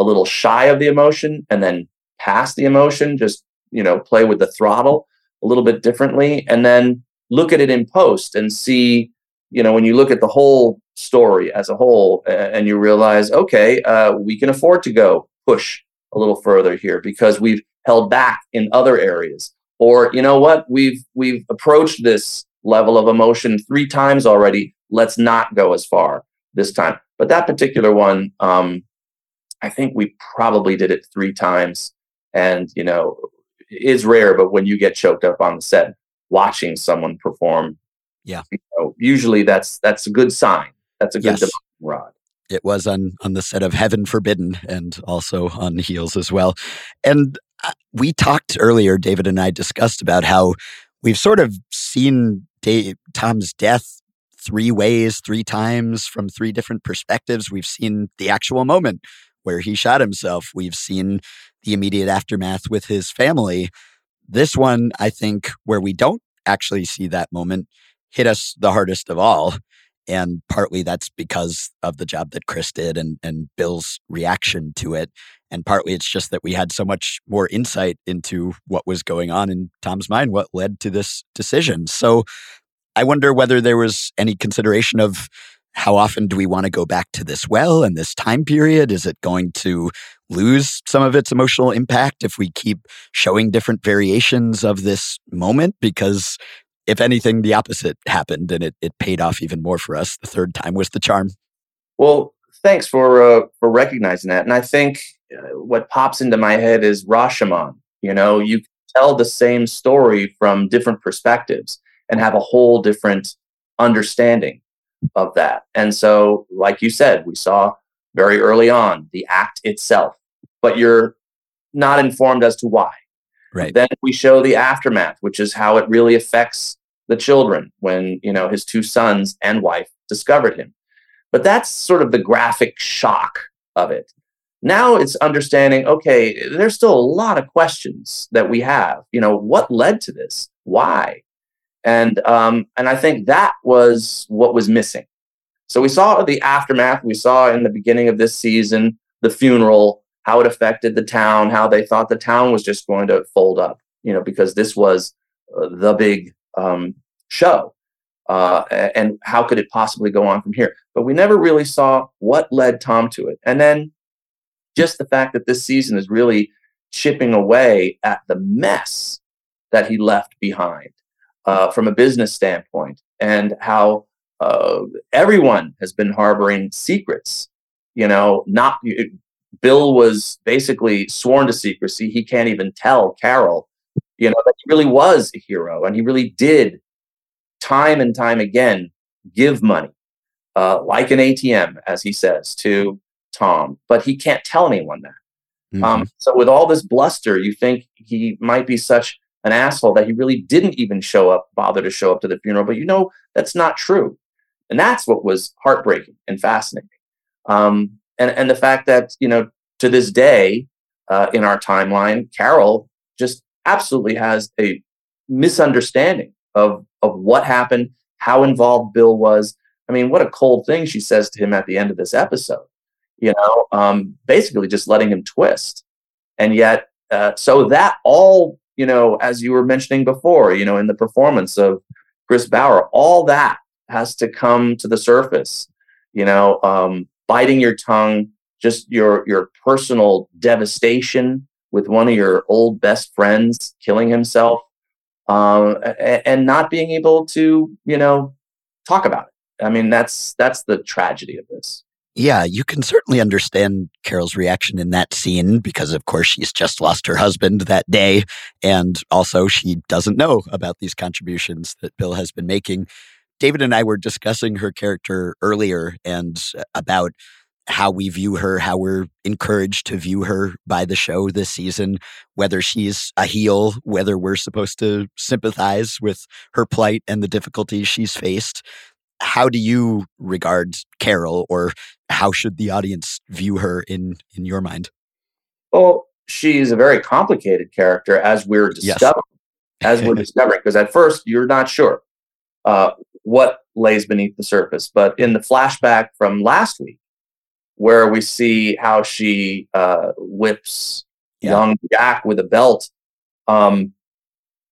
a 0.00 0.02
little 0.08 0.26
shy 0.40 0.64
of 0.72 0.78
the 0.78 0.90
emotion 0.94 1.30
and 1.50 1.60
then 1.64 1.76
pass 2.26 2.48
the 2.54 2.66
emotion, 2.72 3.18
just, 3.24 3.38
you 3.76 3.82
know, 3.86 3.96
play 4.10 4.24
with 4.30 4.38
the 4.40 4.50
throttle. 4.56 4.98
a 5.42 5.46
little 5.46 5.64
bit 5.64 5.82
differently, 5.82 6.44
and 6.48 6.64
then 6.64 7.02
look 7.30 7.52
at 7.52 7.60
it 7.60 7.70
in 7.70 7.86
post 7.86 8.34
and 8.34 8.52
see, 8.52 9.10
you 9.50 9.62
know, 9.62 9.72
when 9.72 9.84
you 9.84 9.94
look 9.94 10.10
at 10.10 10.20
the 10.20 10.26
whole 10.26 10.80
story 10.96 11.52
as 11.52 11.68
a 11.68 11.76
whole, 11.76 12.22
and 12.26 12.66
you 12.66 12.78
realize, 12.78 13.30
okay, 13.30 13.80
uh, 13.82 14.12
we 14.12 14.38
can 14.38 14.48
afford 14.48 14.82
to 14.82 14.92
go 14.92 15.28
push 15.46 15.80
a 16.14 16.18
little 16.18 16.40
further 16.42 16.76
here 16.76 17.00
because 17.00 17.40
we've 17.40 17.62
held 17.86 18.10
back 18.10 18.40
in 18.52 18.68
other 18.72 18.98
areas, 18.98 19.54
or 19.78 20.10
you 20.12 20.22
know 20.22 20.38
what, 20.40 20.68
we've 20.68 21.02
we've 21.14 21.44
approached 21.50 22.02
this 22.02 22.44
level 22.64 22.98
of 22.98 23.08
emotion 23.08 23.58
three 23.58 23.86
times 23.86 24.26
already. 24.26 24.74
Let's 24.90 25.18
not 25.18 25.54
go 25.54 25.72
as 25.72 25.84
far 25.86 26.24
this 26.54 26.72
time. 26.72 26.98
But 27.18 27.28
that 27.28 27.46
particular 27.46 27.92
one, 27.92 28.32
um, 28.40 28.82
I 29.62 29.68
think 29.68 29.92
we 29.94 30.14
probably 30.36 30.76
did 30.76 30.90
it 30.90 31.06
three 31.12 31.32
times, 31.32 31.92
and 32.32 32.70
you 32.76 32.84
know, 32.84 33.16
is 33.70 34.06
rare. 34.06 34.36
But 34.36 34.52
when 34.52 34.66
you 34.66 34.78
get 34.78 34.94
choked 34.94 35.24
up 35.24 35.40
on 35.40 35.56
the 35.56 35.62
set 35.62 35.94
watching 36.30 36.76
someone 36.76 37.18
perform, 37.18 37.78
Yeah. 38.24 38.42
you 38.52 38.58
know, 38.78 38.94
usually 38.98 39.42
that's 39.42 39.78
that's 39.80 40.06
a 40.06 40.10
good 40.10 40.32
sign. 40.32 40.68
That's 41.00 41.16
a 41.16 41.20
good 41.20 41.40
Yes. 41.40 41.50
rod. 41.80 42.12
It 42.50 42.64
was 42.64 42.86
on 42.86 43.12
on 43.22 43.32
the 43.34 43.42
set 43.42 43.62
of 43.62 43.74
Heaven 43.74 44.06
Forbidden 44.06 44.56
and 44.68 44.98
also 45.04 45.48
on 45.50 45.78
Heels 45.78 46.16
as 46.16 46.30
well. 46.32 46.54
And 47.04 47.38
uh, 47.64 47.72
we 47.92 48.12
talked 48.12 48.56
earlier, 48.60 48.96
David 48.96 49.26
and 49.26 49.40
I 49.40 49.50
discussed 49.50 50.00
about 50.00 50.22
how 50.24 50.54
we've 51.02 51.18
sort 51.18 51.40
of 51.40 51.56
seen 51.70 52.46
Dave, 52.60 52.96
Tom's 53.14 53.52
death 53.52 54.00
three 54.40 54.70
ways, 54.70 55.20
three 55.24 55.44
times 55.44 56.06
from 56.06 56.28
three 56.28 56.52
different 56.52 56.84
perspectives. 56.84 57.50
We've 57.50 57.66
seen 57.66 58.08
the 58.18 58.30
actual 58.30 58.64
moment 58.64 59.00
where 59.42 59.60
he 59.60 59.74
shot 59.74 60.00
himself. 60.00 60.50
We've 60.54 60.74
seen 60.74 61.20
the 61.64 61.72
immediate 61.72 62.08
aftermath 62.08 62.70
with 62.70 62.86
his 62.86 63.10
family. 63.10 63.68
This 64.28 64.56
one, 64.56 64.90
I 64.98 65.10
think, 65.10 65.50
where 65.64 65.80
we 65.80 65.92
don't 65.92 66.22
actually 66.46 66.84
see 66.84 67.08
that 67.08 67.32
moment, 67.32 67.68
hit 68.10 68.26
us 68.26 68.54
the 68.58 68.72
hardest 68.72 69.10
of 69.10 69.18
all. 69.18 69.54
And 70.06 70.42
partly 70.48 70.82
that's 70.82 71.10
because 71.10 71.70
of 71.82 71.98
the 71.98 72.06
job 72.06 72.30
that 72.30 72.46
Chris 72.46 72.72
did 72.72 72.96
and, 72.96 73.18
and 73.22 73.48
Bill's 73.56 74.00
reaction 74.08 74.72
to 74.76 74.94
it. 74.94 75.10
And 75.50 75.64
partly 75.64 75.94
it's 75.94 76.08
just 76.08 76.30
that 76.30 76.42
we 76.42 76.52
had 76.52 76.72
so 76.72 76.84
much 76.84 77.20
more 77.28 77.48
insight 77.48 77.98
into 78.06 78.54
what 78.66 78.86
was 78.86 79.02
going 79.02 79.30
on 79.30 79.50
in 79.50 79.70
Tom's 79.82 80.08
mind, 80.08 80.30
what 80.30 80.48
led 80.52 80.80
to 80.80 80.90
this 80.90 81.24
decision. 81.34 81.86
So 81.86 82.24
I 82.96 83.04
wonder 83.04 83.32
whether 83.32 83.60
there 83.60 83.76
was 83.76 84.12
any 84.18 84.34
consideration 84.34 85.00
of 85.00 85.28
how 85.72 85.96
often 85.96 86.26
do 86.26 86.36
we 86.36 86.46
want 86.46 86.64
to 86.64 86.70
go 86.70 86.84
back 86.84 87.06
to 87.12 87.22
this 87.22 87.48
well 87.48 87.84
and 87.84 87.96
this 87.96 88.14
time 88.14 88.44
period? 88.44 88.90
Is 88.90 89.06
it 89.06 89.16
going 89.20 89.52
to 89.52 89.90
lose 90.28 90.82
some 90.88 91.02
of 91.02 91.14
its 91.14 91.30
emotional 91.30 91.70
impact 91.70 92.24
if 92.24 92.36
we 92.36 92.50
keep 92.50 92.80
showing 93.12 93.50
different 93.50 93.84
variations 93.84 94.64
of 94.64 94.82
this 94.82 95.18
moment? 95.30 95.76
Because 95.80 96.36
if 96.88 97.00
anything, 97.00 97.42
the 97.42 97.54
opposite 97.54 97.96
happened 98.08 98.50
and 98.50 98.64
it, 98.64 98.74
it 98.80 98.92
paid 98.98 99.20
off 99.20 99.40
even 99.42 99.62
more 99.62 99.78
for 99.78 99.94
us. 99.94 100.16
The 100.18 100.26
third 100.26 100.54
time 100.54 100.74
was 100.74 100.90
the 100.90 101.00
charm. 101.00 101.30
Well, 101.96 102.34
thanks 102.62 102.86
for 102.86 103.22
uh, 103.22 103.46
for 103.60 103.70
recognizing 103.70 104.30
that. 104.30 104.44
And 104.44 104.52
I 104.52 104.60
think 104.60 105.02
Uh, 105.36 105.58
what 105.58 105.90
pops 105.90 106.20
into 106.20 106.36
my 106.36 106.54
head 106.54 106.84
is 106.84 107.04
Rashomon. 107.04 107.76
You 108.02 108.14
know, 108.14 108.38
you 108.38 108.58
can 108.58 108.66
tell 108.96 109.14
the 109.14 109.24
same 109.24 109.66
story 109.66 110.34
from 110.38 110.68
different 110.68 111.02
perspectives 111.02 111.80
and 112.10 112.20
have 112.20 112.34
a 112.34 112.40
whole 112.40 112.80
different 112.80 113.36
understanding 113.78 114.60
of 115.14 115.34
that. 115.34 115.64
And 115.74 115.94
so, 115.94 116.46
like 116.50 116.82
you 116.82 116.90
said, 116.90 117.26
we 117.26 117.34
saw 117.34 117.74
very 118.14 118.40
early 118.40 118.70
on 118.70 119.08
the 119.12 119.26
act 119.28 119.60
itself, 119.64 120.16
but 120.62 120.78
you're 120.78 121.16
not 121.72 121.98
informed 121.98 122.42
as 122.42 122.56
to 122.56 122.66
why. 122.66 122.92
Right. 123.54 123.72
Then 123.72 123.88
we 124.02 124.12
show 124.12 124.42
the 124.42 124.56
aftermath, 124.56 125.18
which 125.20 125.40
is 125.40 125.52
how 125.54 125.76
it 125.76 125.88
really 125.88 126.14
affects 126.14 126.76
the 127.08 127.16
children 127.16 127.72
when, 127.80 128.20
you 128.22 128.32
know, 128.32 128.48
his 128.48 128.64
two 128.64 128.82
sons 128.82 129.36
and 129.40 129.62
wife 129.62 129.88
discovered 130.08 130.56
him. 130.56 130.74
But 131.32 131.44
that's 131.44 131.68
sort 131.68 132.02
of 132.02 132.12
the 132.12 132.18
graphic 132.18 132.78
shock 132.78 133.38
of 133.76 133.90
it. 133.90 134.12
Now 134.62 134.96
it's 134.96 135.16
understanding, 135.16 135.86
okay, 135.86 136.48
there's 136.48 136.74
still 136.74 136.94
a 136.94 137.00
lot 137.00 137.38
of 137.38 137.46
questions 137.48 138.28
that 138.32 138.50
we 138.50 138.60
have. 138.60 139.04
You 139.12 139.20
know, 139.20 139.36
what 139.36 139.70
led 139.70 140.00
to 140.02 140.12
this? 140.12 140.48
Why? 140.64 141.22
And 141.84 142.18
um, 142.26 142.66
and 142.76 142.88
I 142.88 142.96
think 142.96 143.26
that 143.26 143.54
was 143.62 144.26
what 144.28 144.54
was 144.54 144.68
missing. 144.68 145.06
So 145.68 145.80
we 145.80 145.88
saw 145.88 146.22
the 146.22 146.40
aftermath. 146.40 147.04
We 147.04 147.14
saw 147.14 147.52
in 147.52 147.62
the 147.62 147.70
beginning 147.70 148.08
of 148.08 148.18
this 148.18 148.34
season 148.34 148.98
the 149.22 149.30
funeral, 149.30 150.02
how 150.22 150.40
it 150.40 150.46
affected 150.46 150.94
the 150.94 151.04
town, 151.04 151.50
how 151.50 151.68
they 151.68 151.86
thought 151.86 152.08
the 152.08 152.16
town 152.16 152.52
was 152.52 152.62
just 152.62 152.86
going 152.86 153.06
to 153.08 153.24
fold 153.34 153.58
up, 153.58 153.78
you 154.02 154.12
know, 154.12 154.22
because 154.22 154.54
this 154.54 154.74
was 154.74 155.14
uh, 155.56 155.68
the 155.70 155.92
big 155.94 156.34
um, 156.56 156.94
show. 157.28 157.74
Uh, 158.28 158.64
and 158.94 159.18
how 159.22 159.42
could 159.42 159.58
it 159.58 159.70
possibly 159.70 160.10
go 160.10 160.26
on 160.26 160.42
from 160.42 160.52
here? 160.52 160.74
But 160.94 161.02
we 161.02 161.14
never 161.14 161.36
really 161.38 161.64
saw 161.64 162.08
what 162.18 162.52
led 162.52 162.80
Tom 162.80 163.08
to 163.10 163.28
it. 163.28 163.38
And 163.44 163.58
then 163.60 163.92
just 164.76 164.98
the 164.98 165.06
fact 165.06 165.32
that 165.32 165.46
this 165.46 165.64
season 165.64 165.98
is 165.98 166.08
really 166.10 166.50
chipping 166.92 167.34
away 167.34 167.98
at 168.02 168.20
the 168.28 168.36
mess 168.36 169.20
that 169.72 169.90
he 169.90 169.98
left 169.98 170.34
behind 170.40 170.90
uh, 171.44 171.70
from 171.70 171.88
a 171.88 171.92
business 171.94 172.32
standpoint 172.32 173.02
and 173.20 173.54
how 173.60 174.06
uh, 174.40 174.80
everyone 175.12 175.74
has 175.80 175.92
been 175.92 176.12
harboring 176.12 176.70
secrets. 176.72 177.48
You 177.94 178.08
know, 178.08 178.44
not 178.46 178.78
it- 178.82 179.12
Bill 179.62 179.94
was 179.94 180.38
basically 180.44 181.08
sworn 181.08 181.46
to 181.46 181.52
secrecy. 181.52 182.10
He 182.10 182.22
can't 182.22 182.48
even 182.48 182.70
tell 182.76 183.14
Carol, 183.20 183.68
you 184.18 184.28
know, 184.28 184.36
that 184.44 184.54
he 184.58 184.70
really 184.70 184.84
was 184.84 185.32
a 185.34 185.38
hero 185.38 185.84
and 185.84 185.96
he 185.96 186.02
really 186.02 186.30
did 186.30 186.80
time 187.60 188.00
and 188.00 188.14
time 188.14 188.40
again 188.40 188.90
give 189.34 189.62
money, 189.62 189.88
uh, 190.54 190.82
like 190.84 191.10
an 191.10 191.18
ATM, 191.18 191.76
as 191.86 192.02
he 192.02 192.12
says 192.12 192.54
to 192.56 193.00
Tom, 193.38 193.78
but 193.88 194.04
he 194.04 194.16
can't 194.16 194.42
tell 194.44 194.66
anyone 194.66 195.02
that. 195.02 195.12
Um, 195.84 196.10
so 196.18 196.36
with 196.36 196.48
all 196.48 196.66
this 196.66 196.82
bluster, 196.82 197.38
you 197.38 197.52
think 197.52 197.86
he 197.94 198.38
might 198.40 198.66
be 198.66 198.76
such 198.76 199.18
an 199.44 199.52
asshole 199.52 199.92
that 199.94 200.06
he 200.06 200.12
really 200.12 200.40
didn't 200.40 200.74
even 200.74 201.00
show 201.00 201.30
up, 201.30 201.48
bother 201.54 201.82
to 201.82 201.90
show 201.90 202.12
up 202.12 202.20
to 202.22 202.28
the 202.28 202.38
funeral. 202.40 202.64
But 202.64 202.76
you 202.76 202.84
know 202.84 203.10
that's 203.34 203.54
not 203.54 203.76
true, 203.76 204.18
and 204.70 204.80
that's 204.80 205.06
what 205.06 205.24
was 205.24 205.54
heartbreaking 205.62 206.16
and 206.26 206.40
fascinating. 206.40 206.88
Um, 207.46 207.98
and 208.18 208.30
and 208.30 208.50
the 208.50 208.56
fact 208.56 208.86
that 208.86 209.14
you 209.20 209.28
know 209.28 209.50
to 209.78 209.88
this 209.88 210.10
day 210.10 210.66
uh, 211.08 211.28
in 211.32 211.44
our 211.44 211.58
timeline, 211.58 212.34
Carol 212.36 212.88
just 213.18 213.42
absolutely 213.66 214.14
has 214.14 214.50
a 214.58 214.82
misunderstanding 215.28 216.32
of 216.54 216.84
of 217.02 217.18
what 217.18 217.44
happened, 217.44 217.90
how 218.16 218.42
involved 218.42 218.94
Bill 218.94 219.16
was. 219.16 219.54
I 219.88 219.92
mean, 219.92 220.10
what 220.10 220.22
a 220.22 220.30
cold 220.30 220.66
thing 220.66 220.84
she 220.84 221.00
says 221.00 221.30
to 221.30 221.42
him 221.42 221.54
at 221.54 221.66
the 221.66 221.78
end 221.78 221.90
of 221.90 221.96
this 221.96 222.12
episode. 222.12 222.66
You 223.18 223.34
know, 223.36 223.66
um, 223.72 224.16
basically 224.26 224.68
just 224.68 224.88
letting 224.88 225.10
him 225.10 225.24
twist. 225.24 225.84
And 226.38 226.54
yet, 226.54 226.88
uh, 227.10 227.34
so 227.36 227.68
that 227.68 227.96
all, 228.04 228.58
you 228.76 228.86
know, 228.86 229.16
as 229.16 229.42
you 229.42 229.52
were 229.52 229.64
mentioning 229.64 230.04
before, 230.04 230.54
you 230.54 230.64
know, 230.64 230.76
in 230.76 230.86
the 230.86 230.94
performance 230.94 231.58
of 231.58 231.82
Chris 232.28 232.46
Bauer, 232.46 232.88
all 232.92 233.24
that 233.24 233.58
has 233.88 234.14
to 234.16 234.28
come 234.28 234.76
to 234.76 234.86
the 234.86 234.96
surface. 234.96 235.68
You 236.12 236.24
know, 236.24 236.60
um, 236.62 237.08
biting 237.26 237.60
your 237.60 237.74
tongue, 237.74 238.28
just 238.60 238.90
your 238.90 239.24
your 239.26 239.50
personal 239.64 240.28
devastation 240.38 241.46
with 241.70 241.88
one 241.88 242.08
of 242.08 242.14
your 242.14 242.44
old 242.48 242.80
best 242.80 243.14
friends 243.14 243.74
killing 243.84 244.08
himself, 244.08 244.60
um, 245.28 245.76
and 245.98 246.46
not 246.46 246.70
being 246.70 246.90
able 246.92 247.26
to, 247.26 247.76
you 247.84 247.98
know, 247.98 248.34
talk 248.86 249.04
about 249.04 249.26
it. 249.26 249.64
I 249.64 249.70
mean, 249.70 249.90
that's 249.90 250.34
that's 250.34 250.62
the 250.64 250.78
tragedy 250.78 251.36
of 251.36 251.46
this. 251.48 251.84
Yeah, 252.18 252.42
you 252.42 252.64
can 252.64 252.82
certainly 252.82 253.20
understand 253.20 253.90
Carol's 254.02 254.34
reaction 254.34 254.80
in 254.80 254.90
that 254.90 255.14
scene 255.14 255.60
because, 255.60 255.92
of 255.92 256.04
course, 256.04 256.26
she's 256.26 256.52
just 256.52 256.80
lost 256.80 257.06
her 257.06 257.14
husband 257.14 257.60
that 257.62 257.88
day. 257.88 258.24
And 258.60 259.00
also, 259.08 259.46
she 259.46 259.76
doesn't 259.88 260.16
know 260.16 260.42
about 260.50 260.78
these 260.80 260.96
contributions 260.96 261.76
that 261.80 261.96
Bill 261.96 262.14
has 262.14 262.32
been 262.32 262.46
making. 262.46 262.88
David 263.38 263.62
and 263.62 263.72
I 263.72 263.84
were 263.84 263.96
discussing 263.96 264.56
her 264.56 264.72
character 264.72 265.36
earlier 265.42 265.94
and 266.04 266.42
about 266.74 267.12
how 267.68 267.92
we 267.92 268.08
view 268.08 268.34
her, 268.34 268.58
how 268.58 268.76
we're 268.76 269.06
encouraged 269.24 269.86
to 269.86 269.96
view 269.96 270.24
her 270.24 270.54
by 270.66 270.84
the 270.84 270.96
show 270.96 271.30
this 271.30 271.50
season, 271.50 271.98
whether 272.34 272.60
she's 272.60 273.12
a 273.16 273.26
heel, 273.26 273.74
whether 273.84 274.18
we're 274.18 274.34
supposed 274.34 274.80
to 274.80 275.06
sympathize 275.16 275.98
with 276.02 276.26
her 276.54 276.66
plight 276.66 277.04
and 277.06 277.22
the 277.22 277.28
difficulties 277.28 277.86
she's 277.86 278.16
faced. 278.16 278.64
How 279.20 279.48
do 279.48 279.58
you 279.58 280.04
regard 280.18 280.76
Carol, 280.98 281.46
or 281.48 281.72
how 282.08 282.32
should 282.32 282.56
the 282.56 282.70
audience 282.70 283.20
view 283.28 283.58
her 283.58 283.82
in 283.82 284.16
in 284.36 284.44
your 284.44 284.60
mind? 284.60 284.90
Well, 285.72 286.06
she's 286.26 286.70
a 286.70 286.76
very 286.76 287.00
complicated 287.00 287.72
character 287.72 288.18
as 288.18 288.46
we're 288.46 288.72
Yes. 288.80 288.98
discovering. 288.98 289.22
As 289.82 290.02
we're 290.02 290.14
discovering, 290.26 290.60
because 290.60 290.76
at 290.76 290.92
first 290.92 291.22
you're 291.26 291.46
not 291.46 291.68
sure 291.68 292.02
uh, 292.64 292.90
what 293.22 293.60
lays 293.76 294.06
beneath 294.06 294.36
the 294.36 294.42
surface. 294.42 294.90
But 294.92 295.18
in 295.18 295.32
the 295.32 295.40
flashback 295.40 296.08
from 296.16 296.42
last 296.42 296.80
week, 296.80 296.98
where 297.76 298.08
we 298.08 298.20
see 298.20 298.76
how 298.76 299.02
she 299.02 299.68
uh, 299.74 300.12
whips 300.16 301.04
young 301.40 301.76
Jack 301.92 302.24
with 302.24 302.40
a 302.40 302.44
belt, 302.44 302.90
um, 303.46 303.92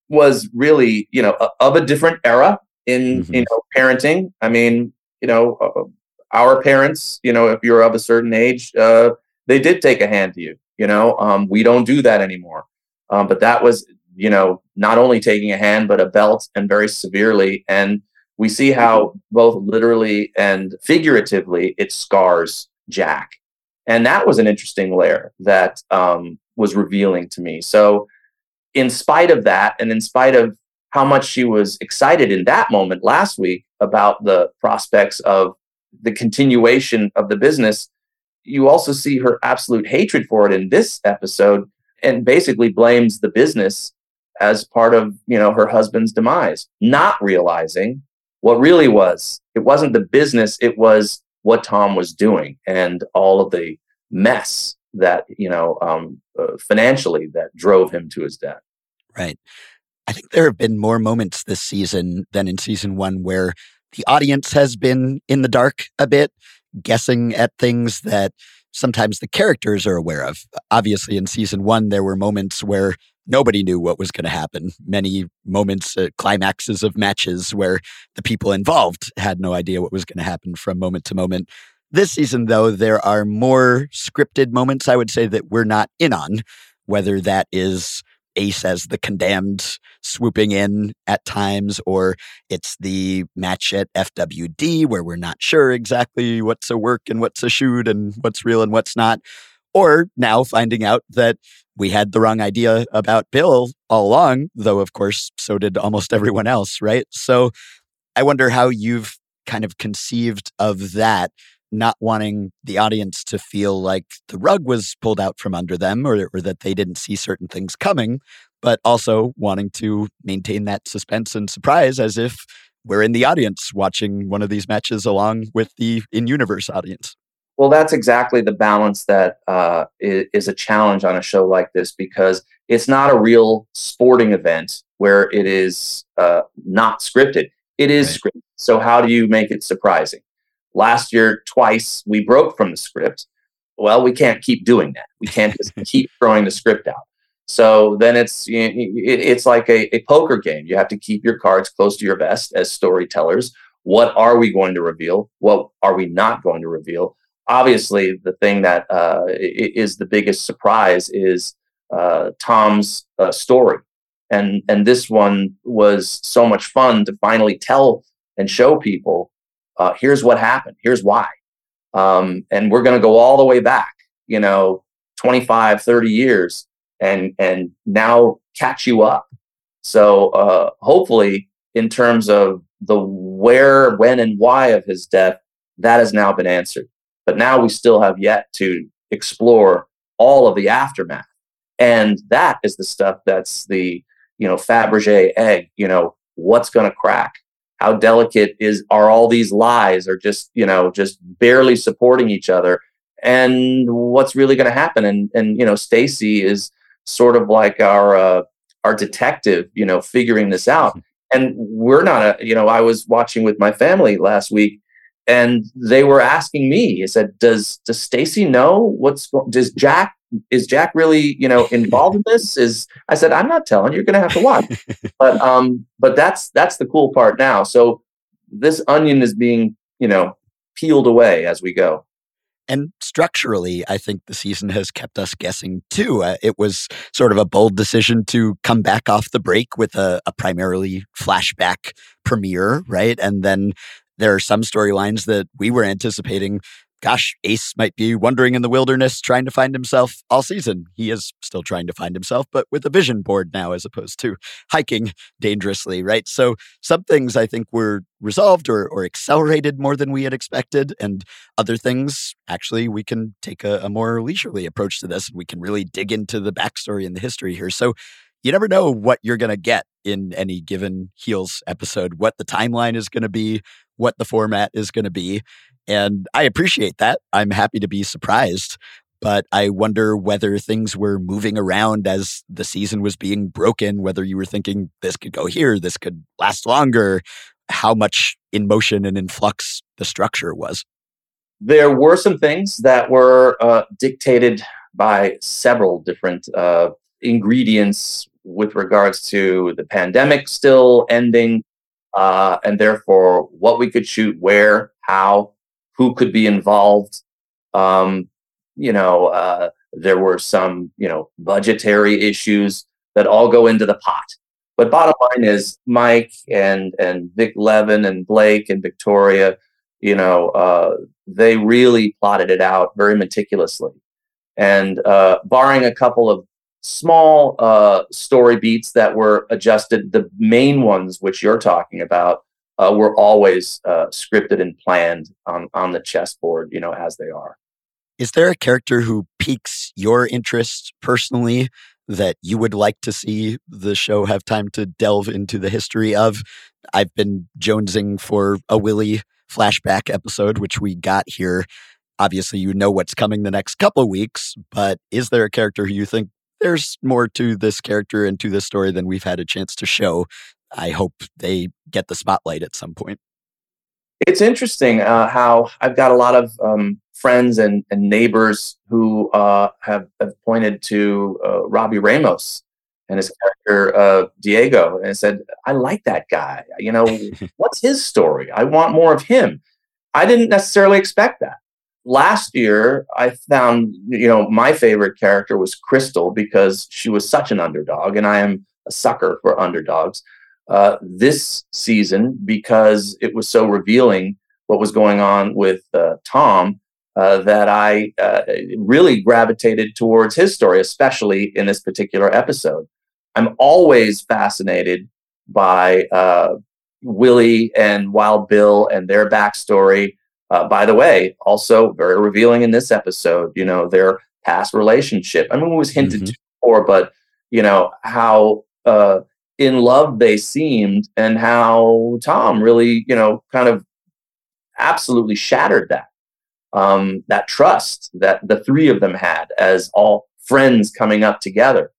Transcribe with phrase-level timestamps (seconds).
[0.08, 3.34] was really, you know, of a different era in Mm-hmm.
[3.34, 4.32] you know parenting.
[4.40, 5.84] I mean, you know, uh,
[6.32, 9.10] our parents, you know, if you're of a certain age, uh,
[9.46, 10.56] they did take a hand to you.
[10.78, 12.64] You know, um, we don't do that anymore.
[13.10, 16.68] Um, but that was, you know, not only taking a hand, but a belt and
[16.68, 17.64] very severely.
[17.68, 18.02] And
[18.36, 23.30] we see how both literally and figuratively it scars Jack.
[23.86, 27.60] And that was an interesting layer that um, was revealing to me.
[27.62, 28.08] So,
[28.74, 30.58] in spite of that, and in spite of
[30.96, 35.54] how much she was excited in that moment last week about the prospects of
[36.00, 37.90] the continuation of the business,
[38.44, 41.70] you also see her absolute hatred for it in this episode
[42.02, 43.92] and basically blames the business
[44.40, 48.02] as part of you know her husband's demise not realizing
[48.42, 53.40] what really was it wasn't the business it was what tom was doing and all
[53.40, 53.78] of the
[54.10, 58.60] mess that you know um, uh, financially that drove him to his death
[59.16, 59.38] Right.
[60.08, 63.52] I think there have been more moments this season than in season one where
[63.96, 66.32] the audience has been in the dark a bit,
[66.82, 68.32] guessing at things that
[68.72, 70.38] sometimes the characters are aware of.
[70.70, 72.94] Obviously, in season one, there were moments where
[73.26, 74.70] nobody knew what was going to happen.
[74.86, 77.80] Many moments, uh, climaxes of matches where
[78.14, 81.48] the people involved had no idea what was going to happen from moment to moment.
[81.90, 86.12] This season, though, there are more scripted moments, I would say, that we're not in
[86.12, 86.40] on,
[86.84, 88.02] whether that is
[88.36, 92.16] Ace as the condemned swooping in at times, or
[92.48, 97.42] it's the match at FWD where we're not sure exactly what's a work and what's
[97.42, 99.20] a shoot and what's real and what's not.
[99.74, 101.36] Or now finding out that
[101.76, 106.12] we had the wrong idea about Bill all along, though, of course, so did almost
[106.12, 107.06] everyone else, right?
[107.10, 107.50] So
[108.14, 111.30] I wonder how you've kind of conceived of that
[111.72, 116.06] not wanting the audience to feel like the rug was pulled out from under them
[116.06, 118.20] or, or that they didn't see certain things coming,
[118.62, 122.44] but also wanting to maintain that suspense and surprise as if
[122.84, 127.16] we're in the audience watching one of these matches along with the in universe audience.
[127.56, 131.92] Well, that's exactly the balance that uh, is a challenge on a show like this
[131.92, 137.50] because it's not a real sporting event where it is uh, not scripted.
[137.78, 138.42] It is scripted.
[138.56, 140.20] So, how do you make it surprising?
[140.74, 143.26] Last year, twice we broke from the script.
[143.78, 145.06] Well, we can't keep doing that.
[145.20, 147.04] We can't just keep throwing the script out.
[147.48, 150.66] So then it's it's like a, a poker game.
[150.66, 153.52] You have to keep your cards close to your vest as storytellers.
[153.84, 155.30] What are we going to reveal?
[155.38, 157.16] What are we not going to reveal?
[157.48, 161.54] Obviously, the thing that uh, is the biggest surprise is
[161.92, 163.78] uh, Tom's uh, story,
[164.30, 168.04] and and this one was so much fun to finally tell
[168.36, 169.30] and show people.
[169.76, 170.76] Uh, here's what happened.
[170.82, 171.28] Here's why
[171.96, 173.94] um, and we're going to go all the way back
[174.26, 174.84] you know
[175.16, 176.66] 25 30 years
[177.00, 179.26] and and now catch you up.
[179.82, 185.38] So uh, hopefully in terms of the where when and why of his death
[185.78, 186.88] that has now been answered.
[187.24, 189.86] But now we still have yet to explore
[190.18, 191.26] all of the aftermath.
[191.78, 194.02] And that is the stuff that's the
[194.38, 197.34] you know fabergé egg you know what's going to crack?
[197.78, 202.48] How delicate is are all these lies are just you know just barely supporting each
[202.48, 202.80] other?
[203.22, 205.04] And what's really going to happen?
[205.04, 206.70] And and you know stacy is
[207.06, 208.42] sort of like our uh,
[208.84, 210.98] our detective you know figuring this out.
[211.32, 214.80] And we're not a you know i was watching with my family last week
[215.26, 220.14] and they were asking me i said does does stacy know what's go- does jack
[220.50, 222.56] is jack really you know involved in this?
[222.56, 224.86] Is i said i'm not telling you're gonna have to watch.
[225.18, 227.64] But um but that's that's the cool part now.
[227.64, 228.02] So
[228.50, 230.36] this onion is being you know
[230.76, 232.05] peeled away as we go
[232.68, 236.22] And structurally, I think the season has kept us guessing too.
[236.22, 239.94] Uh, it was sort of a bold decision to come back off the break with
[239.94, 241.92] a, a primarily flashback
[242.24, 243.18] premiere, right?
[243.20, 243.72] And then
[244.18, 246.60] there are some storylines that we were anticipating.
[247.06, 250.86] Gosh, Ace might be wandering in the wilderness trying to find himself all season.
[250.94, 254.18] He is still trying to find himself, but with a vision board now as opposed
[254.22, 254.34] to
[254.72, 256.26] hiking dangerously, right?
[256.26, 260.94] So some things I think were resolved or, or accelerated more than we had expected.
[260.98, 261.22] And
[261.56, 265.44] other things, actually, we can take a, a more leisurely approach to this and we
[265.44, 267.70] can really dig into the backstory and the history here.
[267.70, 267.94] So
[268.42, 272.44] you never know what you're going to get in any given Heels episode, what the
[272.44, 273.60] timeline is going to be,
[273.96, 275.42] what the format is going to be.
[275.88, 277.20] And I appreciate that.
[277.32, 278.76] I'm happy to be surprised.
[279.20, 284.22] But I wonder whether things were moving around as the season was being broken, whether
[284.22, 287.22] you were thinking this could go here, this could last longer,
[287.70, 290.84] how much in motion and in flux the structure was.
[291.60, 294.62] there were some things that were uh, dictated
[294.94, 296.90] by several different uh,
[297.22, 301.62] ingredients with regards to the pandemic still ending,
[302.16, 305.52] uh, and therefore what we could shoot, where, how,
[305.96, 307.22] who could be involved.
[307.74, 308.28] Um,
[308.74, 313.94] you know, uh, there were some, you know, budgetary issues that all go into the
[313.94, 314.24] pot.
[314.76, 319.56] But bottom line is Mike and and Vic Levin and Blake and Victoria,
[320.00, 323.92] you know, uh, they really plotted it out very meticulously.
[324.58, 326.46] And uh, barring a couple of
[326.86, 332.44] small uh, story beats that were adjusted, the main ones which you're talking about
[332.78, 337.30] uh, were always uh, scripted and planned on on the chessboard, you know, as they
[337.30, 337.56] are.
[338.18, 341.68] Is there a character who piques your interest personally
[342.08, 346.14] that you would like to see the show have time to delve into the history
[346.14, 346.42] of?
[346.94, 351.64] I've been jonesing for a Willie flashback episode, which we got here.
[352.18, 355.84] Obviously, you know what's coming the next couple of weeks, but is there a character
[355.84, 356.30] who you think
[356.66, 359.86] there's more to this character and to this story than we've had a chance to
[359.86, 360.26] show?
[360.76, 363.20] I hope they get the spotlight at some point.
[364.26, 369.30] It's interesting uh, how I've got a lot of um, friends and, and neighbors who
[369.30, 372.64] uh, have, have pointed to uh, Robbie Ramos
[373.08, 376.64] and his character uh, Diego and said, "I like that guy.
[376.78, 377.06] You know,
[377.58, 378.50] what's his story?
[378.50, 379.62] I want more of him."
[380.14, 381.58] I didn't necessarily expect that.
[382.08, 387.50] Last year, I found you know my favorite character was Crystal because she was such
[387.50, 390.22] an underdog, and I am a sucker for underdogs.
[390.68, 396.80] Uh, this season, because it was so revealing what was going on with uh, Tom,
[397.16, 398.42] uh, that I uh,
[398.76, 402.86] really gravitated towards his story, especially in this particular episode.
[403.34, 405.08] I'm always fascinated
[405.48, 406.56] by uh,
[407.02, 410.16] Willie and Wild Bill and their backstory.
[410.50, 415.48] Uh, by the way, also very revealing in this episode, you know, their past relationship.
[415.50, 416.26] I mean, it was hinted Mm-hmm.
[416.26, 417.12] to before, but,
[417.50, 419.20] you know, how uh,
[419.58, 423.84] in love they seemed and how Tom really, you know, kind of
[424.78, 426.08] absolutely shattered that.
[426.72, 431.90] Um, that trust that the three of them had as all friends coming up together.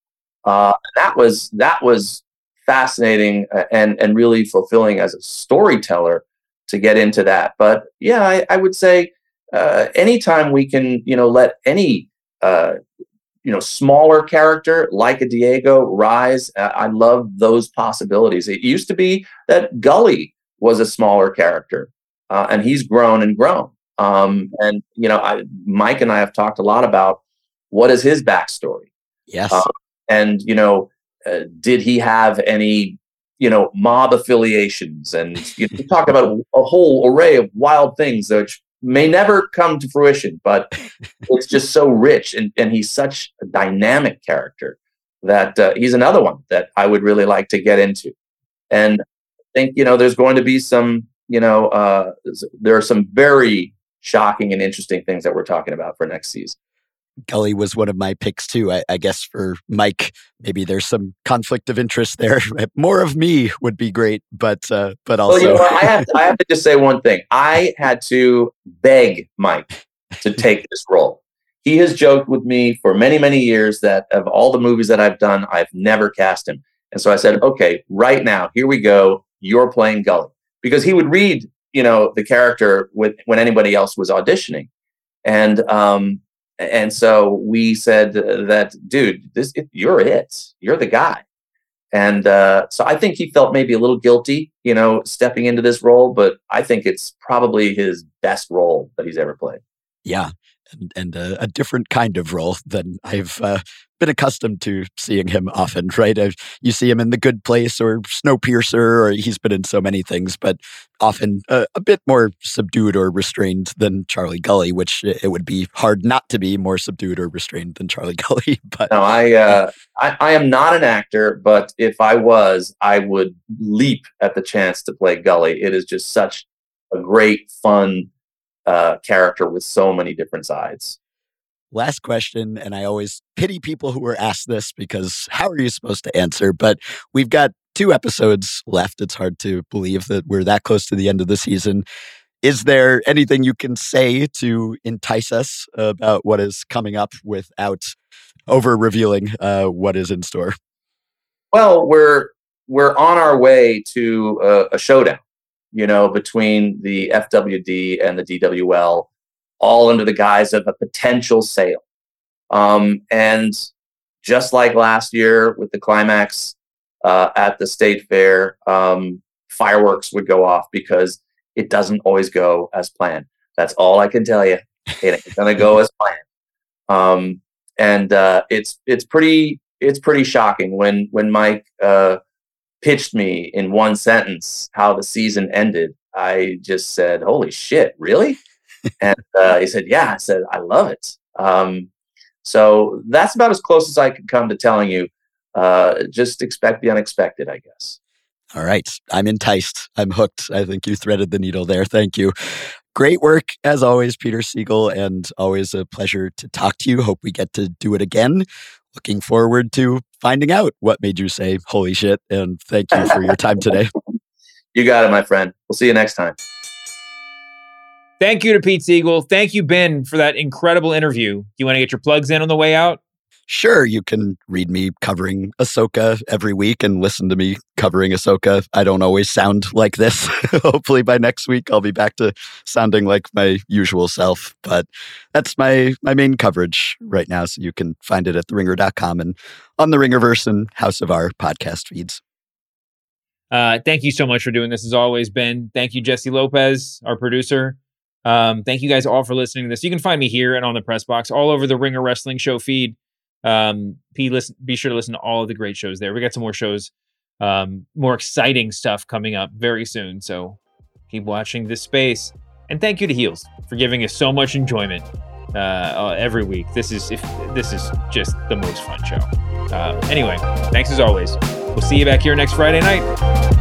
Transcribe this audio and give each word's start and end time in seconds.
Uh, 0.46 0.74
that 0.96 1.18
was 1.18 1.50
that 1.52 1.82
was 1.82 2.24
fascinating 2.66 3.48
uh, 3.56 3.64
and 3.72 4.00
and 4.00 4.16
really 4.16 4.46
fulfilling 4.46 5.00
as 5.00 5.16
a 5.16 5.22
storyteller 5.22 6.26
to 6.68 6.78
get 6.78 6.98
into 6.98 7.24
that. 7.24 7.54
But 7.58 7.86
yeah, 8.00 8.28
I, 8.28 8.46
I 8.50 8.58
would 8.58 8.76
say 8.76 9.12
uh, 9.54 9.88
anytime 9.96 10.52
we 10.52 10.66
can, 10.66 11.02
you 11.06 11.16
know, 11.16 11.28
let 11.28 11.56
any 11.66 12.10
uh, 12.42 12.76
you 13.44 13.52
know 13.52 13.60
smaller 13.60 14.24
character 14.24 14.90
like 14.92 15.22
a 15.22 15.28
Diego 15.28 15.82
rise, 15.82 16.52
uh, 16.58 16.72
I 16.76 16.88
love 16.88 17.30
those 17.38 17.70
possibilities. 17.70 18.48
It 18.48 18.62
used 18.62 18.88
to 18.90 18.94
be 18.94 19.26
that 19.48 19.80
Gully 19.80 20.36
was 20.60 20.80
a 20.80 20.86
smaller 20.86 21.30
character, 21.30 21.90
uh, 22.30 22.48
and 22.50 22.64
he's 22.64 22.84
grown 22.84 23.22
and 23.24 23.38
grown. 23.38 23.72
Um, 23.98 24.52
and 24.60 24.84
you 24.96 25.08
know, 25.08 25.20
I, 25.20 25.44
Mike 25.66 26.02
and 26.02 26.12
I 26.12 26.20
have 26.20 26.34
talked 26.34 26.60
a 26.60 26.64
lot 26.64 26.84
about 26.84 27.22
what 27.70 27.90
is 27.90 28.04
his 28.04 28.22
backstory. 28.22 28.92
Yes. 29.26 29.52
Uh, 29.52 29.64
and 30.10 30.42
you 30.42 30.56
know, 30.56 30.90
uh, 31.26 31.42
did 31.60 31.82
he 31.82 32.00
have 32.00 32.40
any 32.46 32.98
you 33.40 33.50
know 33.50 33.72
mob 33.74 34.14
affiliations? 34.14 35.14
And 35.14 35.38
you 35.58 35.68
know, 35.68 35.78
we 35.78 35.86
talked 35.86 36.10
about 36.10 36.26
a, 36.26 36.46
a 36.56 36.64
whole 36.64 37.08
array 37.08 37.36
of 37.36 37.50
wild 37.54 37.98
things 37.98 38.30
which 38.30 38.62
may 38.82 39.08
never 39.08 39.48
come 39.48 39.80
to 39.80 39.90
fruition, 39.90 40.40
but 40.44 40.68
it's 41.30 41.48
just 41.56 41.72
so 41.72 41.88
rich, 41.88 42.34
and 42.34 42.52
and 42.58 42.72
he's 42.72 42.92
such 42.92 43.34
a 43.42 43.46
dynamic 43.46 44.24
character 44.26 44.78
that 45.24 45.58
uh, 45.60 45.74
he's 45.76 45.94
another 45.94 46.22
one 46.22 46.38
that 46.50 46.70
I 46.78 46.88
would 46.88 47.04
really 47.04 47.26
like 47.26 47.48
to 47.50 47.62
get 47.62 47.80
into. 47.80 48.12
And 48.70 49.02
I 49.02 49.44
think 49.54 49.78
you 49.78 49.84
know, 49.84 49.98
there's 49.98 50.16
going 50.16 50.36
to 50.36 50.44
be 50.44 50.60
some 50.60 51.08
you 51.28 51.40
know, 51.40 51.68
uh, 51.70 52.14
there 52.60 52.76
are 52.76 52.82
some 52.82 53.08
very 53.12 53.74
shocking 54.00 54.54
and 54.54 54.62
interesting 54.62 55.04
things 55.04 55.24
that 55.24 55.36
we're 55.36 55.44
talking 55.44 55.74
about 55.74 55.98
for 55.98 56.08
next 56.08 56.30
season. 56.30 56.60
Gully 57.26 57.54
was 57.54 57.76
one 57.76 57.90
of 57.90 57.98
my 57.98 58.14
picks 58.14 58.46
too. 58.46 58.72
I, 58.72 58.84
I 58.88 58.98
guess 58.98 59.24
for 59.24 59.56
Mike, 59.68 60.14
maybe 60.42 60.64
there's 60.64 60.86
some 60.86 61.16
conflict 61.26 61.70
of 61.70 61.80
interest 61.80 62.20
there. 62.20 62.40
More 62.76 63.02
of 63.02 63.16
me 63.16 63.52
would 63.62 63.78
be 63.78 63.92
great, 63.92 64.24
but 64.32 64.70
uh, 64.72 64.96
but 65.06 65.20
also 65.20 65.38
Well, 65.38 65.54
you 65.54 65.58
know? 65.58 65.78
I 65.78 65.86
have 65.86 66.06
to, 66.06 66.12
I 66.16 66.24
have 66.24 66.38
to 66.38 66.46
just 66.50 66.64
say 66.64 66.76
one 66.76 67.02
thing. 67.02 67.22
I 67.32 67.74
had 67.78 68.02
to 68.04 68.54
beg 68.66 69.30
Mike 69.38 69.88
to 70.22 70.32
take 70.32 70.68
this 70.70 70.84
role. 70.90 71.24
He 71.64 71.78
has 71.78 71.96
joked 71.96 72.30
with 72.30 72.44
me 72.44 72.76
for 72.76 72.94
many 72.94 73.18
many 73.18 73.40
years 73.40 73.82
that 73.82 74.08
of 74.12 74.28
all 74.28 74.52
the 74.52 74.60
movies 74.60 74.88
that 74.88 75.00
I've 75.00 75.20
done, 75.20 75.46
I've 75.52 75.74
never 75.74 76.10
cast 76.10 76.48
him. 76.48 76.64
And 76.92 77.02
so 77.02 77.12
I 77.12 77.18
said, 77.18 77.42
okay, 77.42 77.84
right 77.90 78.24
now, 78.24 78.50
here 78.54 78.68
we 78.68 78.80
go. 78.80 79.26
You're 79.42 79.72
playing 79.72 80.04
Gully 80.04 80.30
because 80.62 80.84
he 80.84 80.94
would 80.94 81.12
read, 81.12 81.50
you 81.74 81.84
know, 81.84 82.14
the 82.16 82.24
character 82.24 82.90
with 82.94 83.16
when 83.26 83.40
anybody 83.40 83.76
else 83.76 83.98
was 83.98 84.10
auditioning, 84.10 84.70
and 85.26 85.60
um, 85.70 86.22
and 86.60 86.92
so 86.92 87.36
we 87.36 87.76
said 87.76 88.14
that, 88.14 88.76
dude, 88.88 89.34
this 89.34 89.54
you're 89.72 90.00
it. 90.00 90.54
You're 90.60 90.78
the 90.78 90.88
guy. 90.88 91.24
And 91.94 92.28
uh, 92.28 92.68
so 92.70 92.84
I 92.86 92.98
think 92.98 93.16
he 93.16 93.32
felt 93.32 93.54
maybe 93.54 93.74
a 93.74 93.80
little 93.80 93.98
guilty, 93.98 94.52
you 94.64 94.74
know, 94.74 95.02
stepping 95.04 95.46
into 95.46 95.62
this 95.62 95.82
role, 95.82 96.14
but 96.14 96.38
I 96.50 96.62
think 96.62 96.86
it's 96.86 97.16
probably 97.22 97.74
his 97.74 98.04
best 98.22 98.50
role 98.50 98.92
that 98.98 99.06
he's 99.06 99.18
ever 99.18 99.36
played. 99.36 99.62
Yeah, 100.08 100.32
and, 100.72 100.92
and 100.96 101.16
a, 101.16 101.44
a 101.44 101.48
different 101.48 101.90
kind 101.90 102.18
of 102.18 102.34
role 102.34 102.58
than 102.66 102.98
I've 103.04 103.40
uh, 103.42 103.60
been 104.00 104.10
accustomed 104.10 104.62
to 104.62 104.86
seeing 104.98 105.28
him 105.28 105.50
often. 105.54 105.90
Right, 105.98 106.18
uh, 106.18 106.32
you 106.62 106.72
see 106.72 106.90
him 106.90 107.00
in 107.00 107.10
The 107.10 107.18
Good 107.18 107.44
Place 107.44 107.82
or 107.82 108.00
Snowpiercer, 108.02 108.74
or 108.76 109.12
he's 109.12 109.38
been 109.38 109.52
in 109.52 109.64
so 109.66 109.82
many 109.82 110.04
things, 110.04 110.38
but 110.38 110.58
often 111.02 111.42
uh, 111.50 111.66
a 111.76 111.82
bit 111.82 112.02
more 112.08 112.32
subdued 112.42 112.96
or 112.96 113.12
restrained 113.12 113.74
than 113.78 114.06
Charlie 114.08 114.40
Gully, 114.40 114.72
which 114.72 115.04
it 115.04 115.30
would 115.30 115.46
be 115.46 115.68
hard 115.74 116.06
not 116.06 116.28
to 116.30 116.40
be 116.40 116.58
more 116.58 116.78
subdued 116.78 117.20
or 117.20 117.28
restrained 117.28 117.76
than 117.76 117.88
Charlie 117.88 118.16
Gully. 118.28 118.60
But 118.78 118.92
No, 118.92 119.02
I, 119.02 119.34
uh, 119.34 119.72
I 119.98 120.18
I 120.20 120.32
am 120.32 120.50
not 120.50 120.76
an 120.76 120.84
actor, 120.84 121.36
but 121.44 121.74
if 121.78 122.00
I 122.00 122.16
was, 122.16 122.76
I 122.82 123.00
would 123.00 123.36
leap 123.60 124.06
at 124.22 124.36
the 124.36 124.42
chance 124.42 124.84
to 124.84 124.94
play 124.94 125.18
Gully. 125.18 125.62
It 125.62 125.74
is 125.74 125.86
just 125.86 126.12
such 126.12 126.48
a 126.94 127.00
great, 127.00 127.52
fun 127.62 128.10
uh, 128.68 128.98
character 129.00 129.50
with 129.50 129.64
so 129.64 129.94
many 129.94 130.14
different 130.14 130.46
sides. 130.46 131.00
Last 131.72 132.02
question, 132.02 132.58
and 132.58 132.76
I 132.76 132.84
always 132.84 133.22
pity 133.36 133.60
people 133.60 133.92
who 133.92 134.06
are 134.06 134.20
asked 134.20 134.48
this 134.48 134.72
because 134.72 135.28
how 135.32 135.50
are 135.50 135.60
you 135.60 135.70
supposed 135.70 136.04
to 136.04 136.16
answer? 136.16 136.54
But 136.54 136.78
we've 137.14 137.30
got 137.30 137.52
two 137.76 137.92
episodes 137.92 138.62
left. 138.68 139.02
It's 139.02 139.16
hard 139.16 139.40
to 139.40 139.64
believe 139.72 140.08
that 140.08 140.28
we're 140.28 140.44
that 140.44 140.64
close 140.64 140.86
to 140.88 140.96
the 140.96 141.10
end 141.10 141.20
of 141.20 141.28
the 141.28 141.38
season. 141.38 141.84
Is 142.42 142.66
there 142.66 143.02
anything 143.08 143.44
you 143.44 143.54
can 143.54 143.76
say 143.76 144.28
to 144.40 144.78
entice 144.84 145.32
us 145.32 145.66
about 145.74 146.24
what 146.24 146.40
is 146.40 146.64
coming 146.70 146.96
up 146.96 147.14
without 147.24 147.84
over 148.48 148.78
revealing 148.78 149.30
uh, 149.40 149.66
what 149.66 149.96
is 149.96 150.12
in 150.12 150.24
store? 150.24 150.54
Well, 151.52 151.88
we're 151.88 152.30
we're 152.68 152.96
on 152.96 153.18
our 153.18 153.38
way 153.38 153.82
to 153.94 154.40
a, 154.44 154.76
a 154.76 154.78
showdown, 154.78 155.20
you 155.78 155.86
know, 155.86 156.10
between 156.10 156.82
the 156.82 157.12
FWD 157.14 158.04
and 158.04 158.18
the 158.18 158.24
DWL, 158.24 159.06
all 159.60 159.90
under 159.90 160.04
the 160.04 160.12
guise 160.12 160.52
of 160.52 160.66
a 160.66 160.74
potential 160.74 161.44
sale. 161.44 161.84
Um, 162.50 163.02
and 163.12 163.54
just 164.24 164.54
like 164.54 164.74
last 164.74 165.14
year 165.14 165.54
with 165.54 165.70
the 165.70 165.80
climax 165.80 166.56
uh, 167.06 167.30
at 167.36 167.60
the 167.60 167.68
state 167.68 168.08
fair, 168.10 168.58
um, 168.66 169.22
fireworks 169.50 170.12
would 170.12 170.26
go 170.26 170.44
off 170.44 170.66
because 170.72 171.22
it 171.56 171.70
doesn't 171.70 172.02
always 172.06 172.32
go 172.32 172.72
as 172.74 172.90
planned. 172.90 173.28
That's 173.56 173.74
all 173.74 174.00
I 174.00 174.08
can 174.08 174.26
tell 174.26 174.48
you. 174.48 174.58
It 175.04 175.14
ain't 175.14 175.36
gonna 175.36 175.54
go 175.54 175.78
as 175.78 175.92
planned. 176.02 176.20
Um, 176.90 177.42
and 177.78 178.12
uh, 178.12 178.46
it's 178.50 178.80
it's 178.88 179.06
pretty 179.06 179.60
it's 179.80 180.00
pretty 180.00 180.24
shocking 180.24 180.76
when 180.76 181.08
when 181.12 181.30
Mike 181.30 181.68
uh, 181.84 182.18
pitched 182.82 183.14
me 183.14 183.52
in 183.54 183.72
one 183.72 183.96
sentence 183.96 184.70
how 184.74 184.94
the 184.94 185.04
season 185.04 185.50
ended. 185.54 185.96
I 186.16 186.60
just 186.62 186.92
said, 186.92 187.22
"Holy 187.24 187.52
shit, 187.52 187.96
really?" 187.98 188.38
and 189.02 189.20
uh, 189.38 189.60
he 189.60 189.68
said, 189.68 189.86
"Yeah." 189.88 190.14
I 190.14 190.18
said, 190.18 190.44
"I 190.52 190.60
love 190.60 190.90
it." 190.90 191.18
Um, 191.38 191.90
so 192.44 193.02
that's 193.10 193.36
about 193.36 193.52
as 193.52 193.62
close 193.62 193.90
as 193.90 193.98
I 193.98 194.10
could 194.10 194.28
come 194.28 194.50
to 194.50 194.56
telling 194.56 194.90
you. 194.90 195.08
Uh, 195.54 196.04
just 196.10 196.44
expect 196.44 196.82
the 196.82 196.92
unexpected, 196.92 197.50
I 197.50 197.58
guess. 197.60 198.00
All 198.56 198.64
right. 198.64 198.88
I'm 199.12 199.28
enticed. 199.28 199.90
I'm 199.96 200.12
hooked. 200.12 200.50
I 200.54 200.64
think 200.66 200.88
you 200.88 200.96
threaded 200.96 201.32
the 201.32 201.40
needle 201.40 201.66
there. 201.66 201.86
Thank 201.86 202.18
you. 202.18 202.32
Great 202.96 203.22
work, 203.22 203.50
as 203.64 203.84
always, 203.84 204.18
Peter 204.18 204.40
Segal, 204.40 204.92
and 204.92 205.30
always 205.38 205.74
a 205.74 205.86
pleasure 205.86 206.32
to 206.38 206.48
talk 206.50 206.78
to 206.80 206.90
you. 206.90 207.02
Hope 207.02 207.20
we 207.22 207.32
get 207.32 207.54
to 207.54 207.70
do 207.70 207.94
it 207.94 208.02
again. 208.02 208.44
Looking 208.96 209.22
forward 209.22 209.72
to 209.74 210.00
finding 210.20 210.52
out 210.52 210.74
what 210.80 211.02
made 211.02 211.20
you 211.20 211.30
say, 211.30 211.60
holy 211.68 211.94
shit. 211.94 212.20
And 212.30 212.60
thank 212.68 212.92
you 212.92 213.08
for 213.08 213.22
your 213.22 213.36
time 213.36 213.60
today. 213.60 213.90
You 214.74 214.86
got 214.86 215.06
it, 215.06 215.10
my 215.10 215.24
friend. 215.24 215.54
We'll 215.68 215.76
see 215.76 215.88
you 215.88 215.94
next 215.94 216.14
time. 216.14 216.36
Thank 218.20 218.44
you 218.44 218.54
to 218.54 218.60
Pete 218.60 218.82
Segal. 218.82 219.28
Thank 219.28 219.56
you, 219.56 219.64
Ben, 219.64 220.06
for 220.06 220.18
that 220.18 220.36
incredible 220.36 220.92
interview. 220.92 221.44
You 221.58 221.66
want 221.66 221.78
to 221.78 221.80
get 221.80 221.92
your 221.92 221.98
plugs 221.98 222.30
in 222.30 222.44
on 222.44 222.48
the 222.48 222.56
way 222.56 222.76
out? 222.76 223.02
Sure, 223.50 223.86
you 223.86 224.02
can 224.02 224.38
read 224.50 224.70
me 224.70 224.92
covering 225.00 225.54
Ahsoka 225.58 226.22
every 226.28 226.54
week 226.54 226.84
and 226.84 227.02
listen 227.02 227.30
to 227.30 227.36
me 227.38 227.56
covering 227.78 228.12
Ahsoka. 228.12 228.68
I 228.74 228.84
don't 228.84 229.02
always 229.02 229.30
sound 229.30 229.74
like 229.74 229.96
this. 229.96 230.28
Hopefully, 230.64 231.02
by 231.02 231.18
next 231.18 231.48
week, 231.48 231.72
I'll 231.72 231.80
be 231.80 231.94
back 231.94 232.18
to 232.18 232.34
sounding 232.66 233.06
like 233.06 233.30
my 233.34 233.60
usual 233.70 234.10
self. 234.10 234.54
But 234.64 234.86
that's 235.34 235.58
my 235.58 235.96
my 236.02 236.14
main 236.14 236.36
coverage 236.36 236.98
right 237.00 237.30
now. 237.30 237.46
So 237.46 237.62
you 237.62 237.72
can 237.72 237.96
find 238.04 238.28
it 238.28 238.36
at 238.36 238.48
theringer.com 238.48 239.22
and 239.22 239.38
on 239.80 239.92
the 239.92 239.98
Ringerverse 239.98 240.46
and 240.46 240.68
House 240.74 241.00
of 241.00 241.10
R 241.10 241.32
podcast 241.40 241.88
feeds. 241.88 242.22
Uh, 243.50 243.80
thank 243.86 244.04
you 244.04 244.12
so 244.12 244.28
much 244.28 244.44
for 244.44 244.52
doing 244.52 244.70
this 244.70 244.86
as 244.86 244.94
always, 244.94 245.30
Ben. 245.30 245.72
Thank 245.74 245.94
you, 245.94 246.02
Jessie 246.02 246.32
Lopez, 246.32 247.02
our 247.06 247.16
producer. 247.16 247.78
Um, 248.26 248.64
thank 248.64 248.82
you 248.82 248.90
guys 248.90 249.06
all 249.06 249.24
for 249.24 249.36
listening 249.36 249.66
to 249.66 249.70
this. 249.70 249.86
You 249.86 249.90
can 249.90 250.00
find 250.00 250.20
me 250.20 250.28
here 250.28 250.54
and 250.54 250.66
on 250.66 250.74
the 250.74 250.82
press 250.82 251.06
box 251.06 251.32
all 251.32 251.50
over 251.50 251.66
the 251.66 251.78
Ringer 251.78 252.02
Wrestling 252.02 252.40
Show 252.40 252.60
feed. 252.60 252.98
Um, 253.48 253.96
be, 254.14 254.30
listen, 254.30 254.56
be 254.66 254.76
sure 254.76 254.90
to 254.90 254.96
listen 254.96 255.14
to 255.14 255.20
all 255.20 255.42
of 255.42 255.48
the 255.48 255.54
great 255.54 255.78
shows 255.78 256.00
there. 256.00 256.14
We 256.14 256.20
got 256.20 256.34
some 256.34 256.42
more 256.42 256.54
shows, 256.54 256.92
um, 257.40 257.86
more 257.96 258.14
exciting 258.14 258.74
stuff 258.74 259.08
coming 259.08 259.36
up 259.36 259.52
very 259.56 259.86
soon. 259.86 260.20
So 260.20 260.60
keep 261.10 261.24
watching 261.24 261.68
this 261.68 261.82
space. 261.82 262.34
And 262.70 262.82
thank 262.82 263.00
you 263.00 263.08
to 263.08 263.14
Heels 263.14 263.46
for 263.70 263.78
giving 263.78 264.04
us 264.04 264.14
so 264.14 264.34
much 264.34 264.56
enjoyment 264.56 265.04
uh, 265.56 265.60
uh, 265.60 266.16
every 266.18 266.44
week. 266.44 266.66
This 266.74 266.92
is 266.92 267.10
if 267.10 267.22
this 267.54 267.72
is 267.72 267.90
just 268.12 268.36
the 268.50 268.58
most 268.58 268.84
fun 268.84 269.02
show. 269.06 269.16
Uh, 269.74 269.98
anyway, 270.10 270.36
thanks 270.72 270.92
as 270.92 271.00
always. 271.00 271.38
We'll 271.42 271.82
see 271.82 271.98
you 271.98 272.06
back 272.06 272.22
here 272.22 272.36
next 272.36 272.54
Friday 272.54 272.82
night. 272.82 273.57